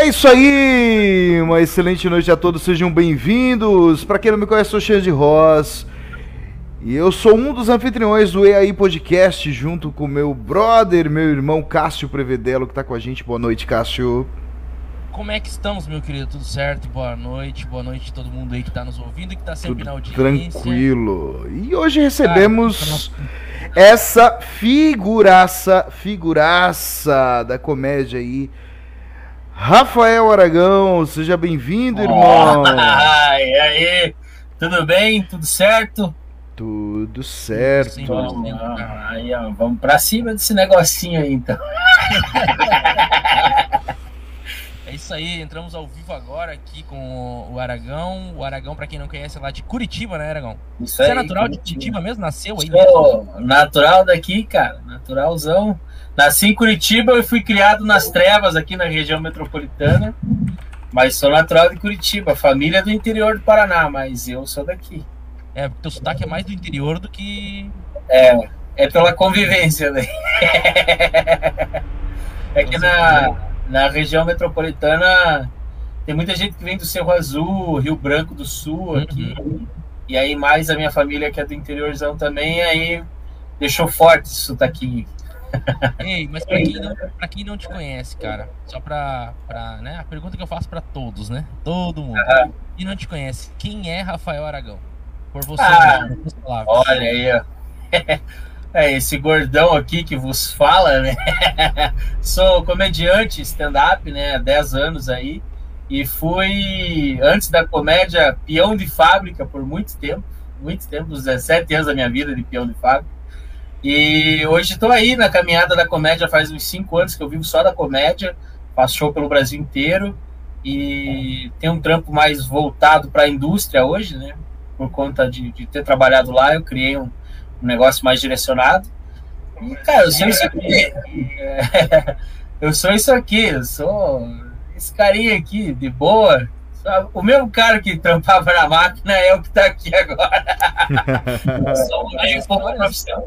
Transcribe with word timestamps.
É 0.00 0.06
isso 0.06 0.26
aí, 0.26 1.38
uma 1.42 1.60
excelente 1.60 2.08
noite 2.08 2.30
a 2.30 2.36
todos, 2.36 2.62
sejam 2.62 2.90
bem-vindos. 2.90 4.02
Para 4.02 4.18
quem 4.18 4.30
não 4.30 4.38
me 4.38 4.46
conhece, 4.46 4.70
sou 4.70 4.80
Xande 4.80 5.10
Ross 5.10 5.86
e 6.80 6.94
eu 6.94 7.12
sou 7.12 7.36
um 7.36 7.52
dos 7.52 7.68
anfitriões 7.68 8.32
do 8.32 8.46
EAI 8.46 8.72
Podcast, 8.72 9.52
junto 9.52 9.92
com 9.92 10.06
meu 10.06 10.32
brother, 10.32 11.10
meu 11.10 11.28
irmão 11.28 11.62
Cássio 11.62 12.08
Prevedelo, 12.08 12.66
que 12.66 12.72
tá 12.72 12.82
com 12.82 12.94
a 12.94 12.98
gente. 12.98 13.22
Boa 13.22 13.38
noite, 13.38 13.66
Cássio. 13.66 14.26
Como 15.12 15.30
é 15.30 15.38
que 15.38 15.50
estamos, 15.50 15.86
meu 15.86 16.00
querido? 16.00 16.28
Tudo 16.28 16.44
certo? 16.44 16.88
Boa 16.88 17.14
noite, 17.14 17.66
boa 17.66 17.82
noite 17.82 18.10
a 18.10 18.14
todo 18.14 18.30
mundo 18.30 18.54
aí 18.54 18.62
que 18.62 18.70
tá 18.70 18.82
nos 18.82 18.98
ouvindo 18.98 19.34
e 19.34 19.36
que 19.36 19.42
tá 19.42 19.54
sempre 19.54 19.80
Tudo 19.80 19.84
na 19.84 19.90
audiência. 19.90 20.14
Tranquilo. 20.62 21.46
E 21.62 21.76
hoje 21.76 22.00
recebemos 22.00 23.12
essa 23.76 24.40
figuraça, 24.40 25.88
figuraça 25.90 27.42
da 27.42 27.58
comédia 27.58 28.18
aí. 28.18 28.48
Rafael 29.62 30.32
Aragão, 30.32 31.04
seja 31.04 31.36
bem-vindo, 31.36 32.00
irmão. 32.00 32.64
Ai, 32.64 33.42
aí, 33.42 34.14
tudo 34.58 34.86
bem? 34.86 35.22
Tudo 35.22 35.44
certo? 35.44 36.14
Tudo 36.56 37.22
certo. 37.22 37.90
Sim, 37.92 38.06
Vamos, 38.06 38.50
aí, 39.10 39.34
ó, 39.34 39.50
vamos 39.50 39.78
pra 39.78 39.98
cima 39.98 40.32
desse 40.32 40.54
negocinho 40.54 41.20
aí, 41.20 41.34
então. 41.34 41.58
É 44.86 44.94
isso 44.94 45.14
aí, 45.14 45.40
entramos 45.40 45.72
ao 45.72 45.86
vivo 45.86 46.12
agora 46.12 46.50
aqui 46.50 46.82
com 46.82 47.46
o 47.52 47.60
Aragão. 47.60 48.34
O 48.36 48.42
Aragão, 48.42 48.74
pra 48.74 48.88
quem 48.88 48.98
não 48.98 49.06
conhece, 49.06 49.38
é 49.38 49.40
lá 49.40 49.52
de 49.52 49.62
Curitiba, 49.62 50.18
né, 50.18 50.28
Aragão? 50.28 50.56
Isso 50.80 50.96
Você 50.96 51.02
aí. 51.04 51.10
é 51.10 51.14
natural 51.14 51.46
de 51.48 51.58
Curitiba 51.58 52.00
mesmo? 52.00 52.20
Nasceu 52.20 52.56
aí 52.60 52.68
mesmo? 52.68 52.90
Sou 52.90 53.28
natural 53.38 54.04
daqui, 54.04 54.42
cara, 54.42 54.80
naturalzão. 54.84 55.78
Nasci 56.16 56.48
em 56.48 56.54
Curitiba 56.54 57.18
e 57.18 57.22
fui 57.22 57.42
criado 57.42 57.84
nas 57.84 58.10
trevas 58.10 58.56
aqui 58.56 58.76
na 58.76 58.84
região 58.84 59.20
metropolitana. 59.20 60.14
Mas 60.92 61.16
sou 61.16 61.30
natural 61.30 61.70
de 61.70 61.76
Curitiba, 61.76 62.34
família 62.34 62.82
do 62.82 62.90
interior 62.90 63.38
do 63.38 63.44
Paraná, 63.44 63.88
mas 63.88 64.28
eu 64.28 64.46
sou 64.46 64.64
daqui. 64.64 65.04
É, 65.54 65.68
porque 65.68 65.82
teu 65.82 65.90
sotaque 65.90 66.24
é 66.24 66.26
mais 66.26 66.44
do 66.44 66.52
interior 66.52 66.98
do 66.98 67.08
que. 67.08 67.70
É, 68.08 68.36
é 68.76 68.88
pela 68.88 69.12
convivência, 69.12 69.90
né? 69.90 70.06
É 72.52 72.64
que 72.64 72.76
na, 72.78 73.36
na 73.68 73.88
região 73.88 74.24
metropolitana 74.24 75.48
tem 76.04 76.14
muita 76.14 76.34
gente 76.34 76.56
que 76.56 76.64
vem 76.64 76.76
do 76.76 76.84
Cerro 76.84 77.12
Azul, 77.12 77.78
Rio 77.78 77.94
Branco 77.94 78.34
do 78.34 78.44
Sul 78.44 78.96
aqui. 78.96 79.36
E 80.08 80.16
aí 80.16 80.34
mais 80.34 80.68
a 80.68 80.74
minha 80.74 80.90
família 80.90 81.30
que 81.30 81.40
é 81.40 81.44
do 81.44 81.54
interiorzão 81.54 82.16
também, 82.16 82.60
aí 82.62 83.04
deixou 83.60 83.86
forte 83.86 84.26
esse 84.26 84.40
sotaquinho. 84.40 85.06
Ei, 85.98 86.28
mas 86.28 86.44
pra 86.44 86.56
quem, 86.56 86.74
não, 86.74 86.94
pra 86.94 87.28
quem 87.28 87.44
não 87.44 87.56
te 87.56 87.68
conhece, 87.68 88.16
cara, 88.16 88.48
só 88.66 88.80
pra, 88.80 89.34
pra. 89.46 89.78
né? 89.78 89.96
A 89.98 90.04
pergunta 90.04 90.36
que 90.36 90.42
eu 90.42 90.46
faço 90.46 90.68
pra 90.68 90.80
todos, 90.80 91.28
né? 91.28 91.44
Todo 91.64 92.02
mundo. 92.02 92.20
Quem 92.76 92.86
não 92.86 92.96
te 92.96 93.06
conhece, 93.06 93.50
quem 93.58 93.90
é 93.90 94.00
Rafael 94.00 94.44
Aragão? 94.44 94.78
Por 95.32 95.44
você, 95.44 95.62
Ah, 95.62 96.08
as 96.26 96.32
palavras. 96.34 96.88
Olha 96.88 97.00
aí, 97.00 97.32
ó. 97.32 97.44
É 98.72 98.92
esse 98.92 99.18
gordão 99.18 99.72
aqui 99.74 100.04
que 100.04 100.16
vos 100.16 100.52
fala, 100.52 101.00
né? 101.00 101.16
Sou 102.22 102.64
comediante 102.64 103.42
stand-up, 103.42 104.08
né? 104.12 104.36
Há 104.36 104.38
10 104.38 104.74
anos 104.74 105.08
aí. 105.08 105.42
E 105.88 106.06
fui, 106.06 107.18
antes 107.20 107.50
da 107.50 107.66
comédia, 107.66 108.38
peão 108.46 108.76
de 108.76 108.86
fábrica 108.88 109.44
por 109.44 109.66
muito 109.66 109.96
tempo. 109.96 110.22
Muito 110.62 110.86
tempo, 110.86 111.12
uns 111.12 111.24
17 111.24 111.74
anos 111.74 111.88
da 111.88 111.94
minha 111.94 112.08
vida 112.08 112.32
de 112.32 112.44
peão 112.44 112.64
de 112.64 112.74
fábrica. 112.74 113.10
E 113.82 114.46
hoje 114.46 114.74
estou 114.74 114.90
aí 114.90 115.16
na 115.16 115.30
caminhada 115.30 115.74
da 115.74 115.88
comédia, 115.88 116.28
faz 116.28 116.50
uns 116.50 116.64
5 116.64 116.98
anos 116.98 117.14
que 117.14 117.22
eu 117.22 117.28
vivo 117.28 117.44
só 117.44 117.62
da 117.62 117.72
comédia. 117.72 118.36
Faço 118.76 118.96
show 118.96 119.12
pelo 119.12 119.28
Brasil 119.28 119.58
inteiro. 119.58 120.16
E 120.64 121.50
tenho 121.58 121.72
um 121.72 121.80
trampo 121.80 122.12
mais 122.12 122.46
voltado 122.46 123.10
para 123.10 123.22
a 123.22 123.28
indústria 123.28 123.84
hoje, 123.84 124.16
né? 124.16 124.34
Por 124.76 124.90
conta 124.90 125.30
de, 125.30 125.50
de 125.52 125.66
ter 125.66 125.82
trabalhado 125.82 126.30
lá, 126.30 126.54
eu 126.54 126.62
criei 126.62 126.96
um, 126.98 127.10
um 127.62 127.66
negócio 127.66 128.04
mais 128.04 128.20
direcionado. 128.20 128.86
E, 129.62 129.74
cara, 129.76 130.04
eu 130.04 130.12
sou 130.12 130.28
isso 130.28 130.44
aqui. 130.44 130.74
É, 131.38 132.16
eu 132.60 132.72
sou 132.74 132.92
isso 132.92 133.12
aqui, 133.12 133.46
eu 133.46 133.64
sou 133.64 134.28
esse 134.76 134.92
carinha 134.94 135.36
aqui, 135.36 135.72
de 135.72 135.88
boa. 135.88 136.48
O 137.12 137.22
mesmo 137.22 137.50
cara 137.50 137.80
que 137.80 137.98
trampava 137.98 138.52
na 138.52 138.68
máquina 138.68 139.12
é 139.12 139.34
o 139.34 139.42
que 139.42 139.50
tá 139.50 139.66
aqui 139.66 139.94
agora. 139.94 140.44
Só 141.88 142.04
mudei 142.04 142.38
um 142.38 142.42
pouco 142.42 142.68
a 142.68 142.74
profissão. 142.74 143.26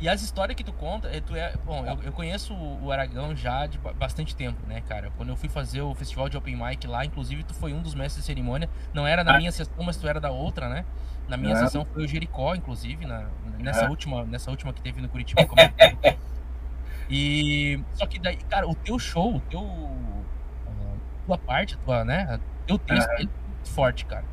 E 0.00 0.08
as 0.08 0.22
histórias 0.22 0.54
que 0.56 0.62
tu 0.62 0.72
conta, 0.72 1.08
é, 1.08 1.20
tu 1.20 1.34
é. 1.34 1.54
Bom, 1.64 1.84
eu, 1.84 2.00
eu 2.04 2.12
conheço 2.12 2.54
o 2.54 2.84
o 2.84 2.92
Aragão 2.92 3.34
já 3.34 3.66
de 3.66 3.78
ba- 3.78 3.92
bastante 3.92 4.34
tempo, 4.36 4.64
né, 4.66 4.80
cara? 4.82 5.10
Quando 5.16 5.30
eu 5.30 5.36
fui 5.36 5.48
fazer 5.48 5.80
o 5.82 5.92
festival 5.94 6.28
de 6.28 6.36
Open 6.36 6.54
Mic 6.56 6.86
lá, 6.86 7.04
inclusive 7.04 7.42
tu 7.42 7.52
foi 7.54 7.72
um 7.72 7.82
dos 7.82 7.94
mestres 7.94 8.22
de 8.22 8.26
cerimônia. 8.26 8.68
Não 8.94 9.06
era 9.06 9.24
na 9.24 9.34
Ah. 9.34 9.38
minha 9.38 9.50
sessão, 9.50 9.82
mas 9.84 9.96
tu 9.96 10.06
era 10.06 10.20
da 10.20 10.30
outra, 10.30 10.68
né? 10.68 10.84
Na 11.28 11.36
minha 11.36 11.54
Ah. 11.54 11.58
sessão 11.58 11.84
foi 11.84 12.04
o 12.04 12.08
Jericó, 12.08 12.54
inclusive, 12.54 13.04
na, 13.06 13.26
nessa, 13.58 13.86
Ah. 13.86 13.90
última, 13.90 14.24
nessa 14.24 14.50
última 14.50 14.72
que 14.72 14.80
teve 14.80 15.00
no 15.00 15.08
Curitiba. 15.08 15.44
Como 15.46 15.60
é 15.60 15.68
e. 17.10 17.80
Só 17.94 18.06
que 18.06 18.18
daí, 18.18 18.36
cara, 18.36 18.68
o 18.68 18.74
teu 18.76 18.98
show, 18.98 19.34
o 19.36 19.40
teu. 19.40 19.60
a 19.60 21.26
tua 21.26 21.38
parte, 21.38 21.74
a 21.74 21.78
tua, 21.78 22.04
né? 22.04 22.38
Teu 22.66 22.78
texto 22.78 23.08
Ah. 23.10 23.14
é 23.14 23.18
muito 23.24 23.68
forte, 23.70 24.04
cara. 24.06 24.24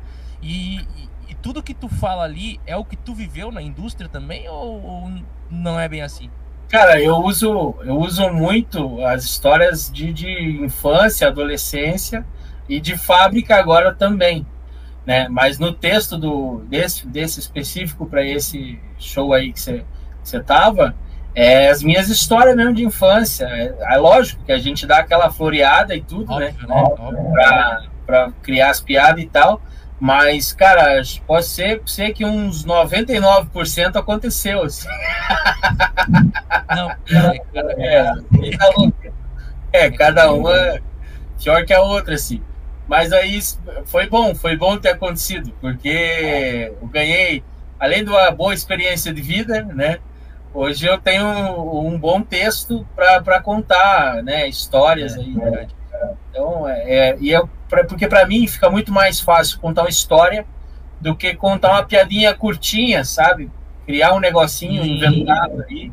E, 0.42 0.78
e- 0.80 1.08
e 1.28 1.34
tudo 1.34 1.62
que 1.62 1.74
tu 1.74 1.88
fala 1.88 2.24
ali 2.24 2.60
é 2.66 2.76
o 2.76 2.84
que 2.84 2.96
tu 2.96 3.14
viveu 3.14 3.50
na 3.50 3.62
indústria 3.62 4.08
também 4.08 4.48
ou, 4.48 4.82
ou 4.84 5.12
não 5.50 5.78
é 5.78 5.88
bem 5.88 6.02
assim? 6.02 6.30
Cara, 6.68 7.00
eu 7.00 7.16
uso, 7.16 7.76
eu 7.84 7.96
uso 7.96 8.28
muito 8.30 9.04
as 9.04 9.24
histórias 9.24 9.90
de, 9.90 10.12
de 10.12 10.64
infância, 10.64 11.28
adolescência 11.28 12.26
e 12.68 12.80
de 12.80 12.96
fábrica 12.96 13.56
agora 13.56 13.94
também, 13.94 14.44
né? 15.04 15.28
Mas 15.28 15.58
no 15.58 15.72
texto 15.72 16.18
do 16.18 16.64
desse, 16.68 17.06
desse 17.06 17.38
específico 17.38 18.06
para 18.06 18.24
esse 18.24 18.80
show 18.98 19.32
aí 19.32 19.52
que 19.52 19.60
você 19.60 19.84
você 20.26 20.40
tava, 20.40 20.94
é 21.34 21.68
as 21.68 21.82
minhas 21.82 22.08
histórias 22.08 22.56
mesmo 22.56 22.74
de 22.74 22.84
infância. 22.84 23.44
É, 23.44 23.94
é 23.94 23.96
lógico 23.96 24.42
que 24.44 24.52
a 24.52 24.58
gente 24.58 24.86
dá 24.86 24.98
aquela 24.98 25.30
floreada 25.30 25.94
e 25.94 26.02
tudo, 26.02 26.36
né? 26.36 26.52
Óbvio, 26.68 27.12
né? 27.12 27.30
Pra, 27.32 27.82
pra 28.04 28.32
criar 28.42 28.70
as 28.70 28.80
piadas 28.80 29.22
e 29.22 29.28
tal. 29.28 29.60
Mas, 29.98 30.52
cara, 30.52 31.00
pode 31.26 31.46
ser, 31.46 31.80
ser 31.86 32.12
que 32.12 32.24
uns 32.24 32.64
99% 32.64 33.96
aconteceu. 33.96 34.62
Assim. 34.62 34.88
Não, 36.74 36.90
é, 36.90 37.38
cara, 37.52 37.74
É, 38.42 38.50
cada 38.56 38.70
um- 38.78 38.92
é, 39.72 39.90
cada 39.90 40.32
uma 40.32 40.80
pior 41.42 41.64
que 41.64 41.72
a 41.72 41.82
outra, 41.82 42.14
assim. 42.14 42.42
Mas 42.86 43.12
aí 43.12 43.40
foi 43.86 44.08
bom, 44.08 44.34
foi 44.34 44.56
bom 44.56 44.76
ter 44.78 44.90
acontecido, 44.90 45.52
porque 45.60 46.72
eu 46.80 46.86
ganhei, 46.88 47.42
além 47.80 48.04
de 48.04 48.10
uma 48.10 48.30
boa 48.30 48.54
experiência 48.54 49.12
de 49.12 49.20
vida, 49.20 49.62
né? 49.62 49.98
Hoje 50.54 50.86
eu 50.86 50.96
tenho 50.98 51.26
um 51.84 51.98
bom 51.98 52.22
texto 52.22 52.86
para 52.94 53.40
contar, 53.40 54.22
né? 54.22 54.48
Histórias 54.48 55.16
aí. 55.16 55.34
né? 55.34 55.66
Então, 56.30 56.68
é, 56.68 57.10
é- 57.10 57.16
e 57.20 57.30
eu, 57.30 57.48
pra, 57.68 57.84
porque 57.84 58.08
para 58.08 58.26
mim 58.26 58.46
fica 58.46 58.70
muito 58.70 58.92
mais 58.92 59.20
fácil 59.20 59.60
contar 59.60 59.82
uma 59.82 59.90
história 59.90 60.46
do 61.00 61.14
que 61.14 61.34
contar 61.34 61.72
uma 61.72 61.84
piadinha 61.84 62.34
curtinha, 62.34 63.04
sabe? 63.04 63.50
Criar 63.84 64.14
um 64.14 64.20
negocinho 64.20 64.82
Sim. 64.82 64.96
inventado 64.96 65.64
aí 65.68 65.92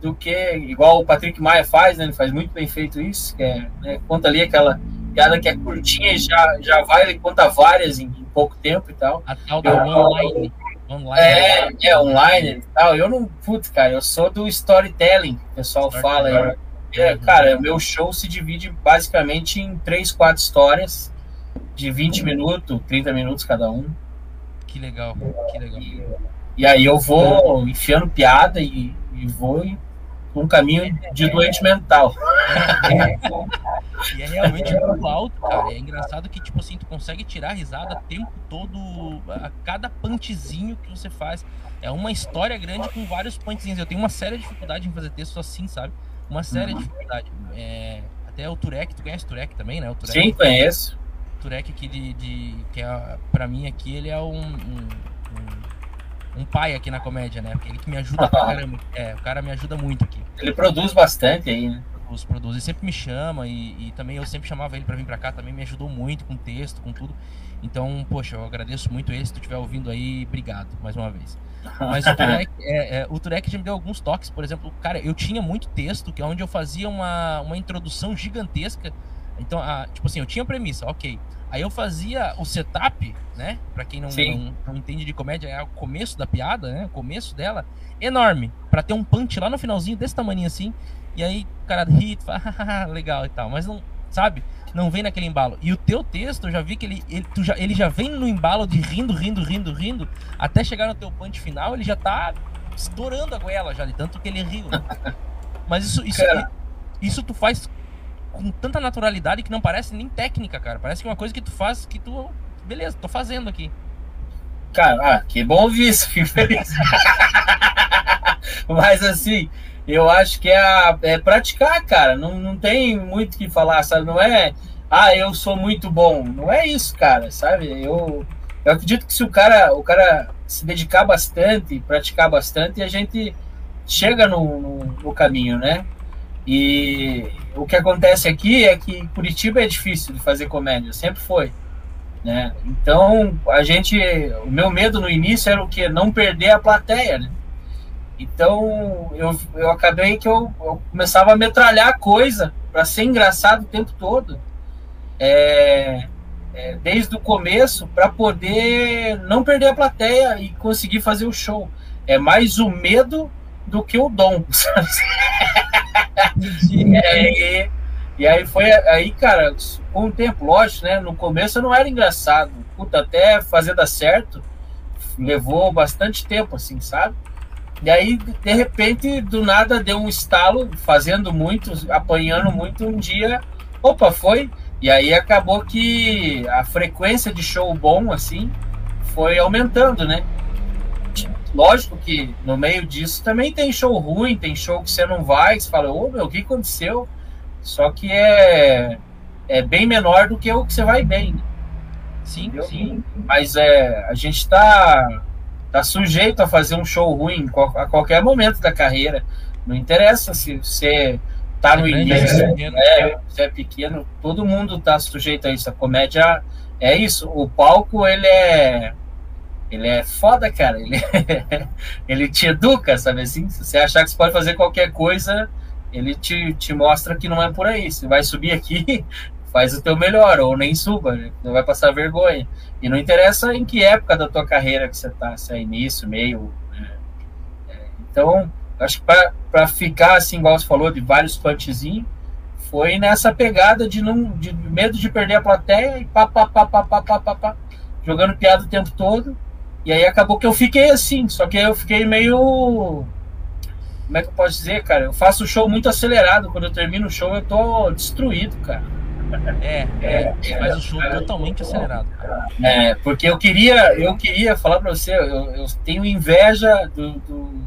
do 0.00 0.14
que 0.14 0.56
igual 0.56 1.00
o 1.00 1.04
Patrick 1.04 1.40
Maia 1.40 1.64
faz, 1.64 1.96
né? 1.96 2.04
Ele 2.04 2.12
faz 2.12 2.32
muito 2.32 2.52
bem 2.52 2.66
feito 2.66 3.00
isso, 3.00 3.36
que 3.36 3.42
é, 3.42 3.68
né, 3.80 4.00
conta 4.08 4.28
ali 4.28 4.42
aquela 4.42 4.80
piada 5.14 5.38
que 5.38 5.48
é 5.48 5.56
curtinha 5.56 6.12
e 6.12 6.18
já, 6.18 6.58
já 6.60 6.82
vai, 6.82 7.02
ele 7.02 7.18
conta 7.18 7.48
várias 7.48 7.98
em, 8.00 8.06
em 8.06 8.26
pouco 8.34 8.56
tempo 8.56 8.90
e 8.90 8.94
tal. 8.94 9.22
a 9.26 9.36
tal 9.36 9.62
da 9.62 9.84
online. 9.84 10.52
online 10.90 11.20
É, 11.20 11.88
é 11.88 11.98
online 11.98 12.50
e 12.50 12.62
tal. 12.74 12.96
Eu 12.96 13.08
não, 13.08 13.26
putz, 13.44 13.68
cara, 13.68 13.92
eu 13.92 14.02
sou 14.02 14.30
do 14.30 14.48
storytelling, 14.48 15.38
o 15.52 15.54
pessoal 15.54 15.90
fala. 15.90 16.28
Storytelling. 16.28 16.71
É, 16.94 17.16
cara, 17.16 17.56
o 17.56 17.60
meu 17.60 17.78
show 17.78 18.12
se 18.12 18.28
divide 18.28 18.70
basicamente 18.70 19.60
em 19.60 19.76
três, 19.78 20.12
quatro 20.12 20.42
histórias 20.42 21.12
de 21.74 21.90
20 21.90 22.24
minutos, 22.24 22.80
30 22.86 23.12
minutos 23.12 23.44
cada 23.44 23.70
um. 23.70 23.86
Que 24.66 24.78
legal, 24.78 25.16
que 25.50 25.58
legal. 25.58 25.80
E 26.56 26.66
aí 26.66 26.84
eu 26.84 26.98
vou 26.98 27.66
enfiando 27.66 28.08
piada 28.08 28.60
e, 28.60 28.94
e 29.14 29.26
vou 29.26 29.64
um 30.34 30.46
caminho 30.46 30.98
de 31.12 31.28
doente 31.28 31.62
mental. 31.62 32.14
E 34.16 34.22
é 34.22 34.26
realmente 34.26 34.74
muito 34.74 35.06
alto, 35.06 35.40
cara. 35.40 35.72
É 35.72 35.78
engraçado 35.78 36.28
que, 36.28 36.40
tipo 36.40 36.58
assim, 36.58 36.76
tu 36.76 36.86
consegue 36.86 37.22
tirar 37.22 37.52
risada 37.52 37.94
o 37.94 38.02
tempo 38.08 38.32
todo, 38.48 39.22
a 39.28 39.50
cada 39.64 39.88
punchzinho 39.88 40.76
que 40.76 40.90
você 40.90 41.08
faz. 41.08 41.44
É 41.80 41.90
uma 41.90 42.10
história 42.10 42.56
grande 42.58 42.88
com 42.88 43.04
vários 43.06 43.36
punchzinhos. 43.38 43.78
Eu 43.78 43.86
tenho 43.86 44.00
uma 44.00 44.08
séria 44.08 44.38
dificuldade 44.38 44.88
em 44.88 44.92
fazer 44.92 45.10
texto 45.10 45.38
assim, 45.38 45.66
sabe? 45.68 45.92
Uma 46.32 46.42
séria 46.42 46.74
dificuldade. 46.74 47.30
É, 47.54 48.02
até 48.26 48.48
o 48.48 48.56
Turek, 48.56 48.94
tu 48.94 49.02
conhece 49.02 49.24
o 49.24 49.28
Turek 49.28 49.54
também, 49.54 49.80
né? 49.82 49.90
O 49.90 49.94
Turek, 49.94 50.18
Sim, 50.18 50.32
conheço. 50.32 50.98
o 51.38 51.42
Turek 51.42 51.70
aqui 51.70 51.86
de, 51.86 52.12
de- 52.14 52.56
que 52.72 52.80
é, 52.80 53.18
pra 53.30 53.46
mim 53.46 53.66
aqui, 53.66 53.94
ele 53.94 54.08
é 54.08 54.18
um, 54.18 54.40
um, 54.42 54.88
um- 56.38 56.44
pai 56.46 56.74
aqui 56.74 56.90
na 56.90 57.00
comédia, 57.00 57.40
né? 57.42 57.52
Ele 57.66 57.78
que 57.78 57.88
me 57.90 57.96
ajuda 57.98 58.28
pra 58.28 58.40
caramba. 58.40 58.80
É, 58.94 59.14
o 59.14 59.18
cara 59.18 59.42
me 59.42 59.50
ajuda 59.50 59.76
muito 59.76 60.04
aqui. 60.04 60.20
Ele 60.38 60.52
produz 60.52 60.92
bastante 60.92 61.50
aí, 61.50 61.68
né? 61.68 61.82
produz, 61.92 62.24
produz. 62.24 62.54
Ele 62.54 62.60
sempre 62.62 62.84
me 62.86 62.92
chama 62.92 63.46
e, 63.46 63.88
e 63.88 63.92
também 63.92 64.16
eu 64.16 64.26
sempre 64.26 64.48
chamava 64.48 64.76
ele 64.76 64.84
para 64.84 64.96
vir 64.96 65.04
para 65.04 65.18
cá, 65.18 65.32
também 65.32 65.52
me 65.52 65.62
ajudou 65.62 65.88
muito 65.88 66.24
com 66.24 66.36
texto, 66.36 66.80
com 66.80 66.92
tudo. 66.92 67.14
Então, 67.62 68.04
poxa, 68.08 68.36
eu 68.36 68.44
agradeço 68.44 68.92
muito 68.92 69.12
ele. 69.12 69.24
Se 69.24 69.32
tu 69.32 69.36
estiver 69.36 69.56
ouvindo 69.56 69.90
aí, 69.90 70.24
obrigado 70.26 70.68
mais 70.82 70.96
uma 70.96 71.10
vez. 71.10 71.38
Mas 71.78 72.06
o 72.06 72.14
Turek, 72.16 72.52
é, 72.60 72.96
é, 72.98 73.06
o 73.08 73.18
Turek 73.18 73.50
já 73.50 73.58
me 73.58 73.64
deu 73.64 73.72
alguns 73.72 74.00
toques, 74.00 74.30
por 74.30 74.44
exemplo, 74.44 74.72
cara, 74.80 74.98
eu 74.98 75.14
tinha 75.14 75.40
muito 75.40 75.68
texto, 75.68 76.12
que 76.12 76.22
é 76.22 76.24
onde 76.24 76.42
eu 76.42 76.46
fazia 76.46 76.88
uma, 76.88 77.40
uma 77.40 77.56
introdução 77.56 78.16
gigantesca. 78.16 78.92
Então, 79.38 79.58
a, 79.60 79.86
tipo 79.92 80.06
assim, 80.06 80.20
eu 80.20 80.26
tinha 80.26 80.44
premissa, 80.44 80.86
ok. 80.86 81.18
Aí 81.50 81.60
eu 81.60 81.68
fazia 81.68 82.34
o 82.38 82.44
setup, 82.44 83.14
né? 83.36 83.58
Pra 83.74 83.84
quem 83.84 84.00
não, 84.00 84.08
não, 84.08 84.54
não, 84.66 84.76
entende 84.76 85.04
de 85.04 85.12
comédia, 85.12 85.48
é 85.48 85.62
o 85.62 85.66
começo 85.66 86.16
da 86.16 86.26
piada, 86.26 86.72
né? 86.72 86.86
O 86.86 86.88
começo 86.88 87.34
dela, 87.34 87.66
enorme. 88.00 88.50
para 88.70 88.82
ter 88.82 88.94
um 88.94 89.04
punch 89.04 89.38
lá 89.38 89.50
no 89.50 89.58
finalzinho, 89.58 89.96
desse 89.96 90.14
tamanho 90.14 90.46
assim. 90.46 90.72
E 91.14 91.22
aí 91.22 91.46
o 91.64 91.66
cara 91.66 91.84
ri, 91.84 92.18
fala, 92.24 92.86
legal 92.88 93.26
e 93.26 93.28
tal. 93.28 93.50
Mas 93.50 93.66
não, 93.66 93.82
sabe? 94.12 94.44
Não 94.74 94.90
vem 94.90 95.02
naquele 95.02 95.26
embalo. 95.26 95.58
E 95.60 95.72
o 95.72 95.76
teu 95.76 96.04
texto, 96.04 96.46
eu 96.46 96.50
já 96.50 96.62
vi 96.62 96.76
que 96.76 96.86
ele, 96.86 97.04
ele, 97.08 97.26
já, 97.38 97.58
ele 97.58 97.74
já 97.74 97.88
vem 97.88 98.10
no 98.10 98.26
embalo 98.26 98.66
de 98.66 98.80
rindo, 98.80 99.12
rindo, 99.12 99.42
rindo, 99.42 99.72
rindo. 99.72 100.08
Até 100.38 100.62
chegar 100.62 100.86
no 100.86 100.94
teu 100.94 101.10
punch 101.10 101.40
final, 101.40 101.74
ele 101.74 101.84
já 101.84 101.96
tá 101.96 102.32
estourando 102.76 103.34
a 103.34 103.38
goela 103.38 103.74
já, 103.74 103.84
de 103.84 103.92
tanto 103.92 104.20
que 104.20 104.28
ele 104.28 104.42
riu. 104.42 104.68
Né? 104.68 104.82
Mas 105.68 105.84
isso, 105.84 106.06
isso, 106.06 106.22
isso 107.00 107.22
tu 107.22 107.34
faz 107.34 107.68
com 108.32 108.50
tanta 108.50 108.80
naturalidade 108.80 109.42
que 109.42 109.50
não 109.50 109.60
parece 109.60 109.94
nem 109.94 110.08
técnica, 110.08 110.58
cara. 110.58 110.78
Parece 110.78 111.02
que 111.02 111.08
é 111.08 111.10
uma 111.10 111.16
coisa 111.16 111.34
que 111.34 111.40
tu 111.40 111.50
faz 111.50 111.84
que 111.84 111.98
tu. 111.98 112.30
Beleza, 112.64 112.96
tô 113.00 113.08
fazendo 113.08 113.48
aqui. 113.48 113.70
Cara, 114.72 115.16
ah, 115.16 115.20
que 115.20 115.44
bom 115.44 115.64
ouvir 115.64 115.88
isso, 115.88 116.08
fico 116.08 116.26
feliz. 116.26 116.72
Mas 118.66 119.02
assim, 119.02 119.50
eu 119.86 120.08
acho 120.08 120.40
que 120.40 120.48
é, 120.48 120.96
é 121.02 121.18
praticar, 121.18 121.84
cara. 121.84 122.16
Não, 122.16 122.38
não 122.38 122.56
tem 122.56 122.98
muito 122.98 123.34
o 123.34 123.38
que 123.38 123.50
falar, 123.50 123.82
sabe? 123.82 124.06
Não 124.06 124.20
é, 124.20 124.52
ah, 124.90 125.16
eu 125.16 125.34
sou 125.34 125.56
muito 125.56 125.90
bom. 125.90 126.22
Não 126.22 126.52
é 126.52 126.66
isso, 126.66 126.96
cara, 126.96 127.30
sabe? 127.30 127.82
Eu, 127.82 128.24
eu 128.64 128.72
acredito 128.72 129.06
que 129.06 129.12
se 129.12 129.24
o 129.24 129.30
cara, 129.30 129.72
o 129.74 129.82
cara 129.82 130.30
se 130.46 130.64
dedicar 130.64 131.04
bastante, 131.04 131.80
praticar 131.80 132.30
bastante, 132.30 132.82
a 132.82 132.88
gente 132.88 133.34
chega 133.86 134.28
no, 134.28 134.60
no, 134.60 134.84
no 135.02 135.12
caminho, 135.14 135.58
né? 135.58 135.84
E 136.46 137.28
o 137.54 137.66
que 137.66 137.76
acontece 137.76 138.28
aqui 138.28 138.64
é 138.64 138.76
que 138.76 139.06
Curitiba 139.08 139.62
é 139.62 139.66
difícil 139.66 140.14
de 140.14 140.20
fazer 140.20 140.46
comédia, 140.46 140.92
sempre 140.92 141.20
foi. 141.20 141.52
Né? 142.24 142.52
Então, 142.64 143.38
a 143.48 143.62
gente, 143.62 143.98
o 144.44 144.50
meu 144.50 144.70
medo 144.70 145.00
no 145.00 145.10
início 145.10 145.50
era 145.50 145.62
o 145.62 145.68
que 145.68 145.88
não 145.88 146.12
perder 146.12 146.50
a 146.50 146.58
plateia, 146.58 147.18
né? 147.18 147.30
Então, 148.22 149.10
eu, 149.14 149.38
eu 149.54 149.70
acabei 149.70 150.16
que 150.16 150.28
eu, 150.28 150.52
eu 150.60 150.80
começava 150.90 151.32
a 151.32 151.36
metralhar 151.36 151.98
coisa 151.98 152.54
para 152.70 152.84
ser 152.84 153.02
engraçado 153.02 153.62
o 153.62 153.66
tempo 153.66 153.92
todo. 153.98 154.38
É, 155.18 156.06
é, 156.54 156.76
desde 156.76 157.16
o 157.16 157.20
começo 157.20 157.86
para 157.88 158.08
poder 158.08 159.18
não 159.22 159.42
perder 159.42 159.68
a 159.68 159.74
plateia 159.74 160.38
e 160.40 160.50
conseguir 160.50 161.00
fazer 161.00 161.26
o 161.26 161.32
show. 161.32 161.68
É 162.06 162.16
mais 162.18 162.58
o 162.58 162.68
medo 162.68 163.30
do 163.66 163.82
que 163.82 163.98
o 163.98 164.08
dom, 164.08 164.44
sabe? 164.50 164.88
e, 166.70 166.96
aí, 166.96 167.70
e 168.18 168.26
aí 168.26 168.46
foi 168.46 168.70
aí, 168.70 169.10
cara, 169.12 169.54
com 169.92 170.06
o 170.06 170.12
tempo, 170.12 170.44
lógico, 170.44 170.86
né? 170.86 171.00
No 171.00 171.14
começo 171.14 171.60
não 171.60 171.74
era 171.74 171.88
engraçado. 171.88 172.52
Puta, 172.76 173.00
até 173.00 173.40
fazer 173.42 173.74
dar 173.74 173.86
certo, 173.86 174.42
levou 175.18 175.72
bastante 175.72 176.26
tempo, 176.26 176.56
assim, 176.56 176.80
sabe? 176.80 177.14
E 177.82 177.90
aí, 177.90 178.16
de 178.16 178.52
repente, 178.52 179.20
do 179.20 179.44
nada 179.44 179.82
deu 179.82 179.98
um 179.98 180.08
estalo, 180.08 180.70
fazendo 180.78 181.32
muito, 181.32 181.72
apanhando 181.90 182.52
muito, 182.52 182.86
um 182.86 182.96
dia, 182.96 183.40
opa, 183.82 184.12
foi. 184.12 184.48
E 184.80 184.90
aí 184.90 185.12
acabou 185.12 185.64
que 185.64 186.46
a 186.48 186.64
frequência 186.64 187.32
de 187.32 187.42
show 187.42 187.72
bom, 187.74 188.12
assim, 188.12 188.50
foi 189.14 189.38
aumentando, 189.38 190.06
né? 190.06 190.24
Lógico 191.54 191.96
que 191.98 192.34
no 192.44 192.56
meio 192.56 192.86
disso 192.86 193.22
também 193.22 193.52
tem 193.52 193.70
show 193.70 193.96
ruim, 193.98 194.36
tem 194.36 194.56
show 194.56 194.82
que 194.82 194.90
você 194.90 195.04
não 195.04 195.22
vai, 195.22 195.60
você 195.60 195.68
fala, 195.68 195.92
ô 195.92 196.08
meu, 196.08 196.24
o 196.24 196.28
que 196.28 196.38
aconteceu? 196.38 197.06
Só 197.60 197.90
que 197.92 198.10
é, 198.10 198.98
é 199.48 199.62
bem 199.62 199.86
menor 199.86 200.28
do 200.28 200.38
que 200.38 200.50
o 200.50 200.64
que 200.64 200.72
você 200.72 200.84
vai 200.84 201.04
bem. 201.04 201.34
Né? 201.34 201.40
Sim, 202.24 202.46
Entendeu? 202.46 202.64
sim. 202.64 203.04
Mas 203.26 203.54
é, 203.56 204.06
a 204.08 204.14
gente 204.14 204.48
tá, 204.48 205.22
tá 205.72 205.82
sujeito 205.82 206.40
a 206.40 206.46
fazer 206.46 206.76
um 206.76 206.84
show 206.84 207.12
ruim 207.14 207.50
a 207.74 207.86
qualquer 207.86 208.22
momento 208.22 208.60
da 208.60 208.70
carreira. 208.70 209.24
Não 209.66 209.74
interessa 209.74 210.34
se 210.34 210.58
você 210.58 211.18
tá 211.60 211.76
no 211.76 211.86
é 211.86 211.90
início, 211.90 212.44
é, 212.76 213.18
você 213.26 213.42
é 213.42 213.48
pequeno, 213.48 214.06
todo 214.20 214.44
mundo 214.44 214.78
tá 214.78 214.98
sujeito 214.98 215.48
a 215.48 215.50
isso. 215.50 215.70
A 215.70 215.72
comédia 215.72 216.42
é 216.78 216.94
isso. 216.94 217.28
O 217.28 217.48
palco, 217.48 218.06
ele 218.06 218.26
é 218.26 218.92
ele 219.70 219.88
é 219.88 220.04
foda, 220.04 220.52
cara. 220.52 220.78
Ele, 220.78 221.00
ele 222.06 222.28
te 222.28 222.48
educa, 222.48 222.98
sabe 222.98 223.22
assim? 223.22 223.48
Se 223.48 223.64
você 223.64 223.78
achar 223.78 224.04
que 224.04 224.10
você 224.10 224.16
pode 224.16 224.32
fazer 224.32 224.54
qualquer 224.54 224.92
coisa, 224.92 225.48
ele 225.90 226.14
te, 226.14 226.52
te 226.54 226.74
mostra 226.74 227.16
que 227.16 227.28
não 227.28 227.42
é 227.42 227.50
por 227.50 227.66
aí. 227.66 227.90
Você 227.90 228.06
vai 228.06 228.22
subir 228.22 228.52
aqui, 228.52 229.02
faz 229.52 229.74
o 229.74 229.82
teu 229.82 229.96
melhor, 229.96 230.40
ou 230.40 230.56
nem 230.56 230.74
suba, 230.74 231.18
não 231.42 231.52
vai 231.52 231.62
passar 231.62 231.92
vergonha. 231.92 232.48
E 232.80 232.88
não 232.88 232.96
interessa 232.96 233.54
em 233.54 233.64
que 233.64 233.84
época 233.84 234.16
da 234.16 234.28
tua 234.28 234.46
carreira 234.46 234.88
que 234.88 234.96
você 234.96 235.10
tá, 235.10 235.36
se 235.36 235.52
é 235.52 235.60
início, 235.60 236.08
meio. 236.08 236.52
Né? 236.72 236.90
É, 237.68 237.76
então, 238.10 238.50
acho 238.80 239.00
que 239.00 239.06
para 239.50 239.66
ficar 239.66 240.16
assim, 240.16 240.38
igual 240.38 240.58
você 240.58 240.66
falou, 240.66 240.90
de 240.90 241.00
vários 241.00 241.36
punchzinhos, 241.36 242.06
foi 242.70 242.98
nessa 242.98 243.34
pegada 243.34 243.86
de 243.86 244.00
não 244.00 244.30
de 244.30 244.54
medo 244.54 244.96
de 244.96 245.10
perder 245.10 245.34
a 245.34 245.42
plateia 245.42 245.98
e 245.98 246.06
pá, 246.06 246.26
pá, 246.26 246.46
pá, 246.46 246.64
pá, 246.64 246.82
pá, 246.82 247.02
pá, 247.02 247.20
pá, 247.20 247.34
pá 247.34 247.56
jogando 248.02 248.36
piada 248.36 248.64
o 248.64 248.66
tempo 248.66 248.90
todo 248.92 249.36
e 249.84 249.92
aí 249.92 250.06
acabou 250.06 250.38
que 250.38 250.46
eu 250.46 250.52
fiquei 250.52 250.90
assim, 250.90 251.28
só 251.28 251.46
que 251.46 251.56
eu 251.56 251.74
fiquei 251.74 252.04
meio. 252.04 253.04
Como 254.06 254.18
é 254.18 254.22
que 254.22 254.28
eu 254.28 254.32
posso 254.32 254.58
dizer, 254.58 254.84
cara? 254.84 255.06
Eu 255.06 255.12
faço 255.12 255.42
o 255.42 255.46
show 255.46 255.68
muito 255.68 255.88
acelerado. 255.88 256.50
Quando 256.50 256.64
eu 256.64 256.72
termino 256.72 257.06
o 257.06 257.10
show, 257.10 257.34
eu 257.34 257.42
tô 257.42 257.90
destruído, 257.90 258.56
cara. 258.58 258.82
É, 259.60 259.88
é, 260.02 260.34
é 260.42 260.58
faz 260.58 260.76
o 260.76 260.80
show 260.80 261.02
é, 261.02 261.10
totalmente 261.10 261.62
acelerado. 261.62 262.08
É, 262.62 262.94
porque 262.96 263.28
eu 263.28 263.38
queria, 263.38 263.94
eu 263.98 264.16
queria 264.16 264.56
falar 264.56 264.80
para 264.80 264.94
você, 264.94 265.14
eu, 265.14 265.50
eu, 265.54 265.66
tenho 265.84 266.04
inveja 266.04 266.90
do, 266.94 267.12
do, 267.20 267.62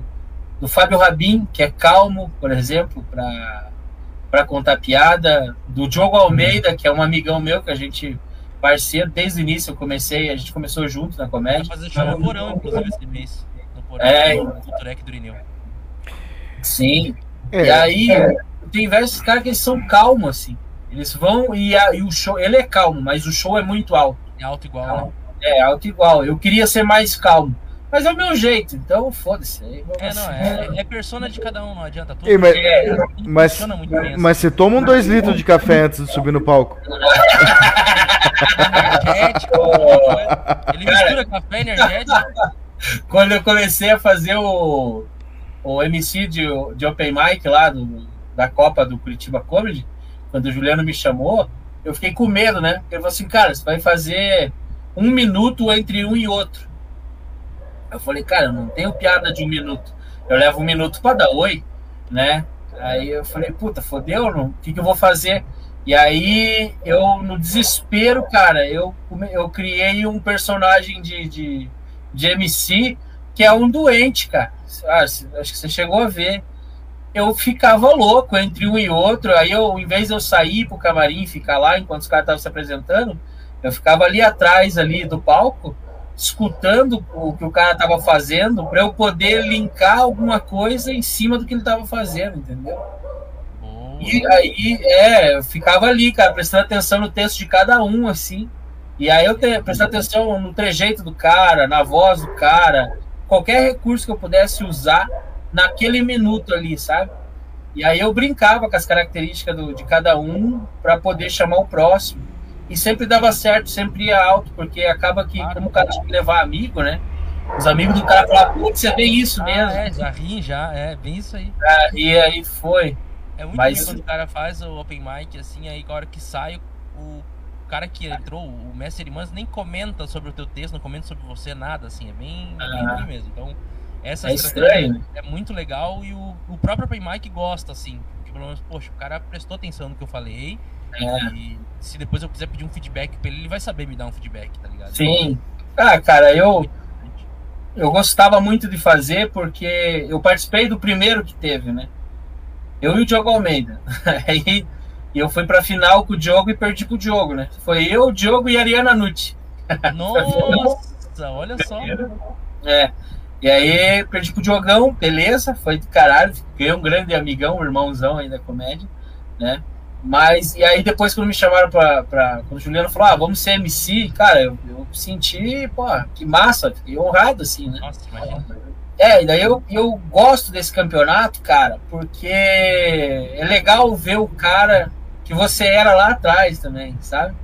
do, 0.62 0.68
Fábio 0.68 0.98
Rabin, 0.98 1.48
que 1.52 1.64
é 1.64 1.72
calmo, 1.72 2.32
por 2.40 2.52
exemplo, 2.52 3.04
para 3.12 4.46
contar 4.46 4.80
piada, 4.80 5.56
do 5.68 5.88
Diogo 5.88 6.18
Almeida, 6.18 6.76
que 6.76 6.88
é 6.88 6.92
um 6.92 7.02
amigão 7.02 7.40
meu 7.40 7.62
que 7.62 7.72
a 7.72 7.76
gente 7.76 8.20
parceiro 8.66 9.12
desde 9.12 9.40
o 9.40 9.42
início. 9.42 9.72
Eu 9.72 9.76
comecei, 9.76 10.30
a 10.30 10.36
gente 10.36 10.52
começou 10.52 10.88
junto 10.88 11.18
na 11.18 11.28
comédia. 11.28 11.66
Vai 11.66 11.78
fazer 11.78 11.92
show 11.92 12.06
no 12.06 12.20
Porão, 12.20 12.52
inclusive, 12.56 12.90
esse 12.90 13.06
mês. 13.06 13.48
No 13.76 13.82
Porão, 13.84 14.06
é, 14.06 14.36
no 14.36 14.62
Turek 14.78 15.04
do 15.04 15.10
Irineu. 15.10 15.36
Sim. 16.64 17.16
É, 17.52 17.66
e 17.66 17.70
aí, 17.70 18.12
é. 18.12 18.36
tem 18.72 18.88
vários 18.88 19.22
caras 19.22 19.44
que 19.44 19.50
eles 19.50 19.60
são 19.60 19.86
calmos, 19.86 20.30
assim. 20.30 20.58
Eles 20.92 21.14
vão 21.14 21.54
e, 21.54 21.76
a, 21.76 21.94
e, 21.94 22.02
o 22.02 22.12
show, 22.12 22.40
ele 22.40 22.58
é 22.58 22.64
calmo, 22.64 23.02
mas 23.02 23.26
o 23.26 23.32
show 23.32 23.58
é 23.58 23.62
muito 23.62 23.96
alto. 23.96 24.18
É 24.40 24.44
alto 24.44 24.68
igual, 24.68 24.98
né? 24.98 25.12
É, 25.42 25.62
alto 25.62 25.88
igual. 25.88 26.26
Eu 26.26 26.38
queria 26.38 26.66
ser 26.66 26.84
mais 26.84 27.16
calmo. 27.16 27.56
Mas 27.92 28.06
é 28.06 28.12
o 28.12 28.16
meu 28.16 28.36
jeito, 28.36 28.76
então 28.76 29.12
foda-se. 29.12 29.64
É, 30.00 30.14
não, 30.14 30.30
é, 30.30 30.70
é, 30.78 30.84
persona 30.84 31.30
de 31.30 31.40
cada 31.40 31.64
um, 31.64 31.76
não 31.76 31.84
adianta. 31.84 32.14
Tudo 32.16 32.30
Ei, 32.30 32.38
mas, 32.38 32.56
é, 32.56 32.98
mas, 33.26 33.68
mas 34.18 34.38
você 34.38 34.52
toma 34.52 34.78
um 34.78 34.84
dois 34.84 35.06
litros 35.06 35.38
de 35.38 35.44
café 35.44 35.82
antes 35.82 36.06
de 36.06 36.12
subir 36.12 36.34
no 36.34 36.42
palco. 36.42 36.78
energético. 39.06 39.56
Ele 40.74 40.86
mistura 40.86 41.26
café 41.26 41.62
energético. 41.62 42.18
Quando 43.08 43.32
eu 43.32 43.44
comecei 43.44 43.92
a 43.92 44.00
fazer 44.00 44.36
o, 44.36 45.06
o 45.64 45.84
MC 45.84 46.28
de, 46.28 46.48
de 46.76 46.86
Open 46.86 47.14
Mic 47.14 47.48
lá 47.48 47.70
do, 47.70 48.08
da 48.36 48.48
Copa 48.48 48.86
do 48.86 48.98
Curitiba 48.98 49.40
Comedy, 49.40 49.86
quando 50.36 50.48
o 50.48 50.52
Juliano 50.52 50.84
me 50.84 50.94
chamou, 50.94 51.50
eu 51.86 51.94
fiquei 51.94 52.12
com 52.14 52.28
medo, 52.28 52.60
né? 52.60 52.82
Ele 52.92 53.00
falou 53.00 53.08
assim, 53.08 53.26
cara, 53.26 53.56
você 53.56 53.64
vai 53.64 53.80
fazer 53.80 54.52
um 54.94 55.10
minuto 55.10 55.72
entre 55.72 56.04
um 56.04 56.14
e 56.14 56.28
outro. 56.28 56.68
Eu 57.90 58.02
falei, 58.02 58.22
cara, 58.22 58.48
eu 58.48 58.52
não 58.52 58.68
tenho 58.68 58.92
piada 58.92 59.32
de 59.32 59.46
um 59.46 59.48
minuto. 59.48 59.96
Eu 60.28 60.38
levo 60.38 60.60
um 60.60 60.66
minuto 60.66 61.00
para 61.02 61.20
dar 61.20 61.30
oi, 61.30 61.64
né? 62.12 62.46
Aí 62.80 63.12
eu 63.12 63.24
falei, 63.24 63.50
puta, 63.54 63.82
fodeu, 63.82 64.30
não? 64.30 64.48
o 64.48 64.54
que, 64.62 64.74
que 64.74 64.80
eu 64.82 64.84
vou 64.84 64.94
fazer? 64.94 65.46
E 65.86 65.96
aí, 65.96 66.76
eu, 66.84 67.24
no 67.24 67.40
desespero, 67.40 68.22
cara, 68.24 68.68
eu, 68.68 68.94
eu 69.32 69.48
criei 69.50 70.06
um 70.06 70.20
personagem 70.20 71.02
de, 71.02 71.30
de, 71.30 71.70
de 72.14 72.28
MC 72.28 72.98
que 73.34 73.42
é 73.42 73.54
um 73.54 73.70
doente, 73.70 74.28
cara. 74.28 74.52
Ah, 74.86 75.04
acho 75.04 75.54
que 75.54 75.58
você 75.58 75.70
chegou 75.70 76.02
a 76.02 76.10
ver. 76.10 76.44
Eu 77.16 77.34
ficava 77.34 77.96
louco 77.96 78.36
entre 78.36 78.68
um 78.68 78.78
e 78.78 78.90
outro. 78.90 79.34
Aí, 79.38 79.50
eu, 79.50 79.80
em 79.80 79.88
vez 79.88 80.10
de 80.10 80.14
eu 80.14 80.20
sair 80.20 80.68
pro 80.68 80.78
camarim 80.78 81.24
e 81.24 81.28
ficar 81.28 81.58
lá 81.58 81.80
enquanto 81.80 82.02
os 82.02 82.08
caras 82.10 82.24
estavam 82.24 82.40
se 82.40 82.48
apresentando, 82.50 83.18
eu 83.64 83.72
ficava 83.72 84.04
ali 84.04 84.22
atrás 84.22 84.78
ali 84.78 85.06
do 85.06 85.18
palco, 85.18 85.74
escutando 86.14 87.06
o 87.14 87.32
que 87.32 87.46
o 87.46 87.50
cara 87.50 87.72
estava 87.72 88.02
fazendo, 88.02 88.66
para 88.68 88.82
eu 88.82 88.92
poder 88.92 89.48
linkar 89.48 90.00
alguma 90.00 90.42
coisa 90.42 90.92
em 90.92 91.02
cima 91.02 91.38
do 91.38 91.46
que 91.46 91.54
ele 91.54 91.62
estava 91.62 91.86
fazendo, 91.86 92.40
entendeu? 92.40 92.78
E 94.02 94.28
aí, 94.28 94.78
é, 94.82 95.38
eu 95.38 95.44
ficava 95.44 95.86
ali, 95.86 96.12
cara, 96.12 96.34
prestando 96.34 96.66
atenção 96.66 97.00
no 97.00 97.10
texto 97.10 97.38
de 97.38 97.46
cada 97.46 97.82
um, 97.82 98.10
assim. 98.10 98.50
E 99.00 99.10
aí 99.10 99.26
eu 99.26 99.38
te, 99.38 99.62
prestando 99.62 99.90
atenção 99.90 100.38
no 100.38 100.54
trejeito 100.54 101.02
do 101.02 101.14
cara, 101.14 101.66
na 101.66 101.82
voz 101.82 102.20
do 102.20 102.36
cara, 102.36 102.98
qualquer 103.26 103.62
recurso 103.62 104.06
que 104.06 104.12
eu 104.12 104.18
pudesse 104.18 104.66
usar 104.66 105.08
naquele 105.56 106.02
minuto 106.02 106.54
ali, 106.54 106.78
sabe? 106.78 107.10
E 107.74 107.84
aí 107.84 108.00
eu 108.00 108.14
brincava 108.14 108.70
com 108.70 108.76
as 108.76 108.86
características 108.86 109.56
do, 109.56 109.74
de 109.74 109.86
cada 109.86 110.18
um 110.20 110.66
para 110.82 111.00
poder 111.00 111.30
chamar 111.30 111.58
o 111.58 111.66
próximo. 111.66 112.22
E 112.70 112.76
sempre 112.76 113.06
dava 113.06 113.32
certo, 113.32 113.70
sempre 113.70 114.06
ia 114.06 114.22
alto, 114.22 114.52
porque 114.54 114.84
acaba 114.84 115.26
que, 115.26 115.42
como 115.54 115.68
o 115.68 115.72
cara 115.72 115.88
tinha 115.88 116.04
que 116.04 116.12
levar 116.12 116.42
amigo, 116.42 116.82
né? 116.82 117.00
Os 117.58 117.68
amigos 117.68 118.00
do 118.00 118.06
cara 118.06 118.28
falavam, 118.28 118.56
putz, 118.56 118.84
é 118.84 118.96
bem 118.96 119.16
isso 119.16 119.42
ah, 119.42 119.46
mesmo. 119.46 119.72
É, 119.72 119.92
já 119.92 120.10
ri, 120.10 120.42
já, 120.42 120.74
é 120.74 120.96
bem 120.96 121.18
isso 121.18 121.38
aí. 121.38 121.54
Ah, 121.64 121.90
e 121.94 122.18
aí 122.18 122.44
foi. 122.44 122.98
É 123.38 123.46
muito 123.46 123.58
Mas... 123.58 123.86
quando 123.86 124.00
o 124.00 124.04
cara 124.04 124.28
faz 124.28 124.62
o 124.62 124.80
open 124.80 125.00
mic, 125.00 125.38
assim, 125.38 125.70
aí 125.70 125.86
a 125.88 125.94
hora 125.94 126.06
que 126.06 126.20
sai, 126.20 126.60
o 126.98 127.22
cara 127.70 127.88
que 127.88 128.08
entrou, 128.08 128.46
o 128.46 128.76
mestre 128.76 129.06
Irmãs, 129.06 129.32
nem 129.32 129.46
comenta 129.46 130.08
sobre 130.08 130.30
o 130.30 130.34
teu 130.34 130.46
texto, 130.46 130.74
não 130.74 130.80
comenta 130.80 131.06
sobre 131.08 131.26
você, 131.26 131.54
nada, 131.54 131.88
assim, 131.88 132.10
é 132.10 132.14
bem, 132.14 132.56
ah. 132.60 132.96
bem 132.96 133.08
mesmo. 133.08 133.30
Então, 133.32 133.56
essa 134.12 134.30
é 134.30 134.34
estratégia 134.34 134.88
estranho. 134.88 135.06
é 135.16 135.22
muito 135.22 135.52
legal 135.54 136.04
e 136.04 136.14
o, 136.14 136.36
o 136.48 136.58
próprio 136.58 136.86
open 136.86 137.02
mic 137.02 137.30
gosta, 137.30 137.72
assim, 137.72 138.00
porque 138.18 138.32
pelo 138.32 138.46
menos, 138.46 138.62
poxa, 138.70 138.92
o 138.92 139.00
cara 139.00 139.20
prestou 139.20 139.56
atenção 139.56 139.90
no 139.90 139.96
que 139.96 140.04
eu 140.04 140.08
falei 140.08 140.60
é. 140.94 141.26
e 141.34 141.60
se 141.80 141.98
depois 141.98 142.24
eu 142.24 142.30
quiser 142.30 142.48
pedir 142.48 142.64
um 142.64 142.70
feedback 142.70 143.18
pra 143.18 143.30
ele, 143.30 143.42
ele 143.42 143.50
vai 143.50 143.60
saber 143.60 143.88
me 143.88 143.96
dar 143.96 144.06
um 144.06 144.12
feedback, 144.12 144.58
tá 144.60 144.68
ligado? 144.68 144.96
Sim. 144.96 145.38
Ah, 145.76 146.00
cara, 146.00 146.34
eu 146.34 146.70
eu 147.76 147.92
gostava 147.92 148.40
muito 148.40 148.70
de 148.70 148.78
fazer 148.78 149.32
porque 149.32 150.06
eu 150.10 150.20
participei 150.20 150.70
do 150.70 150.80
primeiro 150.80 151.24
que 151.24 151.34
teve, 151.34 151.72
né? 151.72 151.90
Eu 152.82 152.98
e 152.98 153.02
o 153.02 153.06
Diogo 153.06 153.30
Almeida. 153.30 153.82
Aí 154.28 154.66
eu 155.14 155.30
fui 155.30 155.46
pra 155.46 155.62
final 155.62 156.06
com 156.06 156.14
o 156.14 156.18
Diogo 156.18 156.50
e 156.50 156.56
perdi 156.56 156.86
pro 156.86 156.98
Diogo, 156.98 157.34
né? 157.34 157.50
Foi 157.60 157.84
eu, 157.86 158.08
o 158.08 158.12
Diogo 158.14 158.50
e 158.50 158.58
a 158.58 158.62
Ariana 158.62 158.94
Nutti. 158.94 159.38
Nossa, 159.96 161.30
olha 161.32 161.58
só. 161.66 161.80
É. 162.64 162.92
E 163.42 163.50
aí 163.50 164.06
perdi 164.06 164.32
pro 164.32 164.42
Diogão, 164.42 164.94
beleza, 164.94 165.54
foi 165.56 165.78
do 165.78 165.88
caralho. 165.88 166.34
Fiquei 166.36 166.72
um 166.74 166.82
grande 166.82 167.14
amigão, 167.14 167.58
um 167.58 167.64
irmãozão 167.64 168.18
aí 168.18 168.30
da 168.30 168.40
comédia, 168.40 168.88
né? 169.40 169.62
Mas, 170.04 170.56
e 170.56 170.64
aí 170.64 170.84
depois 170.84 171.16
quando 171.16 171.28
me 171.28 171.34
chamaram 171.34 171.70
pra, 171.70 172.04
pra 172.04 172.42
quando 172.48 172.58
o 172.58 172.60
Juliano 172.60 172.90
falou, 172.90 173.08
ah, 173.08 173.16
vamos 173.16 173.40
ser 173.40 173.52
MC, 173.52 174.10
cara, 174.10 174.42
eu, 174.42 174.58
eu 174.70 174.86
senti, 174.94 175.68
pô, 175.76 175.86
que 176.14 176.24
massa, 176.24 176.72
fiquei 176.72 176.98
honrado, 176.98 177.42
assim, 177.42 177.70
né? 177.70 177.80
Nossa. 177.80 178.02
É, 178.98 179.24
e 179.24 179.26
daí 179.26 179.42
eu, 179.42 179.62
eu 179.70 180.00
gosto 180.10 180.52
desse 180.52 180.72
campeonato, 180.72 181.42
cara, 181.42 181.80
porque 181.90 182.28
é 182.28 183.46
legal 183.48 183.94
ver 183.96 184.18
o 184.18 184.28
cara 184.28 184.92
que 185.24 185.34
você 185.34 185.66
era 185.66 185.94
lá 185.96 186.10
atrás 186.10 186.60
também, 186.60 186.96
sabe? 187.02 187.36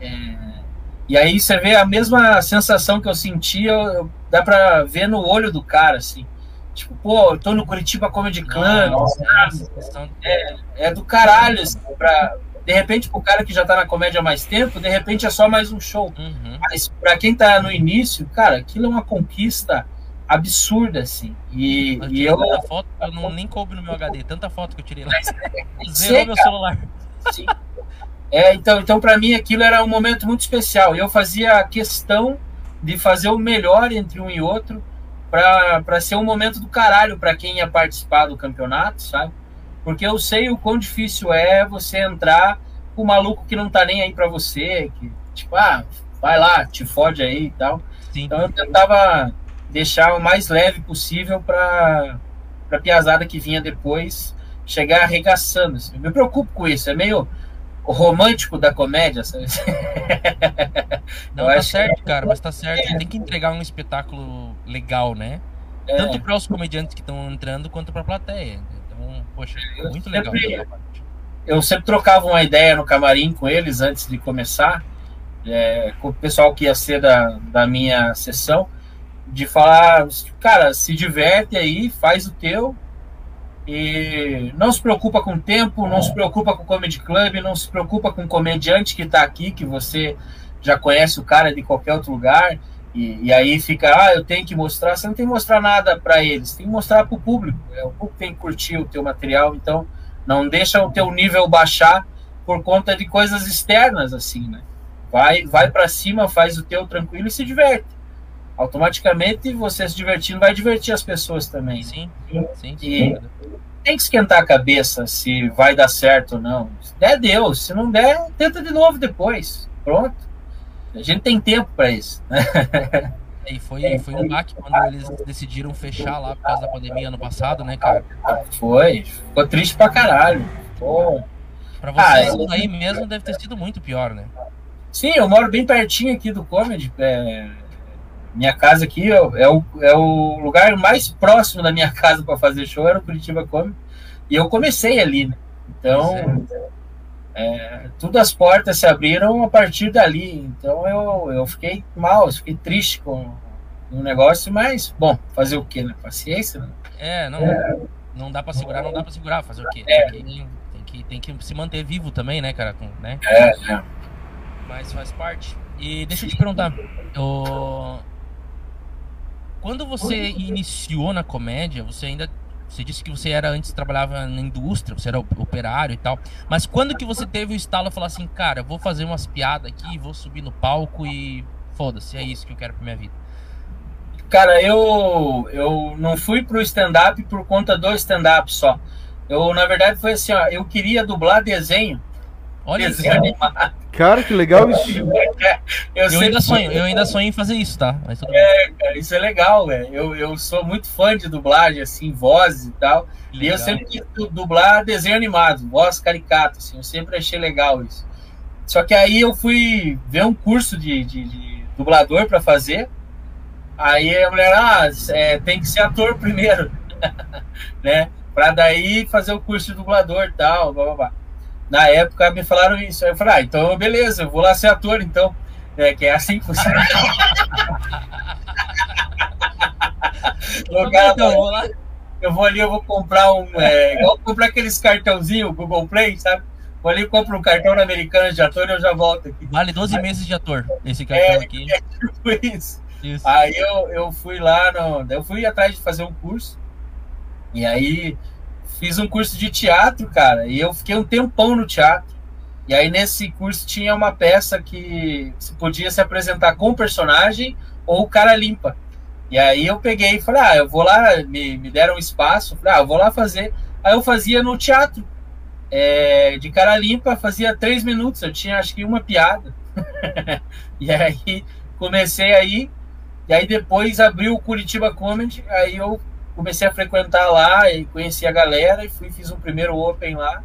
É, 0.00 0.08
e 1.08 1.16
aí 1.16 1.40
você 1.40 1.58
vê 1.58 1.74
a 1.74 1.86
mesma 1.86 2.40
sensação 2.42 3.00
que 3.00 3.08
eu 3.08 3.14
sentia, 3.14 3.74
dá 4.30 4.42
pra 4.42 4.84
ver 4.84 5.06
no 5.06 5.26
olho 5.26 5.50
do 5.50 5.62
cara, 5.62 5.96
assim. 5.96 6.26
Tipo, 6.74 6.94
pô, 6.96 7.32
eu 7.32 7.38
tô 7.38 7.54
no 7.54 7.66
Curitiba 7.66 8.10
Comedy 8.10 8.42
Club, 8.42 8.90
nossa, 8.90 9.24
nossa, 9.24 10.10
é, 10.22 10.56
é, 10.76 10.94
do 10.94 11.02
caralho, 11.02 11.60
assim, 11.60 11.80
pra, 11.96 12.36
de 12.64 12.72
repente, 12.72 13.08
pro 13.08 13.20
cara 13.22 13.44
que 13.44 13.52
já 13.52 13.64
tá 13.64 13.74
na 13.74 13.86
comédia 13.86 14.20
há 14.20 14.22
mais 14.22 14.44
tempo, 14.44 14.78
de 14.78 14.88
repente 14.88 15.24
é 15.24 15.30
só 15.30 15.48
mais 15.48 15.72
um 15.72 15.80
show. 15.80 16.12
Uhum. 16.18 16.58
Mas 16.60 16.88
pra 16.88 17.16
quem 17.16 17.34
tá 17.34 17.62
no 17.62 17.72
início, 17.72 18.26
cara, 18.26 18.58
aquilo 18.58 18.84
é 18.84 18.88
uma 18.88 19.02
conquista 19.02 19.86
absurda, 20.28 21.00
assim. 21.00 21.34
E, 21.50 21.98
eu 22.00 22.10
e 22.10 22.24
eu. 22.26 22.62
foto, 22.68 22.86
eu 23.00 23.10
não, 23.10 23.30
nem 23.30 23.46
coube 23.46 23.74
no 23.74 23.82
meu 23.82 23.94
HD, 23.94 24.22
tanta 24.22 24.50
foto 24.50 24.76
que 24.76 24.82
eu 24.82 24.84
tirei 24.84 25.06
lá. 25.06 25.12
Zerou 25.90 26.26
meu 26.26 26.36
celular. 26.36 26.78
Sim. 27.32 27.46
É, 28.30 28.54
então, 28.54 28.80
então 28.80 29.00
para 29.00 29.16
mim 29.16 29.34
aquilo 29.34 29.62
era 29.62 29.82
um 29.82 29.88
momento 29.88 30.26
muito 30.26 30.40
especial. 30.40 30.94
Eu 30.94 31.08
fazia 31.08 31.62
questão 31.64 32.38
de 32.82 32.98
fazer 32.98 33.28
o 33.28 33.38
melhor 33.38 33.90
entre 33.92 34.20
um 34.20 34.30
e 34.30 34.40
outro 34.40 34.82
para 35.30 36.00
ser 36.00 36.16
um 36.16 36.24
momento 36.24 36.60
do 36.60 36.68
caralho 36.68 37.18
para 37.18 37.36
quem 37.36 37.56
ia 37.56 37.68
participar 37.68 38.26
do 38.26 38.36
campeonato, 38.36 39.02
sabe? 39.02 39.32
Porque 39.84 40.06
eu 40.06 40.18
sei 40.18 40.48
o 40.50 40.56
quão 40.56 40.78
difícil 40.78 41.32
é 41.32 41.66
você 41.66 41.98
entrar 41.98 42.58
com 42.94 43.02
um 43.02 43.06
maluco 43.06 43.44
que 43.46 43.56
não 43.56 43.68
tá 43.68 43.84
nem 43.84 44.02
aí 44.02 44.12
para 44.12 44.26
você, 44.26 44.90
que 44.98 45.12
tipo, 45.34 45.54
ah, 45.56 45.84
vai 46.20 46.38
lá, 46.38 46.66
te 46.66 46.84
fode 46.84 47.22
aí 47.22 47.46
e 47.46 47.50
tal. 47.50 47.82
Sim. 48.12 48.24
Então 48.24 48.40
eu 48.40 48.50
tentava 48.50 49.32
deixar 49.70 50.14
o 50.14 50.20
mais 50.20 50.48
leve 50.48 50.80
possível 50.80 51.40
para 51.40 52.18
para 52.68 52.80
piazada 52.80 53.24
que 53.24 53.40
vinha 53.40 53.62
depois 53.62 54.36
chegar 54.66 55.02
arregaçando. 55.02 55.76
Assim. 55.76 55.94
Eu 55.96 56.00
me 56.00 56.10
preocupo 56.10 56.50
com 56.52 56.68
isso, 56.68 56.90
é 56.90 56.94
meio 56.94 57.26
romântico 57.92 58.58
da 58.58 58.72
comédia, 58.72 59.24
sabe? 59.24 59.46
Não, 61.34 61.46
tá 61.46 61.62
certo, 61.62 62.02
cara, 62.02 62.26
mas 62.26 62.40
tá 62.40 62.52
certo. 62.52 62.92
É. 62.92 62.98
Tem 62.98 63.06
que 63.06 63.16
entregar 63.16 63.52
um 63.52 63.62
espetáculo 63.62 64.54
legal, 64.66 65.14
né? 65.14 65.40
É. 65.86 65.96
Tanto 65.96 66.20
para 66.20 66.34
os 66.36 66.46
comediantes 66.46 66.94
que 66.94 67.00
estão 67.00 67.30
entrando, 67.30 67.70
quanto 67.70 67.92
para 67.92 68.02
a 68.02 68.04
plateia. 68.04 68.60
Então, 68.86 69.24
poxa, 69.34 69.58
eu 69.78 69.90
muito 69.90 70.10
sempre, 70.10 70.38
legal. 70.40 70.66
Eu 71.46 71.62
sempre 71.62 71.84
trocava 71.84 72.26
uma 72.26 72.42
ideia 72.42 72.76
no 72.76 72.84
camarim 72.84 73.32
com 73.32 73.48
eles 73.48 73.80
antes 73.80 74.06
de 74.06 74.18
começar, 74.18 74.84
é, 75.46 75.94
com 76.00 76.08
o 76.08 76.12
pessoal 76.12 76.54
que 76.54 76.64
ia 76.64 76.74
ser 76.74 77.00
da, 77.00 77.38
da 77.50 77.66
minha 77.66 78.14
sessão, 78.14 78.68
de 79.26 79.46
falar, 79.46 80.06
cara, 80.40 80.74
se 80.74 80.94
diverte 80.94 81.56
aí, 81.56 81.88
faz 81.88 82.26
o 82.26 82.32
teu, 82.32 82.76
e 83.70 84.50
não 84.56 84.72
se 84.72 84.80
preocupa 84.80 85.20
com 85.22 85.34
o 85.34 85.38
tempo, 85.38 85.86
não 85.86 86.00
se 86.00 86.14
preocupa 86.14 86.56
com 86.56 86.62
o 86.62 86.66
Comedy 86.66 87.00
Club, 87.00 87.34
não 87.42 87.54
se 87.54 87.68
preocupa 87.68 88.10
com 88.10 88.24
o 88.24 88.26
comediante 88.26 88.96
que 88.96 89.02
está 89.02 89.22
aqui, 89.22 89.50
que 89.50 89.66
você 89.66 90.16
já 90.62 90.78
conhece 90.78 91.20
o 91.20 91.22
cara 91.22 91.54
de 91.54 91.62
qualquer 91.62 91.92
outro 91.92 92.10
lugar. 92.10 92.58
E, 92.94 93.26
e, 93.26 93.30
aí 93.30 93.60
fica, 93.60 93.94
ah, 93.94 94.14
eu 94.14 94.24
tenho 94.24 94.46
que 94.46 94.56
mostrar. 94.56 94.96
Você 94.96 95.06
não 95.06 95.12
tem 95.12 95.26
que 95.26 95.30
mostrar 95.30 95.60
nada 95.60 96.00
para 96.00 96.24
eles, 96.24 96.54
tem 96.54 96.64
que 96.64 96.72
mostrar 96.72 97.04
para 97.04 97.14
o 97.14 97.20
público. 97.20 97.58
É, 97.74 97.84
o 97.84 97.90
público 97.90 98.18
tem 98.18 98.32
que 98.32 98.40
curtir 98.40 98.78
o 98.78 98.86
teu 98.86 99.02
material, 99.02 99.54
então 99.54 99.86
não 100.26 100.48
deixa 100.48 100.82
o 100.82 100.90
teu 100.90 101.10
nível 101.10 101.46
baixar 101.46 102.06
por 102.46 102.62
conta 102.62 102.96
de 102.96 103.06
coisas 103.06 103.46
externas, 103.46 104.14
assim, 104.14 104.48
né? 104.48 104.62
Vai, 105.12 105.44
vai 105.44 105.70
para 105.70 105.86
cima, 105.88 106.26
faz 106.26 106.56
o 106.56 106.62
teu 106.62 106.86
tranquilo 106.86 107.28
e 107.28 107.30
se 107.30 107.44
diverte. 107.44 107.97
Automaticamente 108.58 109.52
você 109.54 109.88
se 109.88 109.94
divertindo 109.96 110.40
vai 110.40 110.52
divertir 110.52 110.92
as 110.92 111.02
pessoas 111.02 111.46
também. 111.46 111.82
Sim, 111.82 112.10
sim. 112.54 112.76
E, 112.82 113.16
tem 113.84 113.96
que 113.96 114.02
esquentar 114.02 114.42
a 114.42 114.44
cabeça 114.44 115.06
se 115.06 115.48
vai 115.50 115.74
dar 115.74 115.88
certo 115.88 116.34
ou 116.34 116.40
não. 116.40 116.68
Se 116.82 116.94
der, 116.96 117.18
Deus. 117.18 117.62
Se 117.62 117.72
não 117.72 117.90
der, 117.90 118.26
tenta 118.36 118.62
de 118.62 118.70
novo 118.70 118.98
depois. 118.98 119.70
Pronto. 119.84 120.14
A 120.94 121.02
gente 121.02 121.20
tem 121.20 121.40
tempo 121.40 121.70
para 121.74 121.90
isso. 121.90 122.22
Né? 122.28 123.14
E 123.46 123.58
foi, 123.58 123.98
foi 124.00 124.14
um 124.14 124.28
baque 124.28 124.54
quando 124.54 124.74
eles 124.88 125.08
decidiram 125.24 125.72
fechar 125.72 126.18
lá 126.18 126.36
por 126.36 126.42
causa 126.42 126.62
da 126.62 126.68
pandemia 126.68 127.08
ano 127.08 127.18
passado, 127.18 127.64
né, 127.64 127.78
cara? 127.78 128.04
Foi. 128.58 129.04
Ficou 129.04 129.46
triste 129.46 129.74
pra 129.74 129.88
caralho. 129.88 130.44
Pô. 130.78 131.22
Pra 131.80 131.92
vocês 131.92 132.34
ah, 132.34 132.52
aí 132.52 132.68
mesmo 132.68 133.06
deve 133.06 133.24
ter 133.24 133.40
sido 133.40 133.56
muito 133.56 133.80
pior, 133.80 134.12
né? 134.12 134.26
Sim, 134.92 135.12
eu 135.16 135.28
moro 135.28 135.50
bem 135.50 135.64
pertinho 135.64 136.14
aqui 136.14 136.30
do 136.30 136.44
Comedy. 136.44 136.92
É, 136.98 137.48
minha 138.38 138.54
casa 138.54 138.84
aqui 138.84 139.10
é, 139.10 139.16
é, 139.16 139.48
o, 139.48 139.64
é 139.80 139.94
o 139.94 140.38
lugar 140.38 140.76
mais 140.76 141.08
próximo 141.08 141.62
da 141.62 141.72
minha 141.72 141.90
casa 141.92 142.22
para 142.22 142.38
fazer 142.38 142.66
show, 142.66 142.88
era 142.88 143.00
o 143.00 143.02
Curitiba 143.02 143.46
Comedy. 143.46 143.74
E 144.30 144.36
eu 144.36 144.48
comecei 144.48 145.00
ali, 145.00 145.26
né? 145.26 145.36
Então, 145.68 146.46
é, 147.34 147.88
todas 147.98 148.22
as 148.22 148.32
portas 148.32 148.78
se 148.78 148.86
abriram 148.86 149.42
a 149.42 149.50
partir 149.50 149.90
dali. 149.90 150.38
Então 150.38 150.86
eu, 150.86 151.32
eu 151.32 151.46
fiquei 151.46 151.84
mal, 151.96 152.26
eu 152.26 152.32
fiquei 152.32 152.54
triste 152.54 153.00
com 153.00 153.34
o 153.90 154.02
negócio, 154.02 154.52
mas, 154.52 154.94
bom, 154.98 155.18
fazer 155.34 155.56
o 155.56 155.64
quê, 155.64 155.82
né? 155.82 155.94
Paciência, 156.00 156.60
né? 156.60 156.68
É, 156.98 157.28
não, 157.28 157.40
é. 157.40 157.76
não 158.14 158.30
dá 158.30 158.42
para 158.42 158.52
segurar, 158.52 158.82
não 158.82 158.92
dá 158.92 159.02
para 159.02 159.12
segurar, 159.12 159.42
fazer 159.42 159.62
o 159.62 159.68
quê? 159.70 159.84
É. 159.88 160.10
Tem, 160.10 160.24
que, 160.24 160.46
tem, 160.72 160.82
que, 160.84 161.04
tem 161.04 161.20
que 161.20 161.44
se 161.44 161.54
manter 161.54 161.84
vivo 161.84 162.10
também, 162.10 162.40
né, 162.40 162.52
cara? 162.52 162.74
Né? 163.00 163.18
É, 163.24 163.72
é. 163.72 163.82
Mas 164.68 164.92
faz 164.92 165.10
parte. 165.12 165.56
E 165.78 166.06
deixa 166.06 166.26
eu 166.26 166.30
te 166.30 166.36
perguntar, 166.36 166.72
o... 167.16 167.98
quando 169.68 169.84
você 169.84 170.30
iniciou 170.30 171.12
na 171.12 171.22
comédia, 171.22 171.84
você 171.84 172.06
ainda 172.06 172.30
você 172.66 172.82
disse 172.82 173.04
que 173.04 173.10
você 173.10 173.28
era 173.28 173.50
antes 173.50 173.70
trabalhava 173.70 174.26
na 174.26 174.40
indústria, 174.40 174.98
você 174.98 175.10
era 175.10 175.18
operário 175.18 175.92
e 175.92 175.96
tal. 175.98 176.18
Mas 176.48 176.64
quando 176.64 176.96
que 176.96 177.04
você 177.04 177.26
teve 177.26 177.52
o 177.52 177.56
estalo 177.56 177.88
e 177.88 177.90
falou 177.90 178.06
assim, 178.06 178.26
cara, 178.28 178.62
vou 178.62 178.78
fazer 178.78 179.04
umas 179.04 179.26
piadas 179.26 179.70
aqui, 179.70 179.98
vou 179.98 180.14
subir 180.14 180.40
no 180.40 180.50
palco 180.50 181.06
e 181.06 181.44
foda-se, 181.74 182.16
é 182.16 182.22
isso 182.22 182.46
que 182.46 182.54
eu 182.54 182.56
quero 182.56 182.72
pra 182.72 182.82
minha 182.82 182.96
vida? 182.96 183.12
Cara, 184.30 184.62
eu 184.62 185.46
eu 185.52 185.94
não 185.98 186.16
fui 186.16 186.42
pro 186.42 186.62
stand-up 186.62 187.22
por 187.24 187.44
conta 187.44 187.76
do 187.76 187.92
stand-up 187.92 188.50
só. 188.50 188.80
Eu, 189.28 189.52
na 189.52 189.66
verdade, 189.66 190.00
foi 190.00 190.12
assim, 190.12 190.32
ó, 190.32 190.46
eu 190.46 190.64
queria 190.64 191.04
dublar 191.04 191.44
desenho. 191.44 192.00
Olha 192.68 192.86
desenho 192.86 193.14
animado. 193.14 193.72
Cara, 193.92 194.22
que 194.22 194.34
legal 194.34 194.68
isso. 194.68 194.98
Eu, 195.94 196.10
eu 196.12 196.20
ainda 196.20 196.38
sonho, 196.38 196.70
eu 196.70 196.84
ainda 196.84 197.06
sonho 197.06 197.26
em 197.26 197.32
fazer 197.32 197.54
isso, 197.54 197.78
tá? 197.78 197.98
Mas 198.06 198.18
tudo 198.18 198.30
é, 198.34 198.70
cara, 198.78 198.98
isso 198.98 199.14
é 199.14 199.18
legal, 199.18 199.66
velho. 199.66 199.88
Eu, 199.90 200.14
eu 200.14 200.36
sou 200.36 200.62
muito 200.62 200.86
fã 200.86 201.16
de 201.16 201.30
dublagem, 201.30 201.80
assim, 201.80 202.12
vozes 202.12 202.66
e 202.66 202.72
tal. 202.72 203.08
Legal. 203.32 203.42
E 203.42 203.46
eu 203.48 203.56
sempre 203.56 203.86
quis 203.86 204.02
dublar 204.30 204.84
desenho 204.84 205.16
animado, 205.16 205.66
voz 205.66 205.98
caricata, 205.98 206.58
assim. 206.58 206.76
Eu 206.76 206.82
sempre 206.82 207.16
achei 207.16 207.38
legal 207.38 207.82
isso. 207.82 208.06
Só 208.66 208.84
que 208.84 208.92
aí 208.92 209.18
eu 209.18 209.34
fui 209.34 209.98
ver 210.06 210.26
um 210.26 210.34
curso 210.34 210.76
de, 210.76 211.02
de, 211.04 211.24
de 211.24 211.64
dublador 211.74 212.26
para 212.26 212.38
fazer. 212.38 212.86
Aí 213.78 214.14
a 214.14 214.30
mulher, 214.30 214.52
ah, 214.54 214.90
é, 215.08 215.38
tem 215.38 215.58
que 215.58 215.66
ser 215.66 215.80
ator 215.80 216.18
primeiro, 216.18 216.70
né? 217.82 218.10
Pra 218.34 218.50
daí 218.50 219.06
fazer 219.06 219.32
o 219.32 219.40
curso 219.40 219.68
de 219.68 219.74
dublador 219.78 220.24
e 220.24 220.32
tal, 220.32 220.74
blá, 220.74 220.84
blá, 220.84 220.94
blá. 220.94 221.12
Na 221.70 221.88
época 221.88 222.30
me 222.30 222.42
falaram 222.42 222.76
isso. 222.78 223.04
Aí 223.04 223.10
eu 223.10 223.16
falei, 223.16 223.34
ah, 223.34 223.40
então 223.42 223.76
beleza, 223.76 224.22
eu 224.22 224.30
vou 224.30 224.40
lá 224.40 224.54
ser 224.54 224.68
ator, 224.68 225.00
então. 225.00 225.34
É, 225.76 225.94
que 225.94 226.06
é 226.06 226.14
assim 226.14 226.40
que 226.40 226.46
funciona. 226.46 226.80
o 230.70 230.90
cara 230.90 231.12
então, 231.12 231.32
vou 231.32 231.50
lá. 231.50 231.68
Eu 232.20 232.32
vou 232.32 232.44
ali, 232.44 232.58
eu 232.58 232.68
vou 232.68 232.82
comprar 232.82 233.32
um. 233.32 233.46
É, 233.54 233.94
igual 233.94 234.18
comprar 234.18 234.46
aqueles 234.46 234.76
cartãozinhos, 234.78 235.54
Google 235.54 235.86
Play, 235.86 236.18
sabe? 236.18 236.42
Vou 236.82 236.90
ali, 236.90 237.06
compro 237.06 237.36
um 237.38 237.42
cartão 237.42 237.76
na 237.76 237.82
americana 237.82 238.32
de 238.32 238.42
ator 238.42 238.68
e 238.68 238.72
eu 238.72 238.80
já 238.80 238.92
volto 238.92 239.28
aqui. 239.28 239.46
Vale 239.46 239.72
12 239.72 239.96
Aí, 239.96 240.02
meses 240.02 240.26
de 240.26 240.34
ator, 240.34 240.66
esse 240.84 241.06
cartão 241.06 241.26
é, 241.26 241.44
aqui. 241.44 241.66
É 241.72 241.80
tipo 241.80 242.46
isso. 242.46 242.82
isso. 243.02 243.28
Aí 243.28 243.56
eu, 243.56 243.88
eu 243.90 244.12
fui 244.12 244.38
lá, 244.38 244.72
no, 244.72 245.12
eu 245.12 245.22
fui 245.22 245.46
atrás 245.46 245.76
de 245.76 245.80
fazer 245.80 246.02
um 246.02 246.12
curso. 246.12 246.58
E 247.54 247.64
aí 247.64 248.16
fiz 248.78 248.98
um 248.98 249.08
curso 249.08 249.36
de 249.36 249.50
teatro, 249.50 250.08
cara. 250.08 250.46
E 250.46 250.60
eu 250.60 250.72
fiquei 250.72 250.94
um 250.94 251.04
tempão 251.04 251.56
no 251.56 251.66
teatro. 251.66 252.16
E 252.66 252.74
aí 252.74 252.90
nesse 252.90 253.30
curso 253.32 253.66
tinha 253.66 253.94
uma 253.94 254.12
peça 254.12 254.60
que 254.62 255.32
se 255.38 255.52
podia 255.54 255.90
se 255.90 256.00
apresentar 256.00 256.54
com 256.54 256.70
o 256.70 256.76
personagem 256.76 257.56
ou 257.86 258.06
cara 258.06 258.36
limpa. 258.36 258.76
E 259.30 259.38
aí 259.38 259.66
eu 259.66 259.78
peguei 259.78 260.16
e 260.16 260.20
falei, 260.20 260.42
ah, 260.42 260.56
eu 260.56 260.68
vou 260.68 260.82
lá, 260.82 261.16
me, 261.26 261.56
me 261.58 261.70
deram 261.70 261.96
um 261.96 261.98
espaço, 261.98 262.56
falei, 262.56 262.74
ah, 262.74 262.78
eu 262.78 262.86
vou 262.86 262.96
lá 262.96 263.10
fazer. 263.10 263.52
Aí 263.82 263.94
eu 263.94 264.02
fazia 264.02 264.42
no 264.42 264.56
teatro, 264.56 265.06
é, 265.70 266.38
de 266.38 266.50
cara 266.50 266.76
limpa, 266.76 267.16
fazia 267.16 267.56
três 267.56 267.84
minutos, 267.84 268.22
eu 268.22 268.32
tinha 268.32 268.58
acho 268.58 268.74
que 268.74 268.84
uma 268.84 269.00
piada. 269.00 269.54
e 270.80 270.90
aí 270.90 271.44
comecei 271.78 272.34
aí, 272.34 272.70
e 273.28 273.32
aí 273.32 273.46
depois 273.46 274.00
abriu 274.00 274.34
o 274.34 274.40
Curitiba 274.40 274.92
Comedy, 274.92 275.44
aí 275.48 275.76
eu 275.76 276.00
comecei 276.38 276.68
a 276.68 276.72
frequentar 276.72 277.28
lá 277.30 277.68
e 277.68 277.84
conheci 277.86 278.24
a 278.24 278.30
galera 278.30 278.84
e 278.84 278.88
fui, 278.88 279.10
fiz 279.10 279.32
um 279.32 279.40
primeiro 279.40 279.76
open 279.76 280.14
lá. 280.14 280.44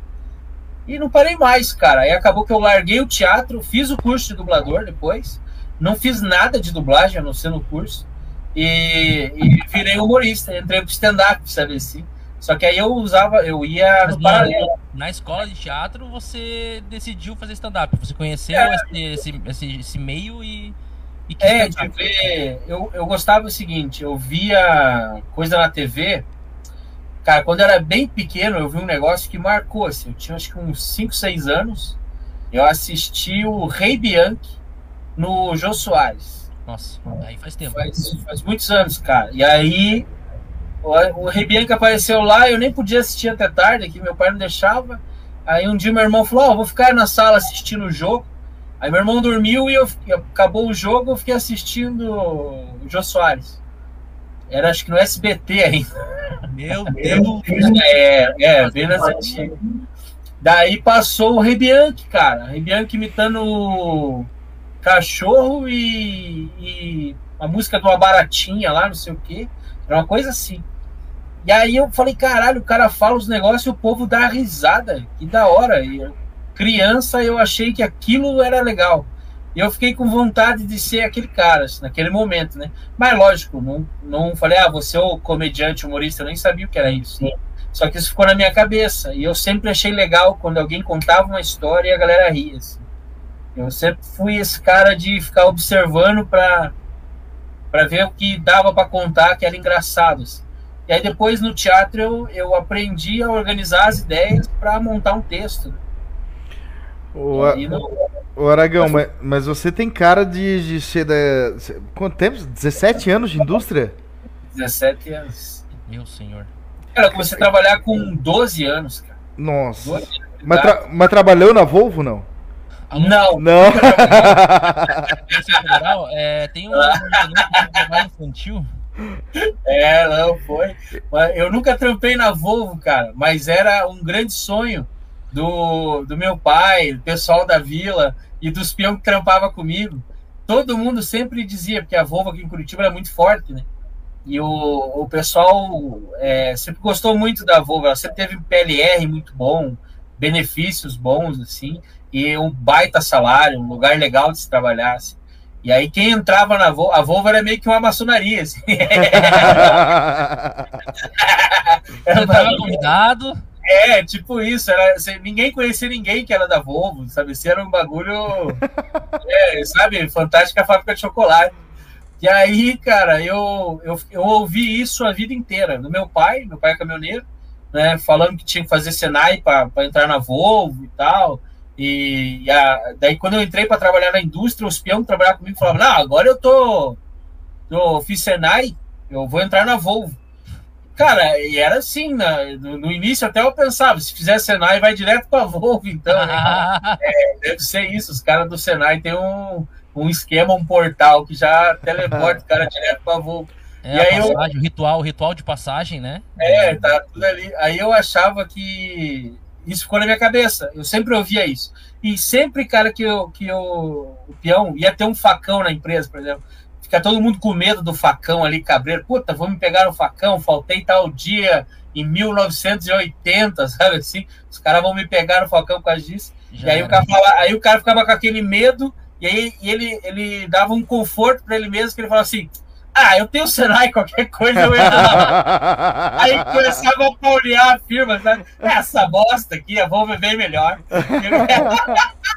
E 0.88 0.98
não 0.98 1.08
parei 1.08 1.38
mais, 1.38 1.72
cara. 1.72 2.02
Aí 2.02 2.10
acabou 2.10 2.44
que 2.44 2.52
eu 2.52 2.58
larguei 2.58 3.00
o 3.00 3.06
teatro, 3.06 3.62
fiz 3.62 3.92
o 3.92 3.98
curso 3.98 4.30
de 4.30 4.34
dublador 4.34 4.86
depois. 4.86 5.40
Não 5.80 5.96
fiz 5.96 6.20
nada 6.20 6.60
de 6.60 6.74
dublagem, 6.74 7.20
a 7.20 7.22
não 7.22 7.32
ser 7.32 7.50
no 7.50 7.62
curso. 7.62 8.08
E, 8.56 9.32
e 9.36 9.68
virei 9.68 10.00
humorista. 10.00 10.58
Entrei 10.58 10.82
pro 10.82 10.90
stand-up, 10.90 11.40
sabe 11.46 11.76
assim. 11.76 12.04
Só 12.40 12.56
que 12.56 12.66
aí 12.66 12.78
eu 12.80 12.92
usava, 12.96 13.38
eu 13.46 13.64
ia 13.64 14.08
no 14.08 14.20
paralelo. 14.20 14.80
Na 14.96 15.12
escola 15.12 15.46
de 15.46 15.54
teatro, 15.54 16.10
você 16.10 16.84
decidiu 16.90 17.36
fazer 17.36 17.54
stand-up. 17.54 17.96
Você 18.00 18.16
conheceu 18.16 18.58
é, 18.58 18.76
esse, 18.76 19.00
esse, 19.00 19.42
esse, 19.46 19.80
esse, 19.80 20.00
meio 20.00 20.44
e. 20.44 20.74
e 21.30 21.38
é, 21.40 21.68
de 21.68 21.88
ver. 21.88 22.62
Eu, 22.68 22.92
eu 22.94 23.06
gostava 23.06 23.44
do 23.44 23.52
seguinte: 23.52 24.04
eu 24.04 24.18
via 24.18 25.22
coisa 25.34 25.58
na 25.58 25.70
TV 25.70 26.24
Cara, 27.24 27.42
quando 27.44 27.62
eu 27.62 27.66
era 27.66 27.80
bem 27.80 28.06
pequeno, 28.06 28.58
eu 28.58 28.68
vi 28.68 28.78
um 28.78 28.86
negócio 28.86 29.30
que 29.30 29.38
marcou, 29.38 29.86
assim, 29.86 30.10
eu 30.10 30.16
tinha 30.16 30.36
acho 30.36 30.52
que 30.52 30.60
uns 30.60 30.84
5, 30.94 31.14
6 31.14 31.48
anos, 31.48 31.98
eu 32.52 32.66
assisti 32.66 33.46
o 33.46 33.66
Rei 33.66 33.98
Bianchi 33.98 34.60
no 35.16 35.56
Jô 35.56 35.74
Soares. 35.74 36.52
Nossa, 36.68 37.00
aí 37.26 37.38
faz 37.38 37.56
tempo. 37.56 37.74
Faz, 37.74 38.14
faz 38.26 38.42
muitos 38.42 38.70
anos, 38.70 38.98
cara. 38.98 39.30
E 39.32 39.42
aí, 39.42 40.06
o, 40.84 40.90
o 41.22 41.30
Rei 41.30 41.46
Bianchi 41.46 41.72
apareceu 41.72 42.22
lá, 42.22 42.52
eu 42.52 42.58
nem 42.58 42.74
podia 42.74 43.00
assistir 43.00 43.30
até 43.30 43.48
tarde, 43.48 43.90
que 43.90 44.02
meu 44.02 44.16
pai 44.16 44.30
não 44.30 44.38
deixava. 44.38 45.00
Aí 45.46 45.68
um 45.68 45.78
dia 45.78 45.94
meu 45.94 46.04
irmão 46.04 46.26
falou, 46.26 46.46
ó, 46.46 46.52
oh, 46.52 46.56
vou 46.58 46.66
ficar 46.66 46.94
na 46.94 47.08
sala 47.08 47.38
assistindo 47.38 47.86
o 47.86 47.92
jogo. 47.92 48.26
Aí 48.84 48.92
meu 48.92 49.00
irmão 49.00 49.22
dormiu 49.22 49.70
e 49.70 49.76
eu, 49.76 49.88
acabou 50.10 50.68
o 50.68 50.74
jogo, 50.74 51.12
eu 51.12 51.16
fiquei 51.16 51.34
assistindo 51.34 52.12
o 52.12 52.82
Jô 52.90 53.02
Soares. 53.02 53.62
Era 54.50 54.70
acho 54.70 54.84
que 54.84 54.92
no 54.92 54.98
SBT 54.98 55.64
ainda. 55.64 56.50
Meu 56.52 56.84
Deus! 56.92 57.42
É, 57.82 58.34
é, 58.44 58.70
bem 58.70 58.86
nessa 58.86 59.12
antiga. 59.12 59.58
Daí 60.42 60.82
passou 60.82 61.38
o 61.38 61.40
Rebianchi, 61.40 62.06
cara. 62.08 62.44
Rebianchi 62.44 62.98
imitando 62.98 64.26
cachorro 64.82 65.66
e, 65.70 66.52
e 66.60 67.16
a 67.40 67.48
música 67.48 67.80
de 67.80 67.88
uma 67.88 67.98
baratinha 67.98 68.70
lá, 68.70 68.88
não 68.88 68.96
sei 68.96 69.14
o 69.14 69.16
que. 69.16 69.50
Era 69.88 70.00
uma 70.00 70.06
coisa 70.06 70.30
assim. 70.30 70.62
E 71.46 71.54
aí 71.54 71.78
eu 71.78 71.90
falei, 71.90 72.16
caralho, 72.16 72.60
o 72.60 72.66
cara 72.66 72.90
fala 72.90 73.16
os 73.16 73.30
negócios 73.30 73.66
e 73.66 73.70
o 73.70 73.74
povo 73.74 74.06
dá 74.06 74.28
risada. 74.28 75.08
Que 75.18 75.26
da 75.26 75.48
hora. 75.48 75.80
E 75.86 76.06
criança 76.54 77.24
eu 77.24 77.38
achei 77.38 77.74
que 77.74 77.84
aquilo 77.84 78.42
era 78.42 78.62
legal. 78.62 79.06
E 79.56 79.60
eu 79.60 79.70
fiquei 79.70 79.94
com 79.94 80.10
vontade 80.10 80.66
de 80.66 80.80
ser 80.80 81.02
aquele 81.02 81.28
cara, 81.28 81.66
assim, 81.66 81.84
naquele 81.84 82.10
momento, 82.10 82.58
né? 82.58 82.72
Mas 82.98 83.18
lógico, 83.18 83.62
não, 83.62 83.88
não 84.02 84.36
falei, 84.36 84.58
ah, 84.58 84.70
você 84.70 84.98
é 84.98 85.00
o 85.00 85.20
comediante, 85.20 85.86
humorista, 85.86 86.24
eu 86.24 86.28
nem 86.28 86.36
sabia 86.36 86.66
o 86.66 86.70
que 86.70 86.80
era 86.80 86.90
isso. 86.90 87.24
Né? 87.24 87.32
Só 87.72 87.90
que 87.90 87.98
isso 87.98 88.10
ficou 88.10 88.26
na 88.26 88.36
minha 88.36 88.52
cabeça. 88.52 89.14
E 89.14 89.24
eu 89.24 89.36
sempre 89.36 89.70
achei 89.70 89.92
legal 89.92 90.38
quando 90.42 90.58
alguém 90.60 90.82
contava 90.82 91.28
uma 91.28 91.42
história 91.42 91.90
e 91.90 91.92
a 91.92 91.98
galera 91.98 92.32
ria. 92.32 92.58
Assim. 92.58 92.80
Eu 93.56 93.70
sempre 93.70 94.04
fui 94.04 94.38
esse 94.38 94.60
cara 94.60 94.96
de 94.96 95.22
ficar 95.22 95.46
observando 95.46 96.26
para 96.26 96.72
para 97.72 97.88
ver 97.88 98.06
o 98.06 98.12
que 98.12 98.38
dava 98.38 98.72
para 98.72 98.88
contar 98.88 99.36
que 99.36 99.46
era 99.46 99.58
engraçado. 99.58 100.22
Assim. 100.22 100.44
E 100.88 100.94
aí 100.94 101.02
depois 101.02 101.42
no 101.42 101.54
teatro 101.54 102.00
eu, 102.00 102.30
eu 102.30 102.56
aprendi 102.56 103.24
a 103.24 103.32
organizar 103.32 103.88
as 103.88 104.00
ideias 104.00 104.48
para 104.60 104.80
montar 104.80 105.14
um 105.14 105.22
texto. 105.22 105.70
Né? 105.70 105.76
O, 107.16 107.42
o 108.36 108.48
Aragão, 108.50 108.90
mas, 108.90 109.10
mas, 109.22 109.46
você 109.46 109.72
tem 109.72 109.90
cara 109.90 110.24
de, 110.24 110.68
de 110.68 110.82
ser 110.82 111.06
da. 111.06 111.14
Quanto 111.96 112.16
tempo? 112.16 112.38
17 112.38 113.12
anos 113.12 113.30
de 113.30 113.40
indústria? 113.40 113.94
17 114.56 115.14
anos. 115.14 115.64
Meu 115.88 116.06
senhor. 116.06 116.46
Cara, 116.94 117.08
eu 117.08 117.12
comecei 117.12 117.36
a 117.36 117.40
trabalhar 117.40 117.80
com 117.82 118.16
12 118.16 118.66
anos, 118.66 119.02
cara. 119.02 119.18
Nossa. 119.38 119.90
12 119.90 120.04
anos 120.04 120.34
mas, 120.46 120.62
tra 120.62 120.88
mas 120.90 121.10
trabalhou 121.10 121.54
na 121.54 121.64
Volvo 121.64 122.04
não? 122.04 122.24
Não. 122.92 123.40
Não. 123.40 123.74
é, 126.12 126.48
tem 126.50 126.70
um, 126.70 126.72
trabalho 127.74 128.06
infantil. 128.06 128.64
É, 129.66 130.08
não, 130.08 130.38
foi. 130.40 130.76
Eu 131.34 131.52
nunca 131.52 131.76
trampei 131.76 132.16
na 132.16 132.32
Volvo, 132.32 132.78
cara, 132.78 133.12
mas 133.16 133.48
era 133.48 133.88
um 133.88 134.04
grande 134.04 134.34
sonho 134.34 134.88
do, 135.34 136.06
do 136.06 136.16
meu 136.16 136.38
pai, 136.38 136.94
do 136.94 137.02
pessoal 137.02 137.46
da 137.46 137.58
vila 137.58 138.16
e 138.42 138.52
dos 138.52 138.74
peão 138.74 138.96
que 138.96 139.04
trampava 139.04 139.52
comigo. 139.52 140.02
Todo 140.46 140.78
mundo 140.78 141.02
sempre 141.02 141.44
dizia, 141.44 141.82
porque 141.82 141.96
a 141.96 142.04
Volvo 142.04 142.30
aqui 142.30 142.44
em 142.44 142.48
Curitiba 142.48 142.84
era 142.84 142.92
muito 142.92 143.12
forte, 143.12 143.52
né? 143.52 143.64
E 144.26 144.40
o, 144.40 144.46
o 144.46 145.06
pessoal 145.10 146.00
é, 146.20 146.56
sempre 146.56 146.82
gostou 146.82 147.18
muito 147.18 147.44
da 147.46 147.60
Volvo, 147.60 147.88
ela 147.88 147.96
sempre 147.96 148.18
teve 148.18 148.40
PLR 148.42 149.08
muito 149.08 149.34
bom, 149.36 149.76
benefícios 150.18 150.96
bons, 150.96 151.42
assim, 151.42 151.82
e 152.12 152.38
um 152.38 152.52
baita 152.52 153.02
salário, 153.02 153.60
um 153.60 153.68
lugar 153.68 153.98
legal 153.98 154.32
de 154.32 154.40
se 154.40 154.50
trabalhar. 154.50 154.96
Assim. 154.96 155.18
E 155.64 155.72
aí 155.72 155.90
quem 155.90 156.12
entrava 156.12 156.58
na 156.58 156.70
Volvo, 156.70 156.94
a 156.94 157.02
Volvo 157.02 157.28
era 157.28 157.42
meio 157.42 157.60
que 157.60 157.68
uma 157.68 157.80
maçonaria. 157.80 158.44
Assim. 158.44 158.62
era 162.06 162.22
entrava 162.22 162.56
convidado. 162.58 163.36
É, 163.66 164.04
tipo 164.04 164.42
isso. 164.42 164.70
Era, 164.72 164.94
assim, 164.94 165.18
ninguém 165.20 165.52
conhecia 165.52 165.88
ninguém 165.88 166.26
que 166.26 166.34
era 166.34 166.48
da 166.48 166.60
Volvo, 166.60 167.08
sabe? 167.08 167.36
Se 167.36 167.48
era 167.48 167.64
um 167.64 167.70
bagulho. 167.70 168.14
é, 169.28 169.66
sabe? 169.66 170.10
Fantástica 170.10 170.66
fábrica 170.66 170.94
de 170.94 171.02
chocolate. 171.02 171.56
E 172.22 172.28
aí, 172.28 172.78
cara, 172.78 173.22
eu, 173.22 173.82
eu, 173.84 174.00
eu 174.10 174.22
ouvi 174.22 174.80
isso 174.80 175.06
a 175.06 175.12
vida 175.12 175.34
inteira. 175.34 175.78
Do 175.78 175.90
meu 175.90 176.08
pai, 176.08 176.46
meu 176.46 176.58
pai 176.58 176.72
é 176.72 176.78
caminhoneiro, 176.78 177.26
né? 177.74 177.98
Falando 177.98 178.38
que 178.38 178.46
tinha 178.46 178.64
que 178.64 178.70
fazer 178.70 178.92
Senai 178.92 179.42
para 179.42 179.70
entrar 179.80 180.08
na 180.08 180.18
Volvo 180.20 180.84
e 180.86 180.88
tal. 180.90 181.42
E, 181.78 182.44
e 182.44 182.52
a, 182.52 182.94
daí, 183.00 183.18
quando 183.18 183.34
eu 183.34 183.42
entrei 183.42 183.66
para 183.66 183.78
trabalhar 183.78 184.12
na 184.12 184.22
indústria, 184.22 184.68
os 184.68 184.80
peões 184.80 185.02
que 185.02 185.08
trabalhavam 185.08 185.40
comigo 185.40 185.58
falavam: 185.58 185.82
Não, 185.82 185.98
agora 185.98 186.28
eu 186.28 186.38
tô, 186.38 186.96
tô. 187.70 188.02
Fiz 188.02 188.22
Senai, 188.22 188.76
eu 189.10 189.28
vou 189.28 189.42
entrar 189.42 189.66
na 189.66 189.76
Volvo. 189.76 190.16
Cara, 190.96 191.40
e 191.40 191.58
era 191.58 191.78
assim, 191.78 192.14
né? 192.14 192.56
no, 192.60 192.78
no, 192.78 192.92
início 192.92 193.28
até 193.28 193.42
eu 193.42 193.52
pensava, 193.52 194.00
se 194.00 194.14
fizer 194.14 194.38
Senai, 194.38 194.80
vai 194.80 194.94
direto 194.94 195.28
para 195.28 195.46
Volvo, 195.46 195.88
então. 195.88 196.14
Né? 196.26 196.80
é, 197.02 197.40
deve 197.42 197.60
ser 197.60 197.84
isso, 197.92 198.12
os 198.12 198.22
caras 198.22 198.48
do 198.48 198.58
Senai 198.58 199.02
tem 199.02 199.14
um, 199.14 199.66
um 199.96 200.10
esquema, 200.10 200.54
um 200.54 200.66
portal 200.66 201.26
que 201.26 201.34
já 201.34 201.76
teleporta 201.76 202.42
o 202.42 202.46
cara 202.46 202.66
direto 202.66 203.02
para 203.04 203.20
Volvo. 203.20 203.50
É, 203.84 203.96
e 203.96 204.00
aí 204.00 204.34
passagem, 204.34 204.56
eu, 204.56 204.60
o 204.60 204.64
ritual, 204.64 205.00
o 205.00 205.02
ritual 205.02 205.34
de 205.34 205.44
passagem, 205.44 206.00
né? 206.00 206.22
É, 206.40 206.76
tá 206.76 207.02
tudo 207.02 207.24
ali. 207.26 207.54
Aí 207.58 207.78
eu 207.78 207.92
achava 207.92 208.46
que 208.46 209.38
isso 209.66 209.84
ficou 209.84 210.00
na 210.00 210.06
minha 210.06 210.18
cabeça. 210.20 210.72
Eu 210.74 210.84
sempre 210.84 211.14
ouvia 211.14 211.46
isso. 211.46 211.74
E 212.02 212.18
sempre, 212.18 212.66
cara, 212.66 212.92
que, 212.92 213.04
eu, 213.04 213.30
que 213.30 213.48
eu, 213.48 213.60
o 214.28 214.36
peão 214.42 214.76
ia 214.78 214.94
ter 214.94 215.06
um 215.06 215.16
facão 215.16 215.64
na 215.64 215.72
empresa, 215.72 216.10
por 216.10 216.20
exemplo. 216.20 216.44
Fica 216.94 217.02
todo 217.02 217.20
mundo 217.20 217.40
com 217.40 217.56
medo 217.56 217.82
do 217.82 217.92
facão 217.92 218.46
ali, 218.46 218.62
cabreiro. 218.62 219.04
Puta, 219.04 219.34
vou 219.34 219.50
me 219.50 219.58
pegar 219.58 219.90
o 219.90 219.94
facão, 219.94 220.40
faltei 220.40 220.86
tal 220.86 221.10
dia 221.10 221.66
em 221.96 222.06
1980, 222.06 223.66
sabe 223.68 223.96
assim? 223.96 224.28
Os 224.48 224.60
caras 224.60 224.84
vão 224.84 224.94
me 224.94 225.08
pegar 225.08 225.42
no 225.42 225.50
facão 225.50 225.82
com 225.82 225.90
a 225.90 225.96
disso. 225.96 226.32
Já 226.52 226.68
e 226.68 226.72
aí 226.72 226.84
o, 226.84 226.88
cara 226.88 227.04
fala, 227.04 227.34
aí 227.40 227.56
o 227.56 227.60
cara 227.60 227.80
ficava 227.80 228.06
com 228.06 228.12
aquele 228.12 228.44
medo, 228.44 228.94
e 229.20 229.26
aí 229.26 229.54
e 229.60 229.72
ele, 229.72 230.00
ele 230.04 230.48
dava 230.48 230.76
um 230.76 230.84
conforto 230.84 231.44
para 231.44 231.56
ele 231.56 231.68
mesmo, 231.68 231.96
que 231.96 232.02
ele 232.02 232.08
falava 232.08 232.28
assim: 232.28 232.48
ah, 232.94 233.18
eu 233.18 233.28
tenho 233.28 233.46
o 233.46 233.48
Senai, 233.48 233.92
qualquer 233.92 234.26
coisa 234.26 234.62
eu 234.62 234.76
entro 234.76 234.98
lá. 234.98 236.18
Aí 236.22 236.44
começava 236.46 237.08
a 237.08 237.16
paulear 237.16 237.76
a 237.76 237.80
firma, 237.80 238.20
sabe? 238.20 238.46
Essa 238.62 239.08
bosta 239.08 239.56
aqui, 239.56 239.80
a 239.80 239.88
Volvo 239.88 240.14
é 240.14 240.18
bem 240.18 240.38
melhor. 240.38 240.80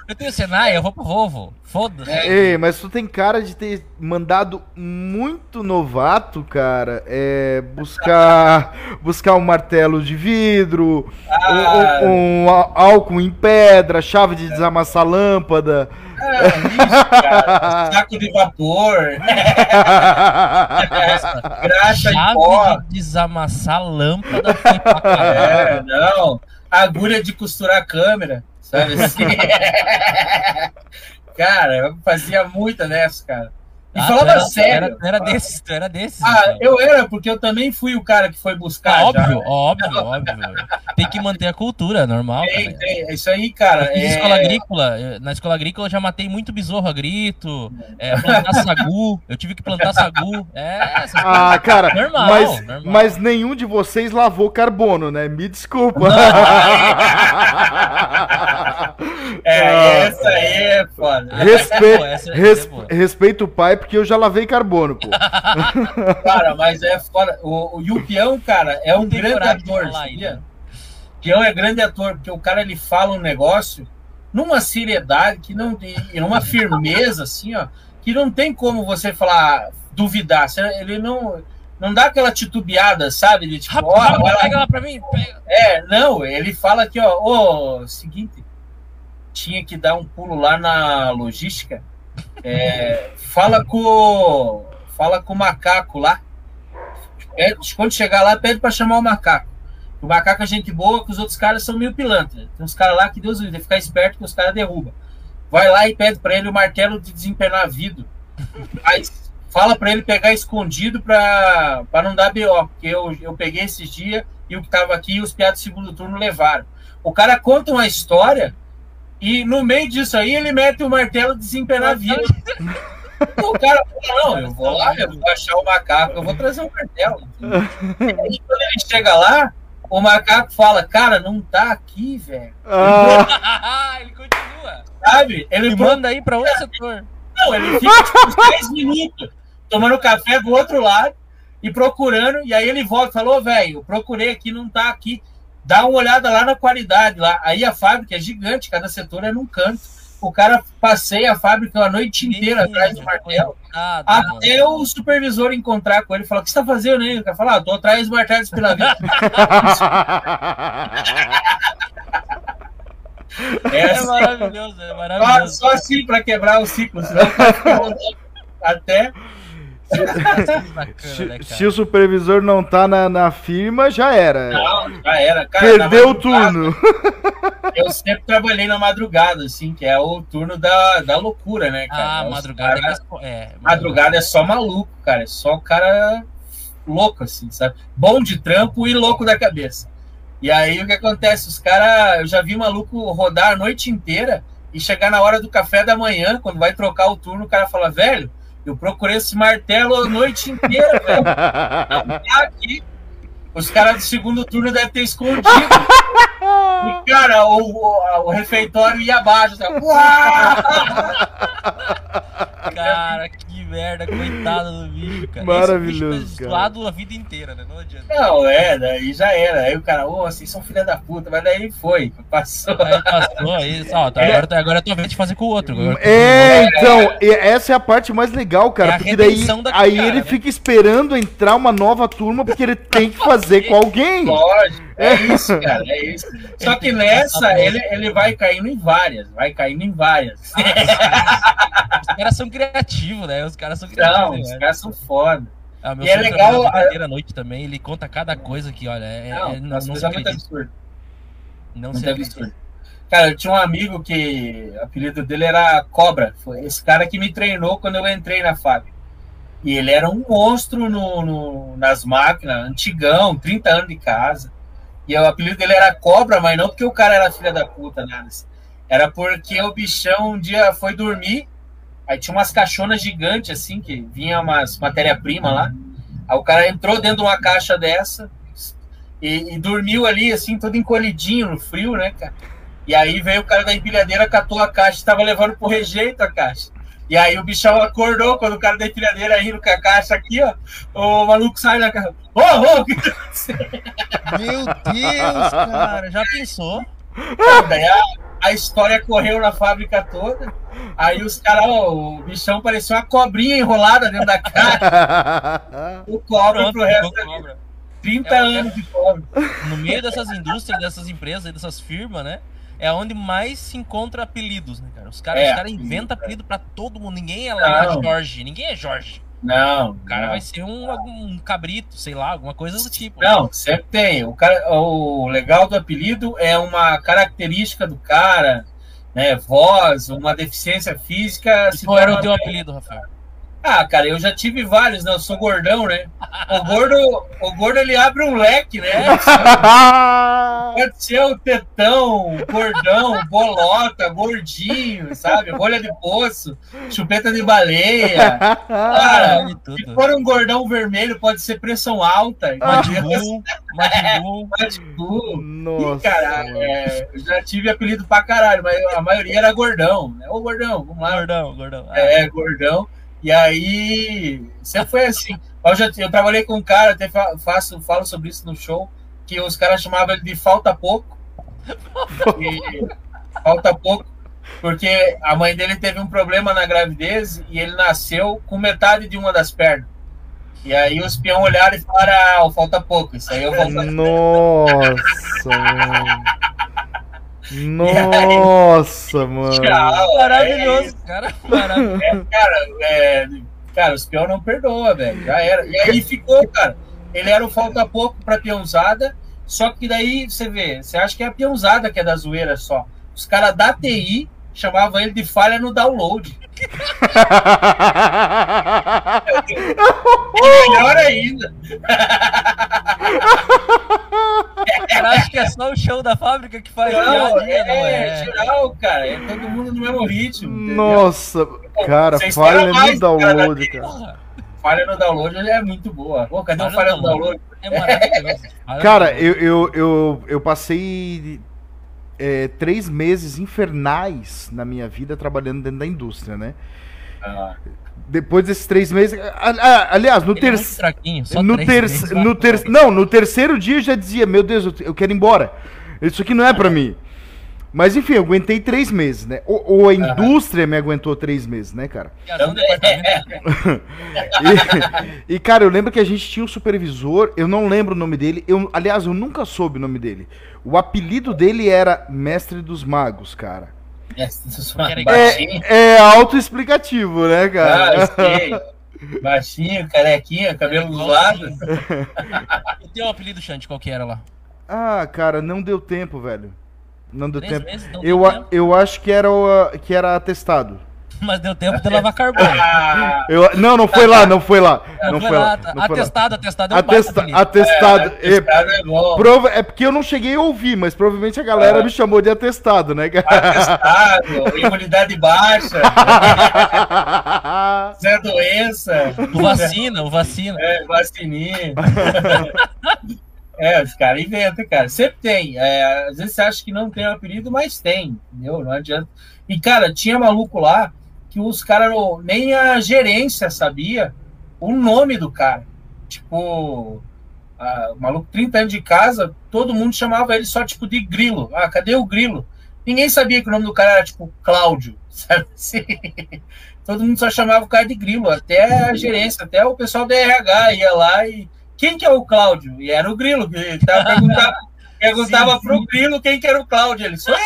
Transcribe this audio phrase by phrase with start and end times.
[0.09, 1.55] eu tenho o Senai, eu vou pro Volvo.
[1.77, 2.11] Foda-se.
[2.11, 2.27] É.
[2.27, 9.41] Ei, mas tu tem cara de ter mandado muito novato, cara, é buscar buscar um
[9.41, 12.01] martelo de vidro, ah.
[12.03, 15.91] um, um álcool em pedra, chave de desamassar lâmpada.
[16.27, 17.93] É, isso, cara.
[17.93, 19.19] Saco de vapor.
[21.63, 22.77] Graxa Chave pó.
[22.77, 24.57] de desamassar lâmpada
[25.05, 26.41] É, não.
[26.71, 28.45] Agulha de costurar a câmera.
[28.61, 29.25] Sabe assim?
[31.37, 33.53] cara, eu fazia muita dessa, cara.
[33.97, 34.99] E ah, falava era, sério.
[35.01, 36.23] Era, era desses, era desses.
[36.23, 36.59] Ah, então.
[36.61, 39.01] eu era, porque eu também fui o cara que foi buscar.
[39.01, 39.49] Ah, óbvio, já.
[39.49, 40.37] óbvio, óbvio.
[40.95, 42.45] Tem que manter a cultura, normal.
[42.45, 43.11] Tem, tem.
[43.11, 43.87] Isso aí, cara.
[43.93, 44.07] É...
[44.07, 45.19] escola agrícola.
[45.21, 49.19] Na escola agrícola eu já matei muito besouro a grito, é, plantar sagu.
[49.27, 50.47] Eu tive que plantar sagu.
[50.55, 50.79] É,
[51.15, 52.83] ah, cara, normal, mas, normal.
[52.85, 55.27] mas nenhum de vocês lavou carbono, né?
[55.27, 56.09] Me desculpa.
[59.43, 60.05] é, ah.
[60.05, 61.35] essa aí é foda.
[61.35, 61.87] Respe...
[61.87, 62.69] É essa, res...
[62.91, 65.09] é respeito o pai, porque eu já lavei carbono, pô.
[66.25, 67.39] cara, mas é foda.
[67.41, 70.43] O, o Yupião, cara, é um grande ator, sabia?
[71.23, 73.87] Pião é grande ator, porque o cara ele fala um negócio
[74.33, 75.79] numa seriedade que não
[76.13, 77.69] e numa firmeza assim, ó,
[78.03, 80.47] que não tem como você falar duvidar.
[80.81, 81.43] Ele não
[81.79, 83.47] não dá aquela titubeada, sabe?
[83.47, 85.01] De tipo, ó, pega lá pra mim.
[85.13, 85.43] Pega.
[85.47, 88.45] É, não, ele fala aqui, ó, ô, seguinte,
[89.33, 91.83] tinha que dar um pulo lá na logística.
[92.43, 94.65] É, fala com
[94.97, 96.21] fala com o macaco lá.
[97.35, 99.49] Pede, quando chegar lá, pede para chamar o macaco.
[100.01, 102.49] O macaco é gente boa, que os outros caras são meio pilantra.
[102.57, 104.93] Tem uns caras lá que Deus que ficar esperto que os caras derrubam.
[105.51, 108.07] Vai lá e pede para ele o martelo de desempernar vidro.
[108.83, 113.89] Mas fala para ele pegar escondido para não dar BO, porque eu, eu peguei esses
[113.91, 116.65] dias e o que tava aqui, os piados do segundo turno levaram.
[117.03, 118.55] O cara conta uma história
[119.21, 122.25] e no meio disso aí ele mete o martelo de desempenar vidro.
[123.43, 126.61] o cara fala, não, eu vou lá, eu vou achar o macaco, eu vou trazer
[126.61, 127.29] o martelo.
[127.41, 129.53] E quando ele chega lá,
[129.89, 132.55] o macaco fala, cara, não tá aqui, velho.
[132.65, 133.99] Ah.
[134.01, 134.85] ele continua.
[135.05, 135.47] Sabe?
[135.51, 137.05] Ele Me manda aí pra outro setor.
[137.37, 139.31] Não, ele fica tipo, uns 10 minutos
[139.69, 141.15] tomando café do outro lado
[141.63, 145.23] e procurando, e aí ele volta e falou, velho, procurei aqui, não tá aqui.
[145.67, 147.41] Dá uma olhada lá na qualidade lá.
[147.43, 149.81] Aí a fábrica é gigante, cada setor é num canto.
[150.21, 153.57] O cara passeia a fábrica a noite inteira Sim, atrás do martelo.
[153.75, 154.77] até mano.
[154.77, 157.19] o supervisor encontrar com ele e falar: O que você está fazendo aí?
[157.19, 158.97] O cara fala: ah, tô atrás do martelo de pela vida.
[163.73, 165.55] é, é maravilhoso, é maravilhoso.
[165.55, 167.23] Só, só assim para quebrar o ciclo, senão
[168.63, 169.13] até
[170.97, 174.51] se, né, se, o supervisor não tá na, na firma, já era.
[174.51, 175.47] Não, já era.
[175.47, 176.75] Cara, Perdeu o turno.
[177.75, 182.21] Eu sempre trabalhei na madrugada, assim, que é o turno da, da loucura, né, cara?
[182.21, 185.23] Ah, madrugada cara, é, é, Madrugada é só maluco, cara.
[185.23, 186.25] É só o cara
[186.87, 187.77] louco, assim, sabe?
[187.95, 189.89] Bom de trampo e louco da cabeça.
[190.43, 191.49] E aí o que acontece?
[191.49, 192.21] Os caras.
[192.21, 194.43] Eu já vi maluco rodar a noite inteira
[194.75, 197.69] e chegar na hora do café da manhã, quando vai trocar o turno, o cara
[197.69, 198.31] fala, velho
[198.67, 201.25] eu procurei esse martelo a noite inteira, velho.
[201.25, 202.83] Não tá aqui.
[203.55, 205.49] Os caras do segundo turno devem ter escondido.
[206.41, 209.55] E, cara, o, o, o refeitório ia abaixo.
[209.55, 209.65] Assim,
[212.75, 215.47] cara, que merda, coitado do bicho, cara.
[215.47, 216.25] Maravilhoso.
[216.25, 217.65] Esse bicho tá a vida inteira, né?
[217.69, 218.07] Não adianta.
[218.09, 219.61] Não, é, daí já era.
[219.63, 222.77] Aí o cara, ô, oh, vocês são filha da puta, mas daí foi, passou.
[222.81, 224.37] Aí passou, aí, ó, tá, é.
[224.37, 225.77] agora, agora é tua vez de fazer com o outro.
[226.01, 230.19] É, então, essa é a parte mais legal, cara, é porque daí aí cara, ele
[230.19, 230.25] né?
[230.25, 234.25] fica esperando entrar uma nova turma, porque ele tem que fazer com alguém.
[234.25, 234.86] Lógico.
[234.97, 236.27] É isso, cara, é isso.
[236.59, 240.41] Só que nessa, ele, ele vai caindo em várias, vai caindo em várias.
[240.51, 243.45] os caras são criativos, né?
[243.45, 244.31] Os caras são criativos.
[244.31, 245.47] Não, os caras são foda.
[245.83, 246.67] Ah, e é legal.
[246.67, 249.97] A à noite também, ele conta cada coisa que, olha, é, não, é, não, não
[249.97, 250.31] se acredita.
[250.31, 250.71] absurdo.
[251.75, 252.53] Não se absurdo.
[253.09, 256.35] Cara, eu tinha um amigo que o apelido dele era Cobra.
[256.39, 258.97] Foi esse cara que me treinou quando eu entrei na fábrica.
[259.63, 264.53] E ele era um monstro no, no, nas máquinas, antigão, 30 anos de casa.
[265.07, 268.05] E o apelido dele era Cobra, mas não porque o cara era filha da puta,
[268.05, 268.29] nada.
[268.89, 271.49] Era porque o bichão um dia foi dormir,
[272.07, 275.73] aí tinha umas caixonas gigantes, assim, que vinha umas matéria-prima lá.
[276.29, 278.31] Aí o cara entrou dentro de uma caixa dessa
[279.23, 282.35] e, e, dormiu ali, assim, todo encolhidinho no frio, né, cara?
[282.87, 286.31] E aí veio o cara da empilhadeira, catou a caixa, estava levando pro rejeito a
[286.31, 286.71] caixa.
[287.09, 290.41] E aí o bichão acordou quando o cara da empilhadeira rindo com a caixa aqui,
[290.43, 290.55] ó.
[290.95, 292.15] O maluco sai da caixa.
[292.35, 292.95] Ô, ô, que
[294.39, 296.85] Meu Deus, cara, já pensou?
[297.69, 298.03] Daí a,
[298.43, 300.53] a história correu na fábrica toda.
[300.97, 305.63] Aí os caras, o bichão parecia uma cobrinha enrolada dentro da caixa.
[306.09, 307.59] o cobra pro resto da vida.
[308.03, 309.23] 30 é, anos de cobra.
[309.69, 312.41] No meio dessas indústrias, dessas empresas, dessas firmas, né?
[312.79, 315.09] É onde mais se encontra apelidos, né, cara?
[315.09, 317.15] Os caras é, cara inventam apelido pra todo mundo.
[317.15, 318.03] Ninguém é lá não.
[318.03, 318.45] Jorge.
[318.45, 319.23] Ninguém é Jorge.
[319.43, 319.93] Não.
[319.93, 320.29] O cara não.
[320.31, 323.23] vai ser um, um cabrito, sei lá, alguma coisa do tipo.
[323.23, 323.49] Não, né?
[323.53, 324.25] sempre tem.
[324.25, 328.65] O, cara, o legal do apelido é uma característica do cara,
[329.15, 329.37] né?
[329.37, 331.71] Voz, uma deficiência física.
[331.85, 333.16] Qual era o teu apelido, Rafael?
[333.69, 335.13] Ah, cara, eu já tive vários, né?
[335.13, 336.07] Eu sou gordão, né?
[336.49, 338.89] O gordo, o gordo ele abre um leque, né?
[340.75, 345.51] Pode ser o tetão, gordão, bolota, gordinho, sabe?
[345.51, 346.57] Rolha de poço,
[346.91, 348.39] chupeta de baleia.
[348.69, 352.57] Cara, se for um gordão vermelho, pode ser pressão alta.
[352.61, 353.43] Madibu,
[354.59, 355.43] Madibu.
[355.43, 356.07] Nossa.
[356.07, 360.29] E, cara, é, eu já tive apelido pra caralho, mas a maioria era gordão, né?
[360.29, 361.17] Ô, gordão, vamos lá.
[361.17, 361.89] Gordão, gordão.
[361.95, 362.87] É, gordão.
[363.27, 365.37] E aí, sempre foi assim.
[365.65, 368.89] Eu, já, eu trabalhei com um cara, até faço, falo sobre isso no show,
[369.27, 371.19] que os caras chamavam ele de falta pouco.
[372.39, 372.87] E,
[373.43, 374.07] falta pouco,
[374.61, 379.19] porque a mãe dele teve um problema na gravidez e ele nasceu com metade de
[379.19, 379.89] uma das pernas.
[380.65, 383.17] E aí os peão olharam e falaram, ah, falta pouco.
[383.17, 385.51] Isso aí eu vou Nossa!
[387.51, 389.61] Nossa, aí, mano.
[389.61, 391.35] Tchau, maravilhoso, é, cara.
[391.49, 392.01] Maravilhoso.
[392.03, 393.29] É, cara, é,
[393.75, 395.25] cara, os peão não perdoa, velho.
[395.25, 395.67] Já era.
[395.67, 396.77] E aí ficou, cara.
[397.15, 399.17] Ele era o falta pouco pra peãozada.
[399.47, 402.57] Só que daí você vê, você acha que é a peãozada que é da zoeira
[402.57, 402.85] só.
[403.15, 404.29] Os caras da TI
[404.59, 406.39] chamavam ele de falha no download.
[410.43, 411.55] melhor ainda.
[414.89, 417.75] Eu acho que é só o show da fábrica que faz não, dia, é, não
[417.87, 419.07] é, é geral, cara.
[419.07, 420.51] É todo mundo no mesmo ritmo.
[420.51, 421.87] Nossa, entendeu?
[421.87, 423.89] cara, falha no download, cara.
[423.89, 424.19] cara.
[424.63, 426.27] Falha no download é muito boa.
[426.27, 427.41] Pô, cadê o falha no download?
[427.63, 428.43] É maravilhoso.
[428.81, 431.41] cara, eu, eu, eu, eu passei
[432.19, 436.55] é, três meses infernais na minha vida trabalhando dentro da indústria, né?
[437.23, 437.57] Ah.
[438.09, 439.19] Depois desses três meses.
[439.91, 440.95] aliás, no terceiro.
[441.33, 444.95] É no, ter no ter Não, no terceiro dia eu já dizia: Meu Deus, eu
[444.95, 445.53] quero ir embora.
[446.01, 446.95] Isso aqui não é para mim.
[447.73, 449.43] Mas enfim, eu aguentei três meses, né?
[449.45, 450.71] Ou, ou a indústria uhum.
[450.71, 452.11] me aguentou três meses, né, cara?
[455.29, 457.99] e, e, cara, eu lembro que a gente tinha um supervisor, eu não lembro o
[457.99, 458.43] nome dele.
[458.49, 460.27] Eu, aliás, eu nunca soube o nome dele.
[460.65, 463.69] O apelido dele era Mestre dos Magos, cara.
[464.17, 465.05] Mestre dos Magos.
[465.09, 468.03] É, é autoexplicativo, né, cara?
[468.03, 468.59] Ah, sei.
[469.21, 471.47] Baixinho, carequinha, cabelo do lado.
[472.83, 474.21] E teu apelido, Xande, qual que era lá?
[474.69, 476.53] Ah, cara, não deu tempo, velho.
[477.17, 477.65] Não deu Três tempo.
[477.65, 478.47] Meses, não eu, deu tempo.
[478.53, 480.79] eu acho que era, o, que era atestado.
[481.21, 482.47] Mas deu tempo de lavar carbono.
[483.31, 484.83] eu, não, não foi lá, não foi lá.
[485.03, 485.45] Não, não foi, foi lá.
[485.65, 485.75] lá.
[485.75, 486.37] Não atestado, lá.
[486.37, 488.13] atestado é um Atesta, Atestado.
[488.21, 489.17] É, atestado é, bom.
[489.17, 491.83] Prova, é porque eu não cheguei a ouvir, mas provavelmente a galera é.
[491.83, 493.07] me chamou de atestado, né?
[493.07, 495.81] Atestado, imunidade baixa.
[497.99, 499.15] Zé doença.
[499.33, 500.59] O vacina, o vacina.
[500.61, 501.75] É, vacininha.
[503.59, 504.89] É, os caras inventam, cara.
[504.89, 505.59] Sempre tem.
[505.59, 508.63] É, às vezes você acha que não tem um apelido, mas tem, entendeu?
[508.63, 509.09] Não adianta.
[509.49, 510.93] E, cara, tinha maluco lá
[511.31, 511.93] que os caras,
[512.23, 514.15] nem a gerência sabia
[514.61, 515.67] o nome do cara.
[516.09, 517.03] Tipo,
[517.59, 521.51] a, maluco 30 anos de casa, todo mundo chamava ele só, tipo, de grilo.
[521.55, 522.47] Ah, cadê o grilo?
[522.87, 525.85] Ninguém sabia que o nome do cara era, tipo, Cláudio, sabe assim?
[526.85, 530.15] Todo mundo só chamava o cara de grilo, até a gerência, até o pessoal da
[530.15, 532.81] RH ia lá e quem que é o Cláudio?
[532.81, 534.57] E era o Grilo, que perguntava,
[534.99, 537.07] perguntava sim, pro Grilo quem que era o Cláudio.
[537.07, 537.41] Ele, sou eu!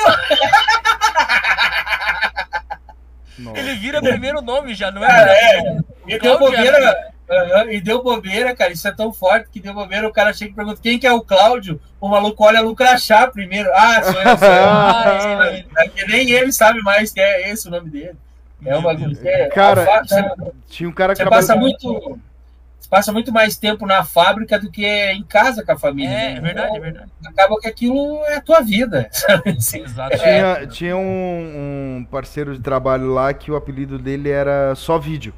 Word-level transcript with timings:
Ele 3.55 3.75
vira 3.77 4.01
primeiro 4.01 4.43
nome 4.43 4.75
já, 4.75 4.91
não 4.91 5.03
é? 5.05 5.09
Cara, 5.09 5.33
é, 5.33 5.79
e 6.07 6.19
deu 6.19 6.39
bobeira, 6.39 7.13
uh, 7.29 7.71
e 7.71 7.81
deu 7.81 8.03
bobeira, 8.03 8.55
cara. 8.55 8.73
Isso 8.73 8.87
é 8.87 8.93
tão 8.93 9.13
forte 9.13 9.49
que 9.51 9.61
deu 9.61 9.73
bobeira. 9.73 10.07
O 10.07 10.13
cara 10.13 10.33
chega 10.33 10.53
e 10.53 10.55
pergunta 10.55 10.81
quem 10.83 10.99
que 10.99 11.07
é 11.07 11.13
o 11.13 11.23
Cláudio. 11.23 11.81
O 12.01 12.09
maluco 12.09 12.45
olha 12.45 12.63
no 12.63 12.75
crachá 12.75 13.27
primeiro. 13.27 13.71
Ah, 13.73 14.03
sou 14.03 14.21
eu, 14.21 14.39
sou 14.39 14.49
eu. 14.49 14.65
ah, 14.69 15.47
é, 15.47 15.65
é. 15.97 16.07
Nem 16.07 16.31
ele 16.31 16.53
sabe 16.53 16.81
mais 16.83 17.13
que 17.13 17.21
é 17.21 17.51
esse 17.51 17.69
o 17.69 17.71
nome 17.71 17.91
dele. 17.91 18.17
É 18.65 18.77
uma 18.77 18.93
é, 18.93 19.49
Cara, 19.49 19.83
é, 19.83 20.51
tinha 20.69 20.87
um 20.89 20.93
cara 20.93 21.15
que 21.15 21.23
Você 21.23 21.31
passa 21.31 21.57
muito 21.57 22.19
passa 22.89 23.13
muito 23.13 23.33
mais 23.33 23.57
tempo 23.57 23.87
na 23.87 24.05
fábrica 24.05 24.59
do 24.59 24.71
que 24.71 24.85
em 24.87 25.23
casa 25.23 25.65
com 25.65 25.73
a 25.73 25.79
família. 25.79 26.11
É, 26.11 26.13
né? 26.13 26.37
é 26.37 26.41
verdade, 26.41 26.67
é 26.67 26.71
Então, 26.71 26.81
verdade. 26.81 27.11
Acaba 27.27 27.61
que 27.61 27.69
aquilo 27.69 28.23
é 28.27 28.37
a 28.37 28.41
tua 28.41 28.61
vida. 28.61 29.09
sabe? 29.13 29.51
Exato. 29.51 30.19
Tinha, 30.19 30.67
tinha 30.67 30.97
um, 30.97 31.99
um 31.99 32.05
parceiro 32.11 32.55
de 32.55 32.61
trabalho 32.61 33.13
lá 33.13 33.33
que 33.33 33.51
o 33.51 33.57
apelido 33.57 33.99
dele 33.99 34.31
era 34.31 34.75
Só 34.75 34.99
Vídeo. 34.99 35.33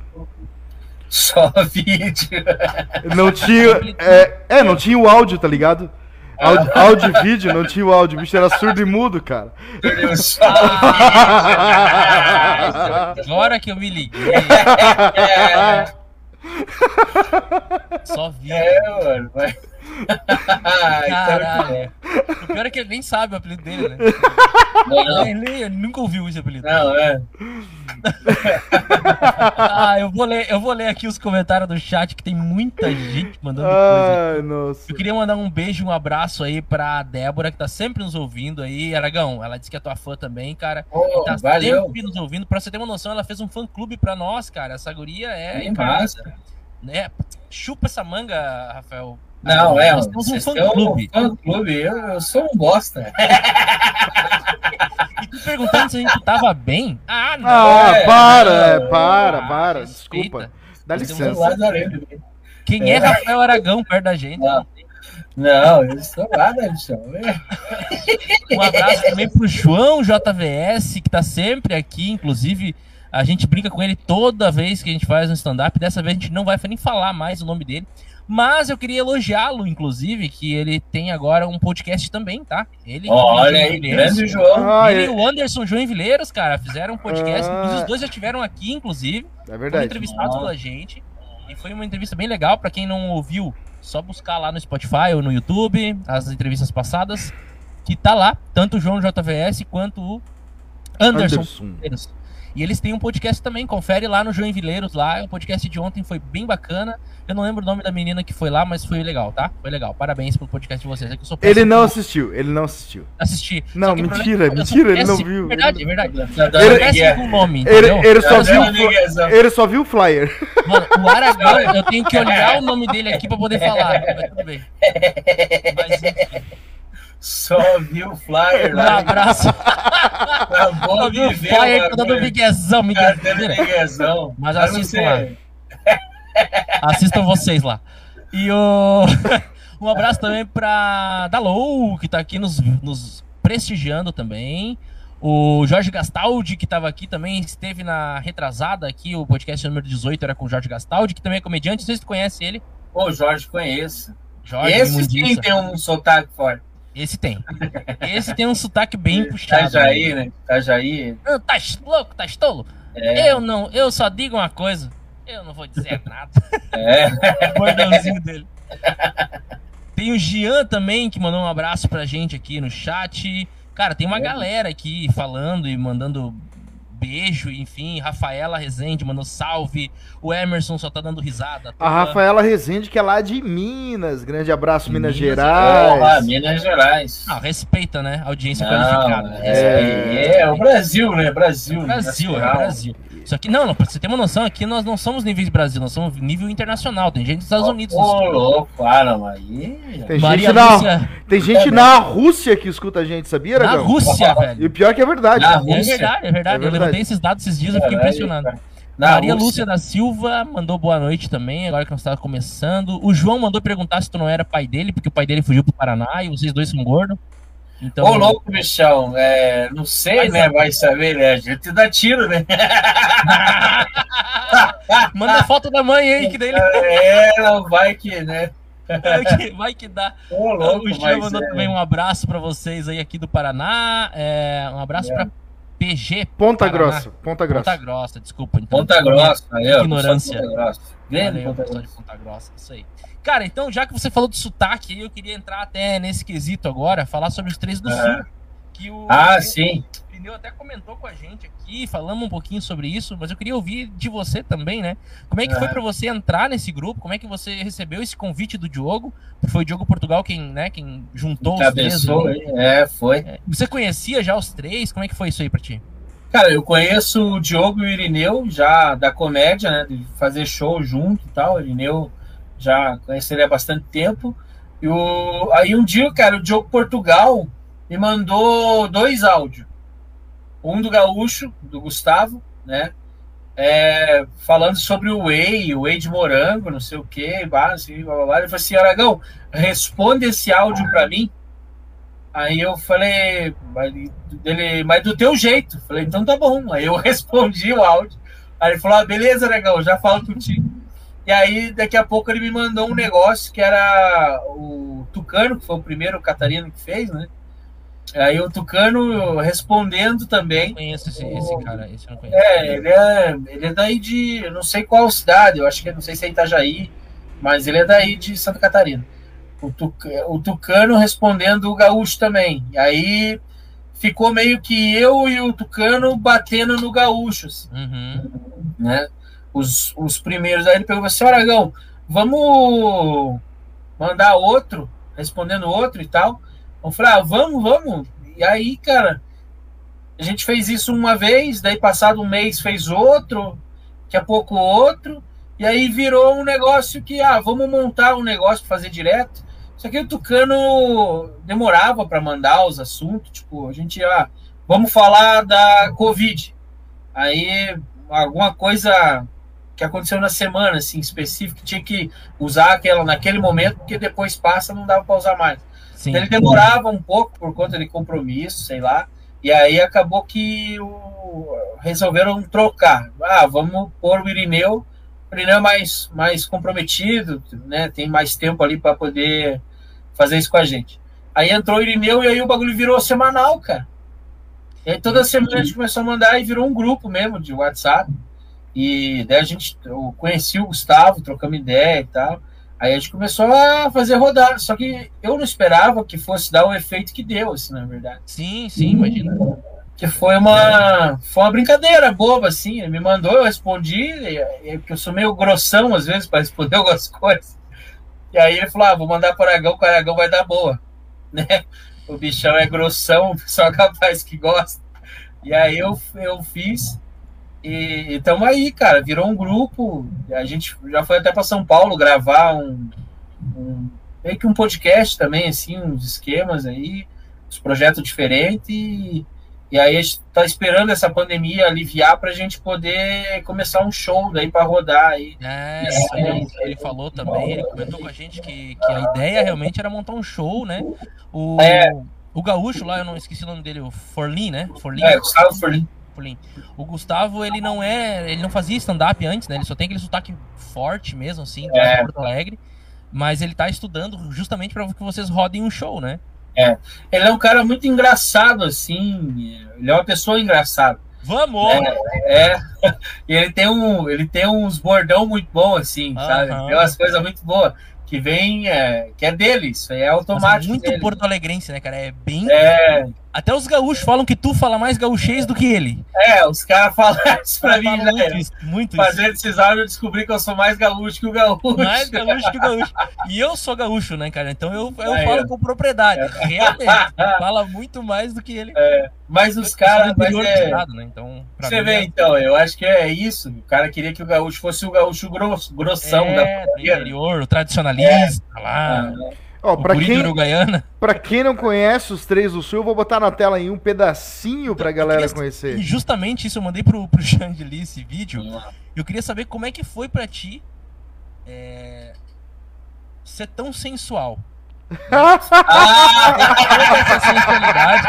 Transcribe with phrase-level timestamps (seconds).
[1.08, 2.28] Só vídeo.
[3.14, 3.80] Não tinha.
[3.98, 5.90] É, é, não tinha o áudio, tá ligado?
[6.38, 8.18] Áudio, áudio e vídeo, não tinha o áudio.
[8.18, 9.52] O bicho era surdo e mudo, cara.
[10.16, 10.42] Só
[13.22, 14.32] Agora que eu me liguei,
[15.14, 15.84] É,
[18.04, 18.52] só vi.
[18.52, 19.30] é, mano.
[19.34, 19.56] Mas...
[21.08, 21.92] Caralho.
[22.42, 23.96] O pior é que ele nem sabe o apelido dele, né?
[24.86, 26.66] Não, Ele, ele nunca ouviu esse apelido.
[26.66, 27.20] não, é.
[29.56, 32.90] Ah, eu vou ler, eu vou ler aqui os comentários do chat que tem muita
[32.90, 34.32] gente mandando coisa.
[34.36, 34.90] Ai, nossa.
[34.90, 38.62] Eu queria mandar um beijo um abraço aí pra Débora, que tá sempre nos ouvindo
[38.62, 38.94] aí.
[38.94, 40.84] Aragão, ela disse que é tua fã também, cara.
[40.90, 41.86] Pô, tá valeu.
[41.86, 42.46] sempre nos ouvindo.
[42.46, 44.74] Pra você ter uma noção, ela fez um fã clube pra nós, cara.
[44.74, 46.34] Essa guria é Que encarnada, massa.
[46.82, 47.08] né?
[47.50, 49.18] Chupa essa manga, Rafael.
[49.42, 49.92] Não, é.
[49.92, 51.10] Nós temos um vocês fã têm clube.
[51.12, 51.80] fã clube.
[51.80, 53.12] Eu, eu sou um bosta.
[55.22, 56.98] E tu perguntando se a gente tava bem?
[57.06, 57.48] Ah, não.
[57.48, 59.80] Ah, É, para, é, é, para, ah, para.
[59.80, 60.28] respeita.
[60.38, 60.50] Desculpa.
[60.86, 61.40] Dá um licença.
[61.40, 62.02] Lazareno.
[62.64, 64.38] Quem é Rafael Aragão perto da gente?
[64.38, 64.66] Não.
[65.36, 67.00] Não, eu sou nada, bichão.
[68.52, 72.74] Um abraço também pro João JVS, que tá sempre aqui, inclusive.
[73.10, 75.78] A gente brinca com ele toda vez que a gente faz um stand-up.
[75.78, 77.86] Dessa vez a gente não vai nem falar mais o nome dele.
[78.26, 82.66] Mas eu queria elogiá-lo, inclusive, que ele tem agora um podcast também, tá?
[82.86, 84.70] Ele Olha aí, grande João.
[84.70, 87.50] Ah, Ele e é, o Anderson João Vileiros, cara, fizeram um podcast.
[87.50, 87.76] Ah.
[87.80, 89.26] Os dois já estiveram aqui, inclusive.
[89.42, 89.86] é Foram verdade.
[89.86, 90.38] entrevistados Ah.
[90.38, 91.02] pela gente.
[91.48, 92.56] E foi uma entrevista bem legal.
[92.56, 97.32] Pra quem não ouviu, só buscar lá no Spotify ou no YouTube as entrevistas passadas.
[97.84, 100.22] Que tá lá, tanto o João JVS quanto o
[100.98, 101.40] Anderson.
[101.84, 102.10] Anderson.
[102.54, 105.22] E eles têm um podcast também, confere lá no João Vileiros lá.
[105.24, 106.98] O podcast de ontem foi bem bacana.
[107.26, 109.50] Eu não lembro o nome da menina que foi lá, mas foi legal, tá?
[109.62, 109.94] Foi legal.
[109.94, 111.10] Parabéns pelo podcast de vocês.
[111.10, 113.06] É que eu sou Ele não assistiu, ele não assistiu.
[113.18, 113.64] assistir.
[113.74, 115.48] Não, mentira, problema é mentira, ele não viu.
[115.48, 116.12] Verdade, é verdade.
[116.34, 119.30] Sou Ele- péssimo com o nome, Ele, ele, só Tá viu, miguezão.
[119.30, 120.30] ele só viu o flyer.
[120.66, 124.02] Mano, o Aragão, eu tenho que olhar o nome dele aqui pra poder falar.
[124.14, 124.62] Mas tudo bem.
[125.76, 126.42] Mas enfim,
[127.22, 128.98] Só viu o flyer um lá.
[128.98, 129.48] abraço.
[130.52, 133.64] Tá bom Só viu o flyer, miguezão, Tá dando miguezão.
[133.64, 134.34] miguezão.
[134.38, 135.26] Mas assistam lá.
[136.82, 137.80] Assistam vocês lá.
[138.32, 139.04] E o.
[139.80, 144.78] Um abraço também pra Dalou, que tá aqui nos, nos prestigiando também.
[145.20, 150.22] O Jorge Gastaldi, que tava aqui também, esteve na retrasada aqui, o podcast número 18
[150.22, 151.82] era com o Jorge Gastaldi, que também é comediante.
[151.82, 152.62] Não sei se tu conhece ele.
[152.92, 154.14] Pô, Jorge, conheço.
[154.44, 156.62] Jorge Esse sim tem um sotaque forte.
[156.94, 157.42] Esse tem.
[158.00, 159.62] Esse tem um sotaque bem puxado.
[159.68, 160.32] Itajaí, né?
[160.44, 161.16] Itajaí.
[161.24, 162.66] Ah, Tá louco, tá estolo?
[162.94, 164.90] É, Eu não, eu só digo uma coisa.
[165.26, 166.30] Eu não vou dizer nada.
[166.72, 167.08] é.
[167.56, 168.46] O bordãozinho dele.
[169.94, 173.48] Tem o Gian também, que mandou um abraço pra gente aqui no chat.
[173.74, 174.20] Cara, tem uma É.
[174.20, 176.34] galera aqui falando e mandando
[177.02, 177.98] beijo, enfim.
[177.98, 179.90] Rafaela Rezende mandou salve.
[180.20, 181.74] O Emerson só tá dando risada.
[181.78, 184.22] A Rafaela Rezende, que é lá de Minas.
[184.22, 185.98] Grande abraço, Minas, Minas Gerais.
[185.98, 187.24] Porra, Minas Gerais.
[187.28, 188.22] Ah, respeita, né?
[188.24, 189.28] Audiência Não, qualificada.
[189.30, 189.40] né?
[189.42, 191.32] é, é, o Brasil, né?
[191.32, 191.82] Brasil.
[191.82, 192.56] Brasil, é.
[192.56, 192.96] Brasil.
[193.24, 195.50] Só que, não, não, pra você ter uma noção, aqui nós não somos nível de
[195.50, 197.10] Brasil, nós somos nível internacional.
[197.12, 197.94] Tem gente dos Estados Unidos.
[197.96, 199.78] Ô, louco, ah, não, aí.
[200.06, 203.64] Tem Maria gente, na, Lúcia, tem gente na Rússia que escuta a gente, sabia, na
[203.70, 203.86] Aragão?
[203.86, 204.66] Rússia, E velho.
[204.66, 205.44] o pior é que é verdade.
[205.44, 205.96] Na É Rússia.
[205.98, 206.54] verdade, é verdade.
[206.54, 206.78] É Eu verdade.
[206.78, 208.44] levantei esses dados esses dias, eu fiquei Caralho, impressionado.
[208.44, 208.58] cara.
[208.98, 209.46] Na Maria Rússia.
[209.46, 213.00] Lúcia da Silva mandou boa noite também, agora que nós estávamos começando.
[213.02, 215.64] O João mandou perguntar se tu não era pai dele, porque o pai dele fugiu
[215.64, 217.16] pro Paraná e vocês dois são gordos.
[217.82, 219.12] Então, Ô, louco, bichão.
[219.16, 220.48] É, não sei, né?
[220.48, 221.32] Vai saber, né?
[221.32, 222.46] A gente dá tiro, né?
[225.12, 228.50] manda foto da mãe aí, que daí ele É, não vai que, né?
[229.56, 230.14] vai que dá.
[230.30, 231.48] Ô, louco, o mas mandou é.
[231.48, 234.10] também um abraço pra vocês aí aqui do Paraná.
[234.14, 235.14] É, um abraço É.
[235.14, 235.26] pra
[235.82, 236.78] PG Ponta Paraná.
[236.90, 237.64] Grossa, Ponta Grossa.
[237.72, 238.60] Ponta Grossa, desculpa.
[238.60, 239.80] Então, Ponta Grossa, aí, ó.
[239.80, 240.40] Ignorância.
[240.40, 240.80] Ponta Grossa.
[241.10, 241.88] Grande Valeu, Ponta de.
[241.88, 242.86] Ponta Grossa, isso aí.
[243.22, 246.68] Cara, então, já que você falou de sotaque, aí, eu queria entrar até nesse quesito
[246.68, 247.92] agora, falar sobre os três do É.
[247.96, 248.24] Sul.
[248.72, 249.84] Que o Ah, sim.
[250.24, 253.56] o até comentou com a gente aqui, falamos um pouquinho sobre isso, mas eu queria
[253.56, 254.96] ouvir de você também, né?
[255.28, 255.70] Como é que foi É.
[255.70, 257.00] pra você entrar nesse grupo?
[257.00, 259.12] Como é que você recebeu esse convite do Diogo?
[259.48, 261.74] Foi o Diogo Portugal quem, né, quem juntou os três.
[261.94, 262.40] Cabeçou, ali.
[262.56, 263.18] é, foi.
[263.18, 264.92] É, Você conhecia já os três?
[264.92, 265.82] Como é que foi isso aí pra ti?
[266.30, 269.86] Cara, eu conheço o Diogo e o Irineu já da comédia, né?
[269.88, 271.56] De fazer show junto e tal.
[271.56, 272.10] O Irineu
[272.58, 274.34] já conheci ele há bastante tempo.
[274.80, 275.50] E o...
[275.52, 277.46] aí um dia, cara, o Diogo Portugal
[277.92, 279.66] me mandou dois áudios.
[280.64, 282.92] Um do Gaúcho, do Gustavo, né?
[283.56, 288.14] é, falando sobre o whey, o whey de morango, não sei o que, assim, blá,
[288.14, 288.38] blá, blá.
[288.38, 289.20] Ele falou assim, Aragão,
[289.52, 291.30] responde esse áudio para mim.
[292.32, 293.54] Aí eu falei,
[294.42, 295.78] dele, mas do teu jeito.
[295.82, 296.72] Falei, então tá bom.
[296.72, 298.18] Aí eu respondi o áudio.
[298.58, 300.70] Aí ele falou, ah, beleza, Aragão, já falo contigo.
[301.26, 305.66] E aí, daqui a pouco, ele me mandou um negócio que era o Tucano, que
[305.66, 307.28] foi o primeiro Catarina que fez, né?
[308.14, 310.70] Aí o Tucano respondendo também.
[310.70, 312.38] Eu conheço esse, esse cara, esse eu não conheço.
[312.38, 314.48] É, ele é, ele é daí de.
[314.50, 316.90] Não sei qual cidade, eu acho que não sei se é Itajaí,
[317.40, 319.04] mas ele é daí de Santa Catarina.
[319.60, 322.64] O, Tuc, o Tucano respondendo o Gaúcho também.
[322.72, 323.40] E aí
[323.94, 327.46] ficou meio que eu e o Tucano batendo no Gaúcho.
[327.46, 328.30] Assim, uhum.
[328.78, 329.06] né?
[329.52, 330.66] os, os primeiros.
[330.66, 331.72] Aí ele pegou assim: Aragão,
[332.08, 333.40] vamos
[333.98, 336.40] mandar outro, respondendo outro e tal.
[336.82, 338.08] Eu falei: ah, vamos, vamos.
[338.36, 339.22] E aí, cara,
[340.18, 343.58] a gente fez isso uma vez, daí passado um mês fez outro,
[344.04, 345.22] daqui a pouco outro,
[345.58, 349.44] e aí virou um negócio que, ah, vamos montar um negócio para fazer direto.
[349.76, 354.28] Só que o Tucano demorava para mandar os assuntos, tipo, a gente ah,
[354.66, 356.54] vamos falar da Covid.
[357.14, 357.76] Aí
[358.08, 359.26] alguma coisa
[359.74, 364.36] que aconteceu na semana, assim, específico, que tinha que usar aquela naquele momento, porque depois
[364.36, 365.58] passa, não dava para usar mais.
[366.02, 366.16] Sim.
[366.16, 369.06] Ele demorava um pouco por conta de compromisso, sei lá,
[369.40, 373.08] e aí acabou que o, resolveram trocar.
[373.22, 374.84] Ah, vamos pôr o Irineu,
[375.30, 379.62] o Irineu é mais, mais comprometido, né, tem mais tempo ali para poder
[380.12, 381.00] fazer isso com a gente.
[381.32, 383.86] Aí entrou o Irineu e aí o bagulho virou semanal, cara.
[384.84, 387.52] E aí toda semana a gente começou a mandar e virou um grupo mesmo de
[387.52, 388.10] WhatsApp.
[388.74, 392.42] E daí a gente, eu conheci o Gustavo, trocamos ideia e tal.
[392.82, 394.58] Aí a gente começou a fazer rodar.
[394.58, 398.18] Só que eu não esperava que fosse dar o efeito que deu, assim, na verdade.
[398.26, 399.38] Sim, sim, imagina.
[399.96, 402.80] Que foi uma, foi uma brincadeira boba, assim.
[402.80, 404.12] Ele me mandou, eu respondi,
[404.78, 407.56] porque eu sou meio grossão às vezes para responder algumas coisas.
[408.32, 410.42] E aí ele falou: ah, vou mandar para o Aragão, que o Aragão vai dar
[410.44, 410.80] boa.
[411.32, 411.64] Né?
[412.06, 414.82] O bichão é grossão, o pessoal capaz que gosta.
[415.44, 417.00] E aí eu, eu fiz.
[417.62, 419.02] E estamos aí, cara.
[419.02, 420.06] Virou um grupo.
[420.32, 422.90] A gente já foi até para São Paulo gravar um,
[423.56, 423.88] um,
[424.24, 427.06] meio que um podcast também, assim, uns esquemas aí,
[427.48, 428.68] uns projetos diferentes.
[428.68, 429.24] E,
[429.70, 433.92] e aí a gente tá esperando essa pandemia aliviar para a gente poder começar um
[433.92, 435.36] show daí para rodar aí.
[435.40, 439.78] É, aí, ele falou também, ele comentou com a gente que, que a ideia realmente
[439.78, 440.84] era montar um show, né?
[441.32, 441.90] O, é.
[442.34, 444.68] o gaúcho lá, eu não esqueci o nome dele, o Forlin, né?
[444.80, 445.04] Forlin.
[445.04, 445.86] É, Gustavo Forlin.
[446.76, 448.30] O Gustavo, ele não é.
[448.30, 449.56] Ele não fazia stand-up antes, né?
[449.56, 451.98] Ele só tem aquele sotaque forte mesmo, assim, de é.
[452.02, 452.58] Porto Alegre.
[453.10, 456.18] Mas ele tá estudando justamente para que vocês rodem um show, né?
[456.56, 456.76] É.
[457.10, 459.58] Ele é um cara muito engraçado, assim.
[459.76, 460.98] Ele é uma pessoa engraçada.
[461.22, 461.70] Vamos!
[462.24, 462.62] É, é.
[463.28, 466.48] E ele tem, um, ele tem uns bordão muito bom, assim, sabe?
[466.48, 467.72] Tem umas coisas muito boas
[468.12, 470.66] que vem, é, que é dele, isso é automático.
[470.66, 471.00] É muito dele.
[471.00, 471.96] porto alegrense, né, cara?
[471.96, 472.46] É bem.
[472.50, 473.06] É.
[473.32, 476.04] Até os gaúchos falam que tu fala mais gaúchês do que ele.
[476.14, 478.12] É, os caras falam isso pra mim, né?
[478.12, 481.32] Muito isso, muito Fazendo esses áudios eu descobri que eu sou mais gaúcho que o
[481.32, 481.76] gaúcho.
[481.78, 482.92] Mais gaúcho que o gaúcho.
[483.28, 484.50] E eu sou gaúcho, né, cara?
[484.50, 486.20] Então eu, eu é, falo com propriedade.
[486.20, 486.44] É.
[486.46, 486.84] Realmente.
[487.38, 488.72] fala muito mais do que ele.
[488.76, 489.10] É.
[489.26, 490.14] Mas os caras.
[490.18, 490.70] É...
[490.92, 491.04] Né?
[491.04, 493.48] Então, Você vê, é então, eu acho que é isso.
[493.48, 497.46] O cara queria que o gaúcho fosse o gaúcho grosso, grossão é, da interior, o
[497.46, 498.60] tradicionalista, é.
[498.60, 499.12] lá.
[499.62, 500.22] Ó, pra quem,
[500.98, 503.78] pra quem não conhece os três do Sul, eu vou botar na tela aí um
[503.78, 505.78] pedacinho pra galera conhecer.
[505.78, 508.42] E justamente isso eu mandei pro, pro Xangeli esse vídeo.
[508.96, 510.62] Eu queria saber como é que foi pra ti
[511.46, 512.12] é,
[513.24, 514.38] ser tão sensual.
[515.10, 515.38] Ah,
[516.98, 518.08] essa sensualidade.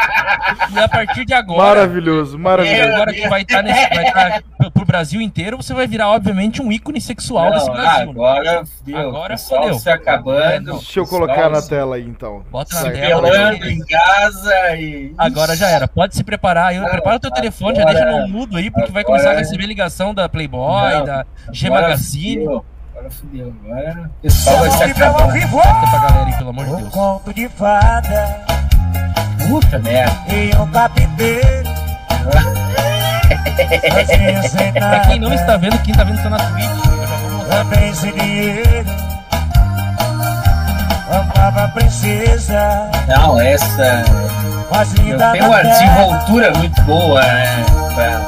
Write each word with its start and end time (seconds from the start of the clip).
E 0.73 0.79
a 0.79 0.89
partir 0.89 1.25
de 1.25 1.33
agora. 1.33 1.63
Maravilhoso, 1.63 2.37
maravilhoso. 2.37 2.93
Agora 2.93 3.13
que 3.13 3.27
vai 3.27 3.41
estar 3.41 3.63
tá 3.63 3.73
vai 3.73 4.07
estar 4.07 4.41
tá 4.41 4.71
pro 4.71 4.85
Brasil 4.85 5.21
inteiro, 5.21 5.57
você 5.57 5.73
vai 5.73 5.87
virar, 5.87 6.09
obviamente, 6.09 6.61
um 6.61 6.71
ícone 6.71 6.99
sexual 6.99 7.45
Não, 7.45 7.53
desse 7.53 7.71
Brasil. 7.71 8.09
Agora, 8.09 8.61
né? 8.61 8.67
Deu, 8.83 8.97
agora 8.97 9.37
fodeu. 9.37 9.73
se 9.75 9.89
acabando. 9.89 10.73
Deixa 10.73 10.99
eu 10.99 11.07
colocar 11.07 11.49
na 11.49 11.61
tela 11.61 11.95
aí, 11.95 12.03
então. 12.03 12.43
Bota 12.51 12.75
na 12.75 12.91
tela. 12.91 13.55
em 13.55 13.79
casa 13.79 14.75
e. 14.75 15.13
Agora 15.17 15.55
já 15.55 15.69
era. 15.69 15.87
Pode 15.87 16.15
se 16.15 16.23
preparar. 16.23 16.75
Eu, 16.75 16.83
prepara 16.89 17.17
o 17.17 17.19
teu 17.19 17.31
telefone, 17.31 17.77
já 17.77 17.85
deixa 17.85 18.05
no 18.05 18.27
mudo 18.27 18.57
aí, 18.57 18.69
porque 18.69 18.91
vai 18.91 19.03
começar 19.03 19.31
a 19.31 19.37
receber 19.37 19.65
ligação 19.65 20.13
da 20.13 20.27
Playboy, 20.27 20.93
Não, 20.93 21.05
da 21.05 21.25
G 21.51 21.69
Magazine. 21.69 22.61
Agora 23.03 23.11
fudeu. 23.11 23.53
Agora 23.65 24.09
o 24.17 24.21
pessoal 24.21 24.59
vai 24.59 24.71
se 24.71 24.83
acabar. 24.83 25.27
Bota 25.49 25.87
pra 25.89 25.99
galera 25.99 26.25
aí, 26.25 26.33
pelo 26.37 26.49
amor 26.51 26.65
de 26.65 26.75
Deus. 26.77 26.93
conto 26.93 27.33
de 27.33 27.49
fada. 27.49 28.45
Puta 29.45 29.79
merda. 29.79 30.15
E 30.33 30.55
um 30.55 30.71
capiteiro. 30.71 31.69
pra 34.79 34.99
quem 35.01 35.19
não 35.19 35.33
está 35.33 35.57
vendo, 35.57 35.77
quem 35.79 35.91
está 35.91 36.05
vendo 36.05 36.15
está 36.15 36.29
na 36.29 36.37
Twitch. 36.37 36.69
Também 37.49 37.93
sem 37.93 38.13
dinheiro. 38.13 38.89
Amava 41.11 41.63
a 41.65 41.67
princesa. 41.69 42.89
Não, 43.07 43.41
essa. 43.41 44.05
Eu 45.05 45.17
tenho 45.33 45.45
uma 45.45 45.61
desenvoltura 45.61 46.51
muito 46.51 46.81
boa, 46.83 47.21
né? 47.21 47.65
Pra, 47.93 48.19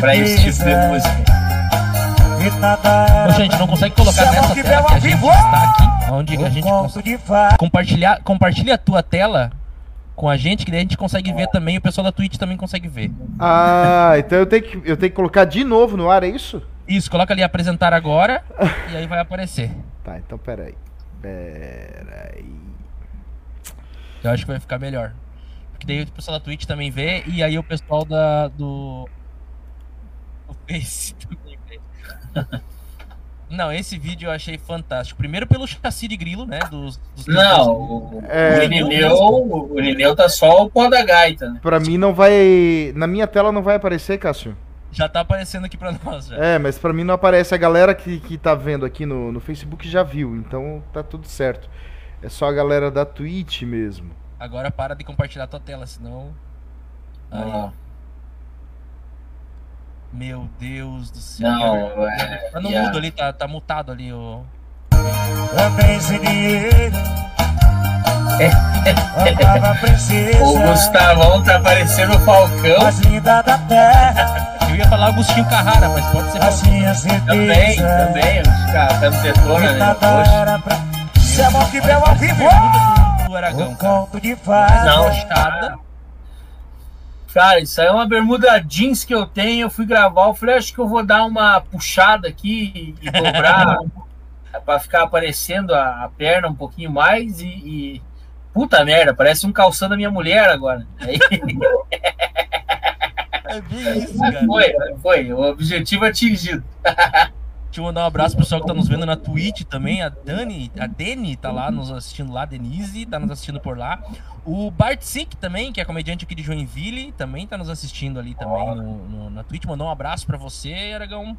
pra 0.00 0.16
esse 0.16 0.42
tipo 0.42 0.64
de 0.64 0.76
música. 0.88 1.41
Ô, 2.42 3.32
gente, 3.32 3.56
não 3.56 3.68
consegue 3.68 3.94
colocar 3.94 4.24
nessa 4.32 4.54
tela 4.54 4.86
que 4.86 4.94
a 4.94 4.98
gente 4.98 5.14
está 5.14 5.64
aqui, 5.64 6.12
onde 6.12 6.44
a 6.44 6.50
gente 6.50 6.68
consegue 6.68 7.18
compartilhar, 7.56 8.20
compartilha 8.22 8.74
a 8.74 8.78
tua 8.78 9.02
tela 9.02 9.52
com 10.16 10.28
a 10.28 10.36
gente, 10.36 10.64
que 10.64 10.70
daí 10.70 10.80
a 10.80 10.82
gente 10.82 10.96
consegue 10.96 11.32
ver 11.32 11.46
também, 11.48 11.78
o 11.78 11.80
pessoal 11.80 12.04
da 12.04 12.10
Twitch 12.12 12.36
também 12.36 12.56
consegue 12.56 12.88
ver. 12.88 13.12
Ah, 13.38 14.14
então 14.18 14.38
eu 14.38 14.46
tenho 14.46 14.62
que, 14.62 14.76
eu 14.78 14.96
tenho 14.96 15.10
que 15.10 15.16
colocar 15.16 15.44
de 15.44 15.62
novo 15.62 15.96
no 15.96 16.10
ar, 16.10 16.24
é 16.24 16.28
isso? 16.28 16.60
Isso, 16.86 17.10
coloca 17.10 17.32
ali 17.32 17.44
apresentar 17.44 17.92
agora 17.92 18.42
e 18.92 18.96
aí 18.96 19.06
vai 19.06 19.20
aparecer. 19.20 19.70
Tá, 20.02 20.18
então 20.18 20.36
peraí. 20.36 20.74
Peraí. 21.20 22.60
Eu 24.24 24.30
acho 24.32 24.44
que 24.44 24.50
vai 24.50 24.60
ficar 24.60 24.78
melhor. 24.78 25.12
Porque 25.72 25.86
daí 25.86 26.02
o 26.02 26.10
pessoal 26.10 26.38
da 26.38 26.44
Twitch 26.44 26.64
também 26.64 26.90
vê 26.90 27.22
e 27.26 27.42
aí 27.42 27.56
o 27.56 27.62
pessoal 27.62 28.04
da, 28.04 28.48
do. 28.48 29.08
do 30.48 30.56
Face 30.68 31.14
também. 31.22 31.51
Não, 33.52 33.70
esse 33.70 33.98
vídeo 33.98 34.28
eu 34.28 34.30
achei 34.32 34.56
fantástico. 34.56 35.18
Primeiro 35.18 35.46
pelo 35.46 35.66
chassi 35.66 36.08
de 36.08 36.16
grilo, 36.16 36.46
né? 36.46 36.60
Dos, 36.70 36.96
dos 37.14 37.26
Não, 37.26 37.70
o, 37.70 38.24
É. 38.26 38.66
o 38.66 39.78
Irineu 39.78 40.16
tá 40.16 40.26
só 40.26 40.62
o 40.64 40.70
pó 40.70 40.88
da 40.88 41.04
gaita, 41.04 41.50
né? 41.50 41.60
Pra 41.60 41.78
mim 41.78 41.98
não 41.98 42.14
vai. 42.14 42.92
Na 42.96 43.06
minha 43.06 43.26
tela 43.26 43.52
não 43.52 43.62
vai 43.62 43.76
aparecer, 43.76 44.18
Cássio. 44.18 44.56
Já 44.90 45.06
tá 45.06 45.20
aparecendo 45.20 45.66
aqui 45.66 45.76
pra 45.76 45.92
nós 46.04 46.28
já. 46.28 46.36
É, 46.36 46.58
mas 46.58 46.78
pra 46.78 46.94
mim 46.94 47.04
não 47.04 47.14
aparece. 47.14 47.54
A 47.54 47.58
galera 47.58 47.94
que, 47.94 48.20
que 48.20 48.38
tá 48.38 48.54
vendo 48.54 48.86
aqui 48.86 49.04
no, 49.04 49.30
no 49.30 49.40
Facebook 49.40 49.86
já 49.86 50.02
viu, 50.02 50.34
então 50.34 50.82
tá 50.90 51.02
tudo 51.02 51.26
certo. 51.26 51.68
É 52.22 52.30
só 52.30 52.46
a 52.46 52.52
galera 52.52 52.90
da 52.90 53.04
Twitch 53.04 53.62
mesmo. 53.62 54.12
Agora 54.40 54.70
para 54.70 54.94
de 54.94 55.04
compartilhar 55.04 55.46
tua 55.46 55.60
tela, 55.60 55.86
senão. 55.86 56.32
Aí, 57.30 57.42
ó. 57.44 57.70
Meu 60.12 60.48
Deus 60.60 61.10
do 61.10 61.18
céu. 61.18 61.50
não, 61.50 62.08
é, 62.08 62.50
Tá 62.52 62.60
no 62.60 62.68
yeah. 62.68 62.86
mudo 62.86 62.98
ali, 62.98 63.10
tá, 63.10 63.32
tá 63.32 63.48
mutado 63.48 63.90
ali 63.92 64.12
o. 64.12 64.42
O 70.42 70.58
Gustavão 70.58 71.42
tá 71.42 71.60
parecendo 71.60 72.16
o 72.16 72.20
Falcão. 72.20 73.22
Da 73.22 73.42
terra. 73.58 74.56
Eu 74.68 74.76
ia 74.76 74.88
falar 74.88 75.06
Agostinho 75.08 75.44
Carrara, 75.48 75.88
mas 75.90 76.04
pode 76.06 76.32
ser 76.32 76.42
As 76.42 76.62
minhas. 76.62 77.02
Também, 77.02 77.76
também, 77.76 78.40
os 78.40 79.00
camisetona, 79.00 79.72
né? 79.72 79.78
Nada 79.78 79.94
Poxa. 79.94 80.32
era 80.32 80.58
pra. 80.58 80.76
Se 81.20 81.42
é 81.42 81.50
bom 81.50 81.64
que 81.66 81.80
bel 81.80 82.02
ao 82.04 82.14
vivo. 82.16 82.44
do 83.26 83.36
Aragão, 83.36 83.74
cara. 83.74 83.94
conto 83.94 84.20
de 84.20 84.34
fada. 84.36 84.84
Não, 84.84 85.04
Brochada. 85.04 85.78
Cara, 87.32 87.60
isso 87.60 87.80
aí 87.80 87.86
é 87.86 87.90
uma 87.90 88.06
bermuda 88.06 88.58
jeans 88.58 89.04
que 89.04 89.14
eu 89.14 89.26
tenho. 89.26 89.66
Eu 89.66 89.70
fui 89.70 89.86
gravar, 89.86 90.26
eu 90.26 90.34
falei, 90.34 90.56
acho 90.56 90.72
que 90.72 90.78
eu 90.78 90.86
vou 90.88 91.02
dar 91.04 91.24
uma 91.24 91.60
puxada 91.60 92.28
aqui 92.28 92.94
e 93.00 93.10
dobrar 93.10 93.78
pra 94.66 94.78
ficar 94.78 95.02
aparecendo 95.04 95.74
a, 95.74 96.04
a 96.04 96.08
perna 96.10 96.48
um 96.48 96.54
pouquinho 96.54 96.90
mais 96.90 97.40
e, 97.40 97.46
e- 97.46 98.02
Puta 98.52 98.84
merda, 98.84 99.14
parece 99.14 99.46
um 99.46 99.52
calção 99.52 99.88
da 99.88 99.96
minha 99.96 100.10
mulher 100.10 100.50
agora. 100.50 100.86
Aí 101.00 101.18
É 103.46 103.60
bem 103.62 103.98
isso, 103.98 104.18
cara. 104.18 104.44
foi, 104.46 104.74
foi, 105.00 105.32
o 105.32 105.40
objetivo 105.40 106.04
atingido. 106.04 106.62
Deixa 107.72 107.80
eu 107.80 107.84
mandar 107.84 108.02
um 108.02 108.06
abraço 108.06 108.36
pro 108.36 108.44
pessoal 108.44 108.60
que 108.60 108.66
tá 108.66 108.74
nos 108.74 108.86
vendo 108.86 109.06
na 109.06 109.16
Twitch 109.16 109.62
também. 109.62 110.02
A 110.02 110.10
Dani, 110.10 110.70
a 110.78 110.86
Deni 110.86 111.36
tá 111.36 111.50
lá 111.50 111.70
nos 111.70 111.90
assistindo 111.90 112.30
lá, 112.30 112.42
a 112.42 112.44
Denise 112.44 113.06
tá 113.06 113.18
nos 113.18 113.30
assistindo 113.30 113.58
por 113.60 113.78
lá. 113.78 113.98
O 114.44 114.70
Bart 114.70 115.00
Sick 115.00 115.34
também, 115.38 115.72
que 115.72 115.80
é 115.80 115.84
comediante 115.86 116.26
aqui 116.26 116.34
de 116.34 116.42
Joinville, 116.42 117.12
também 117.12 117.46
tá 117.46 117.56
nos 117.56 117.70
assistindo 117.70 118.20
ali 118.20 118.34
também 118.34 118.74
no, 118.74 119.08
no- 119.08 119.30
na 119.30 119.42
Twitch. 119.42 119.64
Mandou 119.64 119.86
um 119.86 119.90
abraço 119.90 120.26
pra 120.26 120.36
você, 120.36 120.92
Aragão. 120.94 121.34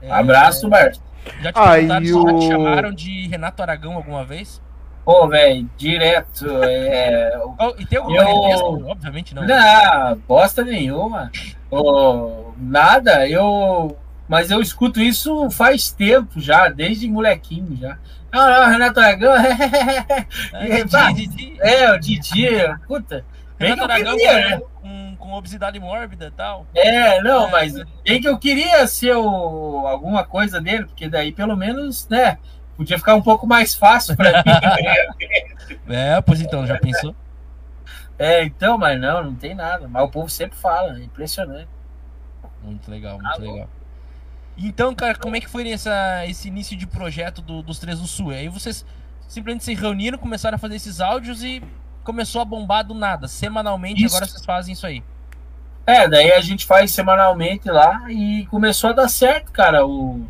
É, 0.00 0.10
Abraço, 0.10 0.68
Bart. 0.68 0.98
Já 1.40 1.52
te 1.52 1.58
Ah, 1.60 1.80
já 1.80 2.00
te 2.00 2.46
chamaram 2.48 2.92
de 2.92 3.28
Renato 3.28 3.62
Aragão 3.62 3.94
alguma 3.94 4.24
vez? 4.24 4.60
Pô, 5.04 5.28
velho, 5.28 5.70
direto. 5.76 6.44
É, 6.64 7.40
Oh, 7.60 7.72
e 7.78 7.86
tem 7.86 7.98
algum 8.00 8.16
Eu-? 8.16 8.88
Obviamente 8.88 9.32
não. 9.32 9.46
Não, 9.46 10.16
bosta 10.26 10.64
nenhuma. 10.64 11.30
Ô, 11.70 12.52
nada, 12.58 13.28
eu. 13.28 13.96
Mas 14.32 14.50
eu 14.50 14.62
escuto 14.62 14.98
isso 14.98 15.50
faz 15.50 15.90
tempo 15.92 16.40
já, 16.40 16.66
desde 16.70 17.06
molequinho 17.06 17.76
já. 17.76 17.98
Não, 18.32 18.50
não, 18.50 18.70
Renato 18.70 18.98
Aragão. 18.98 19.34
É, 20.54 21.12
Didi. 21.12 21.56
é, 21.60 21.92
o 21.92 22.00
Didi, 22.00 22.48
puta. 22.86 23.26
Renato 23.58 23.82
eu 23.82 23.84
Aragão 23.84 24.16
queria, 24.16 24.48
né? 24.48 24.62
com, 24.80 25.16
com 25.18 25.32
obesidade 25.34 25.78
mórbida 25.78 26.28
e 26.28 26.30
tal. 26.30 26.66
É, 26.74 27.22
não, 27.22 27.50
mas 27.50 27.74
bem 28.02 28.22
que 28.22 28.26
eu 28.26 28.38
queria 28.38 28.86
ser 28.86 29.14
o, 29.14 29.86
alguma 29.86 30.24
coisa 30.24 30.62
dele, 30.62 30.86
porque 30.86 31.10
daí 31.10 31.30
pelo 31.30 31.54
menos, 31.54 32.08
né, 32.08 32.38
podia 32.74 32.96
ficar 32.96 33.14
um 33.14 33.22
pouco 33.22 33.46
mais 33.46 33.74
fácil 33.74 34.16
pra 34.16 34.30
mim. 34.30 35.32
É, 35.88 36.20
pois 36.22 36.40
então, 36.40 36.66
já 36.66 36.78
pensou? 36.78 37.14
É, 38.18 38.44
então, 38.44 38.78
mas 38.78 38.98
não, 38.98 39.24
não 39.24 39.34
tem 39.34 39.54
nada. 39.54 39.86
Mas 39.88 40.04
o 40.04 40.08
povo 40.08 40.30
sempre 40.30 40.56
fala, 40.56 40.98
é 40.98 41.02
impressionante. 41.02 41.68
Muito 42.62 42.90
legal, 42.90 43.18
muito 43.20 43.40
legal. 43.40 43.68
Então, 44.56 44.94
cara, 44.94 45.14
como 45.14 45.34
é 45.36 45.40
que 45.40 45.48
foi 45.48 45.68
essa, 45.70 46.26
esse 46.26 46.48
início 46.48 46.76
de 46.76 46.86
projeto 46.86 47.40
do- 47.40 47.62
dos 47.62 47.78
Três 47.78 47.98
do 48.00 48.06
Sul? 48.06 48.30
Aí 48.30 48.48
vocês 48.48 48.84
simplesmente 49.26 49.64
se 49.64 49.74
reuniram, 49.74 50.18
começaram 50.18 50.56
a 50.56 50.58
fazer 50.58 50.76
esses 50.76 51.00
áudios 51.00 51.42
e 51.42 51.62
começou 52.04 52.42
a 52.42 52.44
bombar 52.44 52.84
do 52.84 52.94
nada. 52.94 53.26
Semanalmente, 53.28 54.04
Isso. 54.04 54.14
agora 54.14 54.30
vocês 54.30 54.44
fazem 54.44 54.72
isso 54.72 54.86
aí. 54.86 55.02
É, 55.86 56.06
daí 56.06 56.30
a 56.32 56.40
gente 56.40 56.64
faz 56.66 56.92
semanalmente 56.92 57.68
lá 57.68 58.04
e 58.10 58.46
começou 58.46 58.90
a 58.90 58.92
dar 58.92 59.08
certo, 59.08 59.50
cara, 59.50 59.84
o, 59.86 60.24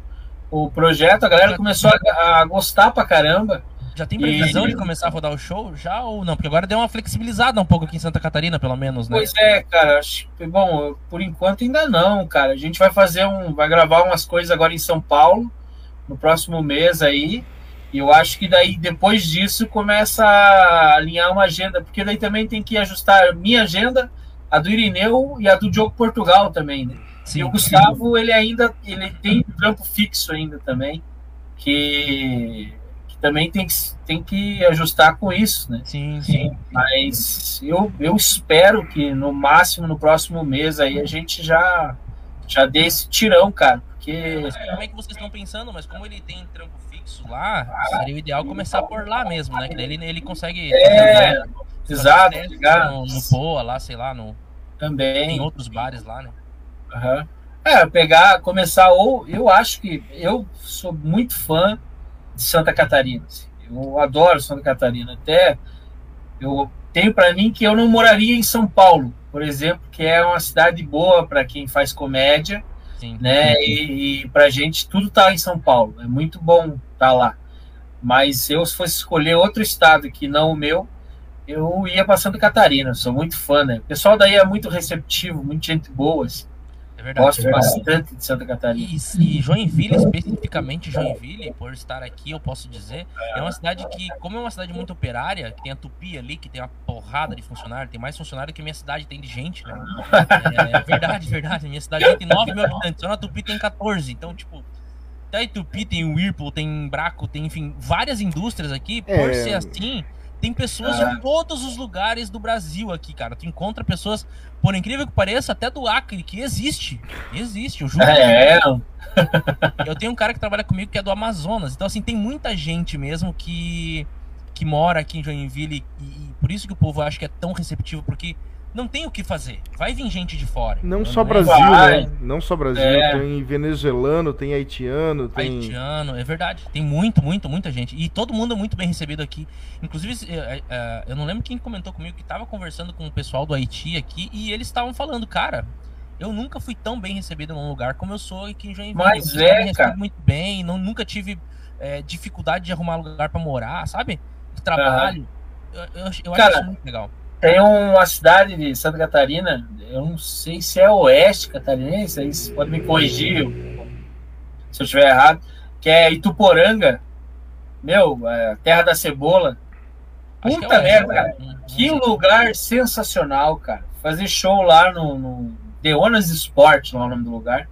o 0.51 0.71
projeto. 0.71 1.25
A 1.25 1.29
galera 1.29 1.57
começou 1.57 1.91
a, 1.91 2.41
a 2.41 2.45
gostar 2.45 2.91
pra 2.91 3.05
caramba. 3.05 3.63
Já 3.95 4.07
tem 4.07 4.19
E- 4.19 4.23
previsão 4.23 4.67
de 4.67 4.75
começar 4.75 5.09
a 5.09 5.11
rodar 5.11 5.33
o 5.33 5.39
show? 5.39 5.75
Já 5.77 6.03
ou 6.03 6.25
não? 6.25 6.35
Porque 6.35 6.47
agora 6.49 6.67
deu 6.67 6.79
uma 6.79 6.89
flexibilizada 6.89 7.61
um 7.61 7.65
pouco 7.65 7.85
aqui 7.85 7.97
em 7.97 8.01
Santa 8.01 8.19
Catarina, 8.19 8.59
pelo 8.59 8.77
menos, 8.77 9.09
né? 9.09 9.19
Pois 9.19 9.33
é, 9.37 9.63
cara, 9.63 9.99
acho 9.99 10.29
bom, 10.49 10.95
por 11.11 11.21
enquanto 11.21 11.63
ainda 11.63 11.89
não, 11.89 12.27
cara. 12.27 12.53
A 12.53 12.57
gente 12.57 12.79
vai 12.79 12.91
fazer 12.93 13.27
um, 13.27 13.53
vai 13.55 13.69
gravar 13.69 14.03
umas 14.03 14.25
coisas 14.25 14.51
agora 14.51 14.73
em 14.73 14.79
São 14.79 15.01
Paulo, 15.01 15.51
no 16.09 16.17
próximo 16.17 16.63
mês 16.63 17.03
aí. 17.03 17.45
E 17.93 17.99
eu 17.99 18.11
acho 18.11 18.39
que 18.39 18.49
daí, 18.49 18.79
depois 18.79 19.23
disso, 19.25 19.67
começa 19.67 20.25
a 20.25 20.95
alinhar 20.95 21.31
uma 21.31 21.45
agenda, 21.45 21.83
porque 21.83 22.03
daí 22.03 22.17
também 22.17 22.49
tem 22.49 22.63
que 22.63 22.79
ajustar 22.79 23.29
a 23.29 23.35
minha 23.35 23.65
agenda, 23.65 24.11
a 24.51 24.59
do 24.59 24.71
Irineu 24.71 25.37
e 25.39 25.47
a 25.47 25.57
do 25.57 25.71
Diogo 25.71 25.91
Portugal 25.95 26.51
também, 26.51 26.87
né? 26.87 26.95
E 27.37 27.45
o 27.45 27.51
Gustavo, 27.51 28.17
ele 28.17 28.33
ainda 28.33 28.75
ele 28.85 29.11
tem 29.23 29.45
um 29.47 29.53
trampo 29.57 29.85
fixo 29.85 30.33
ainda 30.33 30.59
também, 30.59 31.03
que 31.57 32.73
também 33.23 33.49
tem 33.49 33.65
que, 33.65 33.75
tem 34.05 34.23
que 34.23 34.67
ajustar 34.67 35.17
com 35.17 35.33
isso, 35.33 35.71
né? 35.71 35.81
Sim, 35.85 36.21
sim. 36.21 36.57
Mas 36.73 37.61
eu, 37.63 37.91
eu 38.01 38.17
espero 38.17 38.85
que 38.89 39.15
no 39.15 39.33
máximo 39.33 39.87
no 39.87 39.97
próximo 39.97 40.45
mês 40.45 40.81
aí 40.81 40.99
a 40.99 41.07
gente 41.07 41.41
já, 41.41 41.97
já 42.49 42.67
dê 42.67 42.81
esse 42.81 43.09
tirão, 43.09 43.53
cara. 43.53 43.81
Porque 43.91 44.41
Mas 44.43 44.57
como 44.57 44.83
é 44.83 44.89
que 44.89 44.97
vocês 44.97 45.17
estão 45.17 45.31
pensando? 45.31 45.73
Mas 45.73 45.87
como 45.87 46.05
ele 46.05 46.21
tem 46.21 46.45
trampo 46.53 46.73
fixo 46.91 47.25
lá, 47.29 47.65
seria 47.91 48.17
o 48.17 48.19
ideal 48.19 48.45
começar 48.45 48.83
por 48.83 49.07
lá 49.07 49.25
mesmo, 49.25 49.57
né? 49.57 49.69
Que 49.69 49.77
daí 49.77 49.85
ele, 49.85 50.05
ele 50.05 50.21
consegue. 50.21 50.75
é, 50.75 51.45
fazer 51.87 51.93
exato, 51.93 52.37
ligar 52.49 52.91
no, 52.91 53.07
no 53.07 53.23
Poa 53.31 53.63
lá, 53.63 53.79
sei 53.79 53.95
lá, 53.95 54.13
no, 54.13 54.31
em 54.31 54.35
também. 54.79 55.41
outros 55.41 55.69
bares 55.69 56.03
lá, 56.03 56.23
né? 56.23 56.31
Aham. 56.93 57.29
É, 57.65 57.87
pegar, 57.87 58.41
começar, 58.41 58.91
ou 58.91 59.29
eu 59.29 59.49
acho 59.49 59.81
que 59.81 60.03
eu 60.11 60.45
sou 60.61 60.93
muito 60.93 61.39
fã 61.39 61.79
de 62.35 62.43
Santa 62.43 62.73
Catarina. 62.73 63.25
Eu 63.71 63.99
adoro 63.99 64.41
Santa 64.41 64.63
Catarina. 64.63 65.15
Até 65.15 65.59
eu 66.41 66.71
tenho 66.93 67.15
para 67.15 67.33
mim 67.33 67.51
que 67.51 67.65
eu 67.65 67.75
não 67.75 67.89
moraria 67.89 68.37
em 68.37 68.43
São 68.43 68.67
Paulo, 68.67 69.15
por 69.31 69.43
exemplo, 69.43 69.83
que 69.91 70.05
é 70.05 70.25
uma 70.25 70.41
cidade 70.41 70.83
boa 70.83 71.27
para 71.27 71.45
quem 71.45 71.67
faz 71.67 71.93
comédia, 71.93 72.63
Sim. 72.99 73.17
né? 73.21 73.55
E, 73.63 74.23
e 74.23 74.29
pra 74.29 74.51
gente 74.51 74.89
tudo 74.89 75.09
tá 75.09 75.33
em 75.33 75.39
São 75.39 75.59
Paulo. 75.59 75.95
É 76.01 76.07
muito 76.07 76.41
bom 76.41 76.77
estar 76.93 77.13
lá. 77.13 77.37
Mas 78.03 78.39
se 78.39 78.53
eu 78.53 78.67
fosse 78.67 78.97
escolher 78.97 79.37
outro 79.37 79.63
estado 79.63 80.11
que 80.11 80.27
não 80.27 80.51
o 80.51 80.57
meu, 80.57 80.89
eu 81.47 81.87
ia 81.87 82.05
para 82.05 82.17
Santa 82.17 82.39
Catarina. 82.39 82.95
Sou 82.95 83.13
muito 83.13 83.37
fã, 83.37 83.65
né? 83.65 83.79
O 83.79 83.83
pessoal 83.83 84.19
daí 84.19 84.35
é 84.35 84.45
muito 84.45 84.69
receptivo, 84.69 85.43
muita 85.43 85.67
gente 85.67 85.91
boa. 85.91 86.27
assim. 86.27 86.47
É 87.03 87.05
verdade. 87.05 87.27
Gosto 87.27 87.51
bastante 87.51 88.15
de 88.15 88.25
Santa 88.25 88.47
Catarina. 88.47 88.87
E, 88.89 88.97
e 89.37 89.43
Joinville, 89.43 89.97
especificamente 89.97 90.91
Joinville, 90.91 91.53
por 91.59 91.73
estar 91.73 92.01
aqui, 92.03 92.31
eu 92.31 92.39
posso 92.39 92.69
dizer, 92.69 93.07
é 93.35 93.43
uma 93.43 93.51
cidade 93.51 93.85
que, 93.89 94.09
como 94.21 94.37
é 94.37 94.41
uma 94.41 94.51
cidade 94.51 94.73
muito 94.73 94.93
operária, 94.93 95.51
que 95.51 95.63
tem 95.65 95.73
a 95.73 95.77
Tupi 95.77 96.17
ali, 96.17 96.37
que 96.37 96.49
tem 96.49 96.61
uma 96.61 96.69
porrada 96.87 97.35
de 97.35 97.43
funcionário, 97.43 97.91
tem 97.91 98.01
mais 98.01 98.17
funcionário 98.17 98.55
que 98.55 98.63
minha 98.63 98.75
cidade 98.75 99.05
tem 99.05 99.21
de 99.21 99.27
gente, 99.27 99.65
né? 99.67 99.75
É, 100.75 100.81
verdade, 100.81 101.29
verdade. 101.29 101.69
Minha 101.69 101.81
cidade 101.81 102.17
tem 102.17 102.27
9 102.27 102.55
mil 102.55 102.65
habitantes, 102.65 103.01
só 103.01 103.09
na 103.09 103.17
Tupi 103.17 103.43
tem 103.43 103.59
14. 103.59 104.13
Então, 104.13 104.33
tipo, 104.33 104.63
até 105.29 105.43
em 105.43 105.49
Tupi 105.49 105.85
tem 105.85 106.05
o 106.05 106.15
Whirlpool, 106.15 106.53
tem 106.53 106.89
Braco, 106.89 107.27
tem, 107.27 107.45
enfim, 107.47 107.75
várias 107.79 108.21
indústrias 108.21 108.71
aqui. 108.71 109.03
Por 109.03 109.13
É. 109.13 109.35
ser 109.35 109.55
assim, 109.55 110.05
tem 110.43 110.53
pessoas 110.53 111.01
Ah. 111.01 111.05
de 111.15 111.21
todos 111.21 111.65
os 111.65 111.77
lugares 111.77 112.29
do 112.29 112.39
Brasil 112.41 112.91
aqui, 112.93 113.15
cara. 113.15 113.37
Tu 113.37 113.47
encontra 113.47 113.85
pessoas, 113.85 114.27
por 114.61 114.75
incrível 114.75 115.07
que 115.07 115.13
pareça, 115.13 115.53
até 115.53 115.71
do 115.71 115.87
Acre, 115.87 116.21
que 116.25 116.41
existe. 116.41 117.01
Existe, 117.33 117.83
eu 117.83 117.89
juro. 117.89 118.05
É, 118.05 118.59
Eu 119.87 119.95
tenho 119.95 120.11
um 120.11 120.15
cara 120.17 120.35
que 120.35 120.41
trabalha 120.41 120.65
comigo 120.65 120.91
que 120.91 120.99
é 120.99 121.03
do 121.03 121.11
Amazonas. 121.13 121.75
Então, 121.75 121.87
assim, 121.87 122.03
tem 122.03 122.17
muita 122.17 122.57
gente 122.57 122.99
mesmo 122.99 123.33
que, 123.33 124.05
que 124.53 124.65
mora 124.65 124.99
aqui 125.01 125.21
em 125.21 125.23
Joinville 125.25 125.85
e, 126.01 126.05
e 126.05 126.35
por 126.41 126.51
isso 126.51 126.67
que 126.67 126.73
o 126.73 126.77
povo 126.77 127.01
acha 127.01 127.19
que 127.19 127.25
é 127.25 127.31
tão 127.41 127.53
receptivo, 127.53 128.03
porque 128.03 128.35
não 128.75 128.89
tem 128.89 129.07
o 129.07 129.11
que 129.11 129.23
fazer. 129.23 129.61
Vai 129.77 129.93
vir 129.95 130.09
gente 130.11 130.37
de 130.37 130.47
fora. 130.47 130.79
Não 130.83 131.03
é- 131.03 131.05
só 131.05 131.21
é 131.21 131.25
Brasil, 131.25 131.53
Vai. 131.71 132.01
né? 132.07 132.11
Não 132.21 132.41
só 132.41 132.57
Brasil, 132.57 132.83
É. 132.83 133.19
tem 133.19 133.43
venezuelano, 133.45 134.33
tem 134.33 134.55
haitiano, 134.55 135.29
tem. 135.29 135.59
Haitiano, 135.59 136.17
é 136.17 136.25
verdade. 136.25 136.65
Tem 136.73 136.83
muito, 136.83 137.23
muito, 137.23 137.49
muita 137.49 137.71
gente. 137.71 137.95
E 137.97 138.09
todo 138.09 138.33
mundo 138.33 138.55
é 138.55 138.57
muito 138.57 138.77
bem 138.77 138.87
recebido 138.89 139.23
aqui. 139.23 139.47
Inclusive, 139.83 140.15
eh, 140.33 140.63
eh, 140.69 141.05
eu 141.09 141.17
não 141.17 141.25
lembro 141.25 141.43
quem 141.43 141.59
comentou 141.59 141.93
comigo 141.93 142.17
que 142.17 142.25
tava 142.25 142.47
conversando 142.47 142.93
com 142.93 143.07
o 143.07 143.11
pessoal 143.11 143.45
do 143.45 143.55
Haiti 143.55 143.97
aqui 143.97 144.29
e 144.33 144.53
eles 144.53 144.67
estavam 144.69 144.95
falando, 144.95 145.27
cara. 145.27 145.67
Eu 146.21 146.33
nunca 146.33 146.61
fui 146.61 146.75
tão 146.75 147.01
bem 147.01 147.15
recebido 147.17 147.53
num 147.53 147.69
lugar 147.69 147.95
como 147.95 148.13
eu 148.13 148.19
sou 148.19 148.47
aqui 148.47 148.69
em 148.69 148.75
Joinville. 148.75 148.97
Mas 148.97 149.31
Vocês 149.33 149.43
é, 149.43 149.73
cara. 149.73 149.97
muito 149.97 150.15
bem, 150.25 150.63
não, 150.63 150.79
nunca 150.79 151.05
tive 151.05 151.37
eh, 151.81 152.01
dificuldade 152.03 152.65
de 152.67 152.73
arrumar 152.73 152.95
lugar 152.97 153.29
pra 153.29 153.41
morar, 153.41 153.89
sabe? 153.89 154.21
Trabalho. 154.63 155.27
Eu, 155.73 155.83
eu, 156.01 156.07
acho- 156.07 156.23
eu 156.25 156.33
Cara, 156.33 156.49
acho 156.51 156.57
isso 156.59 156.67
muito 156.67 156.85
legal. 156.85 157.11
Tem 157.43 157.61
uma 157.61 158.07
cidade 158.07 158.57
de 158.57 158.75
Santa 158.77 158.97
Catarina, 158.97 159.69
eu 159.91 160.01
não 160.07 160.17
sei 160.17 160.63
se 160.63 160.81
é 160.81 160.89
oeste 160.89 161.49
catarinense, 161.51 162.21
aí 162.21 162.33
vocês 162.33 162.49
podem 162.55 162.81
me 162.81 162.87
corrigir 162.87 163.45
se 164.71 164.81
eu 164.81 164.85
estiver 164.85 165.09
errado, 165.09 165.41
que 165.81 165.91
é 165.91 166.11
Ituporanga. 166.13 167.01
Meu, 167.83 168.21
é, 168.29 168.57
terra 168.63 168.83
da 168.83 168.95
cebola. 168.95 169.59
Acho 170.41 170.57
é 170.57 170.61
Puta 170.61 170.79
o- 170.79 170.83
merda, 170.85 171.13
cara. 171.15 171.37
Hum, 171.41 171.51
hum, 171.51 171.57
Que 171.67 171.91
lugar 171.91 172.55
sensacional, 172.55 173.57
cara. 173.57 173.85
Fazer 174.01 174.29
show 174.29 174.63
lá 174.63 174.93
no, 174.93 175.19
no 175.19 175.57
Deonas 175.83 176.31
Sport, 176.31 176.93
lá 176.93 177.03
é 177.03 177.05
o 177.07 177.09
nome 177.09 177.25
do 177.25 177.31
lugar. 177.31 177.69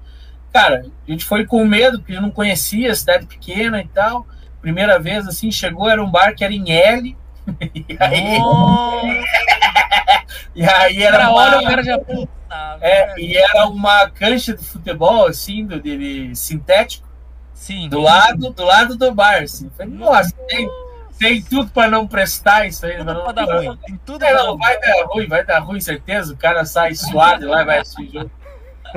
Cara, 0.53 0.85
a 1.07 1.11
gente 1.11 1.25
foi 1.25 1.47
com 1.47 1.64
medo, 1.64 2.01
porque 2.01 2.18
não 2.21 2.31
conhecia, 2.33 2.93
cidade 2.95 3.25
pequena 3.27 3.81
e 3.81 3.87
tal. 3.87 4.27
Primeira 4.61 4.99
vez, 4.99 5.29
assim, 5.29 5.51
chegou, 5.53 5.89
era 5.89 6.03
um 6.03 6.11
bar 6.11 6.35
que 6.35 6.45
era 6.45 6.53
em 6.53 6.71
L. 6.73 7.16
e, 7.74 7.97
aí, 7.99 8.38
e 10.55 10.64
aí 10.64 11.03
era 11.03 11.18
cara, 11.18 11.30
uma, 11.30 11.43
olha 11.43 11.59
o 11.61 11.64
cara 11.64 11.82
já. 11.82 11.99
É, 12.80 13.20
e 13.20 13.36
era 13.36 13.66
uma 13.66 14.09
cancha 14.11 14.55
de 14.55 14.64
futebol, 14.64 15.26
assim, 15.26 15.66
do, 15.66 15.80
de, 15.80 16.34
sintético, 16.34 17.09
Sim. 17.55 17.88
do 17.88 18.01
lado, 18.01 18.51
do 18.51 18.64
lado 18.64 18.97
do 18.97 19.14
bar, 19.14 19.43
assim. 19.43 19.70
Falei, 19.76 19.93
nossa, 19.93 20.34
tem, 20.49 20.68
tem 21.18 21.43
tudo 21.43 21.70
pra 21.70 21.88
não 21.88 22.07
prestar 22.07 22.66
isso 22.66 22.86
aí. 22.86 22.99
Tudo 22.99 23.14
não- 23.14 23.24
pra 23.24 23.32
dar 23.32 23.45
ruim. 23.45 23.76
Tem 23.86 24.01
tudo 24.05 24.24
É, 24.24 24.32
pra 24.32 24.43
não, 24.43 24.57
vai 24.59 24.80
dar 24.80 25.07
ruim, 25.07 25.28
vai 25.28 25.45
dar 25.45 25.59
ruim, 25.61 25.80
certeza. 25.80 26.32
O 26.32 26.36
cara 26.36 26.64
sai 26.64 26.95
suado 26.95 27.47
lá 27.49 27.62
e 27.62 27.64
vai 27.64 27.78
assistir 27.78 28.11
jogo. 28.12 28.30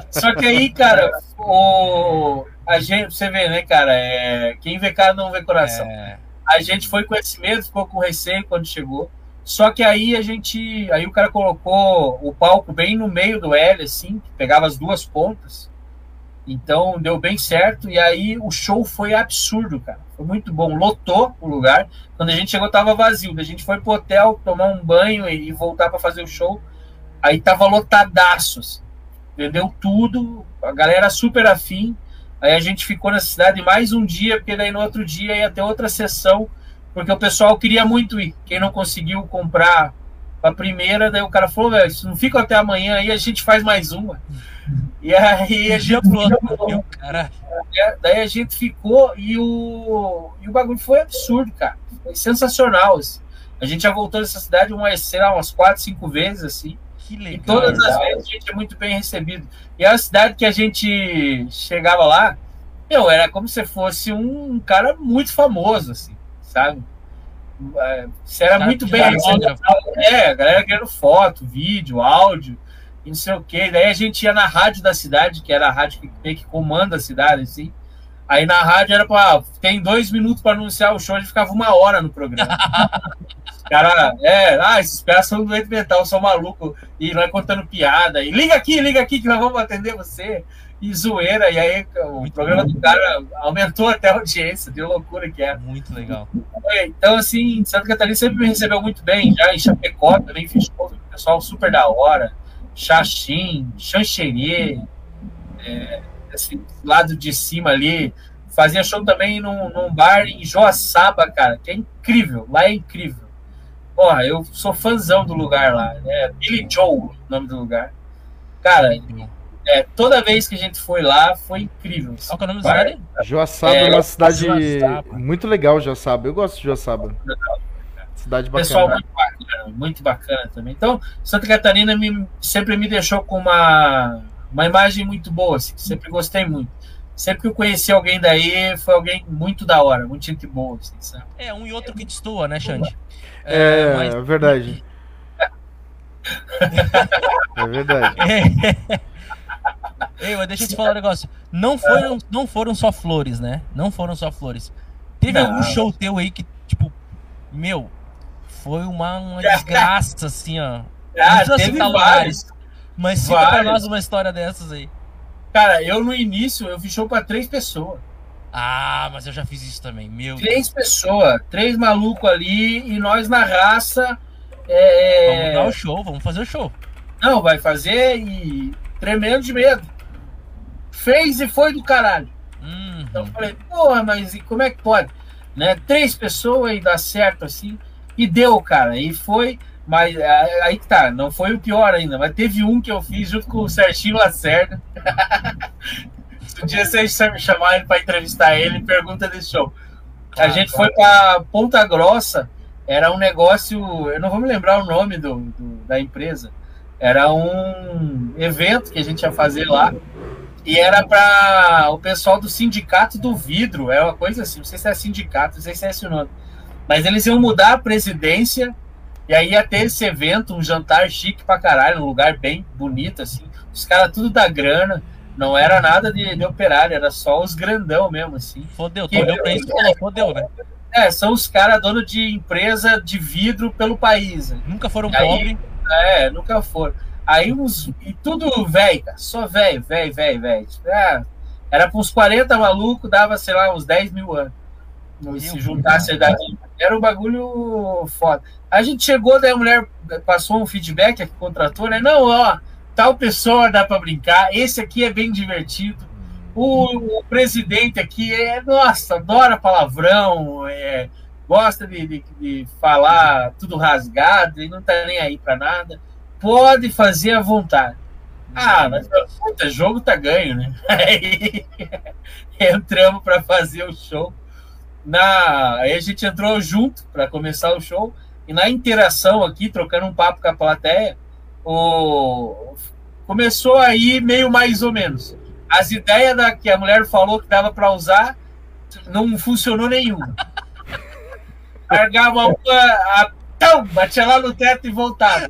Só 0.09 0.33
que 0.33 0.45
aí, 0.45 0.71
cara, 0.71 1.11
o, 1.37 2.45
a 2.67 2.79
gente, 2.79 3.13
você 3.13 3.29
vê, 3.29 3.47
né, 3.47 3.61
cara, 3.61 3.93
é, 3.93 4.55
quem 4.59 4.79
vê 4.79 4.91
cara 4.91 5.13
não 5.13 5.31
vê 5.31 5.43
coração. 5.43 5.85
É, 5.85 6.17
A 6.47 6.61
gente 6.61 6.87
foi 6.87 7.03
com 7.03 7.15
esse 7.15 7.39
medo, 7.39 7.63
ficou 7.63 7.85
com 7.85 7.99
receio 7.99 8.45
quando 8.45 8.65
chegou. 8.65 9.09
Só 9.43 9.71
que 9.71 9.83
aí 9.83 10.15
a 10.15 10.21
gente. 10.21 10.89
Aí 10.91 11.05
o 11.05 11.11
cara 11.11 11.29
colocou 11.29 12.19
o 12.21 12.33
palco 12.33 12.71
bem 12.71 12.95
no 12.95 13.07
meio 13.07 13.41
do 13.41 13.53
L, 13.53 13.83
assim, 13.83 14.19
que 14.19 14.29
pegava 14.37 14.65
as 14.65 14.77
duas 14.77 15.05
pontas. 15.05 15.69
Então 16.47 16.99
deu 16.99 17.19
bem 17.19 17.37
certo. 17.37 17.89
E 17.89 17.97
aí 17.97 18.37
o 18.37 18.49
show 18.51 18.83
foi 18.85 19.13
absurdo, 19.13 19.79
cara. 19.79 19.99
Foi 20.15 20.25
muito 20.25 20.53
bom. 20.53 20.75
Lotou 20.75 21.35
o 21.41 21.47
lugar. 21.47 21.87
Quando 22.15 22.29
a 22.29 22.35
gente 22.35 22.51
chegou, 22.51 22.69
tava 22.69 22.95
vazio. 22.95 23.37
A 23.37 23.43
gente 23.43 23.63
foi 23.63 23.79
pro 23.81 23.93
hotel 23.93 24.39
tomar 24.43 24.67
um 24.67 24.83
banho 24.83 25.27
e, 25.27 25.51
voltar 25.51 25.89
para 25.89 25.99
fazer 25.99 26.23
o 26.23 26.27
show. 26.27 26.61
Aí 27.21 27.39
tava 27.39 27.67
lotadaço. 27.67 28.59
assim. 28.59 28.81
Vendeu 29.35 29.73
tudo. 29.79 30.45
A 30.61 30.71
galera 30.71 31.09
super 31.09 31.45
afim. 31.47 31.97
Aí 32.43 32.51
a 32.51 32.59
gente 32.59 32.85
ficou 32.85 33.09
na 33.09 33.21
cidade 33.21 33.61
mais 33.61 33.93
um 33.93 34.05
dia, 34.05 34.35
porque 34.35 34.57
daí 34.57 34.69
no 34.69 34.81
outro 34.81 35.05
dia 35.05 35.33
ia 35.33 35.49
ter 35.49 35.61
outra 35.61 35.87
sessão, 35.87 36.49
porque 36.93 37.09
o 37.09 37.15
pessoal 37.15 37.57
queria 37.57 37.85
muito 37.85 38.19
ir. 38.19 38.35
Quem 38.45 38.59
não 38.59 38.69
conseguiu 38.69 39.23
comprar 39.23 39.93
a 40.43 40.51
primeira, 40.51 41.09
daí 41.09 41.21
o 41.21 41.29
cara 41.29 41.47
falou, 41.47 41.71
velho, 41.71 41.89
se 41.89 42.05
não 42.05 42.17
fica 42.17 42.41
até 42.41 42.55
amanhã, 42.55 42.95
aí 42.95 43.09
a 43.09 43.15
gente 43.15 43.41
faz 43.41 43.63
mais 43.63 43.93
uma. 43.93 44.21
E 45.01 45.15
aí 45.15 45.71
a 45.71 45.79
gente, 45.79 46.05
meu 46.09 46.83
cara. 46.83 47.31
é, 47.77 47.97
daí 48.01 48.19
a 48.19 48.27
gente 48.27 48.57
ficou 48.57 49.13
e 49.15 49.37
o, 49.37 50.31
e 50.41 50.49
o 50.49 50.51
bagulho 50.51 50.79
foi 50.79 50.99
absurdo, 50.99 51.49
cara. 51.53 51.77
Foi 52.03 52.13
sensacional. 52.13 52.97
assim. 52.97 53.21
A 53.61 53.65
gente 53.65 53.83
já 53.83 53.91
voltou 53.91 54.19
nessa 54.19 54.41
cidade 54.41 54.73
umas, 54.73 54.99
sei 54.99 55.21
lá, 55.21 55.33
umas 55.33 55.49
quatro, 55.49 55.81
cinco 55.81 56.09
vezes, 56.09 56.43
assim. 56.43 56.77
Que 57.07 57.15
E 57.15 57.17
legal. 57.17 57.43
todas 57.45 57.79
as 57.83 57.97
vezes 57.99 58.27
a 58.27 58.31
gente 58.31 58.51
é 58.51 58.55
muito 58.55 58.77
bem 58.77 58.95
recebido. 58.95 59.47
E 59.77 59.85
a 59.85 59.97
cidade 59.97 60.35
que 60.35 60.45
a 60.45 60.51
gente 60.51 61.47
chegava 61.51 62.05
lá, 62.05 62.37
meu, 62.89 63.09
era 63.09 63.29
como 63.29 63.47
se 63.47 63.65
fosse 63.65 64.11
um 64.13 64.59
cara 64.59 64.95
muito 64.95 65.33
famoso, 65.33 65.91
assim, 65.91 66.15
sabe? 66.41 66.81
É, 67.77 68.07
Você 68.25 68.43
era 68.43 68.53
Cara, 68.53 68.65
muito 68.65 68.87
bem 68.87 69.01
recebido. 69.03 69.55
É, 69.97 70.27
a 70.29 70.33
galera 70.33 70.63
querendo 70.65 70.87
foto, 70.87 71.45
vídeo, 71.45 72.01
áudio, 72.01 72.57
e 73.05 73.09
não 73.09 73.15
sei 73.15 73.33
o 73.33 73.43
quê. 73.43 73.69
Daí 73.71 73.85
a 73.85 73.93
gente 73.93 74.23
ia 74.23 74.33
na 74.33 74.45
rádio 74.47 74.81
da 74.81 74.93
cidade, 74.93 75.41
que 75.41 75.53
era 75.53 75.67
a 75.67 75.71
rádio 75.71 76.01
que 76.23 76.35
que 76.35 76.45
comanda 76.45 76.95
a 76.95 76.99
cidade, 76.99 77.43
assim. 77.43 77.71
Aí 78.33 78.47
na 78.47 78.63
rádio 78.63 78.95
era 78.95 79.05
pra. 79.05 79.43
Tem 79.61 79.79
dois 79.79 80.11
minutos 80.11 80.41
para 80.41 80.53
anunciar 80.53 80.95
o 80.95 80.99
show, 80.99 81.15
a 81.15 81.19
gente 81.19 81.27
ficava 81.27 81.51
uma 81.51 81.75
hora 81.75 82.01
no 82.01 82.09
programa. 82.09 82.57
Cara, 83.69 84.15
é, 84.21 84.59
ah, 84.59 84.79
esses 84.79 85.01
caras 85.03 85.27
são 85.27 85.45
doente 85.45 85.69
mental, 85.69 86.03
são 86.03 86.19
malucos, 86.19 86.75
e 86.99 87.13
nós 87.13 87.29
contando 87.29 87.65
piada, 87.65 88.23
e 88.23 88.31
liga 88.31 88.55
aqui, 88.55 88.79
liga 88.81 88.99
aqui 88.99 89.21
que 89.21 89.27
nós 89.27 89.39
vamos 89.39 89.59
atender 89.59 89.95
você, 89.95 90.43
e 90.81 90.93
zoeira, 90.93 91.49
e 91.49 91.57
aí 91.57 91.87
o 91.95 92.19
Muito 92.21 92.33
programa 92.33 92.65
do 92.65 92.79
cara 92.81 93.23
aumentou 93.35 93.87
até 93.87 94.09
a 94.09 94.15
audiência, 94.15 94.71
de 94.71 94.81
loucura 94.81 95.31
que 95.31 95.41
era. 95.41 95.57
Muito 95.59 95.93
legal. 95.93 96.27
É, 96.71 96.87
Então, 96.87 97.15
assim, 97.15 97.63
Santa 97.65 97.87
Catarina 97.87 98.15
sempre 98.15 98.39
me 98.39 98.47
recebeu 98.47 98.81
muito 98.81 99.03
bem, 99.03 99.33
já 99.33 99.53
em 99.53 99.59
Chapecó 99.59 100.19
também 100.19 100.47
fiz 100.47 100.65
show, 100.65 100.91
pessoal 101.09 101.39
super 101.39 101.71
da 101.71 101.87
hora, 101.87 102.33
Xaxim, 102.75 103.71
Xanxerê, 103.77 104.81
é, 105.65 106.01
esse 106.33 106.59
lado 106.83 107.15
de 107.15 107.31
cima 107.33 107.69
ali, 107.71 108.13
fazia 108.49 108.83
show 108.83 109.03
também 109.03 109.39
num, 109.39 109.69
num 109.69 109.93
bar 109.93 110.25
em 110.27 110.43
Joaçaba, 110.43 111.29
cara, 111.31 111.57
que 111.63 111.71
é 111.71 111.73
incrível, 111.75 112.47
lá 112.49 112.65
é 112.65 112.73
incrível. 112.73 113.23
Porra, 113.95 114.25
eu 114.25 114.43
sou 114.45 114.73
fãzão 114.73 115.25
do 115.25 115.33
lugar 115.33 115.73
lá, 115.73 115.95
é 116.05 116.31
Billy 116.33 116.67
Joe, 116.69 116.89
o 116.97 117.15
nome 117.29 117.47
do 117.47 117.57
lugar. 117.57 117.93
Cara, 118.61 118.89
é, 119.67 119.83
toda 119.95 120.21
vez 120.21 120.47
que 120.47 120.55
a 120.55 120.57
gente 120.57 120.79
foi 120.79 121.01
lá, 121.01 121.35
foi 121.35 121.61
incrível. 121.61 122.15
Qual 122.27 122.37
que 122.37 122.43
é 122.43 122.47
o 122.47 122.47
nome 122.49 122.61
Bar- 122.63 122.77
cidade? 122.87 123.01
Joaçaba 123.23 123.73
é, 123.75 123.87
É, 123.87 123.89
uma 123.91 124.01
cidade 124.03 124.45
Joaçaba. 124.79 125.17
muito 125.17 125.47
legal, 125.47 125.79
Joaçaba. 125.79 126.27
Eu 126.27 126.33
gosto 126.33 126.57
de 126.57 126.63
Joaçaba. 126.63 127.15
Cidade 128.15 128.49
Pessoal 128.49 128.87
bacana. 128.87 129.01
muito 129.03 129.13
bacana, 129.13 129.73
muito 129.77 130.03
bacana 130.03 130.49
também. 130.53 130.73
Então, 130.73 130.99
Santa 131.23 131.45
Catarina 131.47 131.95
me- 131.97 132.25
sempre 132.41 132.77
me 132.77 132.87
deixou 132.87 133.21
com 133.23 133.37
uma, 133.37 134.23
uma 134.53 134.65
imagem 134.65 135.05
muito 135.05 135.31
boa, 135.31 135.57
assim, 135.57 135.73
sempre 135.75 136.09
gostei 136.09 136.45
muito. 136.45 136.71
Sempre 137.15 137.41
que 137.41 137.47
eu 137.47 137.53
conheci 137.53 137.91
alguém 137.91 138.19
daí, 138.19 138.75
foi 138.77 138.93
alguém 138.95 139.23
muito 139.27 139.65
da 139.65 139.83
hora, 139.83 140.07
muito 140.07 140.25
gente 140.25 140.47
boa, 140.47 140.77
assim, 140.81 140.95
sabe? 140.99 141.25
É, 141.37 141.53
um 141.53 141.65
e 141.67 141.73
outro 141.73 141.93
que 141.93 142.03
destoa, 142.05 142.47
né, 142.47 142.59
Xande? 142.59 142.97
É, 143.45 143.93
mas- 143.95 144.15
é 144.15 144.21
verdade. 144.21 144.83
É 147.55 147.67
verdade. 147.67 148.15
Ei, 150.19 150.35
mas 150.35 150.47
deixa 150.47 150.63
eu 150.63 150.67
te 150.69 150.75
falar 150.75 150.91
um 150.91 150.95
negócio. 150.95 151.29
Não 151.51 151.77
foram, 151.77 152.17
não 152.31 152.47
foram 152.47 152.73
só 152.73 152.91
flores, 152.91 153.39
né? 153.39 153.61
Não 153.75 153.91
foram 153.91 154.15
só 154.15 154.31
flores. 154.31 154.71
Teve 155.19 155.33
Não. 155.33 155.47
algum 155.51 155.63
show 155.63 155.91
teu 155.91 156.17
aí 156.17 156.31
que, 156.31 156.45
tipo, 156.67 156.91
meu, 157.51 157.89
foi 158.47 158.83
uma, 158.85 159.19
uma 159.19 159.41
desgraça, 159.41 160.25
assim, 160.25 160.59
ó. 160.59 160.81
Ah, 161.19 161.43
teve 161.57 161.77
vários. 161.77 162.47
Mas 162.97 163.19
cita 163.19 163.35
pra 163.35 163.49
Vários. 163.49 163.65
nós 163.71 163.83
uma 163.85 163.99
história 163.99 164.31
dessas 164.31 164.71
aí. 164.71 164.89
Cara, 165.51 165.81
eu 165.83 166.03
no 166.03 166.13
início, 166.13 166.67
eu 166.67 166.79
fiz 166.79 166.91
show 166.93 167.07
pra 167.07 167.21
três 167.23 167.47
pessoas. 167.47 167.99
Ah, 168.51 169.09
mas 169.11 169.25
eu 169.25 169.33
já 169.33 169.45
fiz 169.45 169.61
isso 169.63 169.81
também, 169.81 170.09
meu. 170.09 170.35
Três 170.35 170.69
pessoas, 170.69 171.41
três 171.49 171.75
malucos 171.77 172.29
ali, 172.29 172.87
e 172.93 172.99
nós 172.99 173.27
na 173.27 173.43
raça. 173.43 174.05
Vamos 174.05 174.69
É... 174.69 175.53
dar 175.53 175.65
o 175.65 175.71
show, 175.71 176.03
vamos 176.03 176.23
fazer 176.23 176.41
o 176.41 176.45
show. 176.45 176.71
Não, 177.21 177.41
vai 177.41 177.57
fazer 177.57 178.17
e 178.17 178.73
tremendo 178.99 179.43
de 179.43 179.53
medo. 179.53 179.81
Fez 180.91 181.39
e 181.39 181.47
foi 181.47 181.73
do 181.73 181.83
caralho. 181.83 182.29
Uhum. 182.61 183.01
Então 183.01 183.25
eu 183.25 183.31
falei, 183.31 183.55
porra, 183.69 184.03
mas 184.03 184.33
e 184.33 184.39
como 184.41 184.61
é 184.61 184.69
que 184.69 184.81
pode? 184.81 185.09
Né? 185.55 185.75
Três 185.87 186.15
pessoas 186.15 186.73
e 186.75 186.79
dá 186.79 186.97
certo 186.97 187.45
assim. 187.45 187.77
E 188.17 188.27
deu, 188.27 188.61
cara. 188.61 188.97
E 188.97 189.13
foi. 189.13 189.59
Mas 189.85 190.15
a- 190.19 190.47
aí 190.63 190.77
que 190.79 190.87
tá, 190.87 191.11
não 191.11 191.29
foi 191.29 191.53
o 191.53 191.59
pior 191.59 191.93
ainda, 191.93 192.17
mas 192.17 192.33
teve 192.33 192.63
um 192.63 192.81
que 192.81 192.91
eu 192.91 193.01
fiz 193.01 193.29
junto 193.29 193.47
com 193.47 193.59
o 193.59 193.69
Serginho 193.69 194.15
Lacerda. 194.17 194.81
Se 196.47 196.61
um 196.63 196.65
dia 196.65 196.85
vocês 196.85 197.17
me 197.31 197.39
chamarem 197.39 197.85
para 197.85 197.99
entrevistar 197.99 198.55
ele, 198.57 198.81
pergunta 198.81 199.27
desse 199.27 199.51
show. 199.51 199.73
A 200.37 200.43
Ah, 200.45 200.49
gente 200.49 200.71
foi 200.71 200.89
para 200.91 201.41
Ponta 201.51 201.85
Grossa, 201.85 202.49
era 202.87 203.11
um 203.11 203.17
negócio, 203.17 204.09
eu 204.11 204.19
não 204.19 204.29
vou 204.29 204.39
me 204.39 204.47
lembrar 204.47 204.79
o 204.81 204.85
nome 204.85 205.17
do, 205.17 205.35
do- 205.35 205.85
da 205.85 205.99
empresa. 205.99 206.51
Era 206.99 207.31
um 207.33 208.33
evento 208.37 208.89
que 208.91 208.99
a 208.99 209.03
gente 209.03 209.21
ia 209.23 209.31
fazer 209.31 209.65
lá. 209.65 209.93
E 210.65 210.79
era 210.79 211.05
para 211.05 211.89
o 211.91 211.99
pessoal 211.99 212.39
do 212.39 212.47
sindicato 212.47 213.17
do 213.17 213.35
vidro, 213.35 213.91
é 213.91 214.01
uma 214.01 214.13
coisa 214.13 214.43
assim, 214.43 214.59
não 214.59 214.65
sei 214.65 214.77
se 214.79 214.87
é 214.87 214.93
sindicato, 214.93 215.55
não 215.57 215.61
sei 215.61 215.75
se 215.75 215.85
é 215.85 215.89
esse 215.89 216.05
o 216.05 216.09
nome. 216.09 216.29
Mas 216.87 217.05
eles 217.05 217.25
iam 217.25 217.37
mudar 217.39 217.73
a 217.73 217.77
presidência 217.77 218.73
e 219.33 219.35
aí 219.35 219.49
ia 219.51 219.63
ter 219.67 219.85
esse 219.85 220.05
evento, 220.05 220.53
um 220.55 220.61
jantar 220.61 221.09
chique 221.09 221.43
pra 221.43 221.57
caralho, 221.57 222.01
um 222.03 222.05
lugar 222.05 222.37
bem 222.37 222.63
bonito, 222.75 223.21
assim. 223.23 223.43
Os 223.73 223.83
caras 223.83 224.11
tudo 224.11 224.29
da 224.29 224.47
grana. 224.47 225.01
Não 225.35 225.57
era 225.57 225.81
nada 225.81 226.13
de, 226.13 226.35
de 226.35 226.45
operário, 226.45 226.95
era 226.95 227.09
só 227.09 227.41
os 227.41 227.55
grandão 227.55 228.11
mesmo, 228.11 228.35
assim. 228.35 228.63
Fodeu, 228.77 229.09
Que- 229.09 229.19
olhou 229.19 229.35
pra 229.41 229.51
isso 229.51 229.67
falou, 229.67 229.97
fodeu, 229.97 230.31
né? 230.31 230.45
É, 230.93 231.09
são 231.09 231.33
os 231.33 231.47
caras 231.47 231.81
donos 231.81 232.05
de 232.05 232.21
empresa 232.35 233.01
de 233.01 233.17
vidro 233.17 233.71
pelo 233.71 233.97
país. 233.97 234.51
né? 234.51 234.59
Nunca 234.67 234.87
foram 234.89 235.09
pobres. 235.09 235.57
É, 235.89 236.29
nunca 236.29 236.61
foram. 236.61 236.93
Aí 237.25 237.51
uns. 237.51 237.87
E 238.05 238.13
tudo 238.13 238.63
velho. 238.67 239.03
Só 239.17 239.47
velho, 239.47 239.81
velho, 239.81 240.13
velho, 240.13 240.39
velho. 240.41 240.67
É, 240.85 241.23
era 241.71 241.89
para 241.89 241.99
uns 241.99 242.11
40 242.11 242.55
malucos, 242.55 243.09
dava, 243.09 243.35
sei 243.39 243.55
lá, 243.55 243.73
uns 243.73 243.85
10 243.85 244.11
mil 244.13 244.35
anos. 244.37 244.53
Se 245.39 245.59
juntasse 245.59 246.11
a 246.11 246.15
idade. 246.15 246.57
Era 246.79 246.97
um 246.97 247.01
bagulho 247.01 248.05
foda. 248.07 248.41
A 248.69 248.81
gente 248.81 249.03
chegou, 249.03 249.39
daí 249.39 249.51
a 249.51 249.57
mulher 249.57 249.87
passou 250.25 250.61
um 250.61 250.65
feedback, 250.65 251.21
a 251.21 251.27
que 251.27 251.33
contratou, 251.33 251.89
né? 251.89 251.99
Não, 251.99 252.23
ó, 252.23 252.57
tal 252.95 253.15
pessoa 253.15 253.71
dá 253.71 253.85
para 253.85 253.99
brincar, 253.99 254.49
esse 254.51 254.81
aqui 254.81 255.03
é 255.03 255.13
bem 255.13 255.31
divertido. 255.31 256.05
O, 256.55 257.19
o 257.19 257.23
presidente 257.23 257.99
aqui 257.99 258.33
é, 258.33 258.61
nossa, 258.61 259.15
adora 259.15 259.57
palavrão, 259.57 260.67
é, 260.67 261.09
gosta 261.47 261.87
de, 261.87 262.05
de, 262.05 262.23
de 262.39 262.67
falar 262.79 263.53
tudo 263.59 263.75
rasgado 263.75 264.61
e 264.61 264.69
não 264.69 264.81
tá 264.81 265.05
nem 265.05 265.19
aí 265.19 265.37
para 265.37 265.55
nada. 265.55 265.99
Pode 266.39 266.89
fazer 266.89 267.31
à 267.31 267.41
vontade. 267.41 267.97
Ah, 268.55 268.87
mas 268.87 269.07
puta, 269.39 269.69
jogo 269.69 269.99
tá 269.99 270.15
ganho, 270.15 270.55
né? 270.55 270.75
Aí 270.87 271.65
entramos 272.59 273.23
para 273.23 273.41
fazer 273.41 273.83
o 273.83 273.93
show. 273.93 274.31
Na, 275.05 275.75
aí 275.77 275.93
a 275.93 275.99
gente 275.99 276.25
entrou 276.25 276.59
junto 276.61 277.03
para 277.05 277.27
começar 277.27 277.73
o 277.73 277.81
show 277.81 278.13
e 278.47 278.53
na 278.53 278.69
interação 278.69 279.43
aqui, 279.43 279.69
trocando 279.69 280.05
um 280.05 280.13
papo 280.13 280.41
com 280.41 280.47
a 280.47 280.55
plateia, 280.55 281.17
o, 281.63 282.75
começou 283.25 283.77
aí 283.77 284.19
meio 284.21 284.49
mais 284.49 284.81
ou 284.81 284.91
menos. 284.91 285.37
As 285.69 285.91
ideias 285.91 286.35
da, 286.35 286.55
que 286.55 286.69
a 286.69 286.77
mulher 286.77 287.05
falou 287.05 287.39
que 287.39 287.47
dava 287.47 287.73
para 287.73 287.91
usar 287.91 288.37
não 289.07 289.37
funcionou 289.37 289.89
nenhuma. 289.89 290.35
Largava 291.89 292.47
uma, 292.47 292.55
a, 292.65 293.31
tão, 293.57 293.85
batia 293.85 294.25
lá 294.25 294.39
no 294.39 294.53
teto 294.53 294.87
e 294.87 294.91
voltava. 294.91 295.49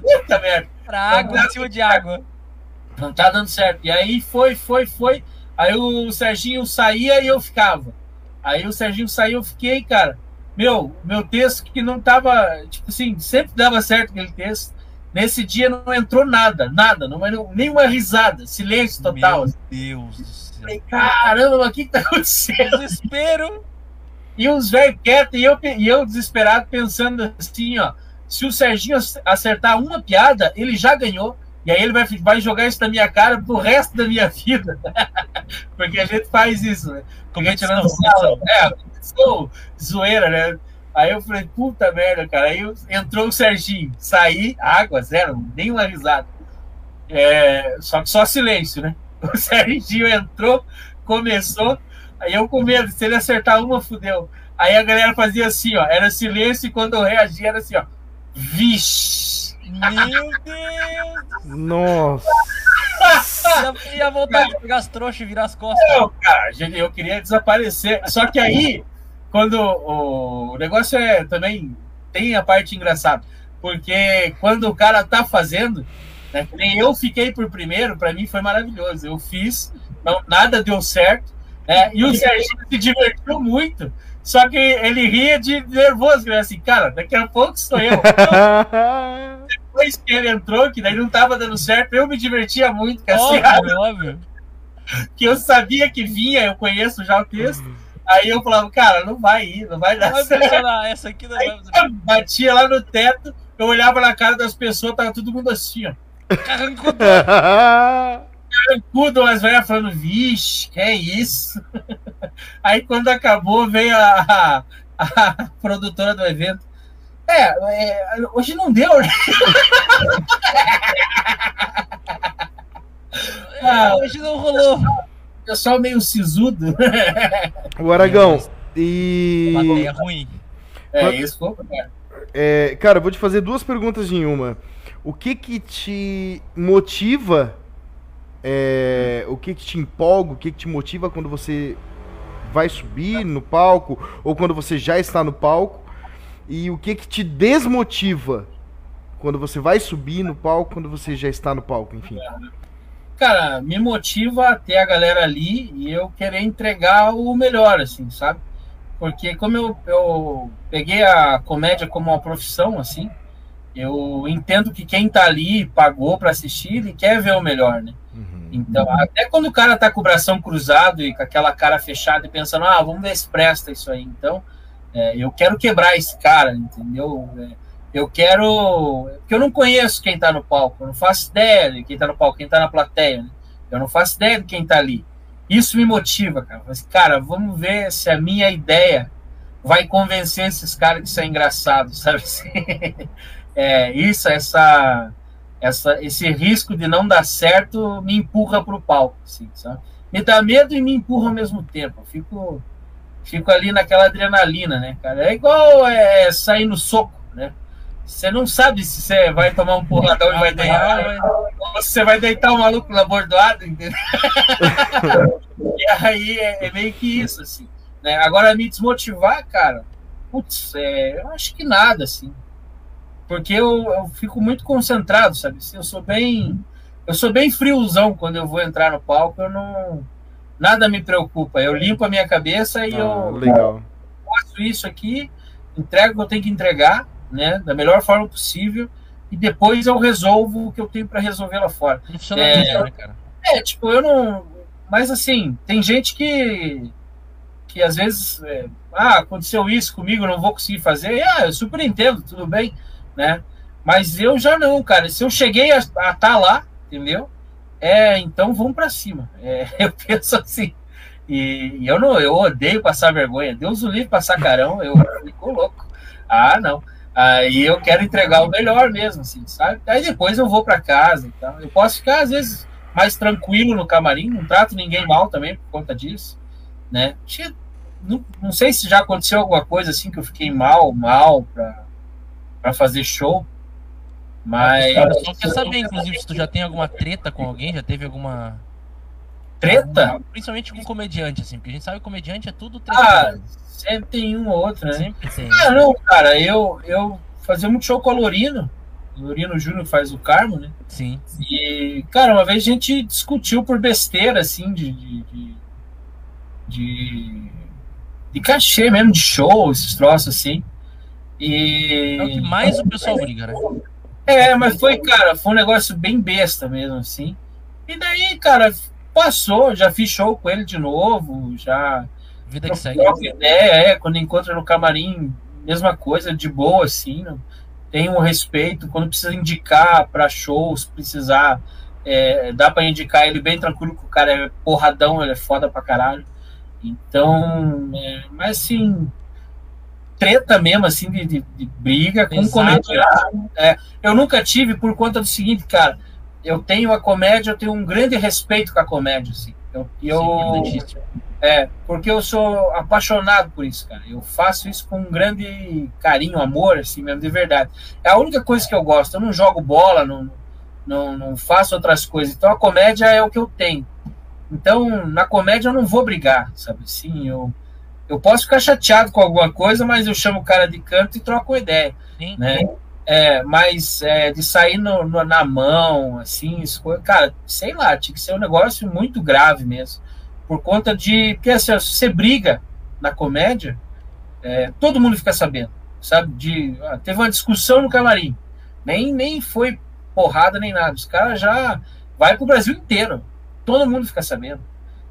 Puta 0.00 0.38
merda 0.38 0.74
Pra 0.84 1.00
água 1.00 1.68
de 1.68 1.80
água. 1.80 2.22
não 2.98 3.12
tá 3.12 3.30
dando 3.30 3.48
certo. 3.48 3.80
E 3.82 3.90
aí 3.90 4.20
foi, 4.20 4.54
foi, 4.54 4.86
foi. 4.86 5.24
Aí 5.56 5.74
o 5.74 6.10
Serginho 6.12 6.66
saía 6.66 7.22
e 7.22 7.26
eu 7.26 7.40
ficava. 7.40 7.92
Aí 8.44 8.66
o 8.66 8.72
Serginho 8.72 9.08
saiu, 9.08 9.38
eu 9.38 9.42
fiquei, 9.42 9.82
cara. 9.82 10.18
Meu, 10.56 10.94
meu 11.02 11.24
texto 11.24 11.64
que 11.64 11.82
não 11.82 11.98
tava, 11.98 12.64
tipo 12.68 12.90
assim, 12.90 13.18
sempre 13.18 13.52
dava 13.56 13.80
certo 13.80 14.10
aquele 14.10 14.30
texto. 14.30 14.74
Nesse 15.12 15.44
dia 15.44 15.68
não 15.68 15.94
entrou 15.94 16.26
nada, 16.26 16.68
nada, 16.68 17.08
não 17.08 17.20
nenhuma 17.54 17.86
risada, 17.86 18.46
silêncio 18.46 19.02
total. 19.02 19.46
Meu 19.46 19.54
Deus 19.70 20.16
do 20.16 20.24
céu. 20.24 20.60
Falei, 20.60 20.82
caramba, 20.88 21.58
mas 21.58 21.68
o 21.68 21.72
que, 21.72 21.84
que 21.84 21.90
tá 21.90 22.00
acontecendo? 22.00 22.78
Desespero. 22.78 23.64
E 24.36 24.48
uns 24.48 24.70
velhos 24.70 24.98
quietos, 25.02 25.38
e 25.38 25.44
eu, 25.44 25.58
e 25.62 25.86
eu 25.86 26.04
desesperado, 26.04 26.66
pensando 26.68 27.32
assim, 27.38 27.78
ó. 27.78 27.94
Se 28.28 28.44
o 28.44 28.50
Serginho 28.50 28.98
acertar 29.24 29.78
uma 29.78 30.02
piada, 30.02 30.52
ele 30.56 30.76
já 30.76 30.96
ganhou. 30.96 31.36
E 31.66 31.70
aí 31.70 31.82
ele 31.82 31.92
vai, 31.92 32.04
vai 32.20 32.40
jogar 32.40 32.66
isso 32.66 32.80
na 32.80 32.88
minha 32.88 33.08
cara 33.08 33.40
pro 33.40 33.56
resto 33.56 33.96
da 33.96 34.06
minha 34.06 34.28
vida. 34.28 34.78
Porque 35.76 35.98
a 35.98 36.04
gente 36.04 36.26
faz 36.26 36.62
isso, 36.62 36.92
né? 36.92 37.02
Porque 37.32 37.50
Competição, 37.50 37.88
sabe. 37.88 38.40
É, 38.48 38.70
competição, 38.70 39.50
zoeira, 39.82 40.28
né? 40.28 40.58
Aí 40.94 41.10
eu 41.10 41.20
falei, 41.20 41.48
puta 41.56 41.90
merda, 41.90 42.28
cara. 42.28 42.46
Aí 42.46 42.60
entrou 42.88 43.28
o 43.28 43.32
Serginho, 43.32 43.92
saí, 43.98 44.56
água, 44.60 45.02
zero, 45.02 45.44
nenhuma 45.56 45.86
risada. 45.86 46.26
É, 47.08 47.76
só 47.80 48.02
que 48.02 48.08
só 48.08 48.24
silêncio, 48.24 48.82
né? 48.82 48.94
O 49.22 49.36
Serginho 49.38 50.06
entrou, 50.06 50.64
começou, 51.06 51.78
aí 52.20 52.34
eu 52.34 52.46
com 52.46 52.62
medo, 52.62 52.90
se 52.90 53.06
ele 53.06 53.14
acertar 53.14 53.64
uma, 53.64 53.80
fudeu. 53.80 54.28
Aí 54.56 54.76
a 54.76 54.82
galera 54.82 55.14
fazia 55.14 55.46
assim, 55.46 55.74
ó, 55.76 55.84
era 55.84 56.10
silêncio 56.10 56.66
e 56.66 56.70
quando 56.70 56.94
eu 56.94 57.02
reagia 57.02 57.48
era 57.48 57.58
assim, 57.58 57.74
ó, 57.74 57.84
vixe. 58.34 59.33
Meu 59.74 60.30
Deus. 60.44 61.24
Nossa. 61.44 62.28
Ia, 63.92 63.96
ia 63.96 64.10
voltar 64.10 64.46
a 64.46 64.60
pegar 64.60 64.76
as 64.76 64.88
trouxas 64.88 65.20
e 65.20 65.24
virar 65.24 65.44
as 65.44 65.54
costas. 65.54 65.84
Não, 65.96 66.10
cara, 66.20 66.50
eu 66.72 66.90
queria 66.90 67.20
desaparecer. 67.20 68.00
Só 68.08 68.26
que 68.26 68.38
aí, 68.38 68.84
quando 69.30 69.60
o, 69.60 70.56
negócio 70.58 70.98
é 70.98 71.24
também 71.24 71.76
tem 72.12 72.34
a 72.34 72.42
parte 72.42 72.76
engraçada, 72.76 73.24
porque 73.60 74.34
quando 74.40 74.68
o 74.68 74.74
cara 74.74 75.02
tá 75.04 75.24
fazendo, 75.24 75.84
né, 76.32 76.46
nem 76.54 76.78
eu 76.78 76.94
fiquei 76.94 77.32
por 77.32 77.50
primeiro, 77.50 77.96
para 77.96 78.12
mim 78.12 78.26
foi 78.26 78.40
maravilhoso. 78.40 79.06
Eu 79.06 79.18
fiz, 79.18 79.72
não, 80.04 80.22
nada 80.28 80.62
deu 80.62 80.80
certo, 80.80 81.34
né? 81.66 81.90
E 81.94 82.04
o 82.04 82.14
Serginho 82.14 82.66
se 82.70 82.78
divertiu 82.78 83.40
muito. 83.40 83.92
Só 84.24 84.48
que 84.48 84.56
ele 84.56 85.06
ria 85.06 85.38
de 85.38 85.60
nervoso, 85.68 86.26
né? 86.26 86.38
assim, 86.38 86.58
cara, 86.58 86.88
daqui 86.88 87.14
a 87.14 87.28
pouco 87.28 87.60
sou 87.60 87.78
eu. 87.78 88.00
Depois 89.46 89.96
que 89.96 90.14
ele 90.14 90.30
entrou, 90.30 90.72
que 90.72 90.80
daí 90.80 90.94
não 90.96 91.08
tava 91.10 91.36
dando 91.38 91.58
certo, 91.58 91.92
eu 91.92 92.06
me 92.08 92.16
divertia 92.16 92.72
muito, 92.72 93.02
que 93.04 93.10
assim, 93.12 93.38
Óbvio, 93.42 93.76
óbvio. 93.78 94.20
que 95.14 95.26
eu 95.26 95.36
sabia 95.36 95.90
que 95.90 96.04
vinha, 96.04 96.46
eu 96.46 96.54
conheço 96.54 97.04
já 97.04 97.20
o 97.20 97.24
texto. 97.26 97.64
Aí 98.06 98.28
eu 98.28 98.42
falava, 98.42 98.70
cara, 98.70 99.04
não 99.04 99.18
vai 99.20 99.44
ir, 99.44 99.66
não 99.68 99.78
vai 99.78 99.94
Não 99.94 100.00
dar 100.00 100.12
vai 100.12 100.24
certo. 100.24 100.42
funcionar. 100.42 100.88
Essa 100.90 101.08
aqui 101.10 101.26
não 101.28 101.36
vai 101.36 101.46
Aí 101.50 101.58
funcionar. 101.58 101.90
batia 101.90 102.54
lá 102.54 102.66
no 102.68 102.82
teto, 102.82 103.34
eu 103.58 103.66
olhava 103.66 104.00
na 104.00 104.14
cara 104.14 104.36
das 104.36 104.54
pessoas, 104.54 104.94
tava 104.94 105.12
todo 105.12 105.30
mundo 105.32 105.50
assim, 105.50 105.86
ó. 105.86 105.92
Carrancudo. 106.36 106.96
Tudo 108.92 109.22
as 109.22 109.42
velhas 109.42 109.66
falando, 109.66 109.90
vixe, 109.90 110.70
que 110.70 110.80
é 110.80 110.94
isso? 110.94 111.62
Aí 112.62 112.82
quando 112.82 113.08
acabou, 113.08 113.68
veio 113.68 113.94
a, 113.96 114.64
a, 114.98 115.04
a 115.04 115.50
produtora 115.60 116.14
do 116.14 116.24
evento. 116.24 116.66
É, 117.26 117.42
é, 117.42 118.16
hoje 118.34 118.54
não 118.54 118.70
deu, 118.70 119.00
né? 119.00 119.08
Ah. 123.62 123.96
Hoje 124.02 124.18
não 124.18 124.36
rolou. 124.36 124.78
Pessoal 125.46 125.80
meio 125.80 126.00
sisudo. 126.02 126.76
o 127.80 127.92
Aragão, 127.92 128.42
e. 128.76 129.52
Plateia 129.54 129.92
ruim. 129.92 130.28
É, 130.92 131.10
isso 131.14 131.38
foi, 131.38 131.54
cara. 131.54 131.90
É, 132.34 132.76
cara, 132.78 132.98
eu 132.98 133.02
vou 133.02 133.10
te 133.10 133.18
fazer 133.18 133.40
duas 133.40 133.62
perguntas 133.62 134.12
em 134.12 134.26
uma. 134.26 134.58
O 135.02 135.14
que 135.14 135.34
que 135.34 135.60
te 135.60 136.42
motiva? 136.54 137.56
é, 138.46 139.24
o 139.26 139.38
que 139.38 139.54
que 139.54 139.64
te 139.64 139.78
empolga? 139.78 140.32
O 140.34 140.36
que 140.36 140.52
que 140.52 140.58
te 140.58 140.68
motiva 140.68 141.08
quando 141.08 141.30
você 141.30 141.74
vai 142.54 142.68
subir 142.68 143.24
no 143.24 143.42
palco 143.42 143.98
ou 144.22 144.34
quando 144.36 144.54
você 144.54 144.78
já 144.78 144.98
está 144.98 145.24
no 145.24 145.32
palco? 145.32 145.82
E 146.48 146.70
o 146.70 146.78
que 146.78 146.94
que 146.94 147.08
te 147.08 147.24
desmotiva 147.24 148.46
quando 149.18 149.38
você 149.38 149.58
vai 149.58 149.80
subir 149.80 150.22
no 150.22 150.34
palco, 150.34 150.74
quando 150.74 150.88
você 150.88 151.16
já 151.16 151.28
está 151.28 151.54
no 151.54 151.62
palco, 151.62 151.96
enfim? 151.96 152.18
cara, 153.16 153.60
me 153.62 153.78
motiva 153.78 154.60
ter 154.64 154.76
a 154.76 154.84
galera 154.84 155.22
ali 155.22 155.72
e 155.74 155.90
eu 155.90 156.10
querer 156.16 156.40
entregar 156.40 157.14
o 157.14 157.34
melhor, 157.34 157.80
assim, 157.80 158.10
sabe? 158.10 158.40
Porque 158.98 159.34
como 159.34 159.56
eu, 159.56 159.76
eu 159.86 160.50
peguei 160.70 161.02
a 161.02 161.38
comédia 161.38 161.86
como 161.86 162.10
uma 162.10 162.20
profissão, 162.20 162.78
assim, 162.78 163.10
eu 163.74 164.26
entendo 164.28 164.72
que 164.72 164.84
quem 164.84 165.08
tá 165.08 165.24
ali 165.24 165.66
pagou 165.66 166.16
para 166.16 166.30
assistir, 166.30 166.76
ele 166.76 166.92
quer 166.92 167.20
ver 167.20 167.32
o 167.32 167.40
melhor, 167.40 167.82
né? 167.82 167.92
Uhum. 168.14 168.48
Então, 168.52 168.88
até 168.90 169.24
quando 169.24 169.46
o 169.46 169.52
cara 169.52 169.76
tá 169.76 169.90
com 169.90 170.00
o 170.00 170.04
bração 170.04 170.40
cruzado 170.40 171.02
e 171.02 171.14
com 171.14 171.22
aquela 171.22 171.52
cara 171.52 171.78
fechada 171.78 172.26
e 172.26 172.30
pensando, 172.30 172.64
ah, 172.64 172.80
vamos 172.82 173.02
ver 173.02 173.16
se 173.16 173.28
presta 173.28 173.72
isso 173.72 173.90
aí. 173.90 174.02
Então, 174.02 174.42
é, 174.94 175.16
eu 175.16 175.30
quero 175.32 175.58
quebrar 175.58 175.96
esse 175.96 176.16
cara, 176.18 176.54
entendeu? 176.54 177.28
É, 177.36 177.48
eu 177.92 178.08
quero. 178.08 179.10
Porque 179.18 179.34
eu 179.34 179.40
não 179.40 179.50
conheço 179.50 180.02
quem 180.02 180.18
tá 180.18 180.32
no 180.32 180.44
palco, 180.44 180.76
eu 180.80 180.86
não 180.86 180.94
faço 180.94 181.30
ideia 181.30 181.72
de 181.72 181.82
quem 181.82 181.98
tá 181.98 182.06
no 182.06 182.16
palco, 182.16 182.38
quem 182.38 182.48
tá 182.48 182.60
na 182.60 182.68
plateia, 182.68 183.22
né? 183.22 183.30
Eu 183.70 183.80
não 183.80 183.88
faço 183.88 184.16
ideia 184.16 184.38
de 184.38 184.44
quem 184.44 184.64
tá 184.64 184.78
ali. 184.78 185.04
Isso 185.50 185.76
me 185.76 185.84
motiva, 185.84 186.42
cara. 186.42 186.62
Mas, 186.66 186.82
cara, 186.82 187.18
vamos 187.18 187.58
ver 187.58 187.90
se 187.90 188.08
a 188.08 188.20
minha 188.20 188.50
ideia 188.50 189.10
vai 189.62 189.86
convencer 189.86 190.46
esses 190.46 190.74
caras 190.74 191.02
que 191.02 191.08
são 191.08 191.24
engraçados, 191.24 191.98
sabe? 192.02 192.22
É, 193.54 193.92
isso, 193.92 194.28
essa, 194.28 195.12
essa, 195.60 196.02
esse 196.02 196.30
risco 196.30 196.76
de 196.76 196.86
não 196.86 197.06
dar 197.06 197.24
certo 197.24 198.02
me 198.02 198.16
empurra 198.16 198.64
pro 198.64 198.80
palco, 198.80 199.16
assim, 199.24 199.50
sabe? 199.54 199.78
Me 200.12 200.22
dá 200.22 200.42
medo 200.42 200.74
e 200.74 200.82
me 200.82 200.94
empurra 200.94 201.28
ao 201.28 201.34
mesmo 201.34 201.62
tempo. 201.62 202.00
Eu 202.00 202.06
fico, 202.06 202.62
fico 203.22 203.50
ali 203.50 203.72
naquela 203.72 204.06
adrenalina, 204.06 204.78
né, 204.78 204.96
cara? 205.02 205.28
É 205.28 205.34
igual 205.34 205.86
é, 205.86 206.30
sair 206.30 206.64
no 206.64 206.76
soco, 206.76 207.12
né? 207.34 207.52
Você 208.04 208.30
não 208.30 208.46
sabe 208.46 208.84
se 208.84 209.00
você 209.00 209.32
vai 209.32 209.54
tomar 209.54 209.76
um 209.76 209.84
porradão 209.84 210.28
e 210.28 210.38
vai 210.38 210.52
deitar, 210.52 211.18
ou 211.58 211.82
se 211.82 211.88
você 211.88 212.04
vai 212.04 212.20
deitar 212.20 212.52
um 212.52 212.58
maluco 212.58 212.92
na 212.92 213.04
bordoada, 213.04 213.66
entendeu? 213.66 213.98
e 215.78 215.90
aí 215.90 216.38
é, 216.38 216.66
é 216.66 216.70
meio 216.70 216.92
que 216.92 217.20
isso, 217.20 217.40
assim. 217.40 217.66
Né? 218.02 218.16
Agora, 218.16 218.54
me 218.54 218.68
desmotivar, 218.68 219.46
cara, 219.46 219.84
putz, 220.30 220.74
é, 220.74 221.22
eu 221.22 221.28
acho 221.30 221.54
que 221.54 221.64
nada, 221.64 222.04
assim. 222.04 222.34
Porque 223.36 223.52
eu, 223.52 223.84
eu 223.92 224.06
fico 224.14 224.40
muito 224.40 224.62
concentrado, 224.64 225.34
sabe? 225.34 225.58
Eu 225.72 225.82
sou 225.82 226.00
bem. 226.00 226.64
Eu 227.06 227.14
sou 227.14 227.32
bem 227.32 227.50
friozão 227.50 228.14
quando 228.14 228.36
eu 228.36 228.46
vou 228.46 228.60
entrar 228.62 228.92
no 228.92 229.00
palco, 229.00 229.42
eu 229.42 229.50
não. 229.50 230.06
Nada 230.58 230.88
me 230.88 231.02
preocupa. 231.02 231.60
Eu 231.60 231.74
limpo 231.74 232.04
a 232.04 232.08
minha 232.08 232.26
cabeça 232.28 232.86
e 232.86 232.94
Ah, 232.94 232.98
eu 232.98 233.30
legal. 233.32 233.82
faço 234.24 234.62
isso 234.62 234.86
aqui, 234.86 235.30
entrego 235.76 236.12
o 236.12 236.16
que 236.16 236.22
eu 236.22 236.26
tenho 236.28 236.42
que 236.42 236.48
entregar, 236.50 237.08
né? 237.30 237.60
Da 237.64 237.74
melhor 237.74 238.00
forma 238.02 238.28
possível. 238.28 238.88
E 239.30 239.36
depois 239.36 239.86
eu 239.86 239.98
resolvo 239.98 240.68
o 240.68 240.72
que 240.72 240.80
eu 240.80 240.86
tenho 240.86 241.08
para 241.08 241.20
resolver 241.20 241.58
lá 241.58 241.68
fora. 241.68 241.98
Profissionalismo, 241.98 242.84
né, 242.84 242.90
cara? 242.96 243.16
É, 243.44 243.60
tipo, 243.60 243.90
eu 243.90 244.00
não. 244.00 244.46
Mas 244.88 245.10
assim, 245.10 245.58
tem 245.66 245.82
gente 245.82 246.14
que. 246.14 246.88
que 247.66 247.82
às 247.82 247.96
vezes. 247.96 248.40
é, 248.44 248.66
ah, 248.92 249.18
aconteceu 249.18 249.68
isso 249.68 249.94
comigo, 249.94 250.24
eu 250.24 250.28
não 250.28 250.40
vou 250.40 250.52
conseguir 250.52 250.78
fazer. 250.78 251.20
Ah, 251.22 251.46
eu 251.46 251.52
super 251.52 251.80
entendo, 251.80 252.22
tudo 252.22 252.46
bem, 252.46 252.72
né? 253.16 253.42
Mas 253.84 254.18
eu 254.18 254.38
já 254.38 254.58
não, 254.58 254.82
cara. 254.82 255.08
Se 255.08 255.22
eu 255.22 255.30
cheguei 255.30 255.70
a 255.70 255.78
estar 255.78 256.38
lá, 256.38 256.64
entendeu? 256.86 257.28
É, 257.80 258.18
então 258.18 258.54
vamos 258.54 258.74
para 258.74 258.88
cima. 258.88 259.28
É, 259.42 259.66
eu 259.78 259.92
penso 259.92 260.36
assim. 260.36 260.74
E, 261.28 261.78
e 261.80 261.86
eu 261.86 261.98
não, 261.98 262.18
eu 262.18 262.34
odeio 262.34 262.82
passar 262.82 263.12
vergonha. 263.12 263.54
Deus 263.54 263.82
o 263.82 263.90
livre 263.90 264.08
passar 264.08 264.40
carão, 264.40 264.82
eu 264.82 264.94
fico 265.24 265.50
louco. 265.50 265.86
Ah, 266.28 266.58
não. 266.60 266.82
Aí 267.14 267.64
eu 267.64 267.80
quero 267.80 268.02
entregar 268.02 268.42
o 268.42 268.48
melhor 268.48 268.90
mesmo, 268.90 269.20
assim, 269.20 269.46
sabe? 269.46 269.80
Aí 269.86 270.02
depois 270.02 270.38
eu 270.38 270.48
vou 270.48 270.64
para 270.64 270.80
casa 270.80 271.28
e 271.28 271.32
tal. 271.32 271.60
Eu 271.60 271.68
posso 271.68 271.98
ficar, 271.98 272.22
às 272.22 272.30
vezes, 272.30 272.66
mais 272.94 273.16
tranquilo 273.16 273.74
no 273.74 273.86
camarim, 273.86 274.30
não 274.30 274.44
trato 274.44 274.74
ninguém 274.74 275.06
mal 275.06 275.28
também 275.28 275.56
por 275.56 275.64
conta 275.70 275.94
disso, 275.94 276.38
né? 276.90 277.14
Não, 278.02 278.24
não 278.42 278.52
sei 278.52 278.72
se 278.72 278.88
já 278.88 278.98
aconteceu 278.98 279.40
alguma 279.40 279.64
coisa 279.64 279.90
assim 279.90 280.10
que 280.10 280.18
eu 280.18 280.24
fiquei 280.24 280.50
mal, 280.50 280.92
mal 280.92 281.42
pra, 281.54 281.83
pra 282.64 282.72
fazer 282.72 283.04
show, 283.04 283.44
mas 284.42 284.96
O 284.96 285.08
pessoal 285.08 285.36
quer 285.36 285.48
saber, 285.50 285.78
inclusive, 285.80 286.18
se 286.18 286.26
tu 286.26 286.34
já 286.34 286.46
tem 286.46 286.62
alguma 286.62 286.88
treta 286.88 287.30
com 287.30 287.44
alguém, 287.44 287.74
já 287.74 287.82
teve 287.82 288.06
alguma. 288.06 288.58
treta? 289.60 290.18
Principalmente 290.32 290.72
com 290.72 290.82
comediante, 290.82 291.42
assim, 291.42 291.58
porque 291.58 291.68
a 291.68 291.72
gente 291.74 291.84
sabe 291.84 291.98
que 291.98 292.04
comediante 292.04 292.48
é 292.48 292.52
tudo 292.52 292.80
Ah, 292.88 293.24
treta. 293.32 293.40
sempre 293.68 294.06
tem 294.06 294.34
um 294.34 294.48
ou 294.48 294.56
outro, 294.66 294.86
né? 294.86 294.94
Sempre 294.94 295.28
tem. 295.28 295.46
Ah, 295.60 295.70
não, 295.72 295.92
cara, 295.92 296.40
eu, 296.40 296.80
eu 296.84 297.20
fazia 297.42 297.68
muito 297.68 297.84
show 297.84 298.00
com 298.00 298.08
a 298.08 298.14
Lorino, 298.14 298.70
Lorino 299.14 299.58
Júnior 299.58 299.84
faz 299.84 300.10
o 300.10 300.16
Carmo, 300.18 300.58
né? 300.58 300.70
Sim. 300.88 301.20
E, 301.38 302.02
cara, 302.10 302.32
uma 302.32 302.46
vez 302.46 302.62
a 302.62 302.66
gente 302.66 303.02
discutiu 303.02 303.62
por 303.62 303.78
besteira, 303.78 304.40
assim, 304.40 304.72
de. 304.72 304.90
de, 304.90 305.22
de, 305.22 305.54
de, 306.66 307.50
de 308.32 308.40
cachê 308.40 308.90
mesmo, 308.90 309.12
de 309.12 309.20
show, 309.20 309.70
esses 309.70 309.94
troços, 309.94 310.28
assim. 310.34 310.64
E. 311.38 312.16
É 312.18 312.22
o 312.22 312.28
que 312.28 312.40
mais 312.40 312.78
o 312.78 312.86
pessoal 312.88 313.16
briga, 313.16 313.46
né? 313.48 313.54
É, 314.26 314.54
mas 314.54 314.78
foi, 314.80 314.98
cara, 314.98 315.36
foi 315.36 315.52
um 315.52 315.56
negócio 315.56 315.96
bem 315.96 316.20
besta 316.20 316.68
mesmo, 316.68 316.96
assim. 316.96 317.36
E 317.86 317.98
daí, 317.98 318.38
cara, 318.38 318.72
passou, 319.12 319.74
já 319.74 319.90
fiz 319.90 320.08
show 320.08 320.36
com 320.36 320.48
ele 320.48 320.64
de 320.64 320.78
novo, 320.78 321.54
já. 321.56 322.06
Vida 322.48 322.70
que 322.70 322.76
segue. 322.76 323.00
Ideia, 323.20 323.90
é, 323.90 323.98
quando 323.98 324.16
encontra 324.16 324.54
no 324.54 324.64
camarim, 324.64 325.34
mesma 325.64 325.96
coisa, 325.96 326.34
de 326.34 326.48
boa, 326.48 326.84
assim, 326.84 327.22
não- 327.22 327.40
tem 327.90 328.08
um 328.10 328.18
respeito, 328.18 328.88
quando 328.88 329.08
precisa 329.08 329.32
indicar 329.34 330.08
para 330.08 330.28
shows, 330.28 330.84
precisar, 330.84 331.60
é, 332.04 332.52
dá 332.52 332.70
para 332.70 332.84
indicar 332.84 333.28
ele 333.28 333.40
bem 333.40 333.58
tranquilo, 333.58 333.94
que 333.94 334.04
o 334.04 334.08
cara 334.08 334.32
é 334.32 334.50
porradão, 334.64 335.22
ele 335.22 335.30
é 335.32 335.36
foda 335.36 335.68
pra 335.68 335.80
caralho. 335.80 336.24
Então, 336.82 337.90
é, 337.94 338.24
mas 338.32 338.58
assim, 338.58 339.10
treta 340.24 340.58
mesmo, 340.60 340.86
assim, 340.86 341.10
de, 341.10 341.24
de- 341.24 341.44
de 341.56 341.66
briga 341.78 342.26
com 342.28 342.36
Exato. 342.36 342.52
comediante. 342.52 343.50
É, 343.56 343.76
eu 344.02 344.14
nunca 344.14 344.42
tive 344.42 344.74
por 344.74 344.94
conta 344.96 345.20
do 345.20 345.26
seguinte, 345.26 345.64
cara, 345.64 345.98
eu 346.44 346.58
tenho 346.58 346.92
a 346.92 347.00
comédia, 347.00 347.50
eu 347.52 347.56
tenho 347.58 347.72
um 347.72 347.84
grande 347.84 348.16
respeito 348.16 348.72
com 348.72 348.80
a 348.80 348.84
comédia, 348.84 349.32
assim. 349.32 349.54
Eu, 349.72 349.88
Sim, 350.00 350.06
eu, 350.08 350.22
importantíssimo. 350.22 351.02
é, 351.40 351.68
porque 351.86 352.10
eu 352.10 352.22
sou 352.22 352.70
apaixonado 352.76 353.50
por 353.50 353.64
isso, 353.64 353.88
cara. 353.88 354.02
Eu 354.08 354.20
faço 354.20 354.68
isso 354.68 354.86
com 354.88 355.00
um 355.00 355.10
grande 355.10 355.90
carinho, 356.00 356.38
amor, 356.40 356.78
assim 356.78 357.02
mesmo, 357.02 357.20
de 357.20 357.28
verdade. 357.28 357.70
É 358.04 358.10
a 358.10 358.18
única 358.18 358.42
coisa 358.42 358.68
que 358.68 358.74
eu 358.74 358.82
gosto. 358.82 359.14
Eu 359.14 359.20
não 359.20 359.32
jogo 359.32 359.60
bola, 359.60 360.04
não, 360.04 360.30
não, 360.86 361.18
não 361.18 361.36
faço 361.36 361.74
outras 361.74 362.06
coisas. 362.06 362.34
Então 362.36 362.52
a 362.52 362.56
comédia 362.56 363.06
é 363.06 363.20
o 363.22 363.30
que 363.30 363.38
eu 363.38 363.50
tenho. 363.56 363.84
Então, 364.52 365.06
na 365.06 365.24
comédia 365.24 365.68
eu 365.68 365.72
não 365.72 365.84
vou 365.86 366.04
brigar, 366.04 366.52
sabe? 366.54 366.80
Assim, 366.84 367.28
eu, 367.28 367.52
eu 368.08 368.20
posso 368.20 368.44
ficar 368.44 368.60
chateado 368.60 369.10
com 369.10 369.20
alguma 369.20 369.50
coisa, 369.52 369.84
mas 369.86 370.06
eu 370.06 370.14
chamo 370.14 370.40
o 370.40 370.44
cara 370.44 370.66
de 370.66 370.78
canto 370.78 371.16
e 371.16 371.20
troco 371.20 371.52
uma 371.52 371.58
ideia 371.58 371.94
Sim. 372.18 372.36
né? 372.38 372.58
É, 373.06 373.42
mas 373.42 374.00
é, 374.02 374.32
de 374.32 374.42
sair 374.42 374.78
no- 374.78 375.04
no- 375.06 375.24
na 375.24 375.44
mão, 375.44 376.18
assim, 376.18 376.60
isso, 376.60 376.82
cara, 377.02 377.34
sei 377.46 377.74
lá, 377.74 377.96
tinha 377.98 378.14
que 378.14 378.20
ser 378.20 378.34
um 378.34 378.38
negócio 378.38 378.88
muito 378.88 379.22
grave 379.22 379.64
mesmo. 379.64 380.02
Por 380.48 380.62
conta 380.62 380.96
de. 380.96 381.34
Porque 381.34 381.50
assim, 381.50 381.78
se 381.78 381.86
você 381.94 382.08
briga 382.08 382.62
na 383.00 383.10
comédia, 383.14 383.78
é, 384.42 384.72
todo 384.80 385.00
mundo 385.00 385.16
fica 385.18 385.32
sabendo, 385.34 385.70
sabe? 386.00 386.32
De, 386.34 386.76
ah, 386.82 386.98
teve 386.98 387.18
uma 387.18 387.28
discussão 387.30 387.82
no 387.82 387.90
camarim, 387.90 388.34
nem, 388.84 389.12
nem 389.12 389.40
foi 389.40 389.78
porrada 390.14 390.58
nem 390.58 390.72
nada. 390.72 390.94
Os 390.94 391.04
caras 391.06 391.40
já. 391.40 391.80
Vai 392.18 392.36
pro 392.36 392.46
Brasil 392.46 392.74
inteiro, 392.74 393.22
todo 393.66 393.90
mundo 393.90 394.06
fica 394.06 394.22
sabendo. 394.22 394.60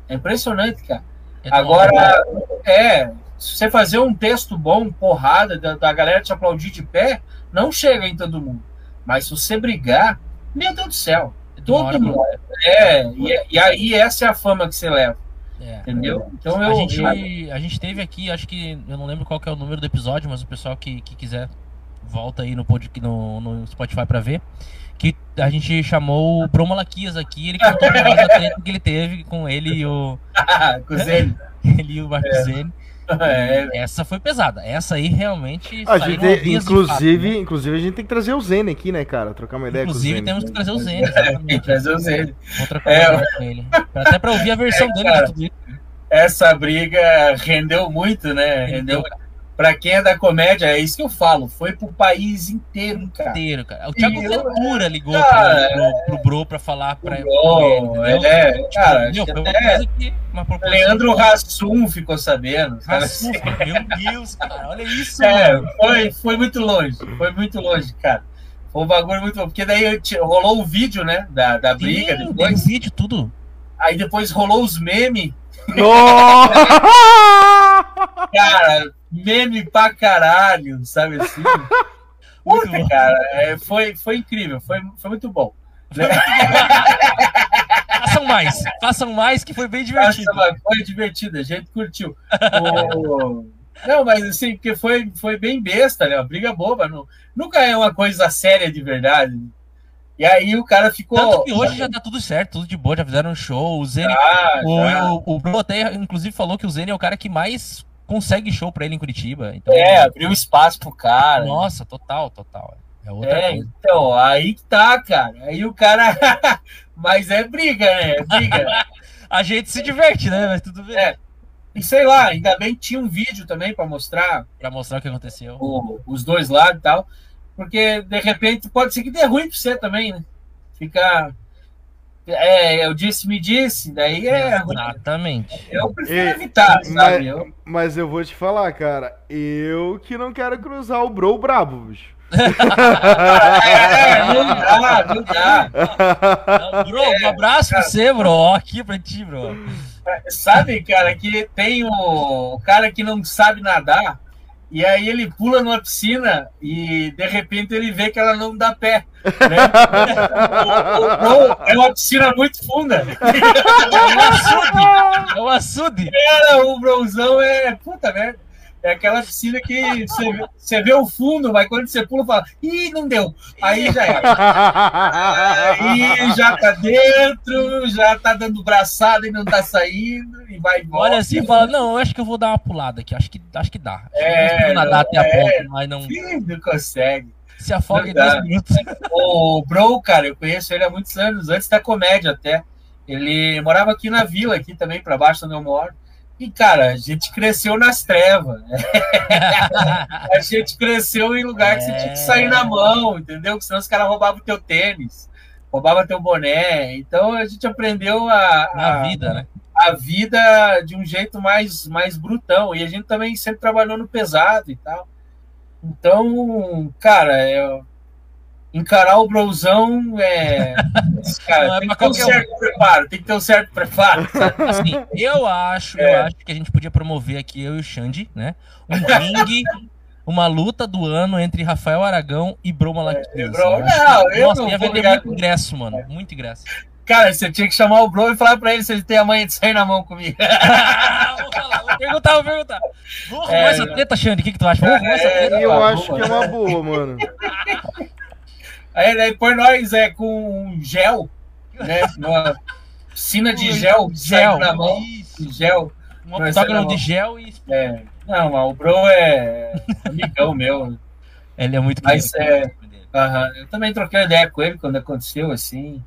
É 0.07 0.15
impressionante, 0.15 0.83
cara. 0.83 1.03
É 1.43 1.49
Agora, 1.51 2.23
é, 2.65 3.07
se 3.37 3.57
você 3.57 3.69
fazer 3.69 3.99
um 3.99 4.13
texto 4.13 4.57
bom, 4.57 4.89
porrada, 4.91 5.57
da, 5.59 5.75
da 5.75 5.91
galera 5.93 6.21
te 6.21 6.31
aplaudir 6.31 6.71
de 6.71 6.83
pé, 6.83 7.21
não 7.51 7.71
chega 7.71 8.07
em 8.07 8.15
todo 8.15 8.41
mundo. 8.41 8.63
Mas 9.05 9.25
se 9.25 9.31
você 9.31 9.57
brigar, 9.59 10.19
meu 10.55 10.73
Deus 10.73 10.87
do 10.87 10.93
céu, 10.93 11.33
Demora 11.61 11.93
todo 11.93 12.05
mundo. 12.05 12.19
É, 12.65 13.05
e, 13.07 13.45
e 13.51 13.59
aí 13.59 13.93
essa 13.93 14.25
é 14.25 14.27
a 14.29 14.33
fama 14.33 14.67
que 14.67 14.75
você 14.75 14.89
leva, 14.89 15.17
É. 15.61 15.79
entendeu? 15.79 16.29
Então 16.33 16.59
A 16.61 16.69
eu. 16.69 16.75
gente, 16.75 17.51
a 17.51 17.59
gente 17.59 17.79
teve 17.79 18.01
aqui, 18.01 18.29
acho 18.31 18.47
que 18.47 18.77
eu 18.87 18.97
não 18.97 19.05
lembro 19.05 19.25
qual 19.25 19.39
que 19.39 19.47
é 19.47 19.51
o 19.51 19.55
número 19.55 19.79
do 19.79 19.85
episódio, 19.85 20.29
mas 20.29 20.41
o 20.41 20.47
pessoal 20.47 20.75
que, 20.77 21.01
que 21.01 21.15
quiser 21.15 21.49
volta 22.03 22.43
aí 22.43 22.55
no, 22.55 22.65
no, 23.01 23.39
no 23.41 23.67
Spotify 23.67 24.05
pra 24.05 24.19
ver. 24.19 24.41
Que 25.11 25.41
a 25.41 25.49
gente 25.49 25.83
chamou 25.83 26.43
o 26.43 26.47
Bro 26.47 26.65
Malaquias 26.67 27.17
aqui, 27.17 27.49
ele 27.49 27.59
contou 27.59 27.91
pra 27.91 28.03
nós 28.03 28.19
a 28.19 28.27
treta 28.27 28.61
que 28.63 28.71
ele 28.71 28.79
teve 28.79 29.23
com 29.25 29.49
ele 29.49 29.69
e 29.73 29.85
o, 29.85 30.17
com 30.87 30.93
os 30.95 31.05
ele. 31.07 31.35
ele 31.65 31.93
e 31.93 32.01
o 32.01 32.07
Marcos 32.09 32.43
Zene. 32.45 32.71
É, 33.19 33.67
Essa 33.79 34.05
foi 34.05 34.17
pesada. 34.17 34.65
Essa 34.65 34.95
aí 34.95 35.07
realmente. 35.09 35.83
A 35.87 35.99
gente, 35.99 36.25
inclusive, 36.49 36.87
fato, 37.27 37.33
né? 37.33 37.37
inclusive, 37.41 37.75
a 37.75 37.79
gente 37.79 37.93
tem 37.95 38.05
que 38.05 38.09
trazer 38.09 38.33
o 38.33 38.39
Zene 38.39 38.71
aqui, 38.71 38.93
né, 38.93 39.03
cara? 39.03 39.33
Trocar 39.33 39.57
uma 39.57 39.67
ideia 39.67 39.83
Inclusive, 39.83 40.13
com 40.13 40.21
o 40.21 40.23
Zene. 40.23 40.25
temos 40.25 40.43
que 40.45 40.51
trazer 40.53 40.71
o 40.71 40.79
Zene. 40.79 41.03
exatamente. 41.03 41.59
trazer 41.63 41.95
os 41.95 42.07
ele. 42.07 42.35
Vou 42.59 42.67
trocar 42.67 42.91
É, 42.91 43.09
uma 43.09 43.15
ideia 43.17 43.27
com 43.37 43.43
ele. 43.43 43.67
Até 43.93 44.17
pra 44.17 44.31
ouvir 44.31 44.51
a 44.51 44.55
versão 44.55 44.87
É, 44.89 44.93
dele 44.93 45.09
cara. 45.09 45.25
de 45.25 45.33
tudo 45.33 45.43
isso. 45.43 45.51
Essa 46.09 46.55
briga 46.55 47.35
rendeu 47.41 47.91
muito, 47.91 48.33
né? 48.33 48.65
Rendeu. 48.67 49.03
Pra 49.55 49.73
quem 49.75 49.91
é 49.91 50.01
da 50.01 50.17
comédia, 50.17 50.65
é 50.65 50.79
isso 50.79 50.95
que 50.97 51.03
eu 51.03 51.09
falo. 51.09 51.47
Foi 51.47 51.73
pro 51.73 51.87
país 51.93 52.49
inteiro, 52.49 53.07
cara. 53.15 53.29
inteiro, 53.29 53.63
cara. 53.63 53.87
O 53.87 53.93
Thiago 53.93 54.23
eu- 54.23 54.29
Ventura 54.29 54.87
ligou 54.87 55.13
Cara, 55.13 55.69
pro, 55.73 55.83
pro, 55.83 56.05
pro 56.05 56.17
Bro 56.23 56.45
pra 56.47 56.57
falar 56.57 56.95
pra 56.95 57.11
pra 57.11 57.19
ele, 57.19 57.29
entendeu? 57.85 58.25
é, 58.25 58.51
Tipo, 58.53 58.69
cara, 58.73 58.99
meu, 58.99 59.09
acho 59.09 59.25
que 59.25 59.31
foi 59.31 59.41
uma 59.41 59.49
até 59.51 59.69
coisa 59.69 59.89
que. 59.99 60.13
Uma. 60.33 60.47
Leandro 60.63 61.15
Rassum 61.15 61.87
ficou 61.87 62.17
sabendo. 62.17 62.81
sabe 62.81 63.01
Rassum, 63.01 63.29
assim? 63.29 63.71
Meu 63.71 64.11
Deus, 64.11 64.35
cara, 64.35 64.69
olha 64.69 64.81
isso. 64.83 65.23
É, 65.23 65.53
mano. 65.53 65.69
foi, 65.77 66.11
foi 66.11 66.35
muito 66.37 66.59
longe. 66.59 66.97
Foi 67.17 67.31
muito 67.31 67.61
longe, 67.61 67.93
cara. 68.01 68.23
Foi 68.71 68.81
um 68.81 68.87
bagulho 68.87 69.21
muito 69.21 69.35
bom. 69.35 69.45
Porque 69.45 69.63
daí 69.65 70.01
rolou 70.19 70.61
o 70.61 70.65
vídeo, 70.65 71.03
né? 71.05 71.27
Da, 71.29 71.59
da 71.59 71.75
briga 71.75 72.17
Sim, 72.17 72.25
depois. 72.29 72.63
tem 72.63 72.73
vídeo, 72.73 72.89
tudo. 72.89 73.31
Aí 73.77 73.95
depois 73.95 74.31
rolou 74.31 74.63
os 74.63 74.79
memes. 74.79 75.31
Nossa! 75.67 76.53
Cara, 78.33 78.93
meme 79.11 79.69
pra 79.69 79.93
caralho, 79.93 80.83
sabe 80.85 81.19
assim? 81.21 81.41
Muito 82.45 82.69
bom. 82.71 82.87
cara, 82.89 83.17
é, 83.33 83.57
foi, 83.57 83.95
foi 83.95 84.17
incrível. 84.17 84.59
Foi, 84.59 84.81
foi 84.97 85.09
muito 85.11 85.29
bom. 85.31 85.53
Façam 88.01 88.25
mais, 88.25 88.63
façam 88.81 89.13
mais, 89.13 89.43
que 89.43 89.53
foi 89.53 89.67
bem 89.67 89.83
divertido. 89.83 90.31
mas 90.35 90.59
foi 90.61 90.83
divertido, 90.83 91.37
a 91.39 91.43
gente 91.43 91.67
curtiu. 91.71 92.15
O- 92.61 93.45
Não, 93.87 94.03
mas 94.03 94.23
assim, 94.23 94.53
porque 94.53 94.75
foi, 94.75 95.11
foi 95.15 95.37
bem 95.37 95.61
besta, 95.61 96.07
né? 96.07 96.15
Uma 96.17 96.23
briga 96.27 96.53
boba. 96.53 96.87
Não, 96.87 97.07
nunca 97.35 97.59
é 97.59 97.75
uma 97.75 97.93
coisa 97.93 98.29
séria 98.29 98.71
de 98.71 98.81
verdade. 98.81 99.39
E 100.19 100.25
aí 100.25 100.55
o 100.55 100.63
cara 100.65 100.91
ficou. 100.91 101.17
Tanto 101.17 101.43
que 101.45 101.53
hoje 101.53 101.77
já 101.77 101.89
tá 101.89 101.99
tudo 101.99 102.19
certo, 102.21 102.51
tudo 102.53 102.67
de 102.67 102.77
boa, 102.77 102.95
já 102.97 103.05
fizeram 103.05 103.31
um 103.31 103.35
show. 103.35 103.79
O 103.79 103.85
Zene, 103.85 104.13
Ah, 104.13 104.61
já. 104.61 105.11
o, 105.11 105.23
o, 105.25 105.37
o 105.37 105.93
inclusive, 106.03 106.35
falou 106.35 106.57
que 106.57 106.67
o 106.67 106.69
Zene 106.69 106.91
é 106.91 106.93
o 106.93 106.99
cara 106.99 107.17
que 107.17 107.29
mais 107.29 107.85
consegue 108.13 108.51
show 108.51 108.71
pra 108.71 108.85
ele 108.85 108.95
em 108.95 108.99
Curitiba. 108.99 109.55
Então, 109.55 109.73
É, 109.73 110.03
abriu 110.03 110.31
espaço 110.31 110.79
pro 110.79 110.91
cara. 110.95 111.45
nossa, 111.45 111.83
total, 111.85 112.29
total. 112.29 112.77
É 113.05 113.11
outra 113.11 113.31
É, 113.31 113.49
coisa. 113.51 113.69
então, 113.79 114.13
aí 114.13 114.53
que 114.53 114.63
tá, 114.63 115.01
cara. 115.01 115.33
Aí 115.43 115.65
o 115.65 115.73
cara. 115.73 116.17
Mas 116.95 117.29
é 117.31 117.43
briga, 117.43 117.85
né? 117.85 118.11
É 118.11 118.23
briga. 118.23 118.65
A 119.29 119.41
gente 119.43 119.69
se 119.71 119.81
diverte, 119.81 120.29
né? 120.29 120.47
Mas 120.47 120.61
tudo 120.61 120.83
bem. 120.83 120.95
É. 120.95 121.15
E 121.75 121.81
sei 121.81 122.05
lá, 122.05 122.27
ainda 122.27 122.55
bem 122.57 122.75
que 122.75 122.81
tinha 122.81 122.99
um 122.99 123.07
vídeo 123.09 123.47
também 123.47 123.73
para 123.73 123.85
mostrar 123.87 124.45
Pra 124.59 124.69
mostrar 124.69 124.99
o 124.99 125.01
que 125.01 125.07
aconteceu. 125.07 125.57
o- 125.59 125.99
os 126.05 126.23
dois 126.23 126.47
lados 126.49 126.77
e 126.77 126.81
tal. 126.83 127.07
Porque 127.55 128.01
de 128.03 128.19
repente 128.19 128.69
pode 128.69 128.93
ser 128.93 129.01
que 129.03 129.09
dê 129.11 129.25
ruim 129.25 129.49
pra 129.49 129.57
você 129.57 129.75
também, 129.75 130.11
né? 130.13 130.23
Fica. 130.77 131.35
É, 132.25 132.85
eu 132.85 132.93
disse, 132.93 133.27
me 133.27 133.39
disse, 133.39 133.91
daí 133.91 134.27
é. 134.27 134.55
Exatamente. 134.57 135.67
Eu 135.71 135.93
prefiro 135.93 136.17
E- 136.19 136.29
evitar, 136.31 136.75
Mas, 136.77 136.87
sabe? 136.87 137.27
Eu, 137.27 137.53
mas 137.65 137.97
eu 137.97 138.07
vou 138.07 138.23
te 138.23 138.33
falar, 138.33 138.71
cara. 138.73 139.13
Eu 139.29 139.99
que 140.03 140.17
não 140.17 140.31
quero 140.31 140.57
cruzar 140.59 141.03
o 141.03 141.09
bro 141.09 141.37
brabo, 141.37 141.77
bicho. 141.87 142.13
é, 142.33 144.23
não 144.33 144.47
dá, 144.47 145.05
não 145.13 145.21
dá. 145.23 145.69
Bro, 146.87 147.01
um 147.21 147.27
abraço 147.27 147.69
pra 147.69 147.83
você, 147.83 148.11
bro. 148.11 148.53
Aqui 148.53 148.83
pra 148.83 148.97
ti, 148.97 149.23
bro. 149.23 149.55
Sabe, 150.29 150.81
cara, 150.83 151.13
que 151.15 151.47
tem 151.55 151.83
o, 151.83 151.89
o 152.55 152.59
cara 152.61 152.91
que 152.91 153.03
não 153.03 153.23
sabe 153.23 153.61
nadar, 153.61 154.19
e 154.73 154.83
aí 154.83 155.07
ele 155.07 155.29
pula 155.29 155.61
numa 155.61 155.79
piscina 155.79 156.49
e 156.59 157.11
de 157.11 157.27
repente 157.27 157.75
ele 157.75 157.91
vê 157.91 158.09
que 158.09 158.19
ela 158.19 158.35
não 158.35 158.57
dá 158.57 158.73
pé. 158.73 159.05
Né? 159.23 159.29
É 161.67 161.77
uma 161.77 161.93
piscina 161.93 162.33
muito 162.35 162.65
funda. 162.65 163.05
É 165.35 165.39
o 165.39 165.47
açude. 165.47 166.09
Cara, 166.09 166.65
o 166.65 166.79
brozão 166.79 167.39
é. 167.39 167.75
Puta 167.75 168.11
merda. 168.11 168.39
É 168.83 168.91
aquela 168.91 169.21
piscina 169.21 169.61
que 169.61 170.05
você 170.05 170.31
vê, 170.33 170.45
você 170.57 170.83
vê 170.83 170.93
o 170.93 171.05
fundo, 171.07 171.53
mas 171.53 171.69
quando 171.69 171.87
você 171.87 172.05
pula, 172.05 172.25
fala, 172.25 172.43
ih, 172.61 172.89
não 172.91 173.07
deu. 173.07 173.33
Aí 173.61 173.89
já 173.93 174.05
era. 174.05 174.21
Aí 175.79 176.33
já 176.35 176.57
tá 176.57 176.71
dentro, 176.71 177.87
já 177.89 178.19
tá 178.19 178.33
dando 178.33 178.63
braçada 178.63 179.25
e 179.27 179.31
não 179.31 179.45
tá 179.45 179.63
saindo, 179.63 180.41
e 180.51 180.59
vai 180.59 180.81
embora. 180.81 181.11
Olha 181.11 181.19
assim 181.19 181.39
e 181.41 181.45
fala, 181.47 181.67
não, 181.67 181.91
eu 181.93 181.97
acho 181.97 182.13
que 182.13 182.19
eu 182.21 182.25
vou 182.25 182.37
dar 182.37 182.49
uma 182.49 182.59
pulada 182.59 183.01
aqui. 183.01 183.15
Acho 183.15 183.29
que, 183.31 183.41
acho 183.53 183.71
que 183.71 183.79
dá. 183.79 183.95
Acho 183.95 184.09
que 184.11 184.19
É, 184.19 184.49
consigo 184.57 184.73
nadar 184.73 184.91
não, 184.91 184.99
até 184.99 185.17
a 185.17 185.23
é. 185.23 185.41
ponta, 185.41 185.69
mas 185.69 185.89
não 185.89 186.01
Ih, 186.01 186.39
não 186.45 186.59
consegue. 186.59 187.33
se 187.57 187.73
afoga 187.73 188.09
em 188.09 188.13
não 188.13 188.25
dá. 188.25 188.31
dois 188.33 188.43
minutos. 188.43 188.75
O 189.11 189.63
Bro, 189.65 190.01
cara, 190.01 190.27
eu 190.27 190.35
conheço 190.35 190.73
ele 190.73 190.83
há 190.83 190.89
muitos 190.89 191.15
anos, 191.17 191.47
antes 191.49 191.67
da 191.67 191.79
comédia 191.79 192.31
até. 192.31 192.63
Ele 193.07 193.61
morava 193.61 193.91
aqui 193.91 194.09
na 194.09 194.23
vila, 194.23 194.55
aqui 194.55 194.75
também, 194.75 195.01
pra 195.01 195.17
baixo 195.17 195.45
onde 195.45 195.53
eu 195.55 195.61
moro. 195.63 195.93
E, 196.39 196.49
cara, 196.49 196.91
a 196.91 196.97
gente 196.97 197.31
cresceu 197.31 197.77
nas 197.77 198.03
trevas. 198.03 198.61
A 200.31 200.39
gente 200.41 200.77
cresceu 200.77 201.37
em 201.37 201.43
lugar 201.43 201.77
que 201.77 201.83
você 201.83 201.91
tinha 201.97 202.09
que 202.09 202.19
sair 202.19 202.49
na 202.49 202.63
mão, 202.63 203.17
entendeu? 203.17 203.57
Que 203.57 203.63
senão 203.65 203.79
os 203.79 203.87
caras 203.87 204.07
roubavam 204.07 204.41
teu 204.41 204.59
tênis, 204.59 205.29
roubavam 205.71 206.05
teu 206.05 206.19
boné. 206.19 206.95
Então 206.95 207.33
a 207.33 207.45
gente 207.45 207.65
aprendeu 207.65 208.27
a, 208.27 208.71
Na 208.75 208.93
a, 208.99 209.03
vida, 209.03 209.33
né? 209.33 209.47
a 209.75 209.91
vida 209.91 210.81
de 210.81 210.95
um 210.95 211.05
jeito 211.05 211.39
mais, 211.41 211.87
mais 211.87 212.17
brutão. 212.17 212.75
E 212.75 212.83
a 212.83 212.87
gente 212.87 213.05
também 213.05 213.35
sempre 213.35 213.61
trabalhou 213.61 213.97
no 213.97 214.07
pesado 214.07 214.71
e 214.71 214.75
tal. 214.75 215.07
Então, 215.83 216.93
cara, 216.99 217.49
eu- 217.49 217.85
encarar 218.73 219.17
o 219.19 219.27
brozão 219.27 220.15
é. 220.19 220.73
Cara, 221.47 221.67
Não 221.67 221.75
é 221.75 221.79
tem 221.79 221.87
pra 221.87 221.95
que 221.95 222.03
ter 222.03 222.05
um 222.05 222.11
qualquer 222.11 222.23
um. 222.25 222.25
certo 222.27 222.59
preparo, 222.59 223.09
tem 223.09 223.19
que 223.19 223.25
ter 223.25 223.33
um 223.33 223.39
certo 223.39 223.71
preparo. 223.73 224.27
Assim, 224.67 225.05
eu 225.15 225.45
acho, 225.45 225.99
É. 225.99 226.15
eu 226.15 226.23
acho 226.23 226.35
que 226.37 226.51
a 226.51 226.55
gente 226.55 226.71
podia 226.71 226.91
promover 226.91 227.37
aqui, 227.37 227.61
eu 227.63 227.77
e 227.77 227.79
o 227.79 227.83
Xande, 227.83 228.29
né? 228.35 228.55
Um 228.89 228.95
ringue, 228.97 229.63
uma 230.25 230.47
luta 230.47 230.85
do 230.87 231.05
ano 231.05 231.39
entre 231.39 231.63
Rafael 231.63 232.03
Aragão 232.03 232.57
e 232.63 232.71
Bro 232.73 232.93
Malaquias. 232.95 233.27
É, 233.35 233.47
Bro, 233.47 233.61
Eu 233.61 233.85
acho 233.85 233.97
não, 233.97 234.31
eu 234.33 234.47
Nossa, 234.47 234.61
não 234.63 234.69
ia 234.69 234.77
vou 234.77 234.91
vender 234.91 235.07
muito 235.09 235.27
ingresso, 235.33 235.77
mano. 235.77 236.03
Muito 236.09 236.33
ingresso. 236.33 236.63
Cara, 237.05 237.33
você 237.33 237.51
tinha 237.51 237.67
que 237.67 237.75
chamar 237.75 238.01
o 238.01 238.09
Bro 238.09 238.31
e 238.31 238.37
falar 238.37 238.55
pra 238.57 238.73
ele 238.73 238.81
se 238.83 238.93
ele 238.93 239.03
tem 239.03 239.17
a 239.17 239.25
manha 239.25 239.45
de 239.45 239.53
sair 239.53 239.73
na 239.73 239.83
mão 239.85 240.03
comigo. 240.03 240.37
vou 240.39 241.51
falar, 241.51 241.81
vou 241.83 241.97
perguntar, 241.97 242.33
vou 242.35 242.43
perguntar. 242.45 242.79
Vou 243.29 243.41
arrumar 243.41 243.57
É, 243.57 243.71
essa 243.71 243.85
treta, 243.87 244.15
Xande. 244.15 244.41
O 244.41 244.45
que, 244.45 244.53
que 244.53 244.57
tu 244.59 244.65
acha? 244.67 244.79
Vamos 244.81 244.95
arrumar 244.95 245.13
essa 245.13 245.27
É, 245.27 245.37
treta. 245.47 245.59
eu 245.61 245.83
acho 245.83 246.07
boa. 246.07 246.19
que 246.19 246.25
é 246.25 246.33
uma 246.33 246.47
boa, 246.47 246.83
mano. 246.83 247.17
Aí, 248.93 249.19
aí 249.19 249.35
por 249.35 249.55
nós 249.55 249.93
é 249.93 250.09
com 250.09 250.77
gel, 250.81 251.29
né? 251.73 252.01
Uma 252.17 252.55
piscina 253.09 253.53
de 253.53 253.71
gel, 253.73 254.09
Gel. 254.13 254.59
na 254.59 254.73
mão, 254.73 254.99
Isso. 254.99 255.51
gel. 255.51 255.91
Um 256.25 256.39
na 256.39 256.83
de 256.85 256.97
gel 256.97 257.39
e. 257.39 257.53
É, 257.69 258.03
não, 258.27 258.51
mas 258.51 258.69
o 258.69 258.73
Bro 258.73 258.95
é 259.07 259.73
amigão 260.05 260.53
meu. 260.55 260.97
Ele 261.57 261.75
é 261.75 261.79
muito 261.79 262.01
Mas, 262.03 262.31
querido. 262.31 262.71
Aham, 263.13 263.51
Eu 263.55 263.67
também 263.67 263.93
troquei 263.93 264.23
ideia 264.23 264.49
com 264.49 264.61
ele 264.61 264.77
quando 264.77 264.95
aconteceu 264.95 265.51
assim. 265.51 266.03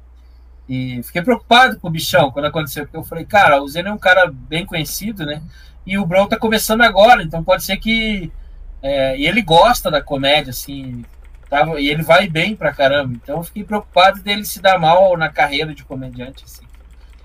E 0.68 1.01
fiquei 1.05 1.22
preocupado 1.22 1.78
com 1.78 1.87
o 1.87 1.91
bichão 1.91 2.30
quando 2.32 2.47
aconteceu, 2.47 2.84
porque 2.84 2.97
eu 2.97 3.05
falei, 3.05 3.24
cara, 3.24 3.62
o 3.62 3.68
Zeno 3.68 3.91
é 3.91 3.93
um 3.93 3.99
cara 3.99 4.26
bem 4.32 4.66
conhecido, 4.66 5.24
né? 5.24 5.41
E 5.87 5.97
o 5.97 6.05
Bro 6.05 6.26
tá 6.26 6.37
começando 6.37 6.82
agora, 6.82 7.22
então 7.22 7.45
pode 7.45 7.62
ser 7.62 7.76
que. 7.76 8.32
é, 8.82 9.16
e 9.16 9.26
ele 9.26 9.43
gosta 9.43 9.91
da 9.91 10.03
comédia, 10.03 10.51
assim. 10.51 11.05
Tava, 11.49 11.80
e 11.80 11.88
ele 11.88 12.03
vai 12.03 12.28
bem 12.28 12.57
pra 12.57 12.72
caramba. 12.72 13.12
Então 13.14 13.36
eu 13.38 13.44
fiquei 13.44 13.62
preocupado 13.64 14.20
dele 14.22 14.44
se 14.44 14.61
dar 14.61 14.78
mal 14.78 15.16
na 15.16 15.28
carreira 15.28 15.74
de 15.74 15.84
comediante, 15.84 16.44
assim. 16.44 16.64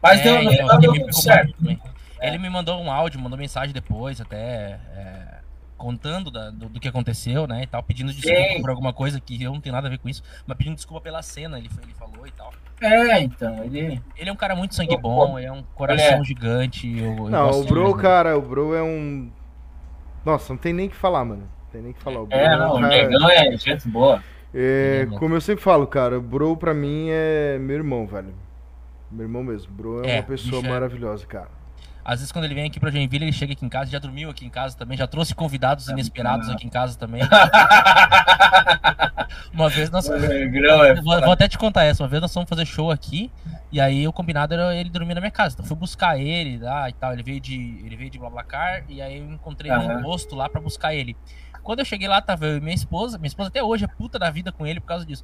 Mas 0.02 0.20
É, 0.20 0.24
deu, 0.24 0.44
no 0.44 0.52
final 0.52 0.80
deu 0.80 0.92
me 0.92 1.00
tudo 1.02 1.14
certo. 1.16 1.54
também. 1.58 1.80
É. 2.20 2.28
Ele 2.28 2.38
me 2.38 2.50
mandou 2.50 2.80
um 2.80 2.92
áudio, 2.92 3.20
mandou 3.20 3.38
mensagem 3.38 3.74
depois, 3.74 4.22
até 4.22 4.80
é, 4.96 5.40
contando 5.76 6.30
da- 6.30 6.52
do, 6.52 6.70
do 6.70 6.80
que 6.80 6.88
aconteceu, 6.88 7.48
né? 7.48 7.64
E 7.64 7.68
tal, 7.68 7.82
pedindo 7.82 8.14
desculpa 8.14 8.54
Sim. 8.54 8.62
por 8.62 8.70
alguma 8.70 8.94
coisa 8.94 9.20
que 9.20 9.42
eu 9.42 9.52
não 9.52 9.60
tenho 9.60 9.74
nada 9.74 9.88
a 9.88 9.90
ver 9.90 9.98
com 9.98 10.08
isso, 10.08 10.22
mas 10.46 10.56
pedindo 10.56 10.76
desculpa 10.76 11.02
pela 11.02 11.24
cena, 11.24 11.58
ele, 11.58 11.70
ele 11.82 11.94
falou 11.96 12.28
e 12.28 12.32
tal. 12.32 12.54
É, 12.80 13.20
então, 13.22 13.64
ele. 13.64 14.00
Ele 14.16 14.30
é 14.30 14.34
um 14.34 14.36
cara 14.36 14.56
muito 14.56 14.76
sangue 14.76 14.98
bom, 14.98 15.38
é 15.40 15.52
um 15.52 15.64
coração 15.76 16.22
é. 16.22 16.24
gigante. 16.24 16.88
Eu, 16.96 17.16
eu 17.18 17.30
Não, 17.30 17.48
gosto 17.48 17.64
o 17.64 17.66
Bro, 17.68 17.96
cara, 17.96 18.38
o 18.38 18.42
Bro 18.42 18.76
é 18.76 18.84
um. 18.84 19.32
Nossa, 20.24 20.54
não 20.54 20.58
tem 20.60 20.74
nem 20.74 20.88
o 20.88 20.90
que 20.92 20.96
falar, 20.96 21.26
mano. 21.26 21.48
Não 21.72 21.80
tem 21.80 21.82
nem 21.82 21.94
que 21.94 22.02
falar. 22.02 22.20
O 22.22 22.26
Bro 22.26 22.38
É, 22.38 22.56
um 22.56 22.60
não, 22.60 22.76
o 22.76 22.82
cara- 22.82 22.88
negão 23.08 23.30
é 23.30 23.58
gente 23.58 23.88
boa. 23.88 24.22
É, 24.54 25.04
é 25.04 25.18
como 25.18 25.36
eu 25.36 25.40
sempre 25.42 25.64
falo, 25.64 25.88
cara, 25.88 26.18
o 26.18 26.22
Bro 26.22 26.58
pra 26.58 26.74
mim 26.74 27.08
é 27.10 27.58
meu 27.60 27.78
irmão, 27.78 28.06
velho. 28.06 28.34
Meu 29.10 29.24
irmão 29.26 29.42
mesmo. 29.44 29.72
Bro 29.72 30.04
é, 30.06 30.12
É, 30.12 30.18
uma 30.18 30.24
pessoa 30.24 30.62
bicho, 30.62 30.68
é- 30.68 30.74
maravilhosa, 30.74 31.26
cara. 31.26 31.48
Às 32.04 32.20
vezes 32.20 32.32
quando 32.32 32.46
ele 32.46 32.56
vem 32.56 32.66
aqui 32.66 32.80
pra 32.80 32.90
Joinville, 32.90 33.26
ele 33.26 33.32
chega 33.32 33.54
aqui 33.54 33.64
em 33.64 33.70
casa, 33.70 33.92
já 33.92 34.00
dormiu 34.00 34.30
aqui 34.30 34.44
em 34.44 34.50
casa 34.50 34.76
também, 34.76 34.98
já 34.98 35.06
trouxe 35.06 35.36
convidados 35.36 35.88
inesperados 35.88 36.50
aqui 36.50 36.66
em 36.66 36.70
casa 36.70 36.98
também. 36.98 37.22
Uma 39.54 39.70
vez 39.70 39.90
nós. 39.90 40.10
É 40.10 40.96
Vou, 41.02 41.20
vou 41.22 41.32
até 41.32 41.48
te 41.48 41.58
contar 41.58 41.84
essa. 41.84 42.04
Uma 42.04 42.10
vez 42.10 42.22
nós 42.22 42.34
fomos 42.34 42.50
fazer 42.50 42.66
show 42.66 42.92
aqui. 42.92 43.32
E 43.72 43.80
aí 43.80 44.08
o 44.08 44.14
combinado 44.14 44.54
era 44.54 44.76
ele 44.76 44.90
dormir 44.90 45.14
na 45.14 45.22
minha 45.22 45.32
casa. 45.32 45.54
Então 45.54 45.64
eu 45.64 45.68
fui 45.68 45.78
buscar 45.78 46.18
ele 46.20 46.58
lá 46.58 46.90
e 46.90 46.94
tal. 46.94 47.14
Ele 47.14 47.24
veio 47.24 47.40
de. 47.40 47.82
Ele 47.86 47.96
veio 47.96 48.10
de 48.10 48.18
Blablacar. 48.20 48.84
E 48.90 49.02
aí 49.02 49.20
eu 49.20 49.26
encontrei 49.26 49.72
Aham. 49.72 49.98
um 49.98 50.02
posto 50.02 50.36
lá 50.36 50.50
pra 50.50 50.60
buscar 50.60 50.94
ele. 50.94 51.16
Quando 51.64 51.80
eu 51.80 51.86
cheguei 51.86 52.08
lá, 52.08 52.22
tava 52.22 52.46
eu 52.46 52.58
e 52.58 52.62
minha 52.62 52.74
esposa. 52.76 53.18
Minha 53.18 53.28
esposa 53.28 53.50
até 53.50 53.64
hoje 53.64 53.86
é 53.86 53.88
puta 53.88 54.18
da 54.20 54.30
vida 54.30 54.52
com 54.52 54.66
ele 54.66 54.80
por 54.80 54.88
causa 54.88 55.06
disso. 55.06 55.24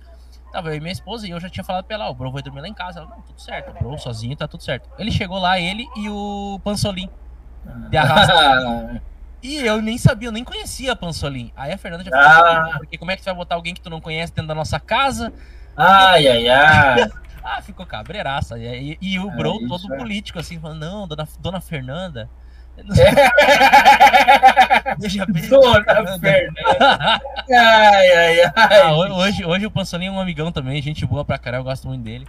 Tava 0.51 0.69
eu 0.69 0.75
e 0.75 0.79
minha 0.79 0.91
esposa 0.91 1.27
e 1.27 1.31
eu 1.31 1.39
já 1.39 1.49
tinha 1.49 1.63
falado 1.63 1.85
pra 1.85 1.95
ela, 1.95 2.09
o 2.09 2.13
Bro 2.13 2.31
vai 2.31 2.41
dormir 2.41 2.61
lá 2.61 2.67
em 2.67 2.73
casa. 2.73 2.99
Ela, 2.99 3.09
não, 3.09 3.21
tudo 3.21 3.39
certo, 3.41 3.71
o 3.71 3.73
Bro 3.73 3.97
sozinho 3.97 4.35
tá 4.35 4.47
tudo 4.47 4.63
certo. 4.63 4.89
Ele 4.97 5.11
chegou 5.11 5.39
lá, 5.39 5.59
ele 5.59 5.85
e 5.95 6.09
o 6.09 6.59
Pansolim. 6.63 7.09
De 7.89 7.97
arrasta. 7.97 9.01
E 9.43 9.57
eu 9.57 9.79
nem 9.83 9.99
sabia, 9.99 10.29
eu 10.29 10.31
nem 10.31 10.43
conhecia 10.43 10.93
a 10.93 10.95
Pansolim. 10.95 11.53
Aí 11.55 11.71
a 11.71 11.77
Fernanda 11.77 12.03
já 12.03 12.09
falou, 12.09 12.47
Ah. 12.73 12.77
porque 12.79 12.97
como 12.97 13.11
é 13.11 13.15
que 13.15 13.21
tu 13.21 13.25
vai 13.25 13.35
botar 13.35 13.53
alguém 13.53 13.71
que 13.75 13.79
tu 13.79 13.87
não 13.89 14.01
conhece 14.01 14.33
dentro 14.33 14.47
da 14.47 14.55
nossa 14.55 14.79
casa? 14.79 15.31
Ai, 15.77 16.27
ai, 16.27 16.47
ai. 16.49 17.07
Ah, 17.43 17.61
ficou 17.61 17.85
cabreiraça. 17.85 18.57
E, 18.57 18.67
aí- 18.67 18.97
e 18.99 19.19
o 19.19 19.29
Bro 19.29 19.57
isso 19.59 19.67
todo 19.67 19.93
é. 19.93 19.97
político, 19.97 20.39
assim, 20.39 20.59
falando, 20.59 20.79
não, 20.79 21.07
dona, 21.07 21.27
dona 21.39 21.61
Fernanda. 21.61 22.27
Veja 24.99 25.25
bem. 25.27 25.47
Dona 25.47 26.19
Fernanda. 26.19 27.19
Ai, 27.49 28.11
ai, 28.11 28.41
ai. 28.41 28.51
Ah, 28.55 28.91
ho- 28.91 29.15
hoje, 29.19 29.45
hoje 29.45 29.65
o 29.65 29.71
Pansolim 29.71 30.07
é 30.07 30.11
um 30.11 30.19
amigão 30.19 30.51
também, 30.51 30.81
gente 30.81 31.05
boa 31.05 31.23
pra 31.25 31.37
caralho, 31.37 31.61
eu 31.61 31.65
gosto 31.65 31.87
muito 31.87 32.03
dele. 32.03 32.25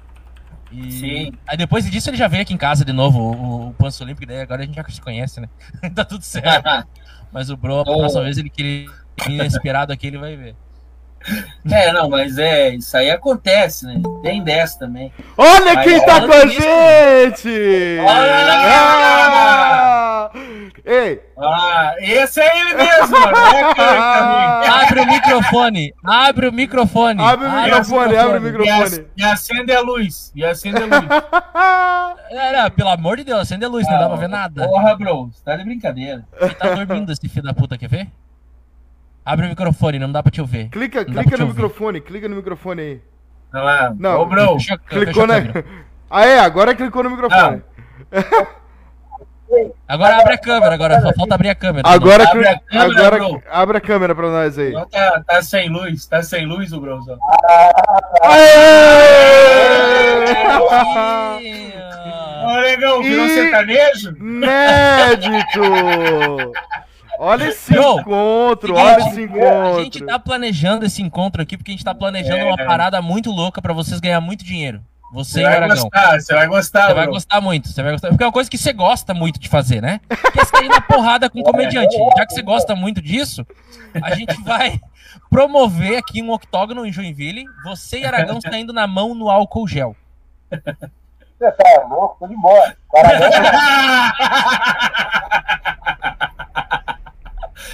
E 0.70 0.92
Sim. 0.92 1.32
aí 1.46 1.57
depois 1.57 1.90
disso 1.90 2.11
ele 2.11 2.16
já 2.18 2.28
veio 2.28 2.42
aqui 2.42 2.53
em 2.53 2.59
casa 2.59 2.84
de 2.84 2.92
novo, 2.92 3.18
o, 3.18 3.68
o 3.68 3.74
Pansolim, 3.74 4.12
porque 4.14 4.26
daí 4.26 4.40
agora 4.42 4.62
a 4.62 4.66
gente 4.66 4.74
já 4.76 4.84
se 4.84 5.01
conhece, 5.01 5.40
né? 5.40 5.49
tá 5.94 6.05
tudo 6.05 6.22
certo. 6.22 6.86
Mas 7.32 7.49
o 7.51 7.57
Bro, 7.57 7.78
a 7.78 7.80
Oh. 7.82 7.99
próxima 7.99 8.24
vez 8.24 8.38
ele 8.38 8.49
que 8.51 8.62
ele 8.62 8.86
inesperado 9.26 9.92
aqui, 9.92 10.07
ele 10.07 10.18
vai 10.18 10.34
ver. 10.36 10.55
É, 11.70 11.92
não, 11.92 12.09
mas 12.09 12.38
é, 12.38 12.76
isso 12.76 12.96
aí 12.96 13.11
acontece, 13.11 13.84
né? 13.84 14.01
Tem 14.22 14.40
dessa 14.42 14.78
também. 14.78 15.12
Olha 15.36 15.74
Mas 15.74 15.84
quem 15.84 16.07
tá 16.07 16.14
olha 16.14 16.26
com 16.28 16.32
a 16.32 16.44
isso. 16.44 16.61
gente! 16.62 17.99
Olha! 18.01 18.55
Ah! 18.55 19.88
Ei, 20.91 21.20
Ah, 21.39 21.95
esse 21.99 22.41
é 22.41 22.61
ele 22.61 22.74
mesmo, 22.76 23.14
pra 23.20 24.80
Abre 24.82 25.01
o 25.01 25.07
microfone! 25.07 25.95
Abre 26.03 26.49
o 26.49 26.53
microfone! 26.53 27.22
abre 27.22 27.47
o 27.47 27.53
microfone, 27.53 28.16
abre 28.16 28.39
o 28.39 28.41
microfone. 28.41 29.07
e 29.14 29.22
acende 29.22 29.72
a 29.72 29.80
luz. 29.82 30.32
E 30.34 30.43
acende 30.43 30.78
a 30.82 30.86
luz. 30.86 32.18
É, 32.30 32.53
não, 32.62 32.70
pelo 32.70 32.91
amor 32.91 33.16
de 33.16 33.24
Deus, 33.24 33.41
acende 33.41 33.64
a 33.64 33.68
luz, 33.68 33.86
não 33.89 33.99
dá 33.99 34.07
pra 34.07 34.16
ver 34.16 34.28
nada. 34.28 34.66
Porra, 34.68 34.95
bro. 34.97 35.30
Você 35.32 35.43
tá 35.43 35.57
de 35.57 35.64
brincadeira. 35.64 36.26
Ele 36.39 36.55
tá 36.55 36.74
dormindo 36.74 37.11
esse 37.11 37.26
filho 37.26 37.43
da 37.43 37.55
puta, 37.55 37.78
quer 37.78 37.89
ver? 37.89 38.09
Abre 39.24 39.47
o 39.47 39.49
microfone, 39.49 39.99
não 39.99 40.12
dá 40.12 40.22
pra 40.22 40.30
te 40.30 40.39
ouvir. 40.41 40.68
Clica, 40.68 41.05
Não 41.05 41.22
clica 41.22 41.39
no 41.39 41.47
microfone, 41.49 42.01
clica 42.03 42.28
no 42.28 42.36
microfone 42.36 42.82
aí. 42.82 43.01
Olha 43.55 43.62
lá. 43.62 43.95
Não, 43.99 44.20
Ô, 44.20 44.26
bro. 44.26 44.57
Clicou 44.89 45.07
fecha 45.07 45.22
a 45.22 45.26
na. 45.26 45.64
Ah, 46.11 46.26
é, 46.26 46.39
agora 46.41 46.74
clicou 46.74 47.03
no 47.03 47.11
microfone. 47.11 47.62
Agora 49.86 50.18
abre 50.20 50.34
a 50.34 50.38
câmera, 50.38 50.74
agora 50.74 51.01
só 51.01 51.12
falta 51.14 51.34
abrir 51.34 51.49
a 51.49 51.55
câmera. 51.55 51.88
Agora, 51.88 52.24
Abre 52.28 52.49
a 52.49 52.59
câmera, 52.59 52.92
agora 52.92 53.16
bro. 53.18 53.42
abre 53.51 53.76
a 53.78 53.80
câmera 53.80 54.14
pra 54.14 54.28
nós 54.30 54.59
aí. 54.59 54.72
Tá, 54.90 55.22
tá 55.26 55.42
sem 55.42 55.68
luz, 55.70 56.07
tá 56.07 56.22
sem 56.22 56.44
luz 56.46 56.72
o 56.72 56.80
Brozão. 56.80 57.18
Ô, 62.44 62.53
legal, 62.61 63.03
virou 63.03 63.26
E- 63.26 63.30
sertanejo? 63.34 64.16
Inédito! 64.18 65.61
Olha 67.20 67.49
esse 67.49 67.74
encontro, 67.74 68.76
seguinte, 68.76 68.86
olha 68.86 68.99
esse 69.01 69.09
A 69.09 69.82
gente 69.82 69.99
encontro. 69.99 70.07
tá 70.07 70.18
planejando 70.20 70.86
esse 70.86 71.03
encontro 71.03 71.42
aqui 71.42 71.57
porque 71.57 71.72
a 71.72 71.74
gente 71.74 71.84
tá 71.84 71.92
planejando 71.94 72.36
É. 72.38 72.44
uma 72.44 72.57
parada 72.57 73.03
muito 73.03 73.30
louca 73.32 73.61
pra 73.61 73.72
vocês 73.72 73.99
ganhar 73.99 74.20
muito 74.20 74.44
dinheiro. 74.44 74.80
Você 75.12 75.32
Você 75.32 75.40
e 75.40 75.44
vai 75.44 75.56
Aragão. 75.56 75.76
gostar, 75.76 76.20
você 76.20 76.34
vai 76.34 76.46
gostar, 76.46 76.86
Você 76.88 76.94
vai 76.94 77.04
bro. 77.04 77.12
gostar 77.14 77.40
muito, 77.40 77.68
você 77.68 77.82
vai 77.82 77.92
gostar. 77.92 78.09
Porque 78.09 78.22
é 78.22 78.26
uma 78.26 78.32
coisa 78.32 78.50
que 78.50 78.59
você 78.59 78.72
gosta 78.74 79.14
muito 79.14 79.40
de 79.40 79.48
fazer, 79.48 79.80
né? 79.80 80.00
Que 80.32 80.40
é 80.40 80.44
sair 80.44 80.68
na 80.68 80.80
porrada 80.82 81.30
com 81.30 81.42
comediante. 81.42 81.96
Já 82.16 82.26
que 82.26 82.34
você 82.34 82.42
gosta 82.42 82.76
muito 82.76 83.00
disso, 83.00 83.46
a 84.02 84.14
gente 84.14 84.38
vai 84.42 84.78
promover 85.30 85.96
aqui 85.98 86.22
um 86.22 86.30
octógono 86.30 86.84
em 86.84 86.92
Joinville. 86.92 87.44
Você 87.64 88.00
e 88.00 88.04
Aragão 88.04 88.38
saindo 88.40 88.70
na 88.72 88.86
mão 88.86 89.14
no 89.14 89.30
álcool 89.30 89.66
gel. 89.66 89.96
Você 90.50 91.52
tá 91.52 91.86
louco? 91.88 92.16
Tô 92.20 92.26
de 92.26 92.36
boa. 92.36 92.76
Parabéns. 92.92 93.34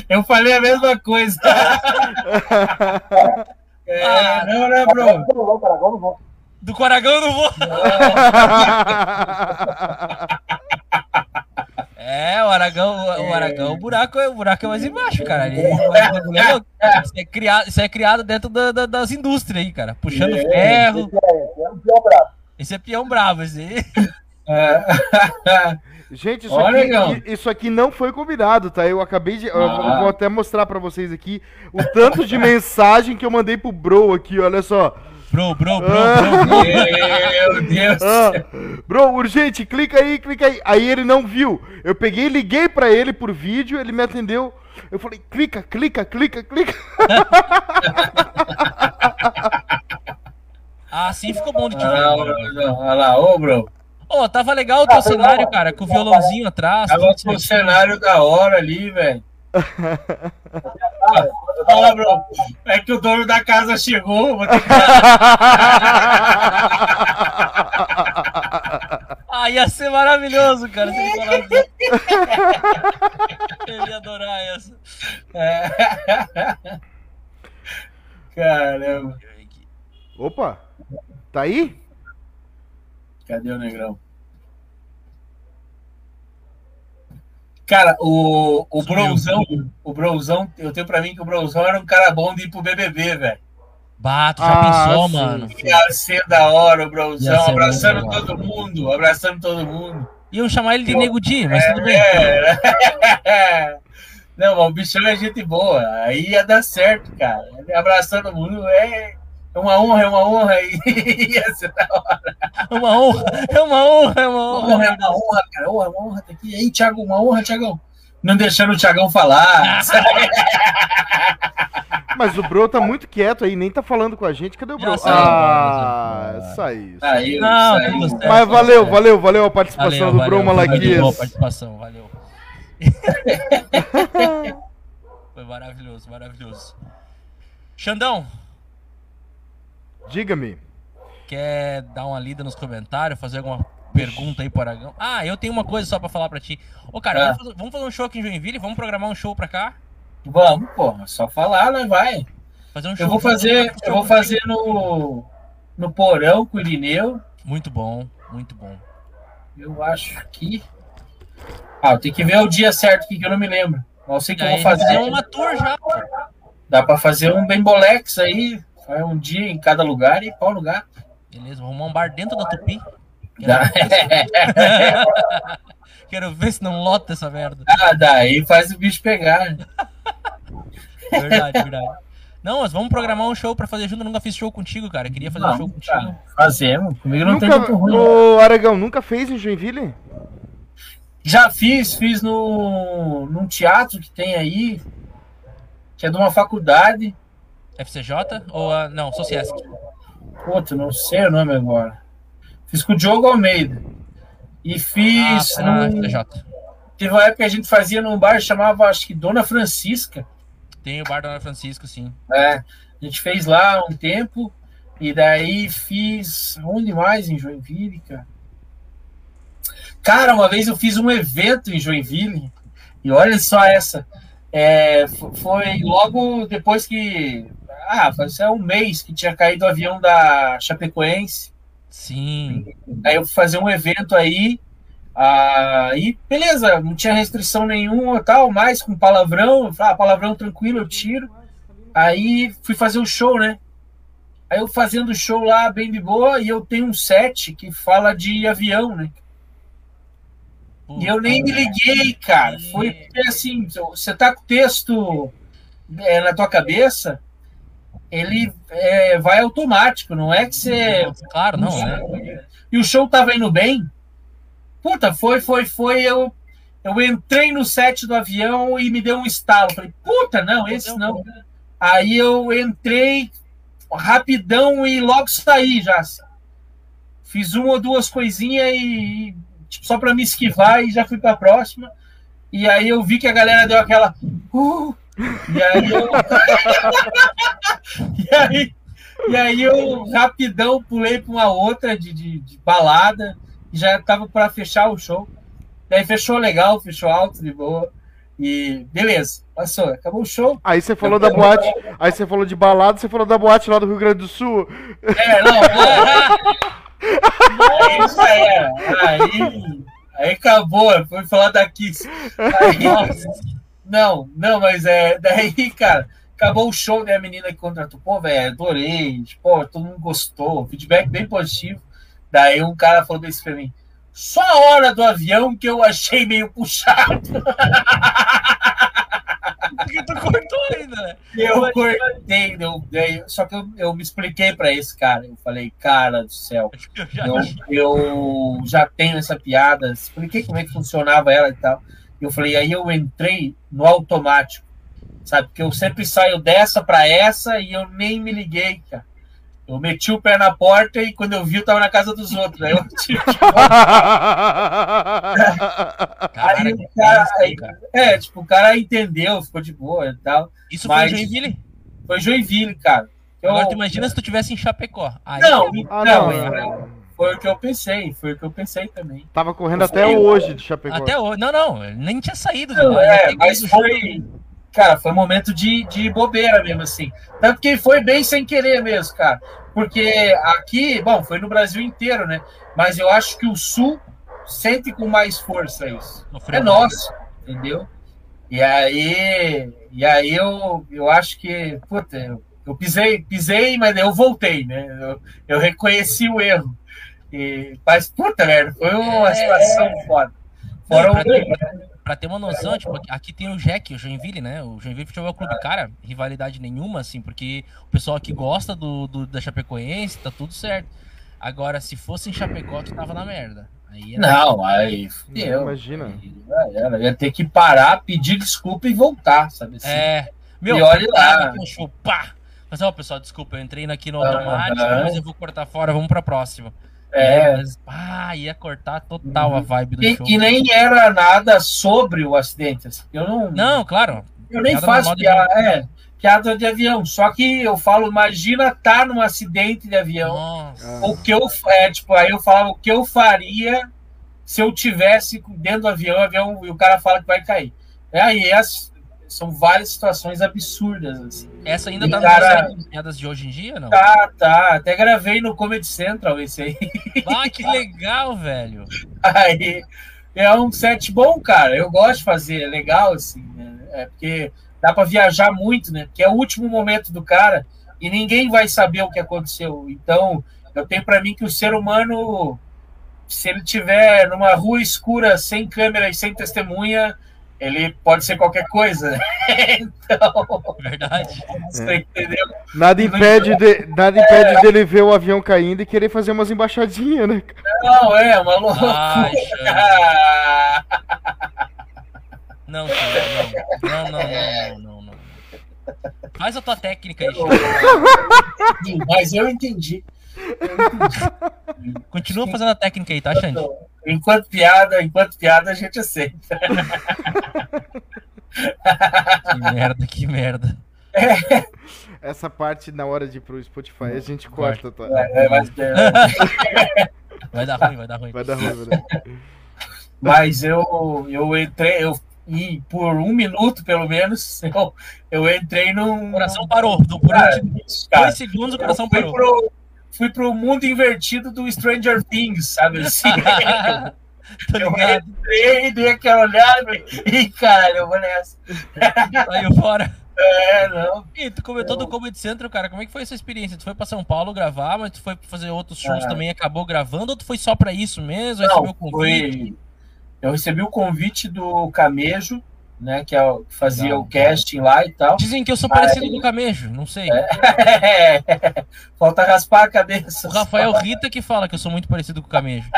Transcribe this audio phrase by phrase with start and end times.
[0.09, 1.41] Eu falei a mesma coisa.
[3.87, 4.47] É, Ah.
[4.47, 5.05] não, né, bro?
[5.05, 6.17] Não vou, vamos, vamos.
[6.65, 7.51] Do Coragão eu não vou.
[11.97, 15.47] É, o Aragão, o, o Aragão, o buraco, é- o buraco é mais embaixo, cara.
[15.49, 15.73] Ele- é
[16.53, 16.67] louco.
[17.03, 19.97] isso, é criado, isso é criado dentro da- da- das indústrias aí, cara.
[20.01, 21.09] Puxando ferro.
[21.11, 22.31] Esse é, esse é um peão bravo.
[22.59, 23.85] Esse é peão bravo, esse aí.
[24.47, 24.85] É.
[26.13, 27.17] Gente, isso Olha, aqui, legal.
[27.25, 28.87] isso aqui não foi combinado, tá?
[28.87, 29.47] Eu acabei de.
[29.47, 30.01] eu vou- Ah.
[30.01, 31.41] vou até mostrar pra vocês aqui
[31.73, 34.95] o tanto de mensagem que eu mandei pro Bro aqui, olha só.
[35.35, 36.63] Bro, bro, bro, bro, bro.
[36.63, 38.01] Meu Deus.
[38.01, 38.31] Ah,
[38.87, 40.61] bro, urgente, clica aí, clica aí.
[40.65, 41.61] Aí ele não viu.
[41.83, 44.55] Eu peguei, liguei pra ele por vídeo, ele me atendeu.
[44.93, 46.75] Eu falei, clica, clica, clica, clica.
[50.97, 51.93] Ah, assim ficou bom de te ver.
[51.93, 52.53] Ah, agora.
[52.53, 53.69] não, Olha lá, ô, bro.
[54.09, 56.89] Ô, tava legal o teu cenário, cara, com o violãozinho atrás.
[56.89, 59.21] Tava com o cenário da hora ali, velho.
[61.67, 62.25] Fala, bro.
[62.65, 64.39] É que o dono da casa chegou.
[64.39, 64.69] Vou ter que...
[69.37, 71.49] Ah, ia ser maravilhoso, cara, se ele falasse.
[73.67, 74.77] Eu ia adorar essa.
[75.35, 75.69] É.
[78.35, 79.19] Caramba.
[80.17, 80.61] Opa,
[81.33, 81.77] tá aí?
[83.27, 83.99] Cadê o negrão?
[87.67, 88.83] Cara, o, o.
[88.83, 89.43] Bronzão,
[89.83, 92.51] o Bronzão, eu tenho pra mim que o Bronzão era um cara bom de ir
[92.51, 93.39] pro BBB, velho.
[93.99, 95.49] Bato, já Ah, pensou, sim, mano?
[95.49, 95.67] sim.
[95.67, 98.27] Ia ser da hora o Bronzão, abraçando legal.
[98.27, 100.07] todo mundo, abraçando todo mundo.
[100.31, 101.97] Iam chamar ele de Nego Di, mas tudo bem.
[101.97, 103.79] É.
[104.37, 105.81] Não, mas o bichão é gente boa.
[106.03, 107.41] Aí ia dar certo, cara.
[107.75, 109.15] Abraçando o mundo é
[109.55, 110.55] é uma honra, é uma honra.
[110.87, 112.21] E ia ser da hora.
[112.71, 114.85] É uma honra, é uma honra, é uma Honra, honra.
[114.85, 115.71] é uma honra, cara.
[115.71, 116.23] Honra, uma honra.
[116.23, 116.55] Tá aqui.
[116.55, 117.81] Aí, Thiago, uma honra, Thiagão.
[118.23, 119.81] Não deixando o Thiagão falar.
[122.17, 124.57] Mas o Bro tá muito quieto aí, nem tá falando com a gente.
[124.57, 124.97] Cadê o Bro?
[124.99, 126.55] saiu, Ah, saiu.
[126.55, 126.99] saiu.
[127.01, 128.09] Saiu, Não, saiu.
[128.09, 128.29] certo.
[128.29, 130.67] Mas valeu, valeu, valeu a participação Valeu, do Bro valeu, foi muito boa a
[131.03, 131.17] Malaquias.
[131.19, 132.11] participação, valeu.
[135.35, 136.77] Foi maravilhoso, maravilhoso.
[137.77, 138.25] Xandão,
[140.09, 140.59] Diga-me.
[141.27, 144.95] quer dar uma lida nos comentários, fazer alguma pergunta aí pro Aragão?
[144.99, 146.61] Ah, eu tenho uma coisa só pra falar pra ti.
[146.93, 147.25] Ô, cara, Ah.
[147.33, 148.59] vamos, fazer, vamos fazer um show aqui em Joinville?
[148.59, 149.75] Vamos programar um show pra cá?
[150.25, 150.95] Vamos, pô.
[151.07, 151.87] Só falar, né?
[151.87, 152.27] Vai.
[152.73, 153.07] Fazer um show.
[153.07, 155.25] Eu vou fazer, eu vou fazer no,
[155.79, 157.21] no porão com o Irineu.
[157.45, 158.77] Muito bom, muito bom.
[159.57, 160.63] Eu acho que.
[161.83, 163.83] Ah, eu tenho que ver o dia certo aqui que eu não me lembro.
[164.07, 164.85] Mas eu sei que eu vou fazer.
[164.85, 165.79] fazer uma tour já.
[165.79, 165.93] pô.
[166.69, 168.61] Dá pra fazer um Bembolex aí.
[168.87, 171.03] Faz um dia em cada lugar e pau no gato.
[171.31, 172.81] Beleza, vamos arrumar um bar dentro da Tupi.
[173.41, 173.63] Dá.
[176.09, 177.65] Quero ver se não lota essa merda.
[177.69, 179.57] ah, daí faz o bicho pegar.
[181.11, 182.05] Verdade, verdade.
[182.43, 184.03] Não, mas vamos programar um show pra fazer junto.
[184.03, 185.11] Eu nunca fiz show contigo, cara.
[185.11, 185.97] Queria fazer um show contigo.
[185.97, 186.15] tá.
[186.37, 186.99] Fazemos.
[187.01, 187.97] Comigo não tem Nunca, muito ruim.
[187.97, 189.95] ô Aragão, nunca fez em Joinville?
[191.23, 194.81] Já fiz, fiz no, num teatro que tem aí,
[195.97, 197.17] que é de uma faculdade.
[197.79, 198.15] FCJ?
[198.51, 198.89] Ou a.
[198.89, 199.53] Não, Sociesc.
[200.45, 202.03] Puta, não sei o nome agora.
[202.67, 203.81] Fiz com o Diogo Almeida.
[204.65, 205.57] E fiz.
[205.59, 206.45] Ah, num- FCJ.
[206.97, 210.27] Teve uma época que a gente fazia num bar que chamava, acho que Dona Francisca.
[210.83, 212.13] Tem o bar da Ana Francisco, sim.
[212.33, 212.65] É, a
[213.01, 214.53] gente fez lá um tempo.
[215.01, 216.57] E daí fiz.
[216.65, 218.27] Onde mais em Joinville, cara?
[220.03, 222.53] Cara, uma vez eu fiz um evento em Joinville.
[223.03, 224.07] E olha só essa.
[224.53, 227.51] É, fo- foi logo depois que.
[227.89, 231.53] Ah, faz um mês que tinha caído o avião da Chapecoense.
[231.91, 232.75] Sim.
[233.05, 234.59] Aí eu fui fazer um evento aí.
[235.15, 239.71] Aí, beleza, não tinha restrição nenhuma tal, mais com palavrão.
[239.79, 241.31] Ah, palavrão tranquilo, eu tiro.
[241.95, 243.59] Aí fui fazer o show, né?
[244.51, 247.71] Aí eu fazendo o show lá, bem de boa, e eu tenho um set que
[247.71, 249.11] fala de avião, né?
[251.01, 252.59] E eu nem me liguei, cara.
[252.71, 255.33] Foi assim, você tá com o texto
[255.99, 257.21] é, na tua cabeça,
[258.11, 261.11] ele é, vai automático, não é que você.
[261.31, 262.45] Claro, não, né?
[262.71, 263.89] E o show tava indo bem.
[264.83, 266.03] Puta, foi, foi, foi.
[266.03, 266.33] Eu,
[266.83, 269.73] eu entrei no set do avião e me deu um estalo.
[269.75, 271.25] Falei, puta, não, esse não.
[271.81, 273.31] Aí eu entrei
[273.93, 276.03] rapidão e logo saí já.
[277.23, 279.35] Fiz uma ou duas coisinhas e
[279.69, 281.91] tipo, só para me esquivar e já fui para a próxima.
[282.53, 284.15] E aí eu vi que a galera deu aquela.
[284.53, 286.11] "Uh", e aí eu.
[288.19, 288.75] e, aí,
[289.29, 293.39] e aí eu rapidão pulei para uma outra de, de, de balada
[293.73, 295.29] e já tava para fechar o show.
[295.89, 297.93] Daí fechou legal, fechou alto, de boa.
[298.39, 300.61] E beleza, passou, acabou o show.
[300.65, 303.79] Aí você falou da boate, aí você falou de balada, você falou da boate lá
[303.79, 304.69] do Rio Grande do Sul.
[305.03, 305.55] É, não,
[307.79, 308.43] é, isso aí,
[309.07, 309.85] aí,
[310.17, 312.09] aí acabou, foi falar da Kiss.
[312.39, 312.89] Aí,
[313.85, 318.53] não, não, mas é, daí, cara, acabou o show da menina que contratou, pô, velho,
[318.53, 321.81] adorei, pô, todo mundo gostou, feedback bem positivo.
[322.31, 323.73] Daí um cara falou isso pra mim,
[324.13, 327.21] só a hora do avião que eu achei meio puxado.
[329.77, 331.17] Porque tu cortou ainda, né?
[331.37, 335.27] Eu cortei, eu, daí, só que eu, eu me expliquei pra esse cara.
[335.27, 337.27] Eu falei, cara do céu, Eu já
[337.69, 341.83] eu, eu já tenho essa piada, expliquei como é que funcionava ela e tal.
[342.21, 344.67] Eu falei, aí eu entrei no automático,
[345.25, 345.49] sabe?
[345.49, 349.05] Porque eu sempre saio dessa pra essa e eu nem me liguei, cara.
[349.67, 352.33] Eu meti o pé na porta e quando eu vi, eu tava na casa dos
[352.33, 352.61] outros.
[352.63, 353.39] Aí eu tive que
[356.35, 357.79] Cara, Aí o cara- tenso, aí- cara.
[357.93, 360.51] É, tipo, o cara entendeu, ficou de boa e tal.
[360.71, 361.59] Isso Mas- foi Joinville?
[362.07, 363.09] Foi Joinville, cara.
[363.43, 365.13] Eu- Agora tu imagina se tu tivesse em Chapecó.
[365.25, 366.33] Aí, Não, Ah, não, não.
[366.33, 366.79] é,
[367.17, 369.27] foi o que eu pensei, foi o que eu pensei também.
[369.33, 370.97] Tava correndo até hoje de Chapecó.
[370.97, 371.39] Até hoje.
[371.39, 372.75] Não, não, ele nem tinha saído.
[372.75, 374.25] Não, é, tinha mas foi.
[374.73, 377.13] Cara, foi um momento de, de bobeira mesmo, assim.
[377.41, 379.41] Tanto que foi bem sem querer mesmo, cara.
[379.73, 382.41] Porque aqui, bom, foi no Brasil inteiro, né?
[382.77, 384.01] Mas eu acho que o Sul
[384.47, 386.27] sente com mais força isso.
[386.49, 387.13] É nosso,
[387.43, 387.87] entendeu?
[388.51, 394.13] E aí, e aí eu, eu acho que, puta, eu, eu pisei, pisei, mas eu
[394.13, 394.87] voltei, né?
[395.01, 396.77] Eu, eu reconheci o erro.
[397.33, 399.35] E, mas, puta, merda, foi uma É.
[399.35, 400.33] situação foda.
[400.89, 401.59] Não, Foram, pra, ter,
[402.05, 404.63] pra ter uma noção, tipo, aqui tem o Jack, o Joinville, né?
[404.63, 409.27] O Joinville Futebol Clube, cara, rivalidade nenhuma, assim, porque o pessoal aqui gosta do, do-
[409.27, 410.87] da Chapecoense, tá tudo certo.
[411.41, 413.69] Agora, se fosse em Chapecó, tu tava na merda.
[413.91, 415.63] Aí era- Não, aí Não, fudeu.
[415.63, 416.13] imagina.
[416.75, 416.99] Era.
[417.01, 419.89] Ia ter que parar, pedir desculpa e voltar, sabe assim?
[419.89, 420.29] É.
[420.61, 421.53] Meu, E olha lá.
[422.03, 422.35] pá!
[422.71, 426.09] Mas, ó, pessoal, desculpa, eu entrei aqui no automático, mas eu vou cortar fora, vamos
[426.09, 426.73] pra próxima.
[427.15, 427.57] É.
[427.57, 430.27] Mas, pá, ia cortar total a vibe do E, show.
[430.29, 432.89] e nem era nada sobre o acidente.
[432.89, 433.03] assim.
[433.13, 434.25] Eu não, Não, claro.
[434.51, 435.85] eu nem faço piada, é,
[436.19, 437.05] piada de avião.
[437.05, 440.35] Só que eu falo, imagina estar num acidente de avião.
[440.35, 441.07] Nossa.
[441.07, 443.89] O que eu é, tipo, aí eu falava o que eu faria
[444.45, 447.73] se eu tivesse dentro do avião, o avião e o cara fala que vai cair.
[448.13, 448.93] É aí as-
[449.27, 451.51] são várias situações absurdas assim.
[451.65, 453.91] Essa ainda E, tá cara- nas piadas de hoje em dia, não?
[453.91, 454.75] Tá, tá.
[454.77, 456.77] Até gravei no Comedy Central esse aí.
[457.27, 458.85] Ah, que legal, velho.
[459.23, 459.83] Aí
[460.35, 461.77] é um set bom, cara.
[461.77, 463.79] Eu gosto de fazer, é legal, assim, né?
[463.93, 464.53] É porque
[464.83, 466.05] dá pra viajar muito, né?
[466.07, 467.67] Porque é o último momento do cara
[468.01, 469.87] e ninguém vai saber o que aconteceu.
[469.89, 470.45] Então,
[470.75, 472.59] eu tenho pra mim que o ser humano,
[473.27, 477.17] se ele tiver numa rua escura, sem câmera e sem testemunha,
[477.61, 479.19] ele pode ser qualquer coisa.
[479.79, 481.43] então, Verdade.
[481.71, 482.47] você entendeu?
[482.75, 487.29] Nada impede, de, nada impede dele ver o avião caindo e querer fazer umas embaixadinhas,
[487.29, 487.43] né?
[487.83, 488.93] Não, é uma loucura.
[488.95, 489.69] Ai, Xande.
[489.69, 490.85] Ah,
[492.67, 492.95] Não, não.
[493.83, 495.15] Não, não, não, não, não, não.
[496.37, 497.35] Faz a tua técnica aí.
[499.09, 500.05] Mas eu entendi.
[502.11, 503.59] Continua fazendo a técnica aí, tá, Xande?
[504.07, 506.59] Enquanto piada, enquanto piada, a gente aceita.
[509.51, 510.77] Que merda, que merda.
[512.21, 515.05] Essa parte na hora de ir pro Spotify a gente corta, tá?
[515.09, 517.11] É, mas, é,
[517.53, 518.33] Vai dar ruim, vai dar ruim.
[518.33, 519.39] Vai dar ruim, vai dar ruim.
[520.21, 524.95] mas eu, eu entrei, eu e por um minuto pelo menos, eu,
[525.31, 526.29] eu entrei num.
[526.31, 526.99] O coração parou.
[527.03, 528.25] Do, por Cara, um- isso, cara.
[528.25, 529.33] dois segundos o coração parou.
[529.33, 529.73] pro,
[530.17, 533.29] fui pro mundo invertido do Stranger Things, sabe assim?
[534.71, 538.57] Tô eu entrei, dei aquela olhada e falei, ih, cara, eu vou nessa.
[539.47, 540.15] Saiu fora.
[540.37, 541.25] É, não.
[541.35, 542.89] E tu comentou do Comedy Central, cara.
[542.91, 543.79] Como é que foi essa experiência?
[543.79, 546.29] Tu foi pra São Paulo gravar, mas tu foi fazer outros shows Ah.
[546.29, 547.31] também e acabou gravando?
[547.33, 548.63] Ou tu foi só pra isso mesmo?
[548.67, 549.59] Não, Recebeu o convite?
[549.59, 549.75] foi.
[550.43, 552.63] Eu recebi o convite do Camejo,
[553.05, 553.25] né?
[553.25, 554.21] Que, é o, que fazia Legal.
[554.21, 555.37] o casting lá e tal.
[555.37, 557.29] Dizem que eu sou parecido com o Camejo, não sei.
[559.19, 560.49] Falta raspar a cabeça.
[560.49, 562.89] O Rafael Rita que fala que eu sou muito parecido com o Camejo.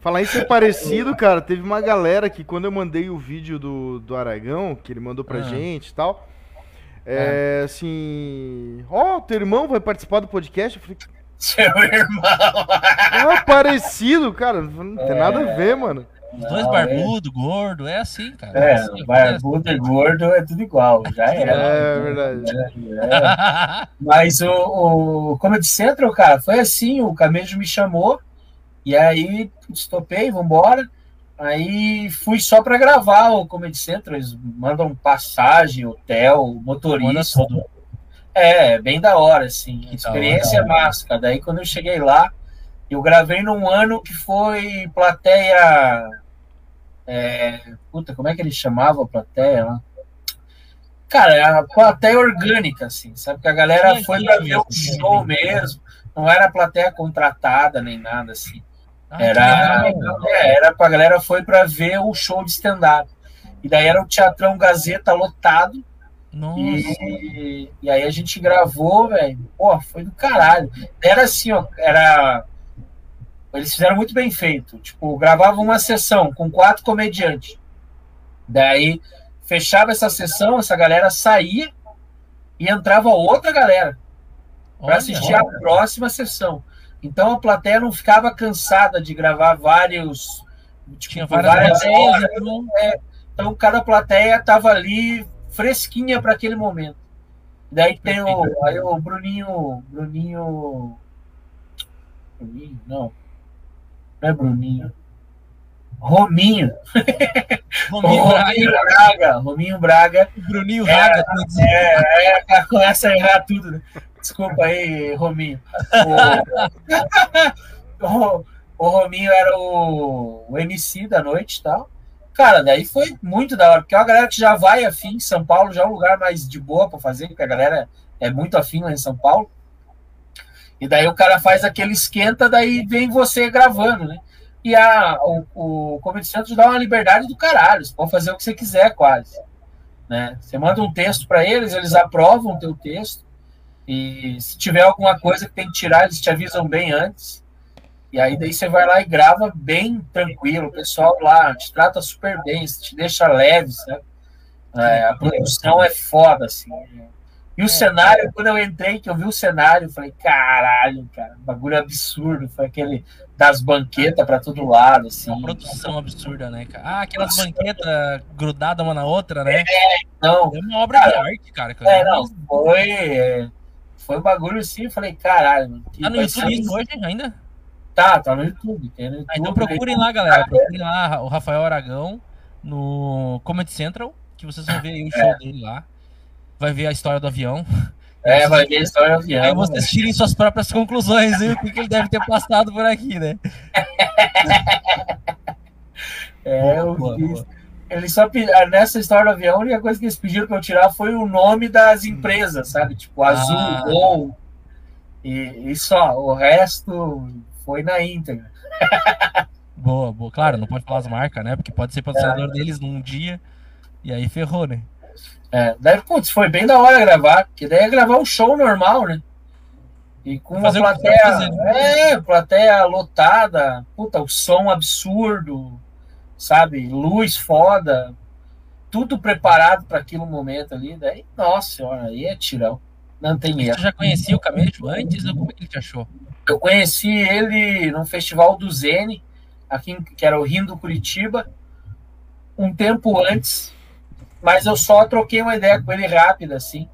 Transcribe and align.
Falar 0.00 0.22
em 0.22 0.26
ser 0.26 0.46
parecido, 0.46 1.14
cara, 1.16 1.40
teve 1.40 1.62
uma 1.62 1.80
galera 1.80 2.30
que 2.30 2.44
quando 2.44 2.64
eu 2.66 2.72
mandei 2.72 3.10
o 3.10 3.18
vídeo 3.18 3.58
do, 3.58 3.98
do 4.00 4.16
Aragão, 4.16 4.74
que 4.74 4.92
ele 4.92 5.00
mandou 5.00 5.24
pra 5.24 5.38
Ah. 5.38 5.42
gente 5.42 5.88
e 5.88 5.94
tal, 5.94 6.28
é 7.04 7.62
assim. 7.64 8.84
Ó, 8.90 9.20
teu 9.20 9.38
irmão 9.38 9.66
vai 9.68 9.80
participar 9.80 10.20
do 10.20 10.28
podcast? 10.28 10.78
Eu 10.78 10.82
falei, 10.82 10.96
Seu 11.36 11.64
irmão. 11.64 12.22
ah, 12.24 13.42
parecido, 13.46 14.32
cara. 14.32 14.60
Não 14.62 14.96
tem 14.96 15.16
nada 15.16 15.40
a 15.52 15.56
ver, 15.56 15.76
mano. 15.76 16.06
Os 16.32 16.40
dois 16.48 16.64
Não, 16.64 16.70
barbudo, 16.70 17.32
gordo, 17.32 17.88
é 17.88 17.98
assim, 17.98 18.32
cara. 18.32 18.58
É, 18.58 18.74
assim, 18.74 19.04
barbudo 19.04 19.70
e 19.70 19.78
gordo 19.78 20.24
é 20.26 20.42
tudo 20.44 20.62
igual, 20.62 21.02
já 21.14 21.24
era. 21.32 21.52
É 21.52 22.00
verdade. 22.00 22.42
É. 22.54 23.88
Mas 23.98 24.40
o, 24.40 25.32
o 25.32 25.38
Comedy 25.38 25.66
Central, 25.66 26.12
cara, 26.12 26.40
foi 26.40 26.60
assim, 26.60 27.00
o 27.00 27.14
Camejo 27.14 27.58
me 27.58 27.66
chamou, 27.66 28.20
e 28.84 28.96
aí 28.96 29.50
estopei, 29.70 30.30
vambora. 30.30 30.88
Aí 31.38 32.10
fui 32.10 32.40
só 32.40 32.62
pra 32.62 32.76
gravar 32.76 33.30
o 33.30 33.46
Comedy 33.46 33.78
Central, 33.78 34.16
eles 34.16 34.36
mandam 34.42 34.94
passagem, 34.94 35.86
hotel, 35.86 36.54
motorista. 36.64 37.46
tudo. 37.46 37.64
É, 38.34 38.80
bem 38.80 39.00
da 39.00 39.16
hora, 39.16 39.46
assim. 39.46 39.88
Experiência 39.92 40.58
é 40.58 40.64
massa. 40.64 41.18
Daí 41.18 41.40
quando 41.40 41.58
eu 41.58 41.64
cheguei 41.64 41.98
lá, 41.98 42.32
eu 42.94 43.02
gravei 43.02 43.42
num 43.42 43.68
ano 43.68 44.02
que 44.02 44.14
foi 44.14 44.90
plateia. 44.94 46.08
é, 47.06 47.60
puta, 47.90 48.14
como 48.14 48.28
é 48.28 48.34
que 48.34 48.42
ele 48.42 48.50
chamava 48.50 49.02
a 49.02 49.06
plateia 49.06 49.64
lá? 49.64 49.80
Cara, 51.08 51.34
é 51.34 51.42
a 51.42 51.62
plateia 51.62 52.18
orgânica, 52.18 52.86
assim, 52.86 53.16
sabe? 53.16 53.40
Que 53.40 53.48
a 53.48 53.52
galera 53.52 53.96
Sim, 53.96 54.04
foi 54.04 54.22
pra 54.22 54.38
ver 54.38 54.56
o 54.56 54.66
show 54.70 55.24
mesmo. 55.24 55.80
Não 56.14 56.28
era 56.28 56.50
plateia 56.50 56.92
contratada 56.92 57.80
nem 57.80 57.98
nada, 57.98 58.32
assim. 58.32 58.62
Ah, 59.10 59.22
Era, 59.22 59.90
é, 60.26 60.56
era 60.56 60.74
pra 60.74 60.88
galera 60.88 61.20
foi 61.20 61.42
pra 61.42 61.64
ver 61.64 61.98
o 61.98 62.12
show 62.12 62.44
de 62.44 62.50
stand-up. 62.50 63.10
E 63.62 63.68
daí 63.68 63.86
era 63.86 64.02
o 64.02 64.06
Teatrão 64.06 64.58
Gazeta 64.58 65.12
lotado. 65.12 65.82
Nossa. 66.30 66.60
E, 66.60 67.70
e 67.82 67.90
aí 67.90 68.02
a 68.02 68.10
gente 68.10 68.38
gravou, 68.38 69.08
velho. 69.08 69.38
Pô, 69.56 69.80
foi 69.80 70.04
do 70.04 70.12
caralho. 70.12 70.70
Era 71.02 71.22
assim, 71.22 71.52
ó, 71.52 71.66
era. 71.78 72.44
Eles 73.52 73.72
fizeram 73.72 73.96
muito 73.96 74.12
bem 74.12 74.30
feito. 74.30 74.78
Tipo, 74.78 75.16
gravavam 75.16 75.64
uma 75.64 75.78
sessão 75.78 76.32
com 76.32 76.50
quatro 76.50 76.84
comediantes. 76.84 77.58
Daí 78.46 79.00
fechava 79.42 79.92
essa 79.92 80.10
sessão, 80.10 80.58
essa 80.58 80.76
galera 80.76 81.10
saía 81.10 81.70
e 82.58 82.70
entrava 82.70 83.08
outra 83.08 83.52
galera 83.52 83.98
para 84.78 84.88
Olha, 84.88 84.96
assistir 84.96 85.34
a 85.34 85.44
próxima 85.44 86.08
sessão. 86.08 86.62
Então 87.02 87.32
a 87.32 87.38
plateia 87.38 87.80
não 87.80 87.92
ficava 87.92 88.34
cansada 88.34 89.00
de 89.00 89.14
gravar 89.14 89.54
vários. 89.54 90.44
Tipo, 90.98 91.12
Tinha 91.12 91.26
várias 91.26 91.52
várias 91.52 91.84
horas. 91.84 92.30
então. 92.32 92.66
Então 93.34 93.54
cada 93.54 93.82
plateia 93.82 94.42
tava 94.42 94.68
ali 94.68 95.26
fresquinha 95.50 96.20
para 96.20 96.32
aquele 96.32 96.56
momento. 96.56 96.96
Daí 97.70 97.98
tem 97.98 98.20
o, 98.20 98.64
aí 98.64 98.80
o 98.80 98.98
Bruninho, 98.98 99.84
Bruninho, 99.88 100.98
Bruninho, 102.38 102.80
não, 102.86 103.12
não 104.20 104.28
é 104.28 104.32
Bruninho, 104.32 104.92
Rominho, 106.00 106.72
Rominho 107.90 108.22
Rominho 108.22 108.70
Braga, 108.70 108.84
Braga, 108.84 109.38
Rominho 109.38 109.78
Braga, 109.78 110.28
Bruninho 110.48 110.84
Raga, 110.84 111.24
tu 111.24 111.40
ia 111.40 111.46
dizer. 111.46 111.64
é, 111.64 112.44
é, 112.48 112.64
começa 112.66 113.08
a 113.08 113.16
errar 113.16 113.40
tudo, 113.40 113.72
né? 113.72 113.82
Desculpa 114.20 114.64
aí, 114.64 115.14
Rominho. 115.16 115.60
O, 118.00 118.06
o, 118.06 118.44
o 118.78 118.88
Rominho 118.88 119.32
era 119.32 119.58
o, 119.58 120.46
o 120.48 120.58
MC 120.58 121.08
da 121.08 121.22
noite 121.22 121.58
e 121.58 121.62
tal. 121.62 121.90
Cara, 122.32 122.62
daí 122.62 122.84
foi 122.84 123.16
muito 123.20 123.56
da 123.56 123.68
hora, 123.68 123.80
porque 123.80 123.96
é 123.96 123.98
uma 123.98 124.06
galera 124.06 124.28
que 124.28 124.38
já 124.38 124.54
vai 124.54 124.84
afim, 124.84 125.18
São 125.18 125.44
Paulo 125.44 125.72
já 125.72 125.82
é 125.82 125.86
um 125.86 125.92
lugar 125.92 126.16
mais 126.18 126.48
de 126.48 126.60
boa 126.60 126.88
para 126.88 127.00
fazer, 127.00 127.26
porque 127.26 127.42
a 127.42 127.46
galera 127.48 127.88
é 128.20 128.30
muito 128.30 128.56
afim 128.56 128.82
lá 128.82 128.92
em 128.92 128.96
São 128.96 129.16
Paulo. 129.16 129.50
E 130.80 130.86
daí 130.86 131.06
o 131.06 131.14
cara 131.14 131.40
faz 131.40 131.64
aquele 131.64 131.92
esquenta, 131.92 132.48
daí 132.48 132.84
vem 132.86 133.10
você 133.10 133.50
gravando, 133.50 134.06
né? 134.06 134.18
E 134.64 134.74
a, 134.74 135.18
o, 135.22 135.44
o 135.54 136.00
Comedy 136.00 136.26
Central 136.26 136.56
dá 136.56 136.66
uma 136.68 136.78
liberdade 136.78 137.26
do 137.26 137.36
caralho, 137.36 137.84
você 137.84 137.94
pode 137.94 138.10
fazer 138.10 138.30
o 138.30 138.36
que 138.36 138.44
você 138.44 138.54
quiser 138.54 138.94
quase. 138.94 139.40
Né? 140.08 140.36
Você 140.40 140.58
manda 140.58 140.82
um 140.82 140.92
texto 140.92 141.26
para 141.26 141.44
eles, 141.44 141.72
eles 141.74 141.94
aprovam 141.94 142.54
o 142.54 142.58
teu 142.58 142.74
texto, 142.74 143.24
e 143.88 144.38
se 144.38 144.58
tiver 144.58 144.82
alguma 144.82 145.18
coisa 145.18 145.46
que 145.46 145.54
tem 145.54 145.66
que 145.66 145.72
tirar, 145.72 146.04
eles 146.04 146.20
te 146.20 146.28
avisam 146.28 146.68
bem 146.68 146.92
antes. 146.92 147.42
E 148.12 148.20
aí 148.20 148.36
daí 148.38 148.52
você 148.52 148.68
vai 148.68 148.86
lá 148.86 149.00
e 149.00 149.06
grava 149.06 149.50
bem 149.54 150.00
tranquilo. 150.12 150.68
O 150.68 150.72
pessoal 150.72 151.16
lá 151.22 151.54
te 151.54 151.72
trata 151.72 152.00
super 152.02 152.42
bem, 152.42 152.66
te 152.66 152.94
deixa 152.94 153.26
leve, 153.28 153.72
sabe? 153.72 154.02
É, 154.76 155.04
a 155.04 155.14
produção 155.14 155.82
é 155.82 155.88
foda, 155.88 156.44
assim. 156.44 156.70
E 157.58 157.64
o 157.64 157.68
cenário, 157.68 158.30
quando 158.32 158.46
eu 158.46 158.56
entrei, 158.56 159.00
que 159.00 159.10
eu 159.10 159.16
vi 159.16 159.24
o 159.24 159.32
cenário, 159.32 159.86
eu 159.86 159.90
falei, 159.90 160.12
caralho, 160.12 161.10
cara, 161.12 161.36
bagulho 161.40 161.76
absurdo. 161.76 162.48
Foi 162.48 162.66
aquele 162.66 163.04
das 163.36 163.60
banquetas 163.60 164.24
para 164.24 164.38
todo 164.38 164.64
lado, 164.64 165.08
assim. 165.08 165.28
Uma 165.28 165.42
produção 165.42 165.98
absurda, 165.98 166.48
né, 166.50 166.66
cara? 166.66 166.84
Ah, 166.86 167.02
aquelas 167.02 167.36
banquetas 167.36 168.22
grudadas 168.36 168.86
uma 168.86 168.94
na 168.94 169.04
outra, 169.04 169.42
né? 169.42 169.64
Não, 170.22 170.52
É 170.54 170.58
uma 170.60 170.78
obra 170.78 171.00
de 171.00 171.14
arte, 171.14 171.52
cara. 171.52 171.74
cara. 171.74 171.90
é, 171.90 172.04
não, 172.04 172.28
foi. 172.46 172.90
é, 172.90 173.50
foi 173.96 174.18
um 174.18 174.22
bagulho 174.22 174.60
assim, 174.60 174.84
eu 174.84 174.90
falei, 174.92 175.14
caralho, 175.14 175.82
Tá 176.00 176.10
no 176.10 176.22
YouTube 176.22 176.52
isso 176.52 176.72
hoje 176.72 176.88
ainda? 177.02 177.34
Tá, 177.92 178.20
tá 178.20 178.36
no 178.36 178.44
YouTube. 178.44 178.88
Tem 178.90 179.10
no 179.10 179.16
YouTube 179.16 179.32
Ah, 179.32 179.36
então 179.36 179.52
procurem 179.52 179.96
lá, 179.96 180.12
galera. 180.12 180.46
Procurem 180.46 180.78
lá 180.78 181.20
o 181.22 181.26
Rafael 181.26 181.64
Aragão 181.64 182.20
no 182.62 183.40
Comedy 183.42 183.72
Central, 183.72 184.14
que 184.36 184.46
vocês 184.46 184.64
vão 184.64 184.80
ver 184.80 184.90
aí 184.90 185.02
o 185.02 185.10
show 185.10 185.38
dele 185.38 185.60
lá. 185.60 185.84
Vai 186.58 186.72
ver 186.72 186.86
a 186.86 186.92
história 186.92 187.20
do 187.20 187.26
avião. 187.26 187.64
É, 188.24 188.48
vai 188.48 188.66
ver 188.66 188.78
a 188.78 188.82
história 188.82 189.16
do 189.16 189.22
avião. 189.22 189.44
Aí 189.44 189.54
vocês 189.54 189.88
tirem 189.88 190.12
suas 190.12 190.34
próprias 190.34 190.70
conclusões, 190.72 191.38
viu? 191.38 191.52
O 191.52 191.56
que, 191.60 191.78
ele 191.78 191.88
deve 191.88 192.08
ter 192.08 192.24
passado 192.26 192.72
por 192.72 192.84
aqui, 192.84 193.18
né? 193.18 193.38
É, 196.44 196.82
Boa, 196.82 197.18
boa. 197.18 197.46
Ele 197.90 198.08
só 198.08 198.24
ah, 198.24 198.66
nessa 198.66 198.98
história 198.98 199.24
do 199.26 199.30
avião, 199.32 199.56
a 199.56 199.58
única 199.58 199.80
coisa 199.80 199.98
que 199.98 200.06
eles 200.06 200.16
pediram 200.16 200.46
pra 200.46 200.56
eu 200.56 200.60
tirar 200.62 200.90
foi 200.90 201.14
o 201.14 201.26
nome 201.26 201.68
das 201.68 202.04
empresas, 202.04 202.68
sabe? 202.68 202.94
Tipo, 202.94 203.22
Azul, 203.22 203.56
Ah. 203.56 203.82
Gol. 203.84 204.36
E, 205.22 205.70
e 205.70 205.76
só, 205.76 206.18
o 206.18 206.32
resto 206.32 207.28
foi 207.66 207.82
na 207.82 208.00
íntegra. 208.00 208.50
Boa, 209.76 210.12
boa. 210.12 210.30
Claro, 210.30 210.56
não 210.58 210.66
pode 210.66 210.84
falar 210.84 210.98
as 210.98 211.06
marcas, 211.06 211.44
né? 211.44 211.54
Porque 211.54 211.70
pode 211.70 211.94
ser 211.94 212.02
patrocinador 212.02 212.50
deles 212.50 212.80
num 212.80 213.00
dia. 213.00 213.40
E 214.02 214.12
aí 214.12 214.28
ferrou, 214.28 214.66
né? 214.66 214.82
É, 215.50 215.74
daí, 215.80 216.00
putz, 216.02 216.30
foi 216.30 216.48
bem 216.48 216.66
da 216.66 216.78
hora 216.78 217.00
gravar, 217.00 217.46
porque 217.46 217.66
daí 217.66 217.80
é 217.80 217.88
gravar 217.90 218.18
um 218.18 218.24
show 218.24 218.56
normal, 218.56 219.06
né? 219.06 219.22
E 220.24 220.38
com 220.38 220.54
uma 220.54 220.62
Fazer 220.64 220.78
que 220.80 220.84
plateia. 220.84 221.20
fazer, 221.22 221.50
É, 221.68 222.20
plateia 222.20 222.84
lotada, 222.84 223.86
puta, 223.96 224.20
o 224.20 224.28
som 224.28 224.68
absurdo, 224.68 225.80
sabe? 226.36 226.86
Luz 226.88 227.36
foda, 227.36 228.14
tudo 228.90 229.18
preparado 229.18 229.84
para 229.86 229.98
aquele 229.98 230.24
momento 230.26 230.74
ali. 230.74 230.96
Daí, 230.96 231.24
nossa 231.36 231.76
senhora, 231.76 232.04
aí 232.04 232.26
é 232.26 232.36
tirão. 232.36 232.80
Não 233.20 233.38
tem 233.38 233.58
erro. 233.62 233.74
Você 233.76 233.82
já 233.82 233.92
conhecia 233.92 234.36
o 234.36 234.40
Camejo 234.40 234.86
antes 234.86 235.24
ou 235.24 235.34
como 235.34 235.50
é 235.50 235.54
que 235.54 235.62
ele 235.62 235.68
te 235.68 235.78
achou? 235.78 236.06
Eu 236.46 236.58
conheci 236.58 237.10
ele 237.10 237.90
no 237.90 238.04
festival 238.06 238.56
do 238.56 238.70
Zene, 238.70 239.22
aqui 239.68 239.96
que 240.16 240.24
era 240.24 240.38
o 240.38 240.44
Rindo 240.44 240.76
Curitiba, 240.76 241.50
um 242.56 242.74
tempo 242.74 243.18
antes, 243.24 243.74
mas 244.42 244.66
eu 244.66 244.76
só 244.76 245.04
troquei 245.04 245.42
uma 245.42 245.56
ideia 245.56 245.82
com 245.82 245.92
ele 245.92 246.06
rápida, 246.06 246.56
assim, 246.56 246.88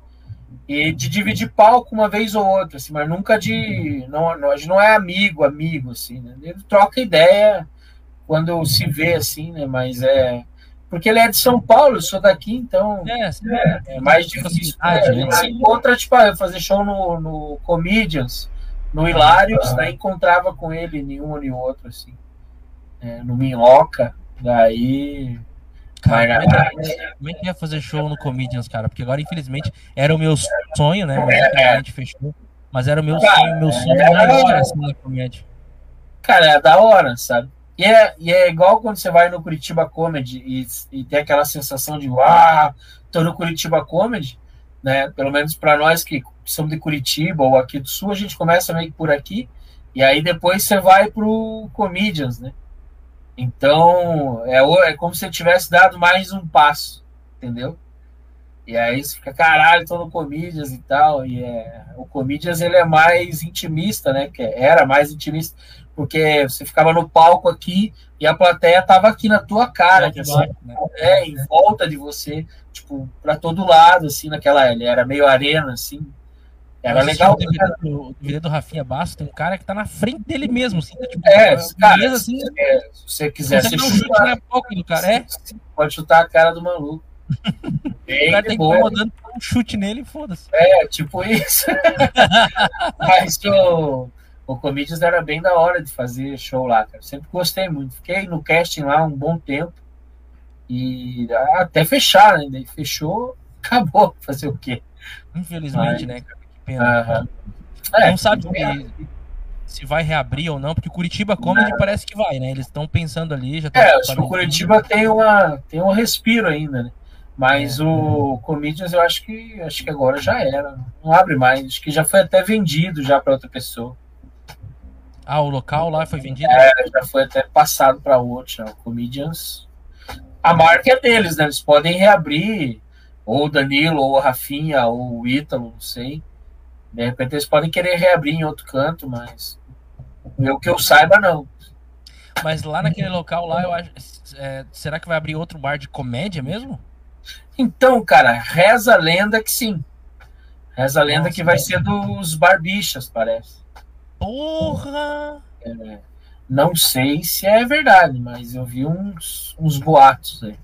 e 0.67 0.93
de 0.93 1.09
dividir 1.09 1.51
palco 1.51 1.95
uma 1.95 2.09
vez 2.09 2.35
ou 2.35 2.47
outra, 2.47 2.77
assim, 2.77 2.93
mas 2.93 3.09
nunca 3.09 3.39
de. 3.39 4.05
Não, 4.09 4.39
não, 4.39 4.51
a 4.51 4.57
gente 4.57 4.69
não 4.69 4.81
é 4.81 4.95
amigo, 4.95 5.45
amigo, 5.45 5.91
assim, 5.91 6.21
né? 6.21 6.35
Ele 6.43 6.63
troca 6.69 7.01
ideia 7.01 7.69
quando 8.27 8.65
se 8.65 8.87
vê, 8.87 9.15
assim, 9.15 9.53
né? 9.53 9.67
Mas 9.67 10.03
é. 10.03 10.43
Porque 10.89 11.09
ele 11.09 11.19
é 11.19 11.29
de 11.29 11.37
São 11.37 11.61
Paulo, 11.61 11.97
eu 11.97 12.01
sou 12.03 12.21
daqui, 12.21 12.55
então 12.55 13.03
É, 13.07 13.33
sim. 13.33 13.45
é 13.87 14.01
mais 14.01 14.27
difícil. 14.27 14.77
Facilidade, 14.79 15.09
né? 15.09 15.11
A 15.11 15.13
gente 15.13 15.37
se 15.37 15.47
encontra, 15.49 15.97
tipo, 15.97 16.15
ah, 16.15 16.29
eu 16.29 16.37
fazer 16.37 16.61
show 16.61 16.85
no, 16.85 17.21
no 17.21 17.59
Comedians, 17.65 18.49
no 18.93 19.09
Hilários, 19.09 19.75
daí 19.75 19.95
encontrava 19.95 20.55
com 20.55 20.73
ele 20.73 21.03
nenhum 21.03 21.37
nem 21.37 21.51
outro, 21.51 21.89
assim. 21.89 22.15
É, 23.01 23.23
no 23.23 23.37
Minhoca, 23.37 24.15
daí. 24.41 25.39
Cara, 26.05 26.41
como, 26.43 26.55
é 26.55 26.85
que, 26.85 27.15
como 27.17 27.31
é 27.31 27.35
que 27.35 27.47
ia 27.47 27.55
fazer 27.55 27.81
show 27.81 28.09
no 28.09 28.17
Comedians, 28.19 28.69
cara? 28.69 28.89
Porque 28.89 29.03
agora, 29.03 29.21
infelizmente, 29.21 29.73
era 29.97 30.15
o 30.15 30.19
meu 30.19 30.35
sonho, 30.77 31.07
né? 31.07 31.19
Mas 31.19 31.35
infelizmente 31.35 31.93
fechou. 31.93 32.35
Mas 32.71 32.89
era 32.89 33.01
o 33.01 33.05
meu 33.05 33.19
sonho, 33.19 33.59
meu 33.59 33.73
sonho 33.73 34.13
maior, 34.13 34.55
assim, 34.57 34.81
na 34.81 34.95
comédia. 34.95 35.45
Cara, 36.21 36.47
é 36.47 36.61
da 36.61 36.79
hora, 36.81 37.17
sabe? 37.17 37.49
E 37.77 37.85
é, 37.85 38.15
e 38.19 38.33
é 38.33 38.49
igual 38.49 38.81
quando 38.81 38.97
você 38.97 39.11
vai 39.11 39.31
no 39.31 39.43
Curitiba 39.43 39.89
Comedy 39.89 40.43
e, 40.47 40.67
e 40.93 41.05
tem 41.05 41.21
aquela 41.21 41.45
sensação 41.45 41.99
de 41.99 42.09
uau, 42.09 42.75
tô 43.11 43.23
no 43.23 43.35
Curitiba 43.35 43.85
Comedy, 43.85 44.39
né? 44.83 45.11
Pelo 45.11 45.31
menos 45.31 45.55
para 45.55 45.77
nós 45.77 46.05
que 46.05 46.23
somos 46.45 46.71
de 46.71 46.79
Curitiba 46.79 47.43
ou 47.43 47.57
aqui 47.57 47.81
do 47.81 47.89
Sul, 47.89 48.13
a 48.13 48.15
gente 48.15 48.37
começa 48.37 48.75
meio 48.75 48.89
que 48.89 48.97
por 48.97 49.11
aqui, 49.11 49.49
e 49.95 50.03
aí 50.03 50.23
depois 50.23 50.63
você 50.63 50.79
vai 50.79 51.11
pro 51.11 51.69
Comedians, 51.73 52.39
né? 52.39 52.53
Então, 53.37 54.43
é, 54.47 54.59
é 54.91 54.97
como 54.97 55.15
se 55.15 55.21
você 55.21 55.31
tivesse 55.31 55.71
dado 55.71 55.99
mais 55.99 56.33
um 56.33 56.47
passo, 56.47 57.05
entendeu? 57.37 57.77
E 58.67 58.77
aí 58.77 59.03
você 59.03 59.17
fica, 59.17 59.35
caralho, 59.35 59.87
tô 59.87 59.99
no 59.99 60.11
Comedians 60.11 60.73
e 60.73 60.79
tal. 60.79 61.27
E 61.27 61.43
é, 61.43 61.85
o 61.97 62.07
Comedians 62.07 62.61
ele 62.61 62.77
é 62.77 62.85
mais 62.85 63.43
intimista, 63.43 64.13
né? 64.13 64.29
Que 64.29 64.43
era 64.43 64.87
mais 64.87 65.13
intimista, 65.13 65.57
porque 65.95 66.45
você 66.49 66.65
ficava 66.65 66.93
no 66.93 67.09
palco 67.09 67.49
aqui 67.49 67.93
e 68.19 68.27
a 68.27 68.35
plateia 68.35 68.81
tava 68.83 69.09
aqui 69.09 69.29
na 69.29 69.39
tua 69.39 69.71
cara, 69.71 70.11
que, 70.11 70.21
assim, 70.21 70.47
né? 70.63 70.77
é, 70.97 71.27
em 71.27 71.37
volta 71.47 71.87
de 71.87 71.97
você, 71.97 72.47
tipo, 72.73 73.09
pra 73.23 73.37
todo 73.37 73.67
lado, 73.67 74.07
assim, 74.07 74.29
naquela. 74.29 74.73
Ele 74.73 74.85
era 74.85 75.05
meio 75.05 75.27
arena, 75.27 75.73
assim. 75.73 76.01
Era 76.85 77.03
legal. 77.03 77.33
O 77.33 77.37
DVD, 77.37 77.59
do, 77.81 78.03
o 78.03 78.15
DVD 78.21 78.41
do 78.41 78.49
Rafinha 78.49 78.85
Basso, 78.85 79.17
tem 79.17 79.27
um 79.27 79.33
cara 79.33 79.57
que 79.57 79.65
tá 79.65 79.73
na 79.73 79.87
frente 79.87 80.21
dele 80.21 80.47
mesmo, 80.49 80.81
assim, 80.81 80.95
tá, 80.97 81.07
tipo, 81.07 81.27
É, 81.27 81.57
cara, 81.81 81.97
mesa, 81.97 82.17
assim, 82.17 82.39
se 82.39 83.05
você 83.07 83.31
quiser, 83.31 83.63
consegue 83.63 83.81
você 83.81 83.89
dar 83.89 83.95
um 83.95 83.99
chuta, 83.99 84.25
na 84.25 84.37
boca 84.37 84.75
do 84.75 84.85
cara, 84.85 85.13
é, 85.13 85.27
pode 85.75 85.95
chutar 85.95 86.21
a 86.23 86.29
cara 86.29 86.51
do 86.53 86.63
maluco. 86.63 87.03
o 87.87 87.91
Bem 88.05 88.31
cara 88.31 88.43
de 88.43 88.49
tá 88.49 88.55
incomodando, 88.55 89.13
um 89.35 89.41
chute 89.41 89.79
nele 89.79 90.03
e 90.03 90.05
foda-se. 90.05 90.47
É, 90.53 90.87
tipo 90.87 91.25
isso. 91.25 91.65
Mas 92.99 93.39
o, 93.47 94.11
o 94.47 94.57
Comedians 94.57 95.01
era 95.01 95.23
bem 95.23 95.41
da 95.41 95.55
hora 95.55 95.83
de 95.83 95.91
fazer 95.91 96.37
show 96.39 96.67
lá, 96.67 96.85
cara. 96.85 97.03
Sempre 97.03 97.29
gostei 97.33 97.67
muito. 97.71 97.95
Fiquei 97.95 98.27
no 98.27 98.43
casting 98.43 98.83
lá 98.83 99.03
um 99.03 99.11
bom 99.11 99.39
tempo. 99.39 99.73
E 100.69 101.27
até 101.57 101.85
fechar, 101.85 102.37
né? 102.39 102.47
Daí 102.51 102.67
fechou, 102.67 103.37
acabou. 103.65 104.15
Fazer 104.21 104.49
o 104.49 104.59
quê? 104.59 104.83
Infelizmente, 105.35 106.07
Mas- 106.07 106.07
né, 106.07 106.21
cara, 106.21 106.44
pena. 106.65 107.01
Aham. 107.01 107.29
É, 107.95 108.11
não 108.11 108.17
sabe 108.17 108.43
se, 108.43 109.09
se 109.67 109.87
vai 109.87 110.03
reabrir 110.03 110.51
ou 110.51 110.59
não, 110.59 110.75
porque 110.75 110.89
o 110.89 110.93
Curitiba 110.93 111.37
Comedy 111.37 111.77
parece 111.77 112.07
que 112.07 112.17
vai, 112.17 112.39
né? 112.39 112.51
Eles 112.51 112.67
estão 112.67 112.87
pensando 112.87 113.35
ali, 113.35 113.61
já 113.61 113.71
É, 113.75 113.95
acho 113.97 114.15
que 114.15 114.21
o 114.21 114.29
Curitiba 114.29 114.83
tem, 114.83 115.07
uma, 115.09 115.63
tem 115.69 115.81
um 115.81 115.93
respiro 115.93 116.49
ainda, 116.49 116.85
né? 116.85 116.93
Mas 117.37 117.81
o 117.81 118.39
Comedians 118.43 118.93
eu 118.93 119.01
acho 119.01 119.25
que 119.25 119.61
acho 119.61 119.83
que 119.83 119.91
agora 119.91 120.21
já 120.21 120.41
era. 120.41 120.79
Não 121.05 121.13
abre 121.13 121.35
mais. 121.35 121.67
Acho 121.67 121.83
que 121.83 121.91
já 121.91 122.05
foi 122.05 122.21
até 122.21 122.43
vendido 122.43 123.03
já 123.03 123.21
para 123.21 123.33
outra 123.33 123.49
pessoa. 123.49 123.97
Ah, 125.27 125.41
o 125.41 125.49
local 125.49 125.91
lá 125.91 126.07
foi 126.07 126.21
vendido? 126.21 126.49
É, 126.51 126.71
já 126.93 127.05
foi 127.05 127.25
até 127.25 127.43
passado 127.43 128.01
para 128.01 128.19
outro. 128.19 128.55
Já. 128.55 128.65
O 128.67 128.77
Comedians. 128.77 129.69
A 130.41 130.55
marca 130.55 130.93
é 130.93 131.01
deles, 131.01 131.37
né? 131.37 131.45
Eles 131.45 131.61
podem 131.61 131.99
reabrir. 131.99 132.81
Ou 133.27 133.47
o 133.47 133.49
Danilo, 133.49 134.03
ou 134.03 134.19
a 134.19 134.23
Rafinha, 134.23 134.87
ou 134.87 135.21
o 135.21 135.27
Ítalo, 135.27 135.73
não 135.73 135.81
sei. 135.81 136.23
De 136.95 137.05
repente 137.05 137.35
eles 137.35 137.45
podem 137.45 137.69
querer 137.69 137.97
reabrir 137.97 138.35
em 138.35 138.45
outro 138.45 138.65
canto, 138.65 139.09
mas. 139.09 139.59
Eu 140.39 140.61
que 140.61 140.69
eu 140.69 140.79
saiba, 140.79 141.19
não. 141.19 141.47
Mas 142.43 142.63
lá 142.63 142.83
naquele 142.83 143.09
local 143.09 143.47
lá, 143.47 143.63
eu 143.63 143.73
acho. 143.73 143.91
é, 144.37 144.65
será 144.71 145.01
que 145.01 145.09
vai 145.09 145.17
abrir 145.17 145.35
outro 145.35 145.59
bar 145.59 145.77
de 145.77 145.89
comédia 145.89 146.41
mesmo? 146.41 146.79
Então, 147.59 148.05
cara, 148.05 148.33
reza 148.33 148.95
a 148.95 148.97
lenda 148.97 149.43
que 149.43 149.51
sim. 149.51 149.85
Reza 150.77 151.01
a 151.01 151.05
lenda 151.05 151.25
Nossa, 151.25 151.35
que 151.35 151.43
vai 151.43 151.59
ser 151.59 151.83
dos 151.83 152.37
barbichas, 152.37 153.09
parece. 153.09 153.57
Porra! 154.17 155.43
Não 156.49 156.77
sei 156.77 157.25
se 157.25 157.45
é 157.47 157.65
verdade, 157.65 158.21
mas 158.21 158.55
eu 158.55 158.65
vi 158.65 158.87
uns, 158.87 159.57
uns 159.59 159.79
boatos 159.79 160.45
aí. 160.45 160.57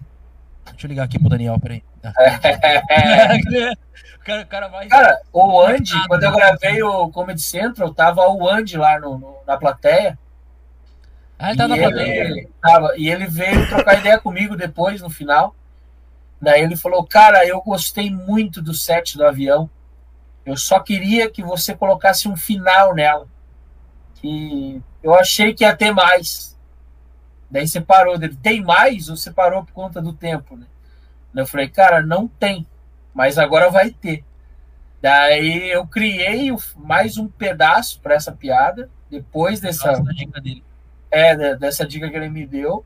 Deixa 0.70 0.86
eu 0.86 0.88
ligar 0.88 1.04
aqui 1.04 1.18
pro 1.18 1.28
Daniel, 1.28 1.58
peraí. 1.58 1.82
Ah. 2.90 3.74
O, 4.20 4.24
cara, 4.24 4.42
o 4.42 4.46
cara 4.46 4.68
vai. 4.68 4.86
Cara, 4.88 5.20
o 5.32 5.60
Andy, 5.62 5.92
quando 6.08 6.22
eu 6.22 6.32
gravei 6.32 6.82
o 6.82 7.08
Comedy 7.10 7.42
Central, 7.42 7.94
tava 7.94 8.28
o 8.28 8.48
Andy 8.48 8.76
lá 8.76 8.98
no, 9.00 9.18
no- 9.18 9.36
na 9.46 9.56
plateia. 9.56 10.18
Ah, 11.38 11.48
ele 11.50 11.58
tá 11.58 11.66
na 11.68 11.76
plateia. 11.76 12.24
ele, 12.24 12.48
tava, 12.60 12.92
e 12.96 13.08
ele 13.08 13.26
veio 13.26 13.66
trocar 13.68 13.98
ideia 13.98 14.18
comigo 14.20 14.56
depois, 14.56 15.00
no 15.00 15.08
final. 15.08 15.54
Daí 16.40 16.62
ele 16.62 16.76
falou, 16.76 17.04
cara, 17.06 17.46
eu 17.46 17.60
gostei 17.62 18.10
muito 18.10 18.62
do 18.62 18.72
set 18.74 19.16
do 19.16 19.26
avião. 19.26 19.68
Eu 20.44 20.56
só 20.56 20.80
queria 20.80 21.30
que 21.30 21.42
você 21.42 21.74
colocasse 21.74 22.28
um 22.28 22.36
final 22.36 22.94
nela. 22.94 23.26
Que 24.16 24.82
eu 25.02 25.14
achei 25.14 25.54
que 25.54 25.64
ia 25.64 25.74
ter 25.76 25.92
mais. 25.92 26.58
Daí 27.50 27.66
você 27.66 27.80
parou 27.80 28.18
dele. 28.18 28.36
Tem 28.42 28.62
mais 28.62 29.08
ou 29.08 29.16
você 29.16 29.30
parou 29.30 29.64
por 29.64 29.72
conta 29.72 30.00
do 30.00 30.12
tempo, 30.12 30.56
né? 30.56 30.66
Eu 31.34 31.46
falei, 31.46 31.68
cara, 31.68 32.02
não 32.02 32.26
tem. 32.28 32.66
Mas 33.14 33.38
agora 33.38 33.70
vai 33.70 33.90
ter. 33.90 34.24
Daí 35.00 35.70
eu 35.70 35.86
criei 35.86 36.50
mais 36.76 37.16
um 37.16 37.26
pedaço 37.28 38.00
para 38.00 38.14
essa 38.14 38.32
piada. 38.32 38.90
Depois 39.10 39.60
dessa, 39.60 39.92
da 39.92 40.12
dica 40.12 40.40
dele. 40.40 40.62
é, 41.10 41.34
de- 41.34 41.56
dessa 41.56 41.86
dica 41.86 42.08
que 42.08 42.16
ele 42.16 42.28
me 42.28 42.46
deu. 42.46 42.84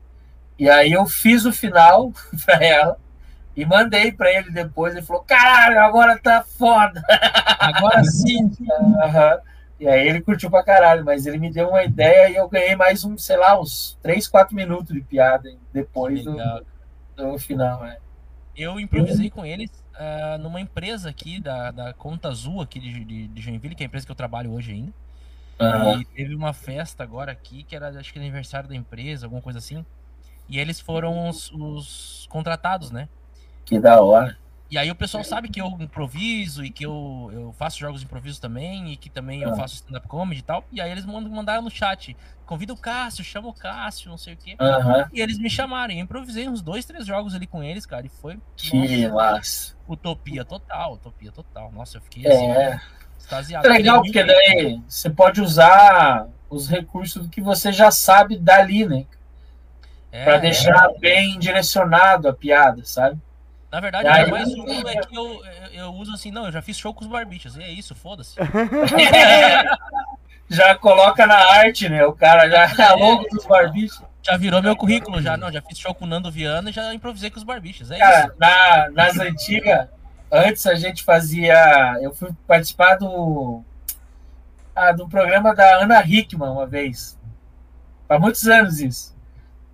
E 0.57 0.69
aí 0.69 0.91
eu 0.93 1.05
fiz 1.05 1.45
o 1.45 1.51
final 1.51 2.11
pra 2.45 2.55
ela 2.63 2.97
e 3.55 3.65
mandei 3.65 4.11
pra 4.11 4.31
ele 4.31 4.49
depois. 4.49 4.95
Ele 4.95 5.05
falou: 5.05 5.23
Caralho, 5.23 5.79
agora 5.81 6.17
tá 6.17 6.43
foda. 6.43 7.03
Agora 7.59 8.03
sim. 8.05 8.49
Aham. 9.03 9.39
E 9.77 9.87
aí 9.89 10.07
ele 10.07 10.21
curtiu 10.21 10.49
pra 10.49 10.63
caralho, 10.63 11.03
mas 11.03 11.25
ele 11.25 11.37
me 11.37 11.51
deu 11.51 11.67
uma 11.67 11.83
ideia 11.83 12.29
e 12.29 12.35
eu 12.37 12.47
ganhei 12.47 12.77
mais 12.77 13.03
um, 13.03 13.17
sei 13.17 13.35
lá, 13.35 13.59
uns 13.59 13.99
3, 14.01 14.25
4 14.25 14.55
minutos 14.55 14.93
de 14.95 15.01
piada 15.01 15.51
depois 15.73 16.23
do, 16.23 16.37
do 17.17 17.37
final. 17.37 17.85
É. 17.85 17.97
Eu 18.55 18.79
improvisei 18.79 19.29
com 19.29 19.45
eles 19.45 19.69
ah, 19.97 20.37
numa 20.39 20.59
empresa 20.59 21.09
aqui 21.09 21.39
da, 21.39 21.71
da 21.71 21.93
Conta 21.93 22.29
Azul, 22.29 22.61
aqui 22.61 22.79
de, 22.79 23.03
de, 23.03 23.27
de 23.27 23.41
Joinville, 23.41 23.75
que 23.75 23.83
é 23.83 23.85
a 23.85 23.87
empresa 23.87 24.05
que 24.05 24.11
eu 24.11 24.15
trabalho 24.15 24.51
hoje 24.51 24.73
ainda. 24.73 24.93
Aham. 25.59 26.01
E 26.01 26.05
teve 26.05 26.35
uma 26.35 26.53
festa 26.53 27.03
agora 27.03 27.31
aqui, 27.31 27.63
que 27.63 27.75
era 27.75 27.89
acho 27.89 28.11
que 28.11 28.19
aniversário 28.19 28.67
da 28.67 28.75
empresa, 28.75 29.25
alguma 29.25 29.41
coisa 29.41 29.59
assim. 29.59 29.85
E 30.49 30.59
eles 30.59 30.79
foram 30.79 31.29
os, 31.29 31.51
os 31.51 32.27
contratados, 32.29 32.91
né? 32.91 33.07
Que 33.63 33.79
da 33.79 34.01
hora. 34.01 34.37
E 34.75 34.77
aí 34.77 34.91
o 34.91 34.95
pessoal 34.95 35.23
sabe 35.23 35.47
que 35.47 35.61
eu 35.61 35.67
improviso 35.79 36.61
e 36.65 36.69
que 36.69 36.85
eu, 36.85 37.29
eu 37.31 37.53
faço 37.57 37.79
jogos 37.79 38.01
de 38.01 38.05
improviso 38.05 38.41
também, 38.41 38.91
e 38.91 38.97
que 38.97 39.09
também 39.09 39.41
eu 39.41 39.53
Ah. 39.53 39.55
faço 39.55 39.75
stand-up 39.75 40.05
comedy 40.05 40.41
e 40.41 40.43
tal. 40.43 40.65
E 40.69 40.81
aí 40.81 40.91
eles 40.91 41.05
mandam 41.05 41.31
mandaram 41.31 41.61
no 41.61 41.71
chat. 41.71 42.13
Convida 42.45 42.73
o 42.73 42.77
Cássio, 42.77 43.23
chama 43.23 43.47
o 43.47 43.53
Cássio, 43.53 44.09
não 44.09 44.17
sei 44.17 44.33
o 44.33 44.37
quê. 44.37 44.57
Aham. 44.59 45.07
E 45.13 45.21
eles 45.21 45.39
me 45.39 45.49
chamaram. 45.49 45.93
e 45.93 45.97
Eu 45.99 46.03
improvisei 46.03 46.49
uns 46.49 46.61
dois, 46.61 46.83
três 46.83 47.05
jogos 47.05 47.33
ali 47.33 47.47
com 47.47 47.63
eles, 47.63 47.85
cara. 47.85 48.05
E 48.05 48.09
foi 48.09 48.37
Que 48.57 49.07
massa. 49.07 49.77
utopia 49.87 50.43
total, 50.43 50.95
utopia 50.95 51.31
total. 51.31 51.71
Nossa, 51.71 51.95
eu 51.95 52.01
fiquei 52.01 52.27
assim, 52.29 52.51
É. 52.51 52.81
extasiado. 53.17 53.65
É 53.65 53.69
legal, 53.69 54.01
porque 54.01 54.25
daí 54.25 54.81
você 54.89 55.09
pode 55.09 55.39
usar 55.39 56.27
os 56.49 56.67
recursos 56.67 57.23
do 57.23 57.29
que 57.29 57.39
você 57.39 57.71
já 57.71 57.91
sabe 57.91 58.37
dali, 58.37 58.85
né? 58.85 59.05
É, 60.11 60.25
Pra 60.25 60.37
deixar 60.37 60.89
bem 60.99 61.39
direcionado 61.39 62.27
a 62.27 62.33
piada, 62.33 62.83
sabe? 62.83 63.17
Na 63.71 63.79
verdade, 63.79 64.29
o 64.29 64.31
mais 64.31 64.53
um 64.53 64.87
é 64.87 65.01
que 65.01 65.17
eu, 65.17 65.41
eu, 65.73 65.93
uso 65.93 66.13
assim, 66.13 66.31
não, 66.31 66.45
eu 66.45 66.51
já 66.51 66.61
fiz 66.61 66.77
show 66.77 66.93
com 66.93 67.03
os 67.03 67.09
barbichas. 67.09 67.55
E 67.55 67.63
é 67.63 67.69
isso, 67.69 67.93
foda-se. 67.93 68.35
já 70.49 70.75
coloca 70.75 71.25
na 71.27 71.35
arte, 71.35 71.89
né? 71.89 72.05
O 72.05 72.13
cara 72.13 72.49
já 72.49 72.83
é 72.83 72.93
logo 72.95 73.27
dos 73.29 73.45
barbichos. 73.45 74.01
Já 74.21 74.37
virou 74.37 74.61
meu 74.61 74.75
currículo, 74.75 75.21
já. 75.21 75.37
Não, 75.37 75.51
já 75.51 75.61
fiz 75.61 75.77
show 75.77 75.93
com 75.93 76.05
o 76.05 76.07
Nando 76.07 76.31
Viana 76.31 76.69
e 76.69 76.73
já 76.73 76.93
improvisei 76.93 77.29
com 77.29 77.37
os 77.37 77.43
barbichas. 77.43 77.91
É 77.91 77.97
Cara, 77.97 78.27
isso. 78.27 78.33
na, 78.39 78.89
nas 78.91 79.19
antigas, 79.19 79.87
antes 80.31 80.65
a 80.65 80.75
gente 80.75 81.03
fazia. 81.03 81.97
Eu 82.01 82.13
fui 82.13 82.29
participar 82.47 82.95
do. 82.95 83.61
Ah, 84.75 84.91
do 84.91 85.07
programa 85.07 85.55
da 85.55 85.81
Ana 85.81 86.01
Hickman 86.01 86.49
uma 86.49 86.65
vez. 86.65 87.17
Há 88.09 88.19
muitos 88.19 88.45
anos 88.47 88.79
isso. 88.79 89.14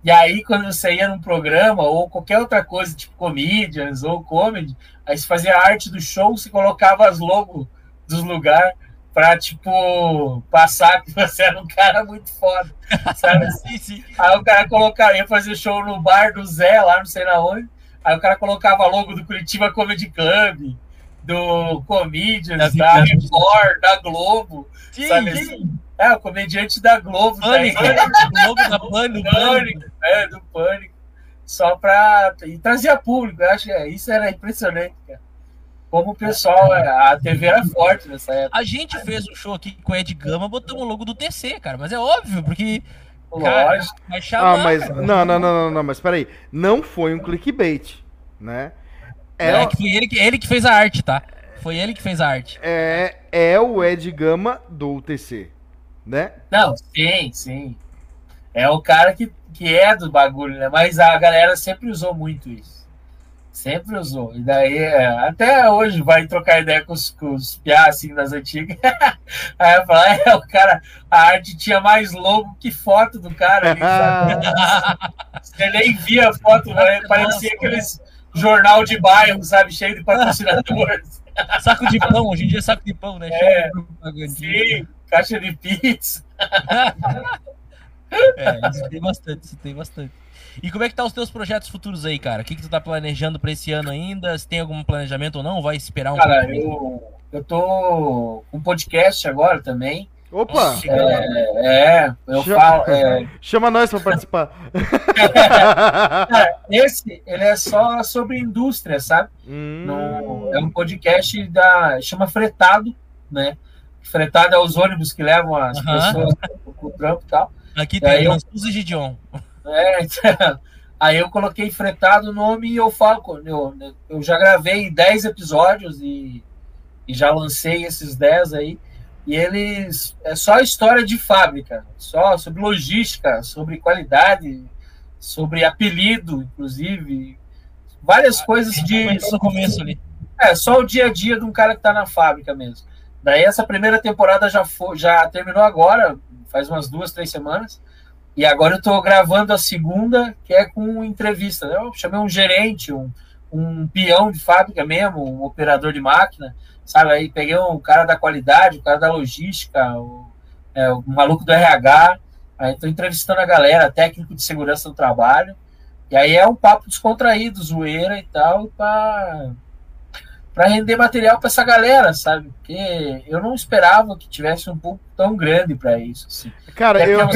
E 0.04 0.10
aí, 0.10 0.42
quando 0.42 0.64
você 0.64 0.94
ia 0.94 1.08
num 1.08 1.20
programa, 1.20 1.82
ou 1.84 2.10
qualquer 2.10 2.38
outra 2.38 2.64
coisa, 2.64 2.94
tipo 2.94 3.14
comedians 3.16 4.02
ou 4.02 4.22
comedy, 4.24 4.76
aí 5.06 5.16
você 5.16 5.26
fazia 5.26 5.56
a 5.56 5.66
arte 5.68 5.90
do 5.90 6.00
show, 6.00 6.36
você 6.36 6.50
colocava 6.50 7.08
as 7.08 7.20
logos 7.20 7.66
dos 8.08 8.22
lugares 8.22 8.74
pra, 9.14 9.38
tipo, 9.38 10.42
passar 10.50 11.02
que 11.02 11.12
você 11.12 11.44
era 11.44 11.60
um 11.60 11.66
cara 11.66 12.04
muito 12.04 12.32
foda. 12.34 12.74
Sabe? 13.16 13.50
Sim, 13.60 13.78
sim. 13.78 14.04
Aí 14.18 14.36
o 14.36 14.42
cara 14.42 14.68
colocava, 14.68 15.16
ia 15.16 15.26
fazer 15.26 15.54
show 15.54 15.84
no 15.84 16.00
bar 16.00 16.32
do 16.32 16.44
Zé, 16.44 16.80
lá 16.80 16.98
não 16.98 17.06
sei 17.06 17.24
na 17.24 17.38
onde. 17.38 17.68
Aí 18.04 18.16
o 18.16 18.20
cara 18.20 18.36
colocava 18.36 18.86
logo 18.86 19.14
do 19.14 19.24
Curitiba 19.24 19.70
Comedy 19.70 20.10
Club, 20.10 20.74
do 21.24 21.82
Comedians, 21.82 22.74
Da. 22.74 23.02
Record, 23.02 23.80
da 23.80 24.00
Globo. 24.00 24.68
Sim, 24.90 25.08
sabe 25.08 25.32
sim. 25.32 25.40
assim? 25.40 25.78
É, 25.98 26.12
o 26.12 26.20
comediante 26.20 26.80
da 26.80 26.98
Globo. 26.98 27.40
Pânico. 27.40 27.80
aí. 27.80 27.96
O 27.96 28.46
logo 28.48 28.68
da 28.68 28.78
Pânico. 28.78 28.90
Pânico. 28.90 29.30
Pânico, 29.30 29.92
é, 30.02 30.26
do 30.28 30.40
Pânico. 30.52 30.94
Só 31.44 31.76
pra. 31.76 32.34
E 32.44 32.58
trazia 32.58 32.96
público, 32.96 33.42
eu 33.42 33.50
acho 33.50 33.64
que 33.64 33.72
é, 33.72 33.88
isso 33.88 34.10
era 34.10 34.30
impressionante, 34.30 34.94
cara. 35.06 35.20
Como 35.90 36.12
o 36.12 36.14
pessoal, 36.14 36.74
é, 36.74 36.88
a 36.88 37.20
TV 37.20 37.46
era 37.46 37.64
forte 37.66 38.08
nessa 38.08 38.32
época. 38.32 38.58
A 38.58 38.64
gente 38.64 38.98
fez 39.00 39.28
um 39.28 39.34
show 39.34 39.52
aqui 39.52 39.72
com 39.82 39.92
o 39.92 39.96
Ed 39.96 40.14
Gama, 40.14 40.48
botamos 40.48 40.82
o 40.82 40.86
logo 40.86 41.04
do 41.04 41.14
TC, 41.14 41.60
cara. 41.60 41.76
Mas 41.76 41.92
é 41.92 41.98
óbvio, 41.98 42.42
porque 42.42 42.82
Cara, 43.40 43.76
Lógico. 43.76 43.96
vai 44.08 44.20
chamar. 44.22 44.54
Ah, 44.54 44.58
mas. 44.58 44.80
cara. 44.88 45.02
Não, 45.02 45.24
não, 45.24 45.38
não, 45.38 45.52
não, 45.52 45.70
não, 45.70 45.82
mas 45.82 46.00
peraí. 46.00 46.28
Não 46.50 46.82
foi 46.82 47.14
um 47.14 47.18
clickbait, 47.18 47.96
né? 48.38 48.72
É, 49.42 49.62
É, 49.62 49.66
que 49.66 49.96
ele 49.96 50.08
que, 50.08 50.18
ele 50.18 50.38
que 50.38 50.48
fez 50.48 50.64
a 50.64 50.72
arte, 50.72 51.02
tá? 51.02 51.22
Foi 51.62 51.76
ele 51.78 51.94
que 51.94 52.02
fez 52.02 52.20
a 52.20 52.28
arte. 52.28 52.58
é, 52.62 53.16
é 53.30 53.60
o 53.60 53.84
Ed 53.84 54.10
Gama 54.10 54.60
do 54.68 54.94
UTC, 54.96 55.50
né? 56.04 56.32
Não, 56.50 56.74
sim, 56.76 57.30
sim. 57.32 57.76
É 58.54 58.68
o 58.68 58.80
cara 58.80 59.12
que, 59.14 59.32
que 59.54 59.74
é 59.74 59.96
do 59.96 60.10
bagulho, 60.10 60.58
né? 60.58 60.68
Mas 60.68 60.98
a 60.98 61.16
galera 61.18 61.56
sempre 61.56 61.88
usou 61.90 62.14
muito 62.14 62.48
isso. 62.48 62.82
Sempre 63.52 63.96
usou. 63.98 64.34
E 64.34 64.40
daí, 64.40 64.76
é, 64.78 65.06
até 65.06 65.70
hoje, 65.70 66.02
vai 66.02 66.26
trocar 66.26 66.60
ideia 66.60 66.84
com 66.84 66.94
os, 66.94 67.10
com 67.10 67.34
os 67.34 67.56
piá, 67.56 67.86
assim, 67.86 68.14
das 68.14 68.32
antigas. 68.32 68.76
Aí 69.58 69.76
eu 69.76 69.86
falo, 69.86 70.04
é, 70.26 70.34
o 70.34 70.40
cara, 70.48 70.82
a 71.10 71.20
arte 71.20 71.56
tinha 71.56 71.80
mais 71.80 72.12
logo 72.12 72.56
que 72.58 72.70
foto 72.70 73.18
do 73.20 73.32
cara 73.34 73.70
ali? 73.72 73.80
Você 75.42 75.70
nem 75.70 75.94
via 75.96 76.30
a 76.30 76.34
foto, 76.34 76.72
né? 76.74 77.00
parecia 77.06 77.50
Nossa, 77.50 77.56
aqueles 77.56 78.00
jornal 78.34 78.84
de 78.84 78.98
bairro, 79.00 79.42
sabe? 79.42 79.72
Cheio 79.72 79.96
de 79.96 80.04
patrocinadores. 80.04 81.22
Saco 81.60 81.88
de 81.88 81.98
pão, 81.98 82.28
hoje 82.28 82.44
em 82.44 82.46
dia 82.48 82.58
é 82.58 82.62
saco 82.62 82.84
de 82.84 82.92
pão, 82.92 83.18
né? 83.18 83.30
É. 83.32 83.70
De. 84.12 84.28
Sim, 84.28 84.86
caixa 85.08 85.40
de 85.40 85.56
pizza. 85.56 86.24
É, 88.36 88.68
isso 88.68 88.88
tem 88.90 89.00
bastante, 89.00 89.44
isso 89.44 89.56
tem 89.56 89.74
bastante. 89.74 90.12
E 90.62 90.70
como 90.70 90.84
é 90.84 90.88
que 90.90 90.94
tá 90.94 91.02
os 91.02 91.14
teus 91.14 91.30
projetos 91.30 91.68
futuros 91.68 92.04
aí, 92.04 92.18
cara? 92.18 92.42
O 92.42 92.44
que, 92.44 92.54
que 92.54 92.60
tu 92.60 92.68
tá 92.68 92.78
planejando 92.78 93.40
pra 93.40 93.52
esse 93.52 93.72
ano 93.72 93.88
ainda? 93.88 94.36
Se 94.36 94.46
tem 94.46 94.60
algum 94.60 94.84
planejamento 94.84 95.36
ou 95.36 95.42
não? 95.42 95.62
Vai 95.62 95.76
esperar 95.76 96.12
um 96.12 96.16
Cara, 96.16 96.46
pouco? 96.46 97.02
eu, 97.32 97.38
eu 97.38 97.44
tô 97.44 98.44
com 98.50 98.58
um 98.58 98.60
podcast 98.60 99.26
agora 99.26 99.62
também. 99.62 100.10
Opa! 100.32 100.76
É, 100.88 102.04
é, 102.06 102.16
eu 102.26 102.42
Já- 102.42 102.56
falo. 102.58 102.84
é, 102.88 103.28
Chama 103.40 103.70
nós 103.70 103.90
pra 103.90 104.00
participar. 104.00 104.50
cara, 105.24 106.58
esse 106.70 107.22
ele 107.26 107.44
é 107.44 107.54
só 107.56 108.02
sobre 108.02 108.38
indústria, 108.38 108.98
sabe? 108.98 109.28
Hum, 109.46 109.84
No- 109.86 110.54
é 110.54 110.58
um 110.58 110.70
podcast 110.70 111.46
da 111.48 112.00
chama 112.00 112.26
Fretado, 112.26 112.94
né? 113.30 113.56
Fretado 114.00 114.54
é 114.54 114.58
os 114.58 114.76
ônibus 114.76 115.12
que 115.12 115.22
levam 115.22 115.54
as 115.54 115.78
Aham. 115.78 116.12
pessoas 116.12 116.34
pro 116.78 116.90
trampo 116.90 117.22
e 117.26 117.30
tal. 117.30 117.52
Aqui 117.76 117.98
É, 117.98 118.00
tem 118.00 118.24
eu- 118.24 118.32
Lançus 118.32 118.64
e 118.64 118.72
Gideon. 118.72 119.14
É, 119.66 120.02
então, 120.02 120.60
aí 120.98 121.16
eu 121.18 121.30
coloquei 121.30 121.70
Fretado 121.70 122.30
o 122.30 122.32
nome 122.34 122.68
e 122.68 122.76
eu 122.76 122.90
falo, 122.90 123.22
eu, 123.44 123.74
eu 124.08 124.22
já 124.22 124.38
gravei 124.38 124.90
10 124.90 125.24
episódios 125.26 126.00
e, 126.00 126.42
e 127.06 127.14
já 127.14 127.30
lancei 127.30 127.84
esses 127.84 128.16
10 128.16 128.54
aí. 128.54 128.78
E 129.26 129.36
eles 129.36 130.16
é 130.24 130.34
só 130.34 130.58
história 130.58 131.04
de 131.04 131.16
fábrica, 131.16 131.86
só 131.96 132.36
sobre 132.36 132.60
logística, 132.60 133.42
sobre 133.42 133.78
qualidade, 133.78 134.64
sobre 135.18 135.64
apelido, 135.64 136.42
inclusive, 136.42 137.38
várias 138.02 138.42
coisas 138.42 138.74
de 138.74 139.06
no 139.30 139.38
começo 139.38 139.80
ali. 139.80 140.00
é, 140.40 140.54
só 140.54 140.80
o 140.80 140.84
dia 140.84 141.06
a 141.06 141.12
dia 141.12 141.38
de 141.38 141.44
um 141.44 141.52
cara 141.52 141.76
que 141.76 141.82
tá 141.82 141.92
na 141.92 142.06
fábrica 142.06 142.54
mesmo. 142.54 142.86
Daí 143.22 143.44
essa 143.44 143.64
primeira 143.64 144.00
temporada 144.00 144.48
já, 144.48 144.64
foi, 144.64 144.98
já 144.98 145.28
terminou 145.28 145.62
agora, 145.62 146.18
faz 146.48 146.68
umas 146.68 146.88
duas, 146.88 147.12
três 147.12 147.30
semanas. 147.30 147.80
E 148.36 148.44
agora 148.44 148.76
eu 148.76 148.82
tô 148.82 149.00
gravando 149.00 149.52
a 149.52 149.58
segunda, 149.58 150.34
que 150.44 150.52
é 150.52 150.64
com 150.64 151.04
entrevista. 151.04 151.68
né? 151.68 151.76
Eu 151.76 151.92
chamei 151.94 152.18
um 152.18 152.28
gerente, 152.28 152.92
um, 152.92 153.12
um 153.52 153.86
peão 153.86 154.32
de 154.32 154.40
fábrica 154.40 154.84
mesmo, 154.84 155.22
um 155.22 155.44
operador 155.44 155.92
de 155.92 156.00
máquina, 156.00 156.56
sabe? 156.84 157.12
Aí 157.12 157.28
peguei 157.30 157.56
um 157.58 157.78
cara 157.78 158.04
da 158.04 158.16
qualidade, 158.16 158.78
um 158.78 158.82
cara 158.82 158.98
da 158.98 159.12
logística, 159.12 159.94
o, 159.98 160.30
é, 160.74 160.90
o 160.92 161.02
maluco 161.06 161.44
do 161.44 161.52
RH. 161.52 162.18
Aí 162.58 162.76
tô 162.78 162.86
entrevistando 162.86 163.40
a 163.40 163.46
galera, 163.46 163.90
técnico 163.90 164.34
de 164.34 164.42
segurança 164.42 164.88
do 164.88 164.94
trabalho. 164.94 165.56
E 166.10 166.16
aí 166.16 166.36
é 166.36 166.46
um 166.46 166.54
papo 166.54 166.88
descontraído, 166.88 167.62
zoeira 167.62 168.18
e 168.18 168.22
tal, 168.24 168.68
pra 168.68 169.50
para 170.54 170.66
render 170.66 170.96
material 170.96 171.38
para 171.40 171.46
essa 171.48 171.64
galera, 171.64 172.12
sabe? 172.12 172.50
Porque 172.58 173.24
eu 173.26 173.40
não 173.40 173.54
esperava 173.54 174.14
que 174.18 174.28
tivesse 174.28 174.68
um 174.68 174.76
público 174.76 175.02
tão 175.16 175.34
grande 175.34 175.74
para 175.74 175.98
isso. 175.98 176.26
Assim. 176.28 176.52
Cara, 176.74 177.06
eu, 177.08 177.22
anos- 177.22 177.34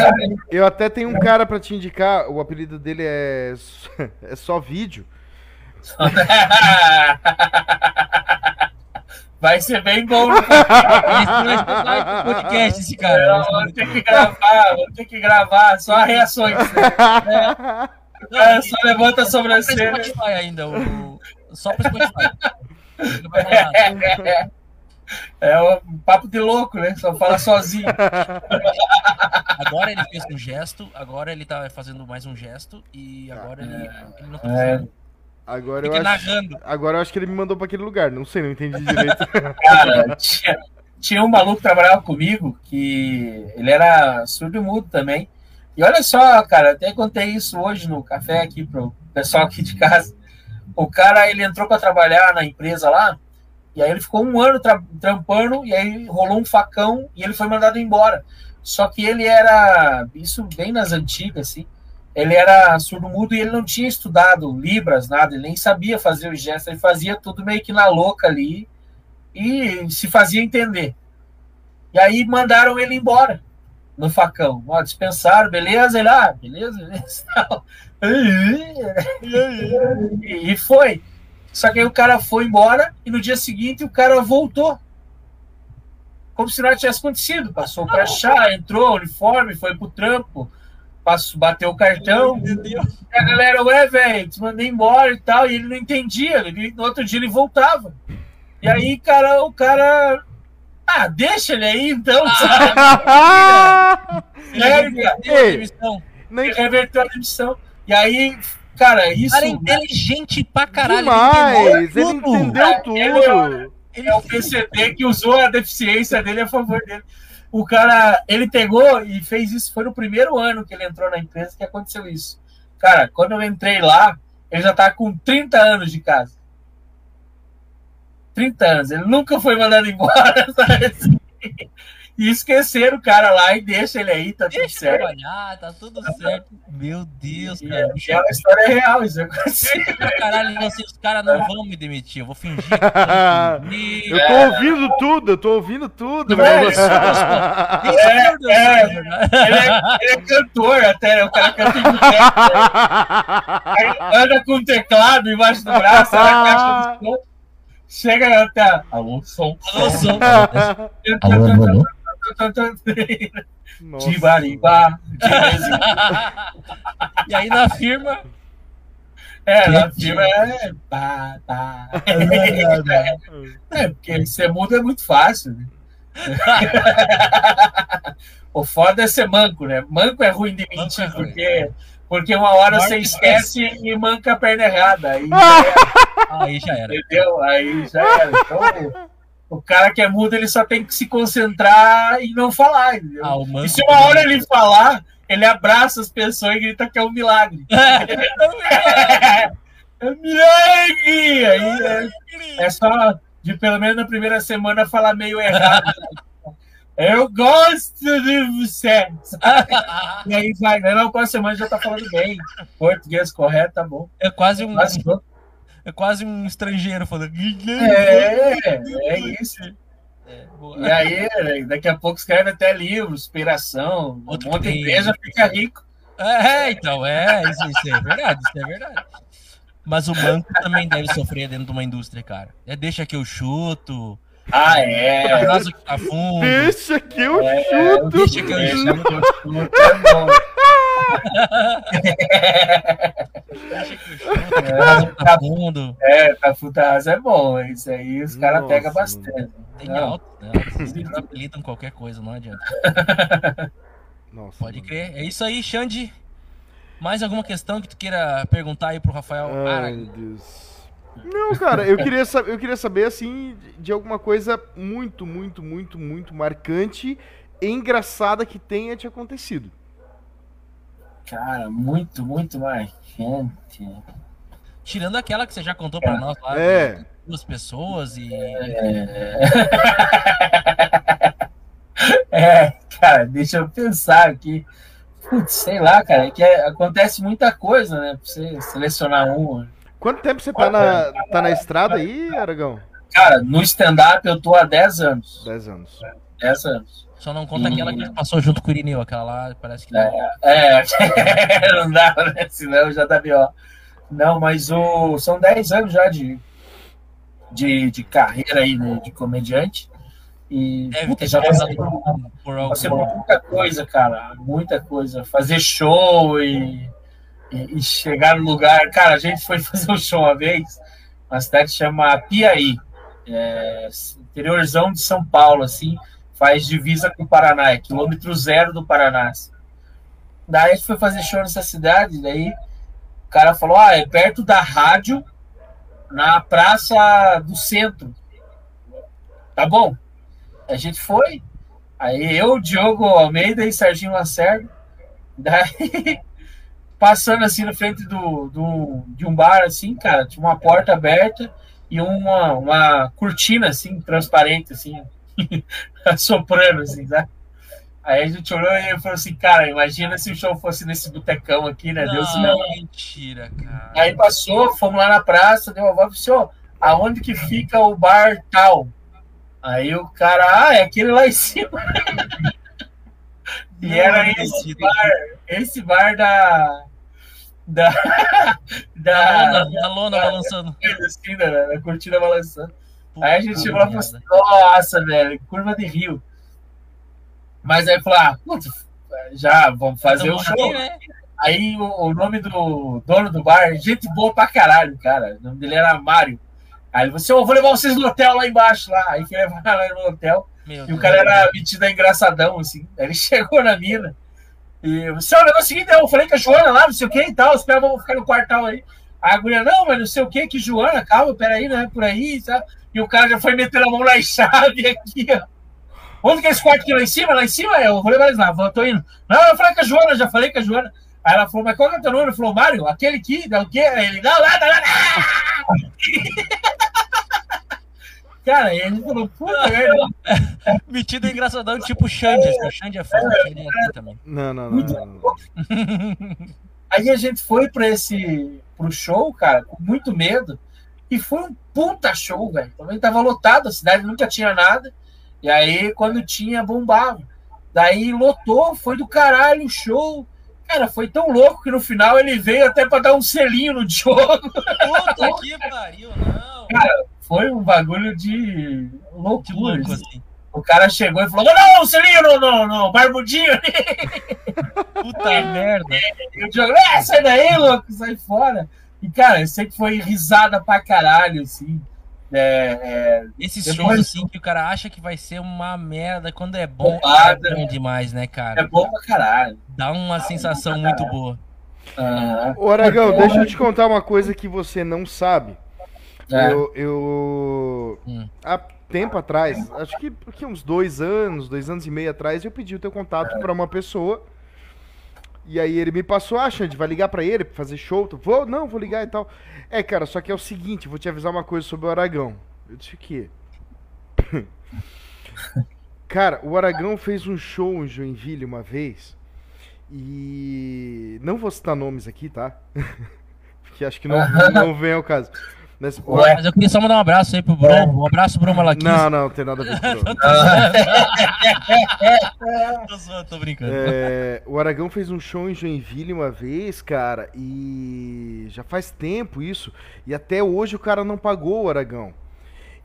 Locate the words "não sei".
38.10-38.42, 406.86-407.06, 409.98-410.22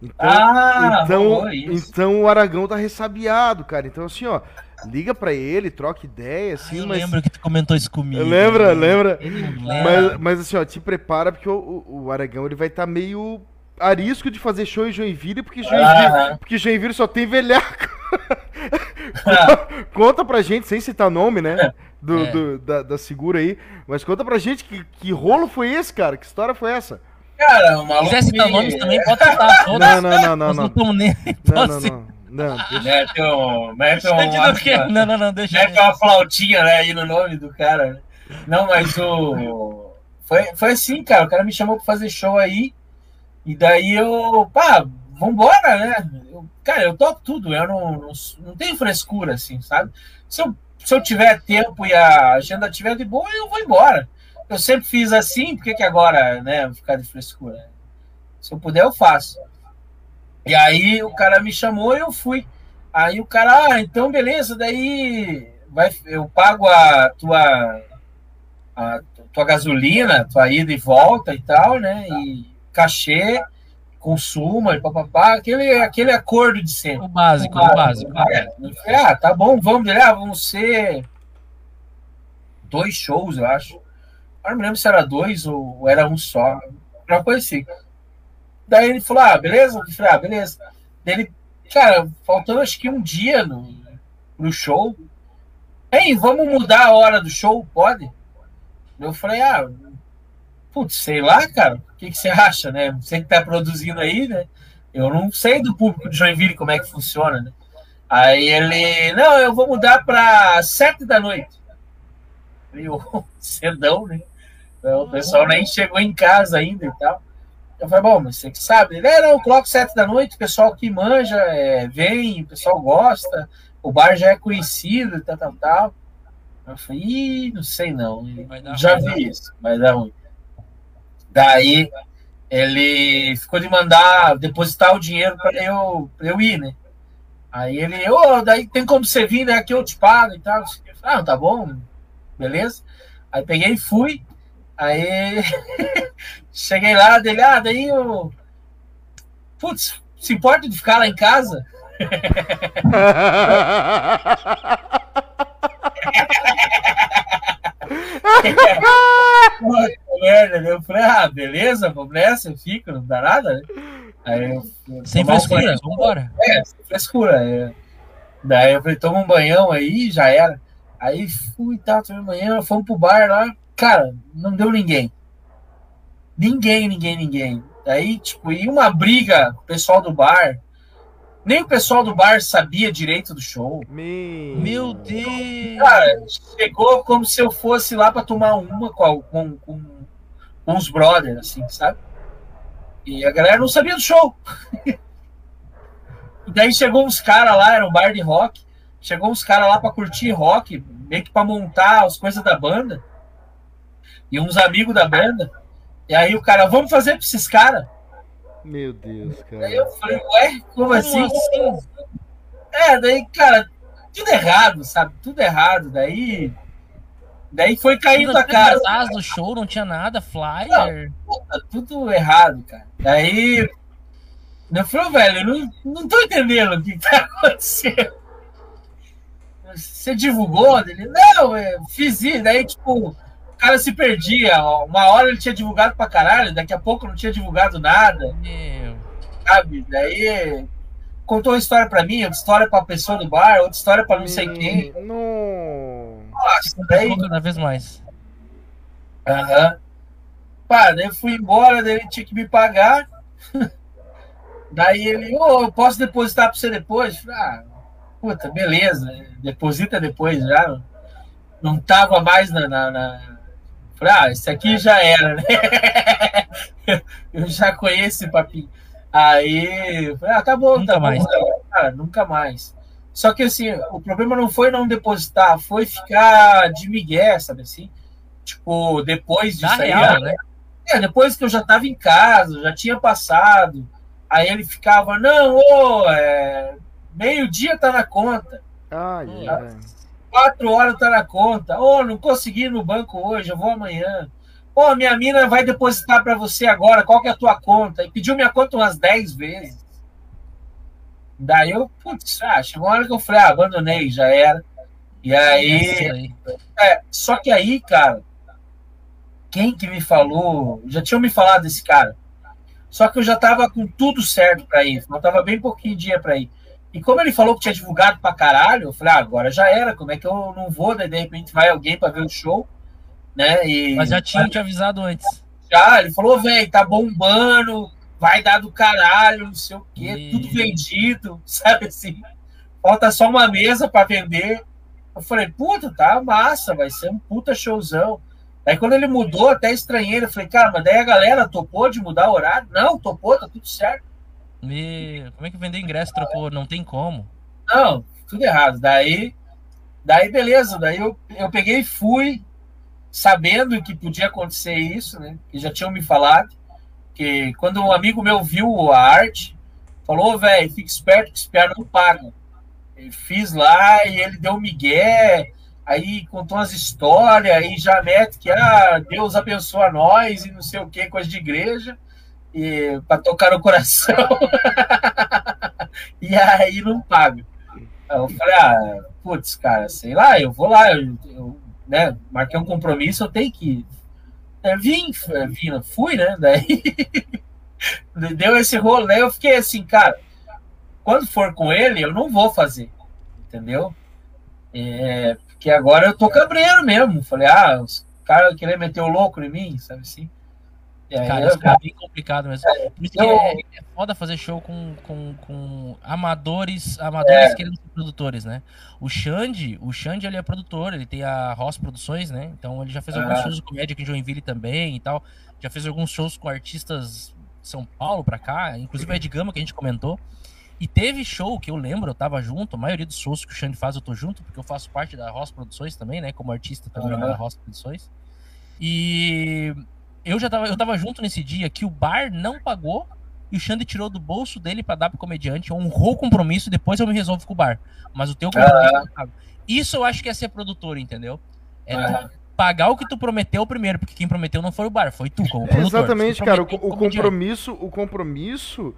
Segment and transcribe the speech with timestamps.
[0.02, 3.86] Então, Ah, então, então o Aragão tá ressabiado, cara.
[3.86, 4.42] Então, assim, ó,
[4.90, 7.00] liga pra ele, troca ideia, assim, eu mas.
[7.02, 8.24] lembro que tu comentou isso comigo.
[8.24, 9.18] Lembra, lembra?
[9.22, 9.84] Ele lembra.
[9.84, 11.54] Mas, mas assim, ó, te prepara porque o,
[11.88, 13.42] o- o Aragão ele vai estar meio
[13.80, 16.38] arisco de fazer show em Joinville, porque Joinville, Aham.
[16.38, 17.90] porque Joinville só tem velhaco.
[19.26, 21.74] Ah, Conta pra gente, sem citar nome, né?
[22.02, 22.32] Do, É.
[22.32, 23.58] do- da, da segura aí.
[23.88, 26.18] Mas conta pra gente que, que rolo foi esse, cara?
[26.18, 27.02] Que história foi essa?
[27.38, 28.04] cara, o Se maluco.
[28.06, 29.80] quiser citar me- nomes também, pode citar todos.
[29.80, 30.66] Não, não, não, não, Nós não não.
[30.68, 31.08] estamos nem.
[31.26, 31.92] Não, Pode não, ser.
[31.92, 32.08] não.
[32.32, 33.76] Não, deixa- Mete um.
[33.76, 34.16] Mete um.
[34.38, 34.44] não.
[34.88, 35.58] Não, não, não, deixa.
[35.60, 38.02] Mete uma flautinha, né, aí no nome do cara.
[38.48, 39.92] Não, mas o.
[40.26, 41.26] Foi, foi assim, cara.
[41.26, 42.74] O cara me chamou pra fazer show aí.
[43.46, 44.50] E daí eu.
[44.54, 44.86] Pá,
[45.20, 46.10] vambora, né?
[46.32, 47.54] Eu- cara, eu toco tudo.
[47.54, 49.92] Eu não, não, não tenho frescura, assim, sabe?
[50.30, 54.08] Se eu, se eu tiver tempo e a agenda tiver de boa, eu vou embora.
[54.48, 57.70] Eu sempre fiz assim, por que, que agora, né, vou ficar de frescura?
[58.40, 59.38] Se eu puder, eu faço.
[60.46, 62.46] E aí o cara me chamou e eu fui.
[62.94, 67.82] Aí o cara, ah, então beleza, daí vai, eu pago a tua,
[68.76, 69.00] a
[69.32, 72.06] tua gasolina, tua ida e volta e tal, né?
[72.10, 73.42] E cachê,
[74.00, 77.06] consuma e papapá, aquele, aquele acordo de sempre.
[77.06, 78.12] O básico, o básico.
[78.30, 81.06] É, eu falei, ah, tá bom, vamos, ele, ah, vamos ser
[82.64, 83.76] dois shows, eu acho.
[84.44, 86.60] Eu não me lembro se era dois ou era um só.
[87.08, 87.66] Uma coisa assim.
[88.72, 89.78] Daí ele falou, ah, beleza?
[89.78, 90.58] Eu falei, ah, beleza.
[91.04, 91.32] Daí ele,
[91.70, 93.70] cara, faltando acho que um dia no,
[94.40, 94.96] no show.
[95.92, 98.10] Ei, vamos mudar a hora do show, pode?
[98.98, 99.70] Eu falei, ah,
[100.72, 102.92] putz, sei lá, cara, o que, que você acha, né?
[102.92, 104.46] Você que tá produzindo aí, né?
[104.94, 107.52] Eu não sei do público de Joinville como é que funciona, né?
[108.10, 111.60] Aí ele, não, eu vou mudar para sete da noite.
[112.74, 114.22] Eu, cedão, né?
[114.80, 117.22] Então, o pessoal nem chegou em casa ainda e tal.
[117.82, 118.98] Eu falei, bom, mas você que sabe.
[118.98, 122.46] Ele, é, não, eu coloco sete da noite, o pessoal que manja, é, vem, o
[122.46, 123.50] pessoal gosta,
[123.82, 125.94] o bar já é conhecido tal, tal, tal.
[126.68, 128.24] Eu falei, Ih, não sei não.
[128.78, 129.16] Já ruim.
[129.16, 130.14] vi isso, vai dar ruim.
[131.32, 131.90] Daí
[132.52, 136.76] ele ficou de mandar depositar o dinheiro para eu, pra eu ir, né?
[137.52, 139.64] Aí ele, ô, daí tem como você vir, né?
[139.64, 140.62] Que eu te pago e tal.
[140.62, 141.76] Eu falei, Ah, tá bom,
[142.38, 142.84] beleza.
[143.32, 144.22] Aí peguei e fui.
[144.82, 145.44] Aí
[146.52, 148.34] cheguei lá, dele, ah, daí eu.
[149.60, 151.64] Putz, se importa de ficar lá em casa?
[160.20, 160.72] Merda, né?
[160.72, 163.62] Eu falei, ah, beleza, vamos nessa, eu fico, não dá nada, né?
[164.26, 165.78] Aí eu, eu Sem um frescura, banho.
[165.84, 166.32] vambora.
[166.42, 167.48] É, sem frescura.
[167.48, 167.72] é.
[168.44, 170.60] Daí eu falei, toma um banhão aí, já era.
[171.00, 173.56] Aí fui e tal, tomei um banhão, fomos pro bar lá.
[173.82, 175.12] Cara, não deu ninguém.
[176.38, 177.64] Ninguém, ninguém, ninguém.
[177.84, 180.60] Daí, tipo, e uma briga com o pessoal do bar.
[181.44, 183.84] Nem o pessoal do bar sabia direito do show.
[183.90, 185.80] Meu, Meu Deus.
[185.80, 186.24] Cara,
[186.60, 189.82] chegou como se eu fosse lá pra tomar uma com, com, com,
[190.64, 191.98] com os brothers, assim, sabe?
[193.04, 194.38] E a galera não sabia do show.
[194.86, 194.96] e
[196.54, 198.62] daí chegou uns caras lá, era um bar de rock.
[199.02, 203.04] Chegou uns caras lá pra curtir rock, meio que pra montar as coisas da banda.
[204.32, 205.52] E uns amigos da banda.
[206.08, 207.86] E aí o cara, vamos fazer pra esses caras.
[208.64, 209.74] Meu Deus, Daí cara.
[209.74, 211.24] eu falei, ué, como Como assim?
[211.26, 211.80] assim?
[212.72, 213.68] É, daí, cara,
[214.14, 215.14] tudo errado, sabe?
[215.22, 215.90] Tudo errado.
[215.90, 216.54] Daí.
[217.52, 218.80] Daí foi caindo a casa.
[218.82, 221.12] Cartaz do show, não tinha nada, flyer.
[221.26, 222.86] Puta, tudo errado, cara.
[223.00, 223.70] Daí.
[224.74, 225.72] Eu falei, "Ô, velho, eu não,
[226.02, 228.14] não tô entendendo o que tá acontecendo.
[229.76, 230.80] Você divulgou?
[230.80, 232.44] Ele, não, eu fiz isso.
[232.44, 233.16] Daí, tipo,
[233.62, 234.64] cara se perdia.
[234.64, 238.98] Uma hora ele tinha divulgado pra caralho, daqui a pouco não tinha divulgado nada, Meu.
[239.48, 239.86] sabe?
[239.88, 240.66] Daí
[241.26, 244.28] contou uma história pra mim, outra história pra pessoa do bar, outra história pra não
[244.28, 244.92] sei quem.
[244.94, 246.24] Não.
[246.32, 248.04] Nossa, daí, cada vez mais.
[249.28, 249.78] Aham.
[250.68, 253.08] Pá, daí eu fui embora, daí ele tinha que me pagar.
[254.72, 257.24] daí ele, ô, eu posso depositar pra você depois?
[257.30, 257.64] Ah,
[258.20, 260.82] puta, beleza, deposita depois já.
[261.62, 262.68] Não tava mais na.
[262.68, 263.41] na, na...
[264.02, 265.44] Falei, ah, esse aqui já era, né?
[267.32, 268.68] eu já conheço esse papinho.
[269.14, 271.06] Aí, falei, ah, tá bom, Nunca tá bom.
[271.06, 271.24] mais.
[271.70, 272.76] Cara, nunca mais.
[273.14, 277.92] Só que assim, o problema não foi não depositar, foi ficar de migué, sabe assim?
[278.44, 279.90] Tipo, depois Na disso aí.
[279.90, 280.34] real, né?
[280.88, 283.88] É, depois que eu já estava em casa, já tinha passado.
[284.28, 286.74] Aí ele ficava, não, ô, é,
[287.14, 289.80] meio-dia tá na conta, Ai, Hum.
[290.32, 291.80] Quatro horas tá na conta.
[291.80, 294.32] Ô, não consegui ir no banco hoje, eu vou amanhã.
[294.74, 298.04] Ô, minha mina vai depositar para você agora, qual que é a tua conta?
[298.04, 299.86] E pediu minha conta umas 10 vezes.
[301.38, 304.64] Daí eu, putz, ah, chegou uma hora que eu falei, ah, abandonei, já era.
[305.24, 306.36] E aí, Isso aí.
[306.80, 308.24] É, só que aí, cara,
[309.52, 310.82] quem que me falou?
[310.88, 312.16] Já tinham me falado desse cara.
[312.90, 315.02] Só que eu já tava com tudo certo pra ir.
[315.04, 316.50] Faltava bem pouquinho dia pra ir.
[316.94, 319.96] E como ele falou que tinha divulgado pra caralho, eu falei, ah, agora já era.
[319.96, 320.96] Como é que eu não vou?
[320.96, 322.68] Daí de repente vai alguém pra ver o show,
[323.36, 323.66] né?
[323.66, 325.26] E Mas já tinha te avisado antes.
[325.72, 327.90] já, ele falou, velho, tá bombando,
[328.20, 332.22] vai dar do caralho, não sei o quê, E- tudo vendido, sabe assim?
[332.82, 334.62] Falta só uma mesa pra vender.
[335.16, 338.20] Eu falei, puta, tá massa, vai ser um puta showzão.
[338.66, 342.00] Aí quando ele mudou, até estranhei, eu falei, cara, mas daí a galera topou de
[342.00, 342.68] mudar o horário?
[342.72, 344.04] Não, topou, tá tudo certo.
[344.62, 346.52] Meu, como é que vender ingresso trocou?
[346.52, 347.28] Não tem como.
[347.68, 348.80] Não, tudo errado.
[348.80, 349.34] Daí,
[350.06, 352.44] daí beleza, daí eu, eu peguei e fui,
[353.12, 355.38] sabendo que podia acontecer isso, né?
[355.52, 356.50] Que já tinham me falado.
[357.14, 359.58] Que quando um amigo meu viu a arte,
[360.06, 362.32] falou, "Ô, velho, fica esperto que espiar não paga.
[362.96, 365.52] Eu fiz lá e ele deu migué,
[365.86, 370.80] aí contou umas histórias, aí já mete que ah, Deus abençoa nós e não sei
[370.80, 371.98] o que, coisa de igreja,
[372.54, 374.16] e para tocar no coração.
[376.22, 377.46] e aí não paga.
[378.10, 382.66] Eu falei, ah, putz, cara, sei lá, eu vou lá, eu, eu, né, marquei um
[382.66, 383.86] compromisso, eu tenho que ir.
[384.64, 386.36] É, vim, f- vim, fui, né?
[386.40, 386.84] Daí
[388.36, 390.18] deu esse daí eu fiquei assim, cara,
[391.04, 392.90] quando for com ele, eu não vou fazer,
[393.48, 393.94] entendeu?
[394.74, 397.24] É, porque agora eu tô cabreiro mesmo.
[397.24, 400.30] Falei, ah, os caras querem meter o louco em mim, sabe assim?
[401.12, 402.66] Aí Cara, isso é bem complicado mesmo.
[402.96, 407.56] Por isso que eu- é, é foda fazer show com, com, com amadores, amadores É.
[407.56, 408.62] querendo ser produtores, né?
[409.00, 412.52] O Xande, o Xande ele é produtor, ele tem a Ross Produções, né?
[412.58, 413.44] Então ele já fez alguns Ah.
[413.44, 415.24] shows de comédia aqui em Joinville também e tal.
[415.60, 419.52] Já fez alguns shows com artistas de São Paulo pra cá, inclusive o Ed Gama
[419.52, 420.20] que a gente comentou.
[420.80, 423.56] E teve show que eu lembro, eu tava junto, a maioria dos shows que o
[423.56, 426.32] Xande faz eu tô junto, porque eu faço parte da Ross Produções também, né?
[426.32, 427.28] Como artista também Aham.
[427.28, 428.10] da Ross Produções.
[428.80, 429.76] E
[430.24, 433.08] eu já tava, eu tava junto nesse dia que o bar não pagou
[433.52, 436.72] e o Xande tirou do bolso dele pra dar pro comediante, honrou o compromisso e
[436.72, 437.80] depois eu me resolvo com o bar.
[438.14, 439.32] Mas o teu compromisso eu pago.
[439.68, 441.40] Isso eu acho que é ser produtor, entendeu?
[441.86, 442.30] É Aham.
[442.56, 445.44] pagar o que tu prometeu primeiro, porque quem prometeu não foi o bar, foi tu
[445.50, 446.00] como produtor.
[446.02, 446.62] Exatamente, Tu cara.
[446.62, 448.94] O, o compromisso, o compromisso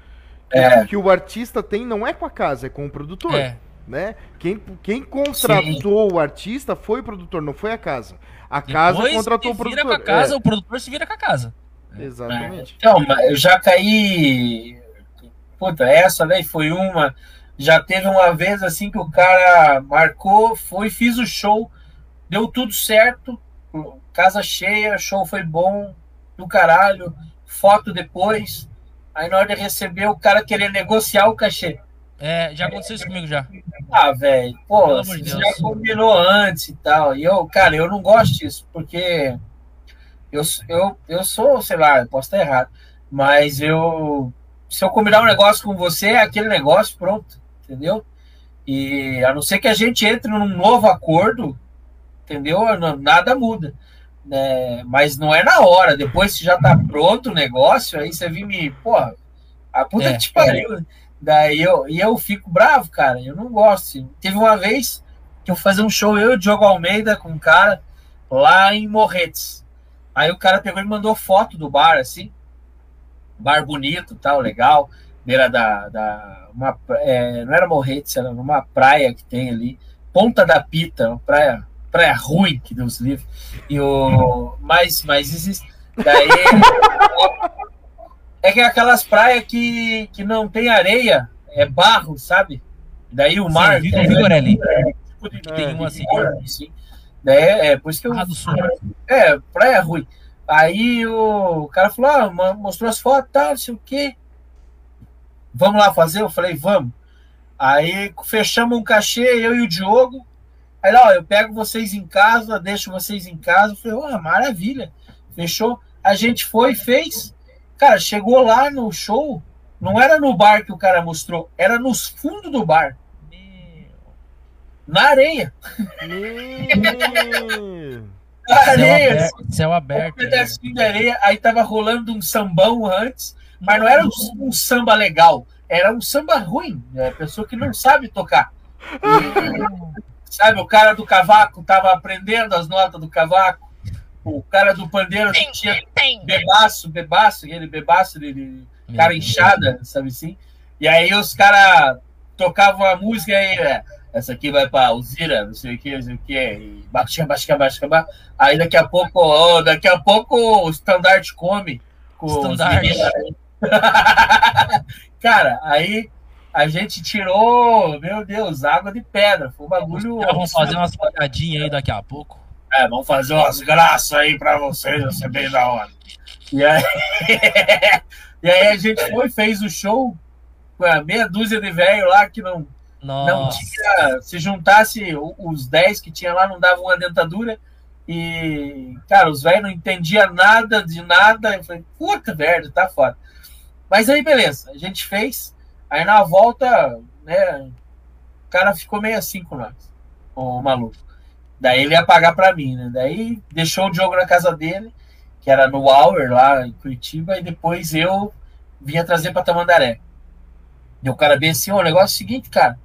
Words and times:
que, 0.52 0.58
É. 0.58 0.86
que 0.86 0.95
o 0.98 1.10
artista 1.10 1.64
tem 1.64 1.86
não 1.86 2.06
é 2.06 2.14
com 2.14 2.26
a 2.26 2.30
casa, 2.30 2.68
é 2.68 2.70
com 2.70 2.86
o 2.86 2.90
produtor. 2.90 3.34
É, 3.36 3.58
Né? 3.88 4.15
Quem, 4.39 4.61
quem 4.81 5.03
contratou 5.03 6.14
o 6.14 6.19
artista 6.19 6.76
foi 6.76 7.01
o 7.01 7.03
produtor, 7.03 7.41
não 7.41 7.53
foi 7.53 7.72
a 7.73 7.77
casa. 7.77 8.15
A 8.49 8.61
casa 8.61 8.97
depois 8.97 9.15
contratou 9.15 9.51
o 9.51 9.55
se 9.55 9.64
vira 9.64 9.81
produtor. 9.81 9.97
com 9.97 10.11
a 10.11 10.15
casa, 10.15 10.34
É, 10.34 10.38
o 10.38 10.41
produtor 10.41 10.80
se 10.80 10.89
vira 10.89 11.05
com 11.07 11.14
a 11.14 11.18
casa. 11.18 11.53
exatamente. 11.99 12.76
Então, 12.77 12.99
mas 13.05 13.30
eu 13.30 13.35
já 13.35 13.60
caí. 13.60 14.81
Puta, 15.57 15.85
essa 15.85 16.26
daí 16.26 16.43
foi 16.43 16.72
uma. 16.72 17.14
Já 17.57 17.81
teve 17.81 18.07
uma 18.07 18.34
vez 18.34 18.64
assim 18.64 18.89
que 18.89 18.97
o 18.97 19.10
cara 19.10 19.81
marcou, 19.81 20.55
foi, 20.55 20.89
fiz 20.89 21.18
o 21.18 21.26
show, 21.26 21.69
deu 22.30 22.47
tudo 22.47 22.73
certo, 22.73 23.39
casa 24.11 24.41
cheia, 24.41 24.97
show 24.97 25.26
foi 25.26 25.43
bom, 25.43 25.93
do 26.38 26.47
caralho, 26.47 27.15
foto 27.45 27.93
depois. 27.93 28.69
Aí 29.14 29.30
na 29.30 29.38
hora 29.38 29.55
de 29.55 29.61
receber, 29.61 30.07
o 30.07 30.15
cara 30.18 30.43
querer 30.43 30.72
negociar 30.72 31.27
o 31.27 31.35
cachê. 31.35 31.80
É, 32.26 32.56
já 32.56 32.68
aconteceu 32.68 32.95
isso 32.95 33.06
comigo 33.06 33.28
já. 33.28 33.45
Ah, 33.91 34.14
velho, 34.14 34.58
pô, 34.66 34.86
Pelo 34.86 35.00
amor 35.00 35.18
de 35.18 35.30
você 35.30 35.38
já 35.38 35.54
combinou 35.62 36.18
antes 36.18 36.70
e 36.70 36.76
tal. 36.76 37.14
E 37.18 37.24
eu, 37.26 37.45
cara, 37.48 37.76
eu 37.76 37.90
não 37.90 38.02
gosto 38.02 38.38
disso, 38.38 38.66
porque 38.72 39.38
eu, 40.32 40.41
eu, 40.70 40.98
eu 41.10 41.24
sou, 41.26 41.62
sei 41.62 41.76
lá, 41.76 42.00
eu 42.00 42.08
posso 42.08 42.28
estar 42.28 42.40
errado, 42.40 42.70
mas 43.12 43.60
eu. 43.60 44.32
Se 44.70 44.86
eu 44.86 44.90
combinar 44.90 45.22
um 45.22 45.26
negócio 45.26 45.66
com 45.66 45.76
você, 45.76 46.12
é 46.12 46.22
aquele 46.22 46.48
negócio, 46.48 46.98
pronto, 46.98 47.41
entendeu? 47.66 48.06
E 48.66 49.22
a 49.26 49.34
não 49.34 49.41
ser 49.41 49.60
que 49.60 49.68
a 49.68 49.74
gente 49.74 50.06
entre 50.06 50.32
num 50.32 50.48
novo 50.48 50.88
acordo, 50.88 51.60
entendeu? 52.24 52.62
Nada 53.00 53.36
muda. 53.36 53.74
né? 54.26 54.82
mas 54.86 55.18
não 55.18 55.36
é 55.36 55.44
na 55.44 55.60
hora, 55.60 55.98
depois 55.98 56.38
que 56.38 56.45
já 56.45 56.58
tá 56.58 56.78
pronto 56.88 57.32
o 57.32 57.34
negócio, 57.34 58.00
aí 58.00 58.14
você 58.14 58.30
vem 58.30 58.45
me. 58.45 58.72
Porra, 58.82 59.14
a 59.74 59.84
puta 59.84 60.06
É. 60.06 60.14
que 60.14 60.20
te 60.20 60.32
pariu. 60.32 60.86
Daí 61.24 61.62
eu, 61.62 61.88
e 61.88 62.02
eu 62.02 62.18
fico 62.18 62.50
bravo, 62.50 62.90
cara. 62.90 63.22
Eu 63.22 63.34
não 63.34 63.48
gosto. 63.48 64.06
Teve 64.20 64.36
uma 64.36 64.58
vez 64.58 65.02
que 65.45 65.50
eu 65.50 65.56
fazia 65.56 65.84
um 65.84 65.90
show, 65.90 66.20
eu 66.20 66.32
e 66.32 66.34
o 66.36 66.38
Diogo 66.38 66.66
Almeida, 66.66 67.16
com 67.16 67.30
um 67.30 67.40
cara 67.40 67.82
lá 68.30 68.76
em 68.76 68.90
Morretes. 68.90 69.66
Aí 70.14 70.30
o 70.32 70.38
cara 70.38 70.60
pegou 70.60 70.82
e 70.82 70.86
mandou 70.86 71.16
foto 71.16 71.58
do 71.58 71.70
bar, 71.70 71.98
assim. 71.98 72.30
Bar 73.40 73.66
bonito, 73.66 74.16
tal, 74.16 74.41
legal. 74.41 74.90
beira 75.26 75.50
da. 75.50 75.88
da 75.88 76.50
uma, 76.54 76.78
é, 76.98 77.45
não 77.45 77.54
era 77.54 77.70
Morretes, 77.70 78.18
era 78.18 78.30
numa 78.30 78.62
praia 78.62 79.14
que 79.14 79.24
tem 79.24 79.50
ali, 79.50 79.80
Ponta 80.12 80.45
da 80.45 80.62
Pita, 80.62 81.08
uma 81.08 81.20
praia, 81.20 81.66
praia 81.90 82.14
ruim, 82.14 82.60
que 82.60 82.76
Deus 82.76 83.00
livre. 83.00 83.26
E 83.70 83.80
o. 83.80 84.58
Mas, 84.60 85.04
mas 85.04 85.34
existe. 85.34 85.66
Daí. 85.95 86.28
É 88.44 88.52
que 88.52 88.60
é 88.60 88.65
aquelas 88.65 89.03
praias 89.03 89.44
que, 89.45 90.07
que 90.14 90.24
não 90.24 90.48
tem 90.48 90.70
areia, 90.70 91.30
é 91.49 91.65
barro, 91.65 92.18
sabe? 92.20 92.61
Daí 93.11 93.40
o 93.40 93.49
mar. 93.49 93.82
Sim, 93.82 93.95
é, 93.95 94.07
Vigorelli. 94.07 94.57
tipo 95.07 95.30
de- 95.30 95.41
Tem 95.41 95.74
uma 95.74 95.88
assim. 95.88 96.03
assim. 96.44 96.72
Daí, 97.24 97.38
é, 97.41 97.78
por 97.78 97.90
isso 97.90 98.02
que 98.02 98.07
eu. 98.07 98.11
Barra 98.11 98.26
do 98.26 98.36
Sul. 98.36 98.53
É, 99.07 99.40
praia 99.53 99.82
ruim. 99.82 100.06
Aí 100.48 101.06
o 101.07 101.68
cara 101.70 101.90
falou, 101.90 102.11
ah, 102.11 102.53
mostrou 102.53 102.90
as 102.90 102.99
fotos, 102.99 103.30
tal, 103.32 103.52
não 103.52 103.57
sei 103.57 103.74
o 103.74 103.82
quê. 103.84 104.15
Vamos 105.53 105.80
lá 105.80 105.94
fazer? 105.94 106.22
Eu 106.22 106.30
falei, 106.30 106.56
vamos. 106.56 106.91
Aí 107.57 108.14
fechamos 108.26 108.78
um 108.78 108.84
cachê, 108.84 109.22
eu 109.22 109.56
e 109.56 109.61
o 109.61 109.68
Diogo. 109.68 110.26
Aí, 110.82 110.94
ó, 110.95 111.11
eu 111.11 111.24
pego 111.24 111.53
vocês 111.53 111.94
em 111.94 112.06
casa, 112.06 112.60
deixo 112.60 112.91
vocês 112.91 113.26
em 113.26 113.38
casa. 113.38 113.74
Eu 113.74 113.78
falei, 113.78 114.15
ó, 114.15 114.22
maravilha. 114.22 114.91
Fechou. 115.34 115.80
A 116.03 116.14
gente 116.15 116.45
foi, 116.45 116.76
fez. 116.76 117.34
Cara, 117.84 117.99
chegou 117.99 118.41
lá 118.41 118.72
no 118.72 118.89
show, 118.93 119.43
não 119.81 120.01
era 120.01 120.18
no 120.18 120.34
bar 120.34 120.64
que 120.64 120.72
o 120.72 120.77
cara 120.77 121.01
mostrou, 121.01 121.51
era 121.57 121.77
nos 121.77 122.07
fundos 122.07 122.49
do 122.49 122.65
bar, 122.65 122.95
Meu. 123.30 123.89
na 124.88 125.10
areia. 125.10 125.53
Meu. 126.07 128.07
Na 128.47 128.55
Céu 128.55 128.72
areia, 128.72 129.11
aberto. 129.11 129.53
Céu 129.53 129.69
um 129.69 129.73
aberto. 129.73 130.15
né? 130.15 130.23
pedacinho 130.23 130.73
de 130.73 130.81
areia, 130.81 131.19
aí 131.22 131.35
tava 131.35 131.61
rolando 131.61 132.14
um 132.14 132.22
sambão 132.22 132.85
antes, 132.85 133.35
mas 133.60 133.81
não 133.81 133.88
era 133.89 134.05
um, 134.05 134.10
um 134.39 134.51
samba 134.53 134.93
legal, 134.93 135.45
era 135.68 135.93
um 135.93 135.99
samba 135.99 136.38
ruim, 136.38 136.81
né? 136.93 137.11
pessoa 137.11 137.45
que 137.45 137.57
não 137.57 137.73
sabe 137.73 138.07
tocar. 138.07 138.53
E, 138.93 139.99
sabe, 140.31 140.57
o 140.57 140.65
cara 140.65 140.93
do 140.93 141.05
cavaco 141.05 141.61
tava 141.64 141.91
aprendendo 141.91 142.55
as 142.55 142.65
notas 142.65 143.01
do 143.01 143.10
cavaco, 143.10 143.73
o 144.24 144.41
cara 144.44 144.74
do 144.74 144.90
pandeiro 144.90 145.32
tinha 145.52 145.82
bebaço, 146.24 146.90
bebaço, 146.90 147.45
aquele 147.45 147.68
bebaço 147.68 148.20
de, 148.20 148.64
cara 148.95 149.16
inchada, 149.16 149.80
sabe 149.84 150.08
assim? 150.10 150.38
E 150.80 150.88
aí 150.88 151.14
os 151.14 151.34
caras 151.34 152.00
tocavam 152.38 152.86
a 152.86 152.95
música 152.95 153.36
aí, 153.38 153.58
é, 153.58 153.84
essa 154.14 154.34
aqui 154.34 154.52
vai 154.52 154.70
pra 154.70 154.88
Alzira, 154.88 155.45
não 155.45 155.54
sei 155.54 155.76
o 155.76 155.78
que, 155.78 155.95
não 155.95 156.02
sei 156.02 156.16
o 156.16 156.18
que, 156.20 156.34
e 156.34 156.86
baixa, 156.91 157.26
baixa, 157.26 157.58
baixa, 157.58 157.88
baixa. 157.88 158.08
Aí 158.38 158.58
daqui 158.58 158.78
a 158.78 158.88
pouco, 158.88 159.20
ó, 159.20 159.62
daqui 159.62 159.88
a 159.88 160.00
pouco 160.00 160.36
o 160.36 160.70
Standard 160.70 161.34
come. 161.34 161.82
Com 162.18 162.28
os 162.28 162.34
Standard. 162.36 162.82
meninos. 162.82 163.36
Cara, 165.20 165.60
aí 165.64 166.10
a 166.54 166.68
gente 166.68 167.02
tirou, 167.02 168.00
meu 168.00 168.26
Deus, 168.26 168.64
água 168.64 168.91
de 168.91 169.02
pedra. 169.02 169.52
Foi 169.52 169.66
um 169.66 169.70
bagulho. 169.70 170.20
Vamos 170.20 170.52
fazer 170.52 170.76
umas 170.76 170.95
pagadinhas 170.95 171.64
aí 171.64 171.70
daqui 171.70 171.91
a 171.91 172.04
pouco. 172.04 172.43
É, 172.74 172.88
vamos 172.88 173.06
fazer 173.06 173.34
umas 173.34 173.60
graças 173.60 174.14
aí 174.14 174.38
pra 174.38 174.58
vocês, 174.58 175.04
vai 175.04 175.12
ser 175.12 175.30
bem 175.30 175.50
da 175.50 175.68
hora. 175.72 175.91
E 176.52 176.64
aí, 176.64 176.84
e 178.41 178.50
aí 178.50 178.68
a 178.68 178.78
gente 178.78 179.10
foi, 179.12 179.30
fez 179.30 179.62
o 179.62 179.70
show 179.70 180.18
com 180.78 180.86
a 180.86 181.04
meia 181.04 181.28
dúzia 181.30 181.62
de 181.62 181.72
velho 181.72 182.08
lá 182.08 182.28
que 182.30 182.41
não, 182.41 182.68
não 183.02 183.50
tinha. 183.50 184.22
Se 184.22 184.40
juntasse 184.40 185.16
os 185.38 185.68
10 185.68 186.02
que 186.02 186.12
tinha 186.12 186.34
lá, 186.34 186.48
não 186.48 186.60
davam 186.60 186.86
uma 186.86 186.98
dentadura. 186.98 187.60
E, 188.08 188.95
cara, 189.08 189.30
os 189.30 189.44
velhos 189.44 189.62
não 189.62 189.70
entendiam 189.70 190.34
nada 190.34 190.84
de 190.84 191.02
nada. 191.02 191.56
Eu 191.56 191.64
falei, 191.64 191.86
puta 191.98 192.34
merda, 192.34 192.72
tá 192.72 192.90
foda. 192.90 193.18
Mas 193.90 194.10
aí, 194.10 194.24
beleza, 194.24 194.72
a 194.72 194.78
gente 194.78 195.06
fez. 195.06 195.56
Aí 195.90 196.04
na 196.04 196.24
volta, 196.24 197.00
né, 197.24 197.72
o 198.48 198.50
cara 198.50 198.74
ficou 198.74 199.00
meio 199.00 199.18
assim 199.18 199.44
com 199.44 199.56
nós, 199.56 199.76
o 200.36 200.62
maluco. 200.62 201.02
Daí 201.64 201.84
ele 201.84 201.94
ia 201.94 202.06
pagar 202.06 202.35
pra 202.35 202.53
mim, 202.53 202.76
né? 202.76 202.90
Daí 202.91 203.41
deixou 203.49 203.90
o 203.90 203.94
jogo 203.94 204.18
na 204.18 204.26
casa 204.26 204.53
dele, 204.53 204.94
que 205.40 205.49
era 205.49 205.65
no 205.65 205.85
Hour, 205.90 206.30
lá 206.30 206.68
em 206.68 206.73
Curitiba, 206.73 207.38
e 207.38 207.41
depois 207.41 207.94
eu 207.95 208.34
vinha 208.81 209.06
trazer 209.06 209.31
pra 209.31 209.44
Tamandaré. 209.44 210.02
E 211.02 211.10
o 211.10 211.15
cara 211.15 211.38
bem 211.40 211.52
assim, 211.52 211.72
o 211.72 211.81
negócio 211.81 212.03
é 212.03 212.15
o 212.15 212.18
seguinte, 212.18 212.49
cara. 212.49 212.77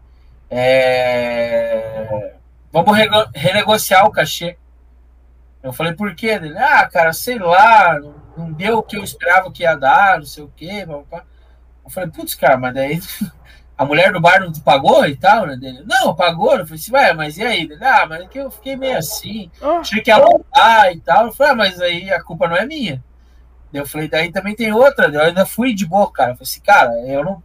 É... 0.48 2.34
Vamos 2.70 2.96
rego- 2.96 3.28
renegociar 3.34 4.06
o 4.06 4.12
cachê. 4.12 4.56
Eu 5.60 5.72
falei, 5.72 5.94
por 5.94 6.14
quê? 6.14 6.28
Ele, 6.28 6.56
ah, 6.56 6.88
cara, 6.88 7.12
sei 7.12 7.36
lá, 7.36 7.98
não- 8.36 8.52
deu 8.52 8.78
o 8.78 8.82
que 8.84 8.96
eu 8.96 9.02
esperava 9.02 9.50
que 9.50 9.64
ia 9.64 9.74
dar, 9.74 10.18
não 10.18 10.24
sei 10.26 10.44
o 10.44 10.52
quê. 10.56 10.86
Eu 10.88 11.90
falei, 11.90 12.10
putz, 12.10 12.36
cara, 12.36 12.56
mas 12.56 12.72
daí 12.74 13.00
a 13.78 13.84
mulher 13.84 14.12
do 14.12 14.20
bar 14.20 14.40
não 14.40 14.50
te 14.50 14.60
pagou 14.60 15.06
e 15.06 15.14
tal, 15.16 15.46
né? 15.46 15.56
Dele, 15.56 15.84
não, 15.86 16.12
pagou. 16.14 16.56
Eu 16.56 16.66
falei 16.66 16.74
assim, 16.74 16.92
ué, 16.92 17.14
mas 17.14 17.38
e 17.38 17.44
aí? 17.44 17.62
Ele, 17.62 17.78
ah, 17.84 18.04
mas 18.08 18.22
é 18.22 18.26
que 18.26 18.38
eu 18.38 18.50
fiquei 18.50 18.74
meio 18.76 18.98
assim, 18.98 19.48
Ah. 19.62 19.80
tinha 19.82 20.02
que 20.02 20.10
alugar 20.10 20.92
e 20.92 21.00
tal. 21.00 21.26
Eu 21.26 21.32
falei, 21.32 21.52
ah, 21.52 21.54
mas 21.54 21.80
aí 21.80 22.10
a 22.10 22.20
culpa 22.22 22.48
não 22.48 22.56
é 22.56 22.66
minha. 22.66 23.02
Eu 23.72 23.86
falei, 23.86 24.08
daí 24.08 24.32
também 24.32 24.56
tem 24.56 24.72
outra. 24.72 25.06
Eu 25.06 25.20
ainda 25.22 25.46
fui 25.46 25.74
de 25.74 25.86
boa, 25.86 26.10
cara. 26.12 26.32
Eu 26.32 26.34
falei 26.34 26.42
assim, 26.50 26.60
cara, 26.60 26.90
eu 27.06 27.24
não. 27.24 27.42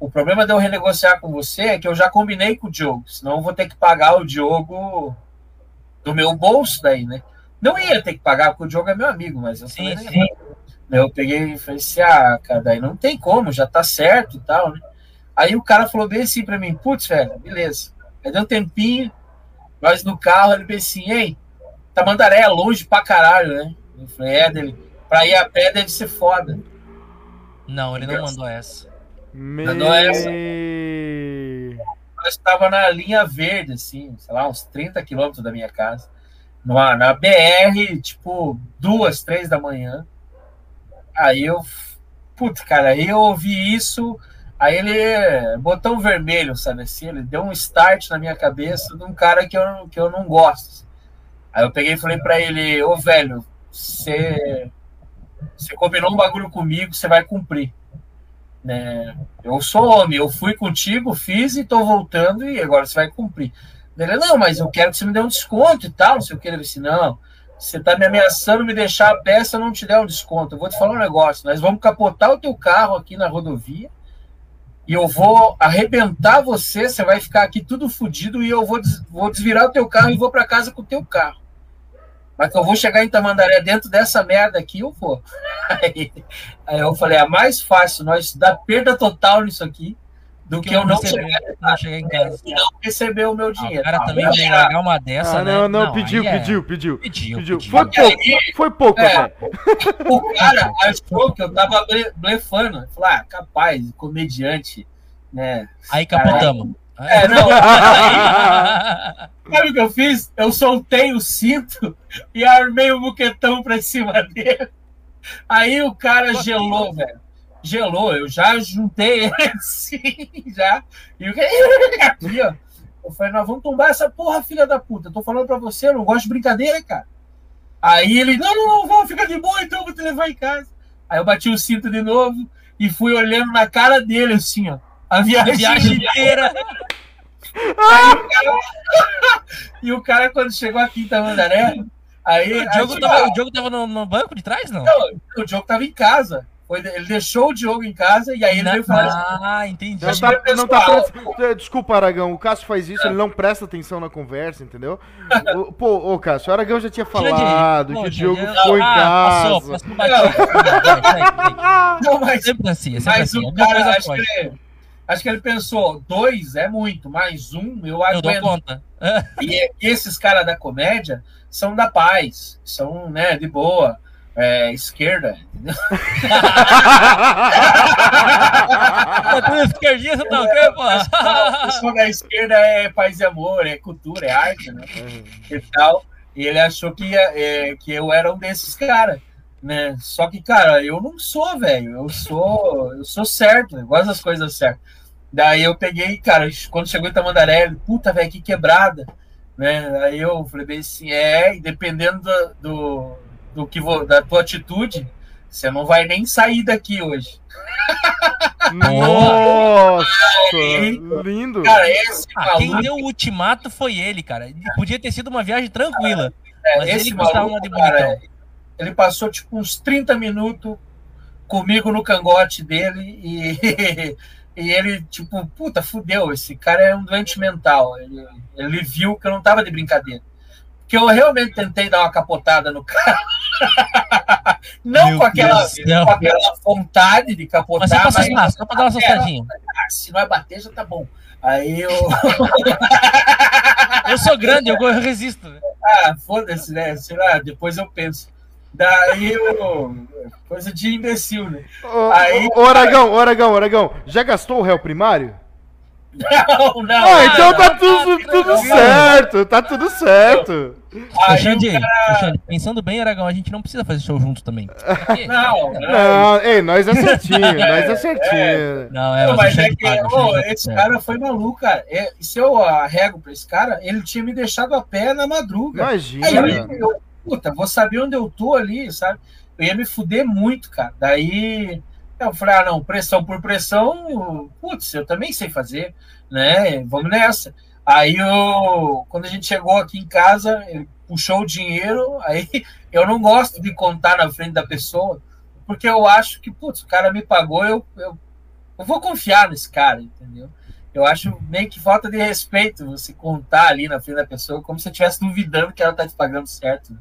O 0.00 0.10
problema 0.10 0.44
de 0.44 0.52
eu 0.52 0.58
renegociar 0.58 1.20
com 1.20 1.30
você 1.30 1.62
é 1.62 1.78
que 1.78 1.86
eu 1.88 1.94
já 1.94 2.10
combinei 2.10 2.56
com 2.56 2.66
o 2.66 2.70
Diogo, 2.70 3.04
senão 3.06 3.36
eu 3.36 3.40
vou 3.40 3.54
ter 3.54 3.66
que 3.66 3.76
pagar 3.76 4.16
o 4.16 4.26
Diogo 4.26 5.16
do 6.04 6.14
meu 6.14 6.34
bolso 6.34 6.82
daí, 6.82 7.06
né? 7.06 7.22
Não 7.62 7.78
ia 7.78 8.02
ter 8.02 8.12
que 8.12 8.18
pagar, 8.18 8.50
porque 8.50 8.64
o 8.64 8.68
Diogo 8.68 8.90
é 8.90 8.94
meu 8.94 9.06
amigo, 9.08 9.40
mas 9.40 9.62
eu 9.62 9.68
Sim, 9.68 9.96
sim. 9.96 10.20
né? 10.88 10.98
Eu 11.00 11.08
peguei 11.10 11.54
e 11.54 11.58
falei 11.58 11.78
assim, 11.80 12.00
ah, 12.02 12.38
cara, 12.42 12.60
daí 12.60 12.78
não 12.80 12.94
tem 12.94 13.16
como, 13.16 13.50
já 13.50 13.66
tá 13.66 13.82
certo 13.82 14.36
e 14.36 14.40
tal, 14.40 14.70
né? 14.72 14.80
Aí 15.36 15.54
o 15.54 15.62
cara 15.62 15.86
falou 15.86 16.08
bem 16.08 16.22
assim 16.22 16.44
pra 16.44 16.58
mim, 16.58 16.74
putz, 16.74 17.06
velho, 17.06 17.38
beleza. 17.38 17.90
Aí 18.24 18.32
deu 18.32 18.42
um 18.42 18.46
tempinho, 18.46 19.12
nós 19.80 20.02
no 20.02 20.16
carro, 20.16 20.54
ele 20.54 20.64
bem 20.64 20.78
assim, 20.78 21.10
ei, 21.10 21.36
Tamandaré 21.94 22.40
é 22.40 22.48
longe 22.48 22.84
pra 22.84 23.02
caralho, 23.02 23.54
né? 23.54 23.74
Eu 23.98 24.08
falei, 24.08 24.34
é, 24.34 24.50
dele, 24.50 24.76
pra 25.08 25.26
ir 25.26 25.34
a 25.34 25.48
pé 25.48 25.72
deve 25.72 25.90
ser 25.90 26.08
foda. 26.08 26.58
Não, 27.66 27.96
ele 27.96 28.06
não 28.06 28.22
mandou 28.22 28.46
essa. 28.46 28.88
Meu. 29.32 29.74
Não 29.74 29.92
é 29.92 30.06
essa. 30.06 30.30
Nós 32.16 32.34
estava 32.34 32.70
na 32.70 32.88
linha 32.88 33.24
verde, 33.24 33.72
assim, 33.72 34.14
sei 34.18 34.34
lá, 34.34 34.48
uns 34.48 34.62
30 34.62 35.02
quilômetros 35.04 35.42
da 35.42 35.52
minha 35.52 35.68
casa. 35.68 36.08
Numa, 36.64 36.96
na 36.96 37.14
BR, 37.14 38.00
tipo, 38.02 38.58
duas, 38.78 39.22
três 39.22 39.48
da 39.48 39.58
manhã. 39.58 40.06
Aí 41.16 41.44
eu. 41.44 41.64
Puta, 42.34 42.64
cara, 42.64 42.88
aí 42.88 43.08
eu 43.08 43.18
ouvi 43.18 43.74
isso. 43.74 44.18
Aí 44.58 44.76
ele. 44.76 45.58
Botão 45.58 46.00
vermelho, 46.00 46.56
sabe 46.56 46.82
assim? 46.82 47.08
Ele 47.08 47.22
deu 47.22 47.42
um 47.42 47.52
start 47.52 48.08
na 48.08 48.18
minha 48.18 48.34
cabeça 48.34 48.96
de 48.96 49.04
um 49.04 49.12
cara 49.12 49.46
que 49.46 49.56
eu, 49.56 49.88
que 49.88 50.00
eu 50.00 50.10
não 50.10 50.24
gosto. 50.24 50.86
Aí 51.52 51.64
eu 51.64 51.70
peguei 51.70 51.92
e 51.92 51.98
falei 51.98 52.18
pra 52.18 52.40
ele: 52.40 52.82
Ô 52.82 52.96
velho, 52.96 53.44
você. 53.70 54.70
Você 55.56 55.74
combinou 55.74 56.12
um 56.12 56.16
bagulho 56.16 56.50
comigo, 56.50 56.94
você 56.94 57.06
vai 57.06 57.22
cumprir. 57.22 57.72
Né? 58.64 59.16
Eu 59.44 59.60
sou 59.60 59.84
homem, 59.84 60.18
eu 60.18 60.28
fui 60.28 60.54
contigo, 60.54 61.14
fiz 61.14 61.56
e 61.56 61.64
tô 61.64 61.84
voltando 61.84 62.48
e 62.48 62.60
agora 62.60 62.86
você 62.86 62.94
vai 62.94 63.08
cumprir. 63.08 63.52
Ele, 63.96 64.16
não, 64.16 64.36
mas 64.36 64.58
eu 64.58 64.68
quero 64.68 64.90
que 64.90 64.96
você 64.96 65.04
me 65.04 65.12
dê 65.12 65.20
um 65.20 65.28
desconto 65.28 65.86
e 65.86 65.90
tal, 65.90 66.14
não 66.14 66.20
sei 66.20 66.36
o 66.36 66.38
que. 66.38 66.48
Ele 66.48 66.58
disse, 66.58 66.80
não, 66.80 67.18
você 67.58 67.78
tá 67.78 67.96
me 67.96 68.06
ameaçando 68.06 68.64
me 68.64 68.74
deixar 68.74 69.12
a 69.12 69.16
peça, 69.22 69.56
eu 69.56 69.60
não 69.60 69.72
te 69.72 69.86
der 69.86 70.00
um 70.00 70.06
desconto. 70.06 70.54
Eu 70.54 70.58
vou 70.58 70.68
te 70.68 70.78
falar 70.78 70.94
um 70.94 70.98
negócio, 70.98 71.46
nós 71.46 71.60
vamos 71.60 71.80
capotar 71.80 72.30
o 72.30 72.38
teu 72.38 72.54
carro 72.54 72.96
aqui 72.96 73.16
na 73.16 73.28
rodovia 73.28 73.90
e 74.86 74.92
eu 74.92 75.06
vou 75.08 75.56
arrebentar 75.58 76.40
você, 76.42 76.88
você 76.88 77.04
vai 77.04 77.20
ficar 77.20 77.42
aqui 77.42 77.62
tudo 77.62 77.88
fodido 77.88 78.42
e 78.42 78.48
eu 78.50 78.64
vou, 78.64 78.80
des- 78.80 79.00
vou 79.10 79.30
desvirar 79.30 79.64
o 79.66 79.72
teu 79.72 79.88
carro 79.88 80.10
e 80.10 80.16
vou 80.16 80.30
para 80.30 80.46
casa 80.46 80.70
com 80.70 80.82
o 80.82 80.86
teu 80.86 81.04
carro. 81.04 81.40
Mas 82.38 82.52
que 82.52 82.58
eu 82.58 82.64
vou 82.64 82.76
chegar 82.76 83.02
em 83.02 83.08
Tamandaré 83.08 83.60
dentro 83.62 83.88
dessa 83.90 84.22
merda 84.22 84.58
aqui, 84.58 84.80
eu 84.80 84.92
vou. 84.92 85.22
Aí, 85.68 86.12
aí 86.64 86.78
eu 86.78 86.94
falei, 86.94 87.18
é 87.18 87.26
mais 87.26 87.60
fácil 87.60 88.04
nós 88.04 88.32
dar 88.34 88.54
perda 88.58 88.96
total 88.96 89.42
nisso 89.42 89.64
aqui 89.64 89.96
do 90.48 90.60
que 90.60 90.72
eu 90.74 90.86
não 90.86 90.96
receber, 91.00 91.22
chegar, 91.24 91.40
não 91.60 91.76
chegar 91.76 91.98
em 91.98 92.08
casa. 92.08 92.40
e 92.44 92.54
não 92.54 92.68
receber 92.80 93.24
o 93.26 93.34
meu 93.34 93.48
Ah, 93.48 93.52
dinheiro. 93.52 93.80
o 93.80 93.84
cara 93.84 93.96
Ah, 93.96 94.06
também 94.06 94.24
vai 94.24 94.32
já- 94.34 94.50
largar 94.54 94.80
uma 94.80 94.98
dessa, 94.98 95.38
Ah, 95.38 95.44
né? 95.44 95.52
não, 95.52 95.68
não, 95.68 95.92
pediu, 95.92 96.24
é- 96.24 96.38
pediu, 96.38 96.62
pediu, 96.62 96.98
Pediu, 96.98 97.36
pediu. 97.38 97.58
pediu. 97.58 97.70
Foi 97.70 97.84
pouco, 97.90 98.00
Aí, 98.00 98.38
foi 98.54 98.70
pouco 98.70 99.00
É. 99.00 99.16
até. 99.16 99.50
o 100.08 100.32
cara 100.34 100.72
achou 100.82 101.32
que 101.32 101.42
eu 101.42 101.52
tava 101.52 101.84
ble- 101.86 102.12
blefando. 102.16 102.78
Ele 102.78 102.86
Falou, 102.94 103.10
ah, 103.10 103.24
capaz, 103.28 103.82
comediante, 103.96 104.86
né? 105.32 105.68
Aí 105.90 106.06
capotamos. 106.06 106.74
É, 106.98 107.28
não. 107.28 107.46
Sabe 109.52 109.70
o 109.70 109.72
que 109.72 109.80
eu 109.80 109.90
fiz? 109.90 110.32
Eu 110.36 110.52
soltei 110.52 111.12
o 111.12 111.20
cinto 111.20 111.96
e 112.34 112.44
armei 112.44 112.90
o 112.92 113.00
buquetão 113.00 113.62
pra 113.62 113.80
cima 113.82 114.12
dele. 114.22 114.68
Aí 115.48 115.82
o 115.82 115.94
cara 115.94 116.34
gelou, 116.34 116.92
velho. 116.94 117.20
Gelou, 117.66 118.14
eu 118.14 118.28
já 118.28 118.58
juntei 118.58 119.24
ele 119.26 119.52
assim, 119.54 120.28
já. 120.54 120.82
E 121.18 121.26
aqui, 121.26 122.40
ó. 122.40 122.54
Eu 123.04 123.12
falei, 123.12 123.32
nós 123.32 123.46
vamos 123.46 123.62
tombar 123.62 123.90
essa 123.90 124.10
porra, 124.10 124.42
filha 124.42 124.66
da 124.66 124.78
puta. 124.78 125.08
Eu 125.08 125.12
tô 125.12 125.22
falando 125.22 125.46
pra 125.46 125.58
você, 125.58 125.88
eu 125.88 125.94
não 125.94 126.04
gosto 126.04 126.24
de 126.24 126.28
brincadeira, 126.28 126.82
cara. 126.82 127.06
Aí 127.80 128.18
ele, 128.18 128.36
não, 128.36 128.54
não, 128.54 128.66
não, 128.66 128.88
vamos, 128.88 129.08
fica 129.08 129.26
de 129.26 129.38
boa, 129.40 129.62
então 129.62 129.80
eu 129.80 129.84
vou 129.84 129.94
te 129.94 130.02
levar 130.02 130.28
em 130.28 130.34
casa. 130.34 130.68
Aí 131.08 131.18
eu 131.18 131.24
bati 131.24 131.48
o 131.48 131.58
cinto 131.58 131.90
de 131.90 132.02
novo 132.02 132.36
e 132.80 132.90
fui 132.90 133.12
olhando 133.14 133.52
na 133.52 133.66
cara 133.68 134.00
dele, 134.00 134.34
assim, 134.34 134.68
ó. 134.70 134.78
A 135.08 135.20
viagem, 135.22 135.52
A 135.52 135.56
viagem 135.56 135.96
inteira. 135.96 136.52
Cara... 137.56 138.58
e 139.82 139.90
o 139.90 140.02
cara, 140.02 140.28
quando 140.30 140.52
chegou 140.52 140.80
aqui 140.80 141.02
em 141.02 141.08
Tamandaré, 141.08 141.82
aí. 142.22 142.52
O 142.52 142.70
Diogo 142.70 142.94
aí, 142.94 143.00
tava, 143.00 143.28
o 143.28 143.32
Diogo 143.32 143.50
tava 143.50 143.70
no, 143.70 143.86
no 143.86 144.04
banco 144.04 144.34
de 144.34 144.42
trás, 144.42 144.70
não? 144.70 144.84
Não, 144.84 145.20
o 145.38 145.44
Diogo 145.44 145.66
tava 145.66 145.82
em 145.82 145.92
casa. 145.92 146.46
Foi- 146.68 146.80
ele 146.80 147.06
deixou 147.06 147.50
o 147.50 147.54
Diogo 147.54 147.84
em 147.84 147.92
casa 147.92 148.34
e 148.34 148.44
aí 148.44 148.58
ele 148.58 148.68
veio 148.70 148.82
falar 148.82 149.06
assim, 149.06 149.44
Ah, 149.44 149.68
entendi. 149.68 150.04
Não 150.04 150.18
tá, 150.18 150.42
não 150.56 150.66
tá 150.66 150.80
presta- 150.84 151.54
Desculpa, 151.54 151.94
Aragão. 151.94 152.32
O 152.32 152.38
Cássio 152.38 152.66
faz 152.66 152.88
isso, 152.88 153.06
ele 153.06 153.14
não 153.14 153.30
presta 153.30 153.64
atenção 153.64 154.00
na 154.00 154.10
conversa, 154.10 154.64
entendeu? 154.64 154.98
O- 155.54 155.72
Pô, 155.72 156.12
ô 156.12 156.18
Cássio, 156.18 156.50
o 156.50 156.54
Aragão 156.54 156.80
já 156.80 156.90
tinha 156.90 157.06
falado 157.06 157.94
pô, 157.94 158.02
que 158.02 158.08
o 158.08 158.10
Diogo 158.10 158.40
eu- 158.40 158.52
ficou 158.54 158.78
em 158.78 158.82
ah, 158.82 158.94
casa. 158.94 159.42
Passou, 159.60 159.70
passou 159.70 159.94
batido. 159.94 160.16
Não, 162.04 162.20
mas, 162.20 162.44
Sempre 162.44 162.68
assim, 162.70 162.96
é 162.96 163.00
sempre 163.00 163.18
mas 163.18 163.28
assim. 163.30 163.38
o 163.38 163.46
Alguma 163.46 163.66
cara, 163.66 163.82
coisa 163.84 163.98
acho 163.98 164.12
que, 164.12 164.20
ele, 164.40 164.52
acho 165.08 165.22
que 165.22 165.28
ele 165.28 165.40
pensou, 165.40 166.02
dois 166.08 166.56
é 166.56 166.68
muito, 166.68 167.08
mais 167.08 167.54
um 167.54 167.80
eu 167.84 168.00
Eu 168.12 168.20
dou 168.22 168.30
aguento. 168.30 168.42
conta. 168.42 168.82
E, 169.40 169.70
e 169.80 169.86
esses 169.88 170.18
caras 170.18 170.44
da 170.46 170.56
comédia 170.56 171.22
são 171.50 171.74
da 171.76 171.88
paz, 171.88 172.58
são, 172.64 173.08
né, 173.10 173.36
de 173.36 173.46
boa, 173.46 173.98
é, 174.36 174.72
esquerda, 174.72 175.38
entendeu? 175.54 175.74
Tá 179.26 179.42
tudo 179.42 179.62
tá 180.24 180.72
pô? 180.72 180.82
O 180.82 181.66
pessoal 181.66 181.94
da 181.94 182.08
esquerda 182.08 182.54
é 182.54 182.88
paz 182.90 183.18
e 183.18 183.24
amor, 183.24 183.66
é 183.66 183.76
cultura, 183.76 184.26
é 184.26 184.30
arte, 184.30 184.70
né? 184.70 184.84
E 185.50 185.60
tal. 185.72 186.04
E 186.34 186.46
ele 186.46 186.58
achou 186.58 186.92
que, 186.92 187.16
é, 187.16 187.74
que 187.76 187.92
eu 187.92 188.12
era 188.12 188.32
um 188.32 188.38
desses 188.38 188.76
caras, 188.76 189.20
né? 189.62 189.96
Só 190.00 190.28
que, 190.28 190.42
cara, 190.42 190.84
eu 190.84 191.00
não 191.00 191.18
sou, 191.18 191.58
velho. 191.58 191.92
Eu 191.92 192.08
sou, 192.10 192.94
eu 192.94 193.04
sou 193.04 193.24
certo, 193.24 193.78
eu 193.78 193.86
gosto 193.86 194.06
das 194.06 194.20
coisas 194.20 194.54
certas. 194.54 194.80
Daí 195.32 195.62
eu 195.62 195.74
peguei, 195.74 196.18
cara, 196.18 196.48
quando 196.70 196.88
chegou 196.88 197.08
em 197.08 197.12
Tamandaré, 197.12 197.62
ele, 197.62 197.76
puta, 197.76 198.12
velho, 198.12 198.30
que 198.30 198.40
quebrada, 198.40 199.06
né? 199.56 200.04
Aí 200.04 200.18
eu 200.20 200.44
falei 200.44 200.66
bem 200.66 200.78
assim, 200.80 201.10
é, 201.10 201.56
e 201.56 201.60
dependendo 201.60 202.20
do, 202.20 202.54
do, 202.60 203.18
do 203.56 203.66
que 203.66 203.80
vou, 203.80 204.06
da 204.06 204.20
tua 204.22 204.42
atitude, 204.42 205.08
você 205.48 205.70
não 205.70 205.86
vai 205.86 206.06
nem 206.06 206.26
sair 206.26 206.62
daqui 206.62 207.00
hoje. 207.02 207.40
Nossa, 208.72 210.06
lindo. 211.24 211.62
Cara, 211.62 211.88
esse 211.90 212.26
Ah, 212.36 212.56
quem 212.58 212.68
maluco, 212.68 212.82
deu 212.82 212.94
o 212.96 213.04
ultimato 213.04 213.70
foi 213.70 213.96
ele, 213.98 214.22
cara. 214.22 214.52
Podia 214.76 214.98
ter 214.98 215.10
sido 215.10 215.28
uma 215.28 215.42
viagem 215.42 215.70
tranquila. 215.70 216.32
é, 216.64 216.78
mas 216.78 216.88
esse 216.90 217.08
ele 217.08 217.16
gostava 217.16 217.46
maluco, 217.46 217.62
de 217.62 217.68
bonitão. 217.70 217.90
cara, 217.92 218.20
ele 218.78 218.94
passou 218.94 219.30
tipo 219.30 219.58
uns 219.58 219.76
30 219.76 220.14
minutos 220.16 220.76
comigo 221.48 221.90
no 221.90 222.02
cangote 222.02 222.62
dele 222.62 223.00
e, 223.22 224.16
e 224.56 224.70
ele, 224.72 225.02
tipo, 225.04 225.46
puta, 225.48 225.82
fudeu, 225.82 226.32
esse 226.32 226.54
cara 226.56 226.82
é 226.82 226.94
um 226.94 227.04
doente 227.04 227.38
mental. 227.40 227.98
Ele, 227.98 228.26
ele 228.56 228.82
viu 228.82 229.16
que 229.16 229.26
eu 229.26 229.30
não 229.30 229.40
tava 229.40 229.64
de 229.64 229.70
brincadeira. 229.70 230.22
Que 230.88 230.96
eu 230.96 231.06
realmente 231.06 231.54
tentei 231.54 231.88
dar 231.90 232.00
uma 232.00 232.10
capotada 232.12 232.70
no 232.70 232.84
cara. 232.84 233.18
não 234.84 235.08
Meu 235.10 235.18
com 235.18 235.24
aquela, 235.24 235.66
com 236.04 236.10
aquela 236.10 236.54
vontade 236.64 237.34
de 237.34 237.42
Mas 237.44 237.50
capotar, 237.52 237.88
só 237.88 237.98
pra 238.22 238.30
mas, 238.34 238.54
só 238.54 238.64
pra 238.64 238.76
dar 238.76 238.82
uma 238.84 238.88
assustadinha. 238.88 239.44
ah, 239.50 239.90
se 239.90 240.12
não 240.12 240.20
é 240.20 240.26
bater, 240.26 240.60
já 240.60 240.70
tá 240.70 240.84
bom. 240.84 241.06
Aí 241.42 241.80
eu. 241.80 241.90
Eu 244.08 244.18
sou 244.18 244.36
grande, 244.38 244.70
eu 244.70 244.76
resisto. 245.00 245.52
Ah, 245.84 246.14
foda-se, 246.24 246.72
né? 246.72 246.96
Sei 246.96 247.16
lá, 247.16 247.38
depois 247.38 247.76
eu 247.76 247.86
penso. 247.88 248.28
Daí 248.72 249.32
eu. 249.32 249.96
Coisa 250.48 250.72
de 250.72 250.94
imbecil, 250.94 251.50
né? 251.50 251.64
Ô, 251.82 252.10
Aí- 252.12 252.48
ô, 252.54 252.60
ô, 252.60 252.66
Aragão, 252.66 253.12
ô, 253.12 253.18
Aragão, 253.18 253.52
ô, 253.52 253.56
Aragão, 253.56 253.94
já 254.06 254.22
gastou 254.22 254.58
o 254.58 254.62
réu 254.62 254.78
primário? 254.78 255.34
Não, 256.18 256.82
não. 256.82 257.06
Ah, 257.06 257.26
então 257.26 257.52
tá 257.54 257.68
não, 257.70 257.76
tudo, 257.78 258.10
não, 258.18 258.18
tudo 258.18 258.48
não. 258.48 258.56
certo, 258.58 259.44
tá 259.46 259.62
tudo 259.62 259.90
certo. 259.90 260.74
Aí 261.28 261.38
Xande, 261.38 261.68
o 261.68 261.72
cara- 261.72 262.18
Xande, 262.20 262.38
pensando 262.46 262.80
bem, 262.80 263.00
Aragão, 263.00 263.26
a 263.26 263.32
gente 263.32 263.52
não 263.52 263.60
precisa 263.60 263.84
fazer 263.84 264.00
show 264.00 264.18
junto 264.18 264.42
também. 264.42 264.66
Não, 265.28 265.72
não. 265.74 265.80
Não, 265.80 266.40
ei, 266.40 266.62
nós 266.62 266.88
é 266.88 266.94
certinho, 266.94 267.38
nós 267.40 267.90
é 267.90 267.96
certinho. 267.96 268.88
Não, 268.90 269.14
é, 269.14 269.26
Não, 269.26 269.36
mas, 269.36 269.54
mas 269.54 269.58
é 269.66 269.68
que, 269.70 269.82
paga, 269.84 270.08
tá 270.08 270.40
esse 270.52 270.62
certo. 270.64 270.76
cara 270.76 271.00
foi 271.00 271.18
maluco, 271.18 271.60
cara. 271.60 271.84
É, 271.88 272.12
se 272.18 272.38
eu 272.38 272.56
arrego 272.62 273.18
pra 273.18 273.30
esse 273.32 273.46
cara, 273.46 273.78
ele 273.82 274.02
tinha 274.02 274.24
me 274.24 274.32
deixado 274.34 274.74
a 274.74 274.80
pé 274.80 275.12
na 275.12 275.26
madruga. 275.26 275.82
Imagina. 275.82 276.26
Aí 276.26 276.36
eu, 276.36 276.46
eu, 276.72 277.02
puta, 277.24 277.52
vou 277.52 277.66
saber 277.66 278.00
onde 278.00 278.16
eu 278.16 278.32
tô 278.34 278.54
ali, 278.54 278.90
sabe? 278.90 279.18
Eu 279.58 279.66
ia 279.66 279.74
me 279.74 279.84
fuder 279.84 280.24
muito, 280.26 280.70
cara. 280.70 280.92
Daí 280.98 281.82
eu 282.18 282.34
falei, 282.34 282.54
ah, 282.54 282.64
não, 282.64 282.82
pressão 282.82 283.24
por 283.24 283.40
pressão, 283.40 284.50
putz, 284.60 284.94
eu 284.94 285.04
também 285.04 285.32
sei 285.32 285.50
fazer, 285.50 285.94
né? 286.30 286.82
Vamos 286.84 287.10
nessa. 287.10 287.54
Aí 287.84 288.16
eu, 288.16 289.06
quando 289.08 289.26
a 289.26 289.28
gente 289.28 289.46
chegou 289.46 289.76
aqui 289.76 289.98
em 289.98 290.06
casa, 290.06 290.64
ele 290.68 290.88
puxou 291.06 291.40
o 291.40 291.46
dinheiro, 291.46 292.18
aí 292.24 292.48
eu 292.90 293.06
não 293.06 293.20
gosto 293.20 293.60
de 293.60 293.72
contar 293.74 294.16
na 294.16 294.30
frente 294.30 294.52
da 294.52 294.66
pessoa, 294.66 295.22
porque 295.66 295.88
eu 295.88 296.06
acho 296.06 296.40
que, 296.40 296.50
putz, 296.50 296.82
o 296.82 296.86
cara 296.86 297.12
me 297.12 297.22
pagou, 297.22 297.64
eu, 297.64 297.86
eu, 297.96 298.18
eu 298.78 298.84
vou 298.84 299.00
confiar 299.00 299.48
nesse 299.48 299.70
cara, 299.70 300.00
entendeu? 300.00 300.50
Eu 300.92 301.04
acho 301.04 301.38
meio 301.42 301.68
que 301.68 301.78
falta 301.78 302.10
de 302.10 302.16
respeito 302.16 302.86
você 302.86 303.12
contar 303.12 303.68
ali 303.68 303.86
na 303.86 304.00
frente 304.00 304.16
da 304.16 304.26
pessoa 304.26 304.62
como 304.62 304.78
se 304.78 304.84
você 304.84 304.88
estivesse 304.88 305.20
duvidando 305.20 305.72
que 305.74 305.82
ela 305.82 305.92
tá 305.92 306.08
te 306.08 306.14
pagando 306.14 306.46
certo. 306.46 306.98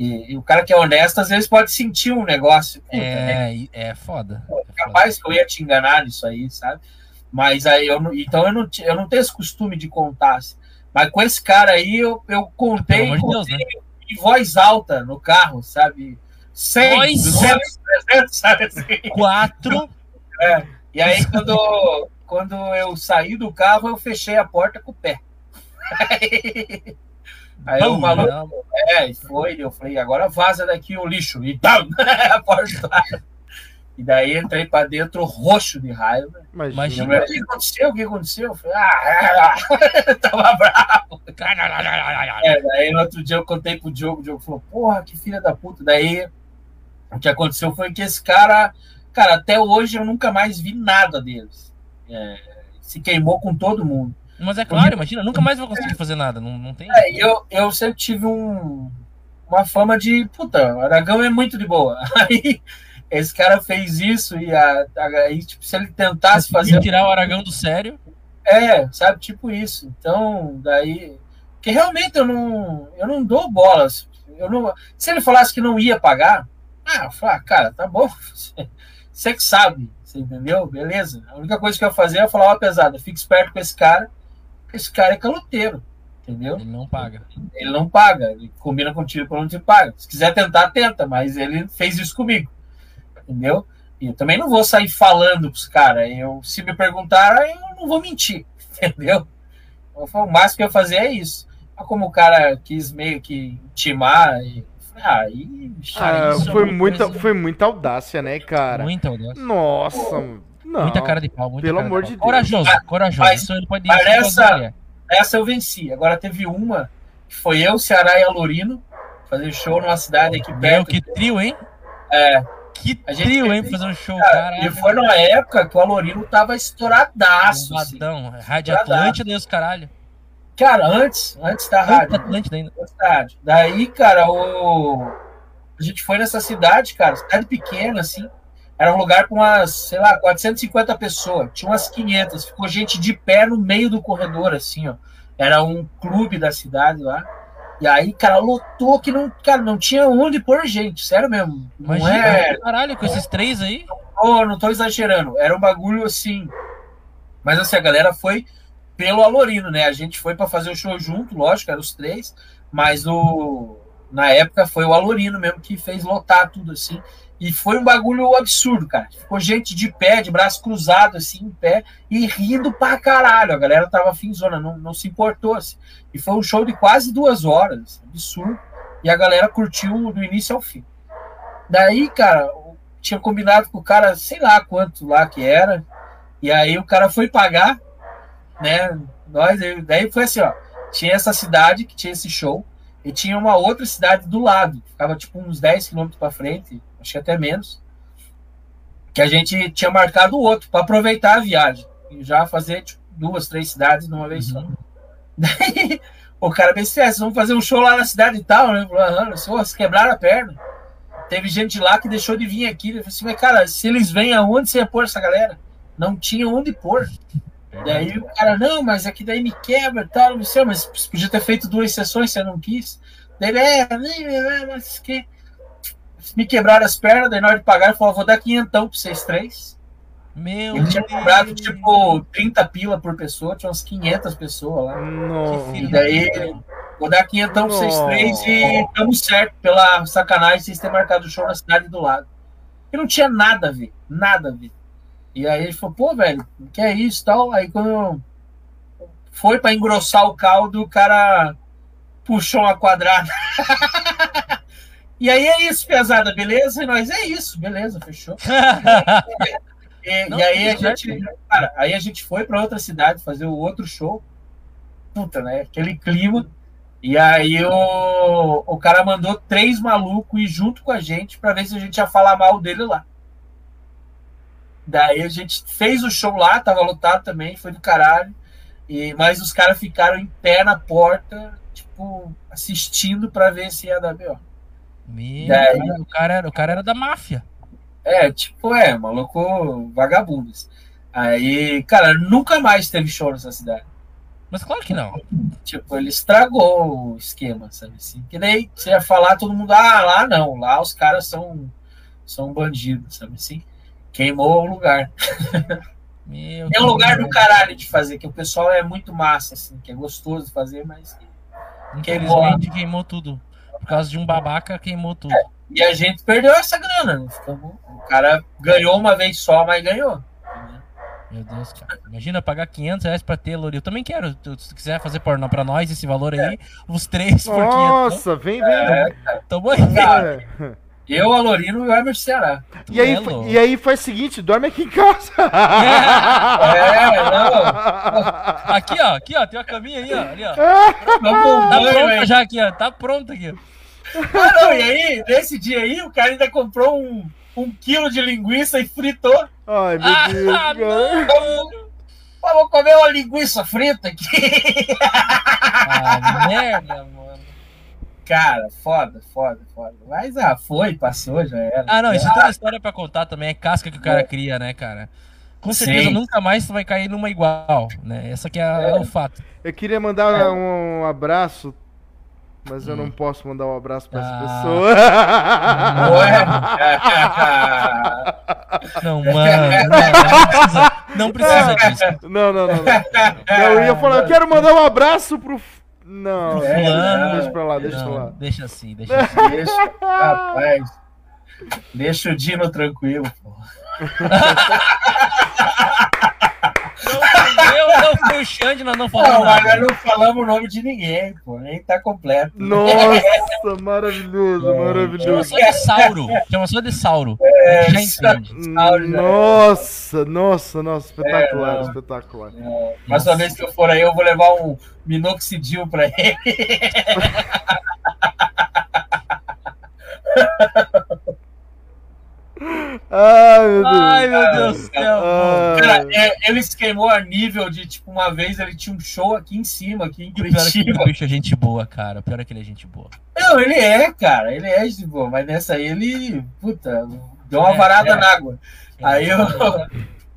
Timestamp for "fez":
63.60-63.98, 91.68-91.98, 123.46-123.64, 165.76-166.02, 275.66-276.02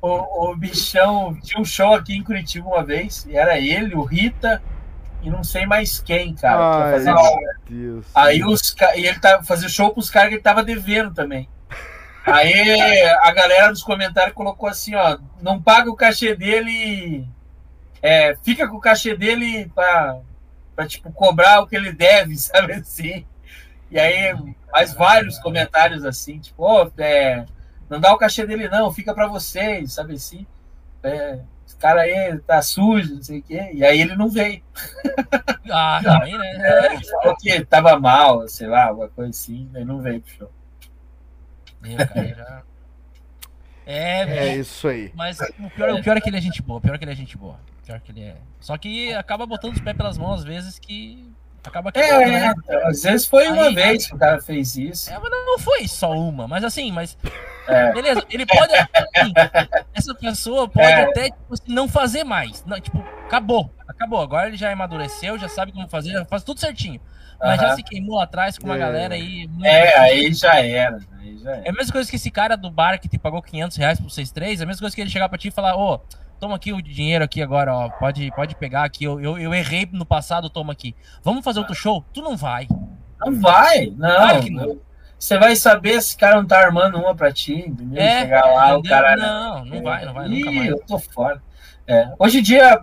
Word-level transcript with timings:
o, 0.00 0.50
o 0.50 0.56
bichão 0.56 1.36
tinha 1.42 1.60
um 1.60 1.64
show 1.64 1.94
aqui 1.94 2.14
em 2.16 2.22
Curitiba 2.22 2.66
uma 2.66 2.82
vez, 2.82 3.26
e 3.28 3.36
era 3.36 3.58
ele, 3.58 3.94
o 3.94 4.02
Rita 4.02 4.62
e 5.22 5.30
não 5.30 5.44
sei 5.44 5.64
mais 5.66 6.00
quem, 6.00 6.34
cara. 6.34 6.84
Ai, 6.86 6.92
fazer 6.92 7.12
meu 7.12 7.18
show. 7.22 7.38
Deus. 7.68 8.06
Aí 8.14 8.44
os 8.44 8.70
ca- 8.74 8.96
e 8.96 9.06
ele 9.06 9.18
tá 9.18 9.42
fazia 9.42 9.68
show 9.68 9.90
pros 9.90 10.10
caras 10.10 10.28
que 10.30 10.34
ele 10.36 10.42
tava 10.42 10.62
devendo 10.62 11.12
também. 11.14 11.48
Aí 12.26 13.02
a 13.20 13.32
galera 13.32 13.68
nos 13.68 13.82
comentários 13.82 14.34
colocou 14.34 14.68
assim, 14.68 14.94
ó, 14.94 15.18
não 15.42 15.60
paga 15.60 15.90
o 15.90 15.96
cachê 15.96 16.34
dele, 16.34 17.28
é, 18.00 18.34
fica 18.42 18.66
com 18.66 18.76
o 18.76 18.80
cachê 18.80 19.14
dele 19.14 19.70
pra, 19.74 20.18
pra 20.74 20.86
tipo 20.86 21.12
cobrar 21.12 21.60
o 21.60 21.66
que 21.66 21.76
ele 21.76 21.92
deve, 21.92 22.36
sabe 22.38 22.72
assim. 22.74 23.26
E 23.90 23.98
aí 23.98 24.34
mais 24.72 24.94
vários 24.94 25.38
comentários 25.38 26.04
assim, 26.04 26.38
tipo, 26.38 26.64
ó, 26.64 26.90
é, 26.98 27.44
não 27.88 28.00
dá 28.00 28.12
o 28.12 28.18
cachê 28.18 28.46
dele 28.46 28.68
não, 28.68 28.92
fica 28.92 29.12
pra 29.14 29.28
vocês, 29.28 29.92
sabe 29.92 30.14
assim. 30.14 30.46
É, 31.02 31.40
esse 31.66 31.76
cara 31.76 32.00
aí 32.00 32.38
tá 32.38 32.62
sujo, 32.62 33.16
não 33.16 33.22
sei 33.22 33.40
o 33.40 33.42
quê. 33.42 33.70
E 33.74 33.84
aí 33.84 34.00
ele 34.00 34.16
não 34.16 34.30
veio. 34.30 34.62
Ah, 35.70 36.00
também, 36.02 36.36
né? 36.38 36.94
Ele 36.94 37.04
falou 37.06 37.36
que 37.36 37.64
tava 37.66 37.98
mal, 38.00 38.48
sei 38.48 38.66
lá, 38.66 38.86
alguma 38.86 39.08
coisa 39.08 39.30
assim, 39.30 39.70
aí 39.74 39.84
não 39.84 40.00
veio 40.00 40.22
pro 40.22 40.30
show. 40.30 40.50
Meu, 41.84 41.96
cara, 42.08 42.34
já... 42.34 42.62
É, 43.86 44.48
É 44.48 44.56
isso 44.56 44.88
aí. 44.88 45.12
Mas 45.14 45.38
o 45.40 45.70
pior, 45.70 45.90
o 45.94 46.02
pior 46.02 46.16
é 46.16 46.20
que 46.20 46.28
ele 46.30 46.38
é 46.38 46.40
gente 46.40 46.62
boa. 46.62 46.78
O 46.78 46.80
pior 46.80 46.94
é 46.94 46.98
que 46.98 47.04
ele 47.04 47.12
é 47.12 47.16
gente 47.16 47.36
boa. 47.36 47.58
O 47.82 47.86
pior 47.86 47.96
é 47.96 48.00
que 48.00 48.12
ele 48.12 48.22
é. 48.22 48.36
Só 48.60 48.76
que 48.78 49.12
acaba 49.14 49.44
botando 49.46 49.74
os 49.74 49.80
pés 49.80 49.96
pelas 49.96 50.16
mãos 50.16 50.40
às 50.40 50.44
vezes 50.44 50.78
que 50.78 51.30
acaba 51.62 51.92
quebrando, 51.92 52.22
É, 52.22 52.26
né? 52.26 52.54
então, 52.56 52.86
às 52.88 53.02
vezes 53.02 53.26
foi 53.26 53.46
uma 53.48 53.64
Aí- 53.68 53.74
vez 53.74 54.06
que 54.06 54.14
o 54.14 54.18
cara 54.18 54.40
fez 54.40 54.76
isso. 54.76 55.10
É, 55.10 55.18
mas 55.18 55.30
não 55.30 55.58
foi 55.58 55.86
só 55.88 56.12
uma, 56.12 56.48
mas 56.48 56.64
assim, 56.64 56.90
mas. 56.92 57.16
É. 57.68 57.92
Beleza, 57.92 58.24
ele 58.30 58.44
pode. 58.46 58.72
assim, 58.74 59.32
essa 59.94 60.14
pessoa 60.14 60.68
pode 60.68 60.86
É. 60.86 61.04
até 61.04 61.24
tipo, 61.24 61.52
assim, 61.54 61.62
não 61.72 61.86
fazer 61.88 62.24
mais. 62.24 62.64
Não, 62.64 62.80
tipo, 62.80 62.98
acabou. 63.26 63.70
Acabou. 63.86 64.20
Agora 64.22 64.48
ele 64.48 64.56
já 64.56 64.70
amadureceu, 64.72 65.38
já 65.38 65.48
sabe 65.48 65.72
como 65.72 65.88
fazer, 65.88 66.10
já 66.12 66.24
faz 66.24 66.42
tudo 66.42 66.58
certinho. 66.60 67.00
Mas 67.40 67.60
já 67.60 67.74
se 67.76 67.82
queimou 67.82 68.18
atrás 68.20 68.56
com 68.58 68.66
uma 68.66 68.76
É. 68.76 68.78
galera 68.78 69.14
aí. 69.14 69.48
É, 69.62 69.98
aí 69.98 70.32
já 70.32 70.54
era. 70.60 70.98
Aí 71.20 71.36
já 71.38 71.50
É 71.56 71.68
a 71.68 71.72
mesma 71.72 71.92
coisa 71.92 72.08
que 72.08 72.16
esse 72.16 72.30
cara 72.30 72.56
do 72.56 72.70
bar 72.70 72.98
que 73.00 73.08
te 73.08 73.18
pagou 73.18 73.42
500 73.42 73.76
reais 73.76 74.00
pro 74.00 74.08
6-3, 74.08 74.60
é 74.60 74.62
a 74.62 74.66
mesma 74.66 74.80
coisa 74.80 74.94
que 74.94 75.00
ele 75.02 75.10
chegar 75.10 75.28
pra 75.28 75.38
ti 75.38 75.48
e 75.48 75.50
falar, 75.50 75.76
ô, 75.76 76.00
toma 76.40 76.56
aqui 76.56 76.72
o 76.72 76.80
dinheiro 76.82 77.24
aqui 77.24 77.42
agora, 77.42 77.74
ó, 77.74 77.88
pode, 77.90 78.30
pode 78.34 78.54
pegar 78.56 78.84
aqui, 78.84 79.04
eu, 79.04 79.20
eu, 79.20 79.38
eu 79.38 79.52
errei 79.54 79.88
no 79.92 80.06
passado, 80.06 80.48
toma 80.50 80.72
aqui. 80.72 80.94
Vamos 81.22 81.44
fazer 81.44 81.58
outro 81.60 81.74
show? 81.74 82.04
Tu 82.12 82.22
não 82.22 82.36
vai. 82.36 82.66
Não 83.20 83.40
vai, 83.40 83.86
não. 83.96 84.08
Claro 84.16 84.42
que 84.42 84.50
não. 84.50 84.78
Você 85.18 85.38
vai 85.38 85.56
saber 85.56 86.02
se 86.02 86.16
o 86.16 86.18
cara 86.18 86.36
não 86.36 86.46
tá 86.46 86.58
armando 86.58 86.98
uma 86.98 87.14
pra 87.14 87.32
ti, 87.32 87.54
entendeu? 87.66 88.02
É, 88.02 88.20
Chegar 88.20 88.44
lá, 88.46 88.76
o 88.76 88.80
entendeu? 88.80 88.98
cara. 88.98 89.16
Não, 89.16 89.64
não 89.64 89.82
vai, 89.82 90.04
não 90.04 90.12
vai, 90.12 90.28
Ih, 90.28 90.38
nunca 90.38 90.52
mais. 90.52 90.68
eu 90.68 90.78
tô 90.86 90.98
fora. 90.98 91.42
É, 91.86 92.10
Hoje 92.18 92.40
em 92.40 92.42
dia, 92.42 92.80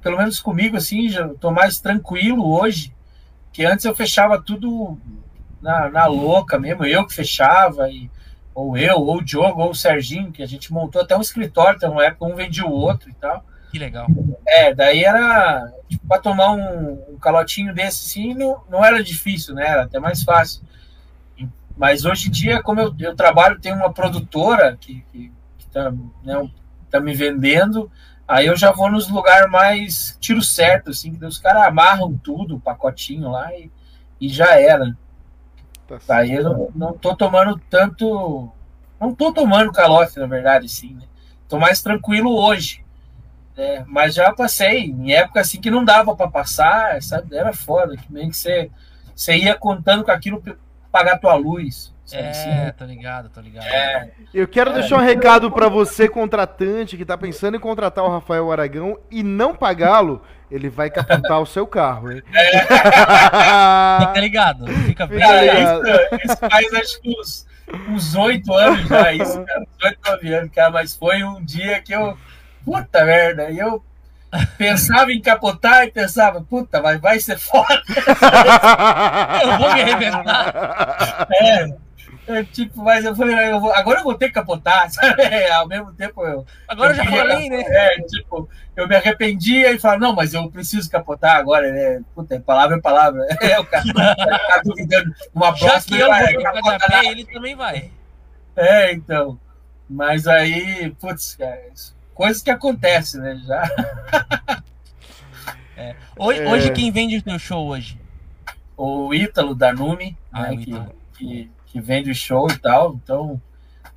pelo 0.00 0.16
menos 0.16 0.40
comigo, 0.40 0.76
assim, 0.78 1.08
já 1.10 1.28
tô 1.28 1.50
mais 1.50 1.78
tranquilo 1.80 2.46
hoje. 2.58 2.93
Que 3.54 3.64
antes 3.64 3.86
eu 3.86 3.94
fechava 3.94 4.42
tudo 4.42 4.98
na, 5.62 5.88
na 5.88 6.06
louca 6.06 6.58
mesmo, 6.58 6.84
eu 6.84 7.06
que 7.06 7.14
fechava, 7.14 7.88
e, 7.88 8.10
ou 8.54 8.76
eu, 8.76 8.96
ou 8.96 9.16
o 9.16 9.24
Diogo, 9.24 9.62
ou 9.62 9.70
o 9.70 9.74
Serginho, 9.74 10.30
que 10.30 10.42
a 10.42 10.46
gente 10.46 10.70
montou 10.70 11.00
até 11.00 11.16
um 11.16 11.22
escritório, 11.22 11.76
então 11.76 11.92
uma 11.92 12.04
época 12.04 12.26
um 12.26 12.34
vendia 12.34 12.66
o 12.66 12.70
outro 12.70 13.08
e 13.08 13.14
tal. 13.14 13.42
Que 13.70 13.78
legal. 13.78 14.06
É, 14.46 14.74
daí 14.74 15.02
era 15.02 15.72
tipo, 15.88 16.06
para 16.06 16.20
tomar 16.20 16.52
um, 16.52 17.14
um 17.14 17.18
calotinho 17.18 17.72
desse 17.72 18.06
assim, 18.06 18.34
não, 18.34 18.62
não 18.68 18.84
era 18.84 19.02
difícil, 19.02 19.54
né? 19.54 19.66
Era 19.66 19.84
até 19.84 19.98
mais 19.98 20.22
fácil. 20.22 20.62
Mas 21.76 22.04
hoje 22.04 22.28
em 22.28 22.30
dia, 22.30 22.62
como 22.62 22.80
eu, 22.80 22.94
eu 23.00 23.16
trabalho, 23.16 23.60
tem 23.60 23.72
uma 23.72 23.92
produtora 23.92 24.76
que, 24.80 25.04
que, 25.10 25.32
que 25.58 25.66
tá, 25.70 25.90
né, 26.22 26.50
tá 26.90 27.00
me 27.00 27.14
vendendo, 27.14 27.90
aí 28.26 28.46
eu 28.46 28.56
já 28.56 28.72
vou 28.72 28.90
nos 28.90 29.08
lugares 29.08 29.50
mais 29.50 30.16
tiro 30.20 30.42
certo, 30.42 30.90
assim, 30.90 31.14
que 31.14 31.24
os 31.24 31.38
caras 31.38 31.64
amarram 31.64 32.16
tudo, 32.16 32.56
o 32.56 32.60
pacotinho 32.60 33.30
lá 33.30 33.52
e, 33.54 33.70
e 34.20 34.28
já 34.28 34.58
era. 34.58 34.96
Tá. 35.86 35.98
Aí 36.16 36.32
eu 36.32 36.42
não, 36.44 36.68
não 36.74 36.92
tô 36.94 37.14
tomando 37.14 37.60
tanto. 37.70 38.50
Não 39.00 39.14
tô 39.14 39.32
tomando 39.32 39.72
calote, 39.72 40.18
na 40.18 40.26
verdade, 40.26 40.68
sim, 40.68 40.94
né? 40.94 41.02
Tô 41.48 41.58
mais 41.58 41.82
tranquilo 41.82 42.34
hoje. 42.36 42.84
né? 43.56 43.84
Mas 43.86 44.14
já 44.14 44.32
passei, 44.34 44.86
em 44.86 45.12
época 45.12 45.40
assim 45.40 45.60
que 45.60 45.70
não 45.70 45.84
dava 45.84 46.16
para 46.16 46.30
passar, 46.30 47.02
sabe? 47.02 47.36
Era 47.36 47.52
foda, 47.52 47.96
que 47.96 48.12
meio 48.12 48.30
que 48.30 48.36
você, 48.36 48.70
você 49.14 49.36
ia 49.36 49.54
contando 49.54 50.04
com 50.04 50.10
aquilo 50.10 50.40
pra 50.42 50.56
pagar 50.90 51.18
tua 51.18 51.34
luz. 51.34 51.93
É, 52.12 52.70
tô 52.72 52.84
ligado, 52.84 53.30
tô 53.30 53.40
ligado. 53.40 53.64
É, 53.66 54.10
Eu 54.32 54.46
quero 54.46 54.72
deixar 54.74 54.96
um 54.96 55.04
recado 55.04 55.50
pra 55.50 55.68
você, 55.68 56.08
contratante, 56.08 56.96
que 56.96 57.04
tá 57.04 57.16
pensando 57.16 57.56
em 57.56 57.60
contratar 57.60 58.04
o 58.04 58.10
Rafael 58.10 58.52
Aragão 58.52 58.98
e 59.10 59.22
não 59.22 59.54
pagá-lo, 59.54 60.22
ele 60.50 60.68
vai 60.68 60.90
capotar 60.90 61.40
o 61.40 61.46
seu 61.46 61.66
carro, 61.66 62.12
hein? 62.12 62.22
Fica 62.30 64.20
ligado, 64.20 64.66
fica 64.86 65.06
bem. 65.06 65.18
Fica 65.18 65.28
Cara, 65.28 65.40
ligado. 65.42 65.86
isso, 65.88 66.24
isso 66.24 66.36
faz 66.36 66.74
acho 66.74 67.00
que 67.00 67.08
uns, 67.18 67.46
uns 67.88 68.14
8 68.14 68.52
anos 68.52 68.88
já, 68.88 69.12
isso, 69.12 69.42
cara. 69.44 69.60
Uns 69.62 69.84
8, 69.84 69.98
9 70.10 70.34
anos, 70.34 70.50
cara. 70.54 70.70
Mas 70.70 70.94
foi 70.94 71.24
um 71.24 71.42
dia 71.42 71.80
que 71.80 71.94
eu. 71.94 72.16
Puta 72.64 73.04
merda, 73.04 73.50
e 73.50 73.58
eu 73.58 73.82
pensava 74.56 75.12
em 75.12 75.20
capotar 75.20 75.84
e 75.84 75.90
pensava, 75.90 76.40
puta, 76.40 76.80
mas 76.80 76.98
vai 77.00 77.20
ser 77.20 77.38
foda. 77.38 77.82
Eu 79.42 79.58
vou 79.58 79.74
me 79.74 79.82
arrebentar. 79.82 81.26
É, 81.30 81.68
é, 82.26 82.42
tipo, 82.44 82.82
mas 82.82 83.04
eu 83.04 83.14
falei, 83.14 83.34
eu 83.52 83.60
vou- 83.60 83.74
agora 83.74 84.00
eu 84.00 84.04
vou 84.04 84.14
ter 84.14 84.28
que 84.28 84.34
capotar, 84.34 84.88
sabe? 84.92 85.22
Ao 85.50 85.66
mesmo 85.68 85.92
tempo 85.92 86.24
eu. 86.24 86.46
Agora 86.68 86.92
eu 86.92 86.96
já 86.96 87.04
falei, 87.04 87.48
né? 87.48 87.62
É, 87.66 88.00
tipo, 88.02 88.48
eu 88.76 88.88
me 88.88 88.96
arrependia 88.96 89.72
e 89.72 89.78
falava, 89.78 90.00
não, 90.00 90.14
mas 90.14 90.32
eu 90.34 90.50
preciso 90.50 90.90
capotar 90.90 91.36
agora, 91.36 91.70
né? 91.72 92.02
Puta, 92.14 92.38
palavra 92.40 92.76
é 92.76 92.80
palavra. 92.80 93.26
É, 93.40 93.58
o 93.60 93.64
cara 93.66 93.84
tá 94.48 94.62
duvidando. 94.64 95.12
Uma 95.34 95.54
Já 95.54 95.66
próxima 95.68 95.96
que 95.96 96.02
eu 96.02 96.06
ele 96.06 96.14
vou 96.14 96.24
vai 96.24 96.32
trocar 96.34 96.52
de 96.52 96.62
capotar 96.78 97.04
ele 97.04 97.24
também 97.26 97.54
vai. 97.56 97.90
É, 98.56 98.92
então. 98.92 99.38
Mas 99.88 100.26
aí, 100.26 100.94
putz, 100.98 101.34
cara, 101.36 101.60
coisas 102.14 102.42
que 102.42 102.50
acontecem, 102.50 103.20
né? 103.20 103.40
Já. 103.44 103.62
Hoje, 106.16 106.40
É. 106.40 106.48
hoje 106.48 106.70
quem 106.72 106.90
vende 106.90 107.16
o 107.18 107.22
teu 107.22 107.38
show 107.38 107.66
hoje? 107.66 107.98
O 108.76 109.12
Ítalo 109.12 109.54
da 109.54 109.72
Numi, 109.72 110.16
Ah, 110.32 110.42
né, 110.42 110.50
o 110.50 110.60
Ítalo. 110.60 110.94
que, 111.16 111.24
que 111.26 111.50
vende 111.80 112.10
o 112.10 112.14
show 112.14 112.50
e 112.50 112.58
tal. 112.58 112.94
Então, 112.94 113.40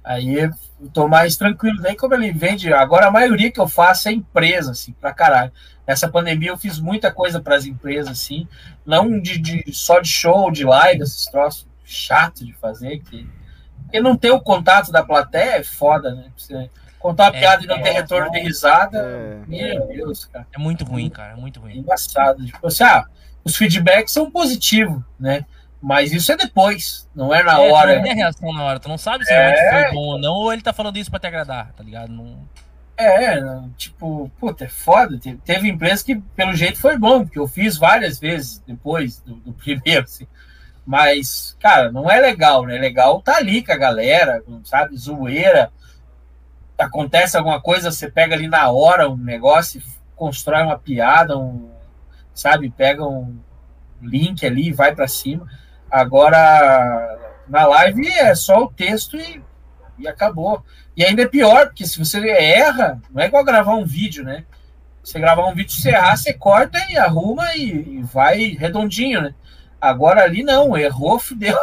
aí 0.04 0.36
eu 0.36 0.52
tô 0.94 1.08
mais 1.08 1.36
tranquilo. 1.36 1.82
Daí, 1.82 1.96
como 1.96 2.14
ele 2.16 2.32
vende, 2.32 2.72
agora 2.74 3.08
a 3.08 3.12
maioria 3.12 3.52
que 3.52 3.60
eu 3.60 3.68
faço 3.68 4.10
é 4.10 4.12
empresa, 4.12 4.72
assim, 4.72 4.94
pra 4.94 5.14
caralho. 5.14 5.52
Nessa 5.88 6.08
pandemia 6.10 6.50
eu 6.50 6.58
fiz 6.58 6.80
muita 6.80 7.12
coisa 7.12 7.40
para 7.42 7.56
as 7.56 7.66
empresas, 7.66 8.12
assim, 8.12 8.48
não 8.86 9.20
de, 9.20 9.38
de- 9.38 9.64
só 9.74 10.00
de 10.02 10.10
show, 10.10 10.52
de 10.52 10.64
live, 10.66 11.02
esses 11.02 11.26
troços 11.28 11.66
chato 11.86 12.46
de 12.46 12.52
fazer, 12.54 13.00
que, 13.00 13.26
porque 13.84 14.02
não 14.02 14.18
ter 14.18 14.32
o 14.32 14.42
contato 14.42 14.92
da 14.92 15.02
plateia 15.02 15.60
é 15.60 15.64
foda, 15.64 16.14
né? 16.14 16.26
Você 16.36 16.70
contar 17.00 17.32
uma 17.32 17.38
É, 17.38 17.40
piada 17.40 17.64
e 17.64 17.68
não 17.68 17.82
ter 17.82 17.90
é. 17.90 17.94
retorno 17.94 18.30
de 18.32 18.40
risada, 18.40 18.98
É. 19.00 19.40
meu 19.48 19.88
Deus, 19.88 20.26
cara. 20.26 20.46
É 20.54 20.58
muito 20.60 20.84
ruim, 20.84 21.10
cara, 21.10 21.32
é 21.34 21.36
muito 21.38 21.60
É 21.60 21.62
ruim. 21.64 21.78
embaçado. 21.78 22.46
Tipo 22.46 22.68
assim, 22.68 22.84
ah, 22.84 23.06
os 23.46 23.56
feedbacks 23.56 24.12
são 24.12 24.30
positivos, 24.30 25.02
né? 25.18 25.46
Mas 25.82 26.12
isso 26.12 26.32
é 26.32 26.38
depois, 26.38 27.08
não 27.16 27.34
é 27.34 27.44
na 27.44 27.62
É, 27.62 27.72
hora. 27.72 27.96
não 27.96 28.04
tem 28.04 28.12
a 28.12 28.16
reação 28.16 28.52
na 28.52 28.64
hora, 28.64 28.80
tu 28.80 28.90
não 28.90 28.98
sabe 28.98 29.24
se 29.26 29.32
É. 29.32 29.38
realmente 29.38 29.70
foi 29.86 29.94
bom 29.94 30.06
ou 30.08 30.20
não, 30.20 30.34
ou 30.34 30.52
ele 30.54 30.62
tá 30.62 30.74
falando 30.74 30.98
isso 30.98 31.10
pra 31.12 31.20
te 31.20 31.28
agradar, 31.28 31.72
tá 31.74 31.84
ligado? 31.84 32.12
Não... 32.12 32.48
É, 33.00 33.40
tipo, 33.78 34.32
puta, 34.40 34.66
é 34.66 34.68
foda. 34.68 35.20
Te- 35.20 35.36
Teve 35.46 35.70
empresa 35.70 36.04
que, 36.04 36.16
pelo 36.36 36.56
jeito, 36.56 36.80
foi 36.80 36.98
bom, 36.98 37.24
porque 37.24 37.38
eu 37.38 37.48
fiz 37.48 37.78
várias 37.78 38.18
vezes 38.18 38.64
depois 38.66 39.20
do, 39.22 39.36
do 39.36 39.54
primeiro, 39.54 40.04
assim. 40.04 40.26
Mas, 40.84 41.56
cara, 41.60 41.92
não 41.92 42.10
é 42.10 42.20
legal, 42.20 42.66
né? 42.66 42.76
É 42.78 42.80
legal 42.80 43.22
tá 43.22 43.36
ali 43.38 43.64
com 43.64 43.72
a 43.72 43.78
galera, 43.78 44.42
sabe? 44.64 44.98
Zoeira. 44.98 45.72
Acontece 46.78 47.36
alguma 47.38 47.60
coisa, 47.60 47.92
você 47.92 48.10
pega 48.10 48.36
ali 48.36 48.48
na 48.48 48.70
hora 48.72 49.10
um 49.10 49.18
negócio, 49.18 49.80
e 49.82 49.84
constrói 50.16 50.64
uma 50.64 50.78
piada, 50.78 51.38
um, 51.38 51.70
sabe? 52.34 52.70
Pega 52.70 53.04
um 53.06 53.38
link 54.02 54.46
ali 54.46 54.68
e 54.70 54.74
vai 54.74 54.94
pra 54.96 55.08
cima. 55.08 55.48
Agora, 55.90 57.18
na 57.48 57.66
live 57.66 58.08
é 58.08 58.36
só 58.36 58.64
o 58.64 58.72
texto 58.72 59.18
e, 59.18 59.42
e 59.98 60.08
acabou. 60.08 60.64
E 60.96 61.04
ainda 61.04 61.24
é 61.24 61.28
pior, 61.28 61.68
porque 61.68 61.86
se 61.86 62.00
você 62.00 62.28
erra, 62.30 63.00
não 63.12 63.22
é 63.22 63.28
igual 63.28 63.44
gravar 63.44 63.76
um 63.76 63.86
vídeo, 63.86 64.24
né? 64.24 64.44
Você 65.04 65.20
gravar 65.20 65.46
um 65.46 65.54
vídeo, 65.54 65.72
você 65.72 65.90
errar, 65.90 66.18
você 66.18 66.34
corta 66.34 66.78
e 66.90 66.98
arruma 66.98 67.56
e, 67.56 68.00
e 68.00 68.04
vai 68.04 68.58
redondinho, 68.60 69.22
né? 69.22 69.34
Agora 69.80 70.24
ali 70.24 70.44
não, 70.44 70.76
errou, 70.78 71.20
fudeu. 71.20 71.58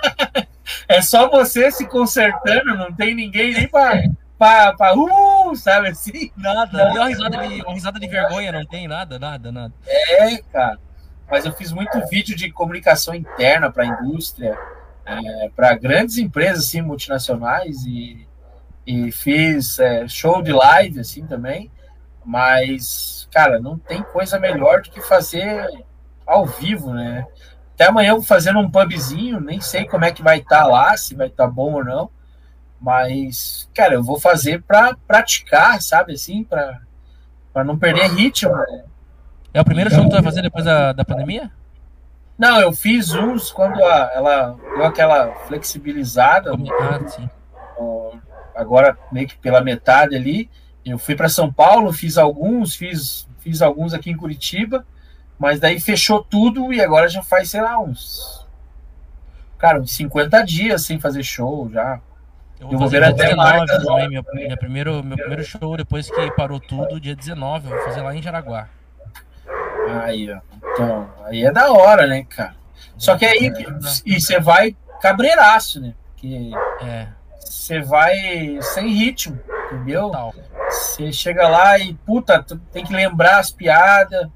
é 0.88 1.00
só 1.00 1.30
você 1.30 1.70
se 1.70 1.86
consertando, 1.86 2.76
não 2.76 2.92
tem 2.92 3.14
ninguém 3.14 3.54
nem 3.54 3.68
pra, 3.68 4.02
pra, 4.36 4.72
pra 4.74 4.94
uh, 4.94 5.54
sabe 5.56 5.88
assim? 5.88 6.30
Nada. 6.36 6.90
E 6.92 6.98
uma 6.98 7.08
risada, 7.08 7.36
de, 7.38 7.62
uma 7.62 7.74
risada 7.74 8.00
de 8.00 8.08
vergonha, 8.08 8.52
não 8.52 8.66
tem 8.66 8.88
nada, 8.88 9.18
nada, 9.18 9.52
nada. 9.52 9.72
É, 9.86 10.36
cara. 10.52 10.78
Mas 11.32 11.46
eu 11.46 11.52
fiz 11.54 11.72
muito 11.72 11.98
vídeo 12.08 12.36
de 12.36 12.52
comunicação 12.52 13.14
interna 13.14 13.72
para 13.72 13.84
a 13.84 13.86
indústria, 13.86 14.54
é, 15.06 15.48
para 15.56 15.74
grandes 15.74 16.18
empresas 16.18 16.66
assim, 16.66 16.82
multinacionais 16.82 17.86
e, 17.86 18.28
e 18.86 19.10
fiz 19.10 19.78
é, 19.78 20.06
show 20.06 20.42
de 20.42 20.52
live 20.52 21.00
assim 21.00 21.26
também. 21.26 21.70
Mas, 22.22 23.26
cara, 23.32 23.58
não 23.58 23.78
tem 23.78 24.02
coisa 24.02 24.38
melhor 24.38 24.82
do 24.82 24.90
que 24.90 25.00
fazer 25.00 25.66
ao 26.26 26.44
vivo, 26.44 26.92
né? 26.92 27.26
Até 27.72 27.86
amanhã 27.86 28.10
eu 28.10 28.16
vou 28.16 28.26
fazendo 28.26 28.58
um 28.58 28.70
pubzinho, 28.70 29.40
nem 29.40 29.58
sei 29.58 29.86
como 29.86 30.04
é 30.04 30.12
que 30.12 30.22
vai 30.22 30.40
estar 30.40 30.66
lá, 30.66 30.94
se 30.98 31.14
vai 31.14 31.28
estar 31.28 31.46
bom 31.46 31.72
ou 31.72 31.82
não. 31.82 32.10
Mas, 32.78 33.70
cara, 33.74 33.94
eu 33.94 34.04
vou 34.04 34.20
fazer 34.20 34.62
para 34.64 34.94
praticar, 35.08 35.80
sabe 35.80 36.12
assim, 36.12 36.44
para 36.44 37.64
não 37.64 37.78
perder 37.78 38.10
ritmo. 38.10 38.54
Né? 38.54 38.84
É 39.54 39.60
o 39.60 39.64
primeiro 39.64 39.90
show 39.90 40.02
que 40.02 40.08
tu 40.08 40.14
vai 40.14 40.22
fazer 40.22 40.42
depois 40.42 40.64
da, 40.64 40.92
da 40.92 41.04
pandemia? 41.04 41.50
Não, 42.38 42.60
eu 42.60 42.72
fiz 42.72 43.12
uns 43.12 43.50
quando 43.50 43.82
a, 43.84 44.10
ela 44.14 44.56
deu 44.74 44.84
aquela 44.84 45.32
flexibilizada. 45.46 46.50
Ah, 46.52 47.08
sim. 47.08 47.28
Agora, 48.54 48.96
meio 49.10 49.28
que 49.28 49.36
pela 49.36 49.60
metade 49.60 50.16
ali. 50.16 50.50
Eu 50.84 50.98
fui 50.98 51.14
para 51.14 51.28
São 51.28 51.52
Paulo, 51.52 51.92
fiz 51.92 52.18
alguns, 52.18 52.74
fiz, 52.74 53.28
fiz 53.38 53.62
alguns 53.62 53.94
aqui 53.94 54.10
em 54.10 54.16
Curitiba, 54.16 54.84
mas 55.38 55.60
daí 55.60 55.78
fechou 55.78 56.24
tudo 56.24 56.72
e 56.72 56.80
agora 56.80 57.08
já 57.08 57.22
faz, 57.22 57.50
sei 57.50 57.60
lá, 57.60 57.78
uns. 57.78 58.44
Cara, 59.58 59.80
uns 59.80 59.92
50 59.92 60.42
dias 60.42 60.82
sem 60.82 60.98
fazer 60.98 61.22
show 61.22 61.70
já. 61.70 62.00
Eu 62.58 62.66
vou, 62.66 62.72
eu 62.72 62.78
vou 62.80 62.88
ver 62.88 63.04
até 63.04 63.28
19, 63.28 63.36
mais. 63.36 63.70
Também, 63.70 64.08
meu, 64.08 64.24
meu, 64.32 64.56
primeiro, 64.56 65.04
meu 65.04 65.16
primeiro 65.16 65.44
show 65.44 65.76
depois 65.76 66.10
que 66.10 66.30
parou 66.32 66.58
tudo, 66.58 67.00
dia 67.00 67.14
19, 67.14 67.68
eu 67.68 67.76
vou 67.76 67.84
fazer 67.84 68.00
lá 68.00 68.14
em 68.16 68.20
Jaraguá. 68.20 68.68
Aí, 70.00 70.30
ó. 70.30 70.40
Então, 70.72 71.10
aí 71.24 71.44
é 71.44 71.52
da 71.52 71.70
hora, 71.72 72.06
né, 72.06 72.24
cara? 72.24 72.54
Só 72.96 73.16
que 73.16 73.24
aí, 73.24 73.52
e 74.06 74.20
você 74.20 74.38
vai 74.38 74.76
cabreiraço, 75.00 75.80
né? 75.80 75.94
Porque 76.12 76.52
é. 76.82 77.08
você 77.40 77.80
vai 77.80 78.14
sem 78.60 78.88
ritmo, 78.88 79.38
entendeu? 79.66 80.12
Você 80.70 81.12
chega 81.12 81.48
lá 81.48 81.78
e, 81.78 81.94
puta, 81.94 82.44
tem 82.72 82.84
que 82.84 82.94
lembrar 82.94 83.40
as 83.40 83.50
piadas. 83.50 84.28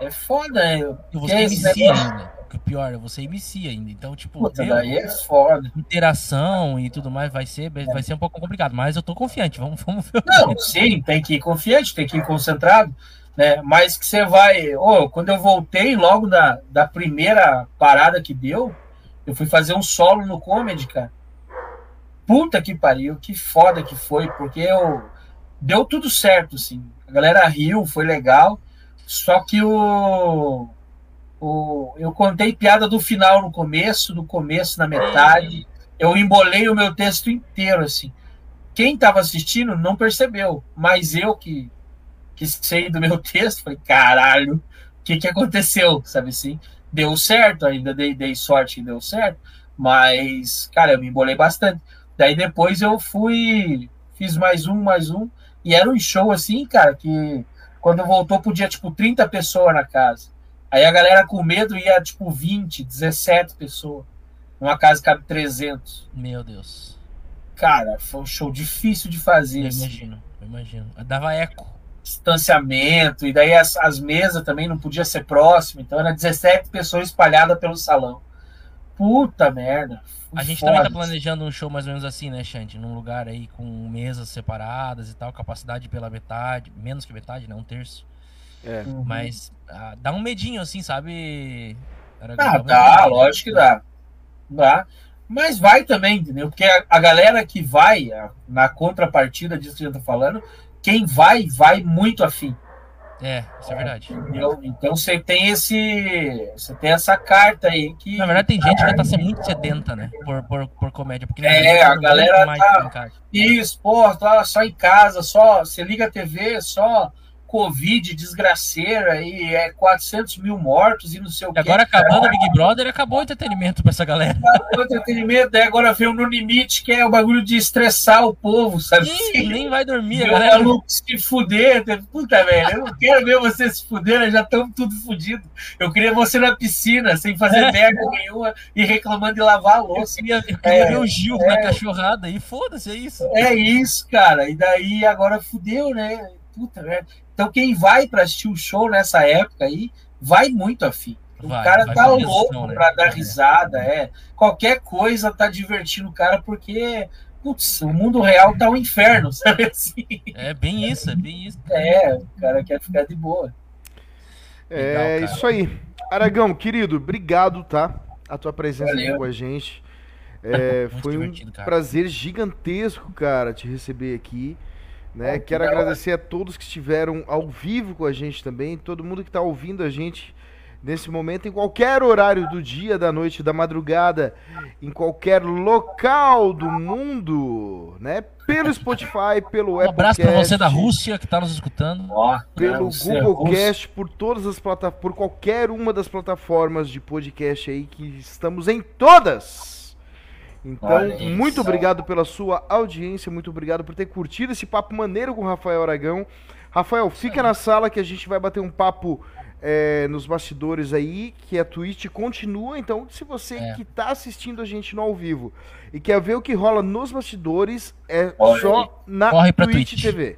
É 0.00 0.10
foda, 0.10 0.62
né? 0.62 0.96
E 1.12 1.18
você 1.18 1.34
MC 1.34 1.82
ainda. 1.82 2.38
O 2.54 2.58
pior, 2.60 2.96
você 2.98 3.22
MC 3.22 3.68
ainda. 3.68 3.90
Então, 3.90 4.14
tipo, 4.14 4.38
puta, 4.38 4.64
meu, 4.64 4.76
daí 4.76 4.96
é 4.96 5.08
foda. 5.08 5.70
Interação 5.76 6.78
e 6.78 6.88
tudo 6.88 7.10
mais 7.10 7.32
vai 7.32 7.44
ser, 7.44 7.72
é. 7.74 7.84
vai 7.84 8.02
ser 8.02 8.14
um 8.14 8.18
pouco 8.18 8.40
complicado, 8.40 8.74
mas 8.74 8.94
eu 8.94 9.02
tô 9.02 9.14
confiante. 9.14 9.58
Vamos, 9.58 9.82
vamos 9.84 10.08
ver. 10.08 10.22
Não, 10.24 10.56
sim, 10.56 11.02
tem 11.02 11.20
que 11.20 11.34
ir 11.34 11.40
confiante, 11.40 11.94
tem 11.94 12.06
que 12.06 12.16
ir 12.16 12.24
concentrado 12.24 12.94
né? 13.38 13.62
Mas 13.62 13.96
que 13.96 14.04
você 14.04 14.24
vai. 14.24 14.74
Oh, 14.74 15.08
quando 15.08 15.28
eu 15.28 15.38
voltei, 15.38 15.94
logo 15.94 16.26
da, 16.26 16.60
da 16.68 16.88
primeira 16.88 17.68
parada 17.78 18.20
que 18.20 18.34
deu, 18.34 18.74
eu 19.24 19.32
fui 19.32 19.46
fazer 19.46 19.74
um 19.74 19.82
solo 19.82 20.26
no 20.26 20.40
comedy, 20.40 20.88
cara. 20.88 21.12
Puta 22.26 22.60
que 22.60 22.74
pariu, 22.74 23.14
que 23.14 23.36
foda 23.36 23.80
que 23.80 23.94
foi, 23.94 24.26
porque 24.32 24.58
eu. 24.58 25.08
Deu 25.60 25.84
tudo 25.84 26.10
certo, 26.10 26.56
assim. 26.56 26.84
A 27.06 27.12
galera 27.12 27.46
riu, 27.46 27.86
foi 27.86 28.04
legal. 28.04 28.58
Só 29.06 29.38
que 29.44 29.62
o. 29.62 30.68
o 31.40 31.94
eu 31.96 32.10
contei 32.10 32.52
piada 32.52 32.88
do 32.88 32.98
final 32.98 33.40
no 33.40 33.52
começo, 33.52 34.12
do 34.12 34.24
começo 34.24 34.80
na 34.80 34.88
metade. 34.88 35.64
Eu 35.96 36.16
embolei 36.16 36.68
o 36.68 36.74
meu 36.74 36.92
texto 36.92 37.30
inteiro, 37.30 37.84
assim. 37.84 38.12
Quem 38.74 38.94
estava 38.94 39.20
assistindo 39.20 39.78
não 39.78 39.94
percebeu, 39.94 40.64
mas 40.74 41.14
eu 41.14 41.36
que 41.36 41.70
que 42.38 42.46
sei 42.46 42.88
do 42.88 43.00
meu 43.00 43.18
texto, 43.18 43.64
falei, 43.64 43.78
caralho, 43.84 44.54
o 44.54 44.62
que, 45.02 45.18
que 45.18 45.26
aconteceu? 45.26 46.00
Sabe 46.04 46.28
assim? 46.28 46.58
Deu 46.92 47.16
certo, 47.16 47.66
ainda 47.66 47.92
dei, 47.92 48.14
dei 48.14 48.34
sorte 48.34 48.76
que 48.76 48.82
deu 48.82 49.00
certo, 49.00 49.40
mas, 49.76 50.70
cara, 50.72 50.92
eu 50.92 51.00
me 51.00 51.08
embolei 51.08 51.34
bastante. 51.34 51.82
Daí 52.16 52.36
depois 52.36 52.80
eu 52.80 52.98
fui, 52.98 53.90
fiz 54.14 54.36
mais 54.36 54.66
um, 54.66 54.76
mais 54.80 55.10
um, 55.10 55.28
e 55.64 55.74
era 55.74 55.90
um 55.90 55.98
show 55.98 56.30
assim, 56.30 56.64
cara, 56.64 56.94
que 56.94 57.44
quando 57.80 58.06
voltou 58.06 58.40
podia, 58.40 58.68
tipo, 58.68 58.90
30 58.92 59.28
pessoas 59.28 59.74
na 59.74 59.84
casa. 59.84 60.28
Aí 60.70 60.84
a 60.84 60.92
galera 60.92 61.26
com 61.26 61.42
medo 61.42 61.76
ia, 61.76 62.00
tipo, 62.00 62.30
20, 62.30 62.84
17 62.84 63.54
pessoas. 63.56 64.04
Numa 64.60 64.78
casa 64.78 65.02
cabe 65.02 65.24
300. 65.24 66.08
Meu 66.12 66.44
Deus. 66.44 66.98
Cara, 67.56 67.98
foi 67.98 68.20
um 68.20 68.26
show 68.26 68.52
difícil 68.52 69.10
de 69.10 69.18
fazer. 69.18 69.62
Eu 69.62 69.68
assim. 69.68 69.84
imagino, 69.84 70.22
eu 70.40 70.46
imagino. 70.46 70.86
Dava 71.04 71.32
eco 71.34 71.77
distanciamento, 72.02 73.26
e 73.26 73.32
daí 73.32 73.54
as, 73.54 73.76
as 73.76 74.00
mesas 74.00 74.42
também 74.42 74.66
não 74.66 74.78
podia 74.78 75.04
ser 75.04 75.24
próximo, 75.24 75.80
então 75.80 75.98
era 75.98 76.12
17 76.12 76.70
pessoas 76.70 77.08
espalhadas 77.08 77.58
pelo 77.58 77.76
salão. 77.76 78.20
Puta 78.96 79.50
merda. 79.50 80.02
A 80.34 80.42
gente 80.42 80.60
também 80.60 80.82
tá 80.82 80.90
planejando 80.90 81.44
um 81.44 81.50
show 81.50 81.70
mais 81.70 81.86
ou 81.86 81.92
menos 81.92 82.04
assim, 82.04 82.30
né, 82.30 82.44
Xande? 82.44 82.78
Num 82.78 82.94
lugar 82.94 83.28
aí 83.28 83.46
com 83.48 83.64
mesas 83.88 84.28
separadas 84.28 85.10
e 85.10 85.14
tal, 85.14 85.32
capacidade 85.32 85.88
pela 85.88 86.10
metade, 86.10 86.72
menos 86.76 87.04
que 87.04 87.12
metade, 87.12 87.48
né? 87.48 87.54
Um 87.54 87.62
terço. 87.62 88.06
É. 88.64 88.82
Uhum. 88.82 89.04
Mas 89.04 89.52
ah, 89.68 89.94
dá 89.98 90.12
um 90.12 90.20
medinho, 90.20 90.60
assim, 90.60 90.82
sabe? 90.82 91.76
Ah, 92.36 92.58
dá, 92.58 93.06
lógico 93.06 93.50
que 93.50 93.54
dá. 93.54 93.80
Dá. 94.50 94.86
Mas 95.28 95.58
vai 95.58 95.84
também, 95.84 96.18
entendeu? 96.18 96.48
Porque 96.48 96.64
a, 96.64 96.84
a 96.88 96.98
galera 96.98 97.44
que 97.46 97.62
vai, 97.62 98.10
a, 98.12 98.30
na 98.48 98.68
contrapartida 98.68 99.58
disso 99.58 99.76
que 99.76 99.84
a 99.84 99.86
gente 99.86 99.98
tá 99.98 100.00
falando, 100.00 100.42
quem 100.88 101.04
vai, 101.04 101.46
vai 101.46 101.82
muito 101.82 102.24
afim. 102.24 102.56
É, 103.20 103.44
isso 103.60 103.72
é 103.72 103.76
verdade. 103.76 104.12
Entendeu? 104.12 104.58
Então 104.62 104.96
você 104.96 105.18
tem 105.18 105.48
esse. 105.48 106.50
Você 106.56 106.74
tem 106.76 106.92
essa 106.92 107.16
carta 107.16 107.68
aí 107.68 107.94
que. 107.98 108.16
Na 108.16 108.26
verdade, 108.26 108.48
tem 108.48 108.62
gente 108.62 108.84
que 108.84 108.96
tá 108.96 109.04
sendo 109.04 109.24
muito 109.24 109.44
sedenta, 109.44 109.94
né? 109.94 110.08
Por, 110.24 110.42
por, 110.44 110.68
por 110.68 110.92
comédia. 110.92 111.26
Porque 111.26 111.44
é, 111.44 111.82
a 111.82 111.96
galera 111.96 112.46
tá. 112.56 113.08
Isso, 113.32 113.80
pô, 113.82 114.14
tá 114.16 114.44
só 114.44 114.62
em 114.62 114.72
casa, 114.72 115.20
só. 115.22 115.60
Você 115.60 115.82
liga 115.82 116.06
a 116.06 116.10
TV, 116.10 116.60
só 116.60 117.12
Covid 117.48 118.14
desgraceira 118.14 119.22
e 119.22 119.54
é 119.54 119.72
400 119.72 120.36
mil 120.36 120.58
mortos 120.58 121.14
e 121.14 121.18
não 121.18 121.30
sei 121.30 121.48
o 121.48 121.52
que. 121.52 121.58
Agora 121.58 121.82
acabando 121.82 122.26
o 122.26 122.30
Big 122.30 122.52
Brother, 122.52 122.86
acabou 122.86 123.20
o 123.20 123.22
entretenimento 123.22 123.82
pra 123.82 123.88
essa 123.88 124.04
galera. 124.04 124.38
Acabou 124.44 124.80
o 124.80 124.82
entretenimento, 124.82 125.50
daí 125.50 125.62
agora 125.62 125.94
vem 125.94 126.08
o 126.08 126.12
No 126.12 126.26
Limite, 126.26 126.82
que 126.82 126.92
é 126.92 127.06
o 127.06 127.10
bagulho 127.10 127.42
de 127.42 127.56
estressar 127.56 128.26
o 128.26 128.34
povo, 128.34 128.78
sabe? 128.78 129.06
Sim, 129.06 129.48
nem 129.48 129.70
vai 129.70 129.82
dormir, 129.82 130.24
a 130.24 130.28
galera. 130.28 130.58
maluco 130.58 130.84
se 130.86 131.16
fuder, 131.16 131.84
puta, 132.12 132.44
velho, 132.44 132.70
eu 132.70 132.78
não 132.84 132.98
quero 132.98 133.24
ver 133.24 133.38
você 133.38 133.70
se 133.70 133.86
fuder, 133.86 134.30
já 134.30 134.42
estamos 134.42 134.74
tudo 134.76 134.94
fudido. 134.96 135.42
Eu 135.80 135.90
queria 135.90 136.12
você 136.12 136.38
na 136.38 136.54
piscina, 136.54 137.16
sem 137.16 137.34
fazer 137.34 137.64
é. 137.64 137.72
merda 137.72 138.00
nenhuma 138.10 138.54
e 138.76 138.84
reclamando 138.84 139.34
de 139.34 139.40
lavar 139.40 139.76
a 139.76 139.82
louça. 139.82 140.20
Eu 140.20 140.24
queria, 140.24 140.36
eu 140.46 140.58
queria 140.58 140.84
é, 140.84 140.86
ver 140.86 140.98
o 140.98 141.06
Gil 141.06 141.38
é, 141.40 141.46
na 141.46 141.62
cachorrada 141.62 142.28
e 142.28 142.38
foda-se, 142.38 142.90
é 142.90 142.94
isso. 142.94 143.24
É 143.34 143.54
isso, 143.54 144.06
cara, 144.06 144.50
e 144.50 144.54
daí 144.54 145.06
agora 145.06 145.40
fudeu, 145.40 145.94
né? 145.94 146.28
Puta 146.54 146.82
merda. 146.82 147.08
Então, 147.38 147.52
quem 147.52 147.72
vai 147.72 148.08
para 148.08 148.24
assistir 148.24 148.48
o 148.48 148.56
show 148.56 148.90
nessa 148.90 149.24
época 149.24 149.64
aí, 149.64 149.92
vai 150.20 150.48
muito 150.48 150.84
afim. 150.84 151.16
O 151.40 151.46
vai, 151.46 151.62
cara 151.62 151.84
vai 151.84 151.94
tá 151.94 152.08
louco 152.08 152.66
né? 152.66 152.74
para 152.74 152.90
dar 152.90 153.06
é. 153.06 153.10
risada, 153.10 153.78
é. 153.78 154.10
Qualquer 154.34 154.80
coisa 154.80 155.32
tá 155.32 155.48
divertindo 155.48 156.08
o 156.08 156.12
cara, 156.12 156.42
porque, 156.42 157.08
putz, 157.40 157.80
o 157.80 157.90
mundo 157.90 158.20
real 158.20 158.58
tá 158.58 158.68
um 158.68 158.76
inferno, 158.76 159.30
sabe 159.32 159.66
assim? 159.66 160.04
É 160.34 160.52
bem 160.52 160.90
isso, 160.90 161.08
é 161.12 161.14
bem 161.14 161.46
isso. 161.46 161.60
É, 161.70 162.14
o 162.14 162.40
cara 162.40 162.64
quer 162.64 162.80
ficar 162.80 163.04
de 163.04 163.14
boa. 163.14 163.54
É 164.68 165.18
Legal, 165.18 165.32
isso 165.32 165.46
aí. 165.46 165.78
Aragão, 166.10 166.52
querido, 166.52 166.96
obrigado, 166.96 167.62
tá? 167.62 168.00
A 168.28 168.36
tua 168.36 168.52
presença 168.52 168.92
aqui 168.92 169.16
com 169.16 169.22
a 169.22 169.30
gente. 169.30 169.80
É, 170.40 170.88
foi 171.02 171.18
um 171.18 171.32
prazer 171.64 172.06
gigantesco, 172.06 173.10
cara, 173.12 173.52
te 173.52 173.66
receber 173.66 174.14
aqui. 174.14 174.56
Né? 175.18 175.40
Quero 175.40 175.64
agradecer 175.64 176.12
a 176.12 176.18
todos 176.18 176.56
que 176.56 176.62
estiveram 176.62 177.24
ao 177.26 177.48
vivo 177.48 177.92
com 177.92 178.04
a 178.04 178.12
gente 178.12 178.42
também, 178.42 178.78
todo 178.78 179.02
mundo 179.02 179.24
que 179.24 179.28
está 179.28 179.40
ouvindo 179.40 179.82
a 179.82 179.90
gente 179.90 180.32
nesse 180.80 181.10
momento, 181.10 181.48
em 181.48 181.50
qualquer 181.50 182.04
horário 182.04 182.48
do 182.50 182.62
dia, 182.62 182.96
da 182.96 183.10
noite, 183.10 183.42
da 183.42 183.52
madrugada, 183.52 184.32
em 184.80 184.92
qualquer 184.92 185.42
local 185.42 186.52
do 186.52 186.70
mundo, 186.70 187.96
né? 187.98 188.20
Pelo 188.46 188.72
Spotify, 188.72 189.42
pelo 189.50 189.72
um 189.72 189.80
Apple. 189.80 189.88
Um 189.88 189.90
abraço 189.90 190.22
para 190.22 190.30
você 190.30 190.56
da 190.56 190.68
Rússia 190.68 191.18
que 191.18 191.24
está 191.24 191.40
nos 191.40 191.50
escutando. 191.50 192.06
Oh, 192.12 192.38
pelo 192.54 192.88
Google 192.88 193.50
Cast, 193.50 193.88
por 193.88 194.08
todas 194.08 194.46
as 194.46 194.60
plataformas, 194.60 195.00
por 195.00 195.14
qualquer 195.14 195.68
uma 195.68 195.92
das 195.92 196.06
plataformas 196.06 196.88
de 196.88 197.00
podcast 197.00 197.68
aí 197.72 197.86
que 197.86 198.06
estamos 198.20 198.68
em 198.68 198.80
todas. 198.80 199.77
Então, 200.72 200.90
muito 201.36 201.60
obrigado 201.60 202.04
pela 202.04 202.24
sua 202.24 202.64
audiência, 202.68 203.30
muito 203.30 203.50
obrigado 203.50 203.82
por 203.82 203.94
ter 203.94 204.06
curtido 204.06 204.52
esse 204.52 204.66
papo 204.66 204.94
maneiro 204.94 205.34
com 205.34 205.42
o 205.42 205.46
Rafael 205.46 205.82
Aragão. 205.82 206.26
Rafael, 206.70 207.08
fica 207.08 207.42
na 207.42 207.54
sala 207.54 207.88
que 207.88 207.98
a 207.98 208.02
gente 208.02 208.28
vai 208.28 208.38
bater 208.38 208.60
um 208.60 208.70
papo 208.70 209.20
é, 209.62 210.06
nos 210.08 210.26
bastidores 210.26 210.92
aí, 210.92 211.34
que 211.48 211.58
a 211.58 211.64
Twitch 211.64 212.06
continua. 212.08 212.78
Então, 212.78 213.06
se 213.10 213.24
você 213.24 213.56
É. 213.56 213.74
que 213.74 213.84
tá 213.84 214.10
assistindo 214.10 214.60
a 214.62 214.64
gente 214.64 214.94
no 214.94 215.02
ao 215.02 215.14
vivo 215.14 215.52
e 215.92 215.98
quer 215.98 216.20
ver 216.20 216.34
o 216.34 216.42
que 216.42 216.54
rola 216.54 216.82
nos 216.82 217.10
bastidores, 217.10 217.94
é 218.08 218.26
Corre 218.26 218.60
só 218.60 219.02
na 219.06 219.30
Corre 219.30 219.52
Twitch, 219.52 219.72
Twitch. 219.72 220.02
TV. 220.02 220.36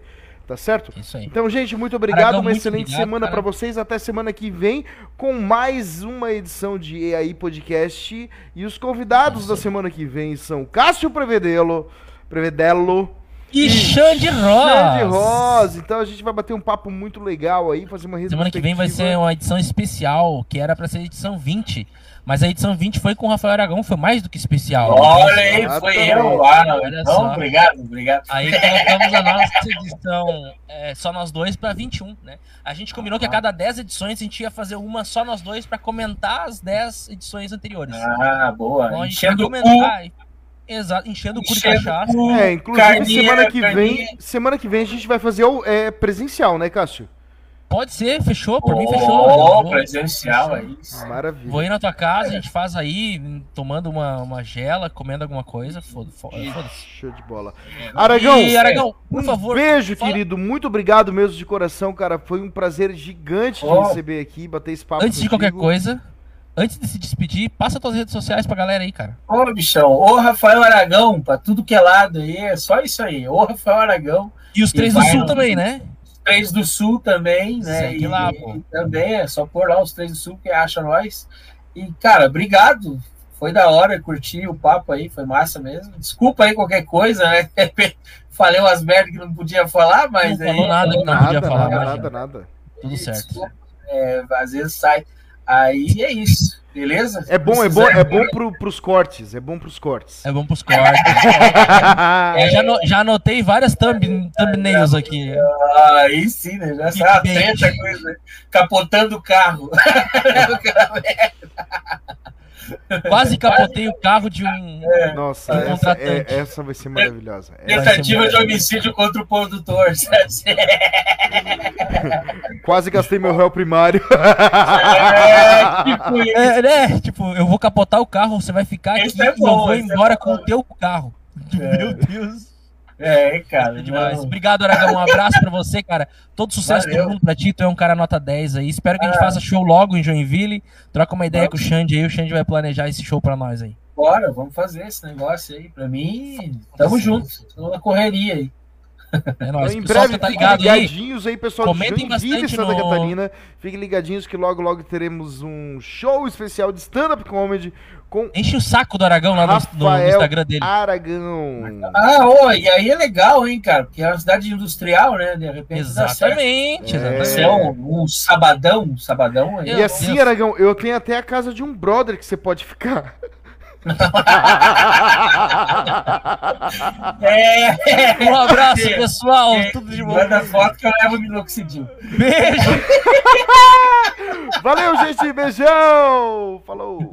Tá 0.51 0.57
certo? 0.57 0.93
Isso 0.97 1.17
aí. 1.17 1.27
Então, 1.27 1.49
gente, 1.49 1.77
muito 1.77 1.95
obrigado. 1.95 2.23
Aragão, 2.23 2.41
uma 2.41 2.51
muito 2.51 2.57
excelente 2.57 2.87
obrigado, 2.87 3.01
semana 3.01 3.29
pra 3.29 3.41
vocês. 3.41 3.79
Até 3.79 4.01
semana 4.01 4.33
que 4.33 4.51
vem 4.51 4.85
com 5.17 5.33
mais 5.33 6.03
uma 6.03 6.33
edição 6.33 6.77
de 6.77 6.99
EAI 6.99 7.35
Podcast. 7.35 8.29
E 8.57 8.65
os 8.65 8.77
convidados 8.77 9.47
da 9.47 9.55
semana 9.55 9.89
que 9.89 10.05
vem 10.05 10.35
são 10.35 10.65
Cássio 10.65 11.09
Prevedelo, 11.09 11.89
Prevedelo 12.29 13.15
E 13.53 13.71
Xande 13.71 14.27
Ross. 14.27 14.73
Xande 14.73 15.05
Rosa. 15.05 15.79
Então 15.79 16.01
a 16.01 16.05
gente 16.05 16.25
vai 16.25 16.33
bater 16.33 16.53
um 16.53 16.61
papo 16.61 16.91
muito 16.91 17.23
legal 17.23 17.71
aí, 17.71 17.87
fazer 17.87 18.09
uma 18.09 18.19
Semana 18.19 18.51
que 18.51 18.61
vem 18.61 18.75
vai 18.75 18.89
ser 18.89 19.17
uma 19.17 19.33
edição 19.33 19.57
especial, 19.57 20.45
que 20.49 20.59
era 20.59 20.75
pra 20.75 20.89
ser 20.89 20.99
edição 20.99 21.39
20. 21.39 21.87
Mas 22.25 22.43
a 22.43 22.49
edição 22.49 22.77
20 22.77 23.01
foi 23.01 23.15
com 23.15 23.27
o 23.27 23.29
Rafael 23.31 23.53
Aragão, 23.53 23.83
foi 23.83 23.97
mais 23.97 24.23
do 24.23 24.29
que 24.29 24.37
especial. 24.39 24.95
Olha 24.99 25.35
aí, 25.43 25.53
foi 25.81 25.97
Exatamente. 25.97 26.11
eu. 26.11 26.45
Ah, 26.45 26.65
então, 26.85 27.05
só. 27.15 27.33
obrigado, 27.33 27.81
obrigado. 27.81 28.23
Aí 28.29 28.51
colocamos 28.53 29.15
a 29.15 29.23
nossa 29.23 29.59
edição 29.65 30.53
é, 30.69 30.95
só 30.95 31.13
nós 31.13 31.33
dois 31.33 31.57
pra 31.57 31.73
21, 31.73 32.17
né? 32.23 32.37
A 32.65 32.75
gente 32.75 32.95
combinou 32.95 33.19
que 33.19 33.25
a 33.27 33.29
cada 33.29 33.51
10 33.51 33.81
edições 33.81 34.21
a 34.21 34.23
gente 34.23 34.41
ia 34.43 34.51
fazer 34.51 34.77
uma 34.77 35.03
só 35.05 35.25
nós 35.25 35.41
dois 35.41 35.67
pra 35.67 35.79
comentar 35.79 36.47
as 36.49 36.61
10 36.61 37.09
edições 37.11 37.53
anteriores. 37.53 37.95
Ah, 37.97 38.53
boa. 38.57 38.87
Então 38.87 39.03
a 39.03 39.07
gente 39.07 39.15
Enchendo 39.17 39.43
o 39.43 39.47
comentar. 39.47 40.07
e- 40.07 40.13
Exato, 40.69 41.09
enchendo 41.09 41.41
o 41.41 41.43
cu 41.43 41.53
de 41.53 41.61
cachaça. 41.63 42.17
o 42.17 42.31
É, 42.31 42.53
inclusive 42.53 42.87
carninha, 42.87 43.21
semana 43.23 43.51
que 43.51 43.61
carninha. 43.61 44.07
vem, 44.07 44.17
semana 44.21 44.57
que 44.57 44.69
vem 44.69 44.83
a 44.83 44.87
gente 44.87 45.09
vai 45.09 45.19
fazer 45.19 45.43
o 45.43 45.65
é, 45.65 45.91
presencial, 45.91 46.59
né, 46.59 46.71
Cássio? 46.71 47.09
Pode 47.71 47.93
ser, 47.93 48.21
fechou, 48.23 48.61
por 48.61 48.75
mim 48.77 48.85
fechou. 48.89 49.09
Oh, 49.31 49.63
vou- 49.63 49.71
presencial, 49.71 50.57
é 50.57 50.65
isso. 50.83 51.07
Maravilha. 51.07 51.49
Vou 51.49 51.63
ir 51.63 51.69
na 51.69 51.79
tua 51.79 51.93
casa, 51.93 52.31
a 52.31 52.33
gente 52.33 52.51
faz 52.51 52.75
aí, 52.75 53.23
tomando 53.55 53.89
uma, 53.89 54.17
uma 54.23 54.43
gela, 54.43 54.91
comendo 54.91 55.23
alguma 55.23 55.45
coisa. 55.45 55.81
Foda- 55.81 56.11
foda- 56.11 56.37
Foda-se. 56.53 56.85
Show 56.99 57.13
de 57.13 57.23
bola. 57.23 57.55
Aragão, 57.95 58.39
E, 58.41 58.57
Aragão, 58.57 58.93
por 59.09 59.21
um 59.23 59.25
favor. 59.25 59.55
beijo, 59.55 59.95
fala- 59.97 60.11
querido. 60.11 60.37
Muito 60.37 60.67
obrigado 60.67 61.13
mesmo 61.13 61.37
de 61.37 61.45
coração, 61.47 61.93
cara. 61.93 62.19
Foi 62.19 62.43
um 62.43 62.51
prazer 62.51 62.93
gigante 62.93 63.61
te 63.61 63.67
Oh. 63.67 63.83
receber 63.85 64.21
aqui, 64.21 64.49
bater 64.49 64.73
esse 64.73 64.85
papo 64.85 65.05
Antes 65.05 65.21
de 65.21 65.29
qualquer 65.29 65.53
contigo. 65.53 65.63
coisa, 65.65 66.03
antes 66.57 66.77
de 66.77 66.89
se 66.89 66.99
despedir, 66.99 67.51
passa 67.51 67.79
tuas 67.79 67.95
redes 67.95 68.13
sociais 68.13 68.49
pra 68.49 68.57
galera 68.57 68.83
aí, 68.83 68.91
cara. 68.91 69.17
Ô, 69.29 69.45
bichão, 69.55 69.93
ô 69.93 70.17
Rafael 70.17 70.61
Aragão, 70.61 71.21
pra 71.23 71.39
tudo 71.39 71.63
que 71.65 71.75
é 71.77 71.81
lado 71.81 72.19
aí, 72.19 72.37
é 72.37 72.57
só 72.57 72.81
isso 72.81 73.01
aí. 73.01 73.29
Ô 73.29 73.45
Rafael 73.45 73.79
Aragão, 73.79 74.33
E 74.57 74.65
os 74.65 74.71
E 74.71 74.75
três 74.75 74.93
do 74.93 74.99
vai 75.01 75.09
sul 75.13 75.25
também, 75.25 75.55
né? 75.55 75.81
Os 76.31 76.51
três 76.51 76.53
do 76.53 76.65
Sul 76.65 77.01
também, 77.01 77.59
né? 77.61 77.81
Segue 77.81 78.05
e, 78.05 78.09
lá, 78.09 78.33
pô. 78.33 78.61
também 78.71 79.15
é 79.15 79.27
só 79.27 79.45
pôr 79.47 79.69
lá 79.69 79.83
os 79.83 79.93
três 79.93 80.11
do 80.13 80.17
Sul 80.17 80.39
que 80.43 80.51
acha 80.51 80.81
nós. 80.81 81.29
E, 81.75 81.91
cara, 82.01 82.27
obrigado. 82.27 83.01
Foi 83.39 83.53
da 83.53 83.71
hora, 83.71 84.01
curti 84.01 84.47
o 84.47 84.55
papo 84.55 84.93
aí, 84.93 85.09
foi 85.09 85.25
massa 85.25 85.59
mesmo. 85.59 85.93
Desculpa 85.99 86.45
aí 86.45 86.55
qualquer 86.55 86.83
coisa, 86.83 87.25
né? 87.25 87.49
Falei 88.31 88.61
umas 88.61 88.83
merdas 88.83 89.13
que 89.13 89.19
não 89.19 89.35
podia 89.35 89.67
falar, 89.67 90.11
mas 90.11 90.39
Não 90.39 90.47
aí. 90.47 90.53
falou 90.55 90.69
nada 90.69 90.91
que 90.93 90.97
não 90.99 91.05
Nada, 91.05 91.25
podia 91.25 91.43
falar, 91.43 91.69
nada, 91.69 91.85
nada, 91.85 92.11
nada. 92.11 92.49
Tudo 92.81 92.97
certo. 92.97 93.41
É, 93.89 94.23
às 94.35 94.53
vezes 94.53 94.75
sai. 94.75 95.05
Aí 95.47 95.97
é 96.01 96.13
isso, 96.13 96.60
beleza? 96.75 97.25
É 97.29 97.39
bom, 97.39 97.65
é 97.65 97.69
bom, 97.69 97.89
é 97.89 98.05
bom 98.05 98.27
pro, 98.31 98.53
pros 98.59 98.81
cortes, 98.81 99.35
é 99.35 99.41
bom 99.41 99.59
pros 99.59 99.79
cortes. 99.79 100.25
É 100.25 100.33
bom 100.33 100.45
pros 100.47 100.63
cortes. 100.63 101.01
É, 102.37 102.51
já, 102.51 102.63
no- 102.63 102.79
já 102.87 102.99
anotei 103.01 103.43
várias 103.43 103.75
thumb, 103.75 104.31
thumbnails 104.37 104.95
aqui. 104.95 105.33
Aí 106.05 106.29
sim, 106.29 106.59
né? 106.59 106.75
Já 106.75 106.93
sai 106.93 107.09
a 107.09 107.21
Clickbait. 107.21 107.59
treta 107.59 107.77
coisa. 107.77 108.17
Capotando 108.51 109.17
o 109.17 109.23
carro. 109.23 109.71
Quase 113.09 113.37
capotei 113.39 113.89
o 113.89 113.95
carro 113.95 114.29
de 114.31 114.45
um. 114.45 114.81
Nossa, 115.15 115.53
Um 115.55 115.59
essa, 115.59 115.91
é- 115.93 115.95
contratante. 115.95 116.35
essa 116.35 116.63
vai 116.63 116.75
ser 116.75 116.89
maravilhosa. 116.89 117.53
É, 117.59 117.77
Tentativa 117.79 118.21
muito 118.21 118.37
de 118.37 118.43
homicídio 118.43 118.93
contra 118.93 119.23
o 119.23 119.27
condutor. 119.27 119.87
quase 122.65 122.91
gastei 122.91 123.19
meu 123.19 123.37
réu 123.37 123.51
primário. 123.51 124.03
É, 124.11 125.85
tipo. 125.85 126.39
É, 126.39 126.63
né? 126.63 127.01
Tipo, 127.01 127.35
eu 127.35 127.47
vou 127.47 127.59
capotar 127.59 128.01
o 128.01 128.07
carro, 128.07 128.41
você 128.41 128.53
vai 128.53 128.65
ficar 128.65 128.93
aqui 128.97 129.07
Esse 129.07 129.23
é 129.23 129.27
e 129.27 129.29
eu 129.29 129.37
bom, 129.37 129.67
vou 129.67 129.75
é 129.75 129.79
embora 129.79 130.15
bom. 130.15 130.21
com 130.21 130.35
o 130.35 130.39
teu 130.39 130.65
carro. 130.79 131.15
Meu 131.53 131.95
Deus. 131.95 132.50
É, 133.01 133.41
cara. 133.41 133.79
É 133.79 133.83
demais. 133.83 134.19
não. 134.19 134.25
Obrigado, 134.25 134.63
Aragão. 134.63 134.95
Um 134.95 134.99
abraço 134.99 135.41
pra 135.41 135.51
você, 135.51 135.83
cara. 135.83 136.07
Todo 136.37 136.53
sucesso 136.53 136.87
Valeu. 136.87 137.05
do 137.05 137.09
mundo 137.11 137.21
pra 137.23 137.35
ti. 137.35 137.53
Tu 137.53 137.63
é 137.63 137.67
um 137.67 137.75
cara 137.75 137.95
nota 137.95 138.21
10 138.21 138.57
aí. 138.57 138.69
Espero 138.69 138.99
que 138.99 139.05
a 139.07 139.09
gente 139.09 139.17
Ah. 139.19 139.25
faça 139.25 139.41
show 139.41 139.63
logo 139.63 139.97
em 139.97 140.03
Joinville. 140.03 140.63
Troca 140.93 141.15
uma 141.15 141.25
ideia 141.27 141.45
Vamos. 141.47 141.61
com 141.61 141.67
o 141.67 141.69
Xande 141.69 141.97
aí. 141.99 142.05
O 142.05 142.11
Xande 142.11 142.33
vai 142.33 142.45
planejar 142.45 142.89
esse 142.89 143.03
show 143.03 143.21
pra 143.21 143.35
nós 143.37 143.63
aí. 143.63 143.75
Bora, 143.97 144.31
vamos 144.33 144.55
fazer 144.55 144.87
esse 144.87 145.05
negócio 145.05 145.57
aí. 145.57 145.69
Pra 145.71 145.89
mim, 145.89 146.59
tamo 146.77 146.99
junto. 146.99 147.29
Tô 147.55 147.71
na 147.71 147.79
correria 147.79 148.35
aí. 148.35 148.53
É 149.41 149.51
nóis. 149.53 149.73
Então, 149.73 149.83
em 149.83 149.87
breve, 149.87 150.19
tá 150.19 150.27
fiquem 150.29 150.31
ligado 150.43 150.69
aí. 150.69 150.81
ligadinhos 150.83 151.27
aí, 151.27 151.37
pessoal 151.37 151.69
Comentem 151.69 151.95
de 151.95 152.01
Joinville, 152.09 152.33
bastante 152.43 152.57
Santa 152.57 152.73
no- 152.73 152.91
Catarina. 152.91 153.31
Fiquem 153.59 153.81
ligadinhos 153.81 154.27
que 154.27 154.37
logo, 154.37 154.63
logo 154.63 154.83
teremos 154.85 155.43
um 155.43 155.79
show 155.81 156.27
especial 156.29 156.71
de 156.73 156.79
stand-up 156.81 157.25
comedy 157.25 157.73
com 158.09 158.29
Enche 158.35 158.57
o 158.57 158.61
saco 158.61 158.99
do 158.99 159.05
Aragão 159.05 159.35
lá 159.37 159.47
no, 159.47 159.53
no 159.53 160.09
Instagram 160.09 160.45
dele. 160.45 160.65
Aragão. 160.65 161.81
Ah, 161.95 162.27
ô, 162.29 162.51
e 162.53 162.69
aí 162.69 162.91
é 162.91 162.97
legal, 162.97 163.47
hein, 163.47 163.61
cara? 163.61 163.85
Porque 163.85 164.03
é 164.03 164.09
uma 164.09 164.19
cidade 164.19 164.53
industrial, 164.53 165.15
né? 165.17 165.37
De 165.37 165.49
repente. 165.51 165.81
Exatamente, 165.81 166.95
É. 166.95 166.99
exatamente. 166.99 167.27
Ser 167.29 167.47
um, 167.49 168.03
um 168.03 168.09
sabadão, 168.09 168.83
um 168.83 168.97
sabadão 168.99 169.59
aí. 169.59 169.69
E 169.69 169.83
assim, 169.83 170.07
Deus. 170.07 170.19
Aragão, 170.21 170.57
eu 170.59 170.75
tenho 170.75 170.97
até 170.97 171.17
a 171.17 171.23
casa 171.23 171.55
de 171.55 171.63
um 171.63 171.73
brother 171.73 172.19
que 172.19 172.25
você 172.25 172.37
pode 172.37 172.65
ficar. 172.65 173.15
É, 177.21 178.25
Um 178.31 178.37
abraço, 178.37 178.89
É. 178.89 178.97
pessoal. 178.97 179.55
É. 179.55 179.71
Tudo 179.71 179.91
de 179.91 180.03
bom. 180.03 180.15
manda 180.15 180.41
foto 180.45 180.77
que 180.77 180.87
eu 180.87 180.93
levo 181.03 181.19
minoxidil. 181.21 181.89
Beijo. 182.17 182.71
Valeu, 184.63 184.97
gente. 184.99 185.33
Beijão. 185.33 186.63
Falou. 186.67 187.11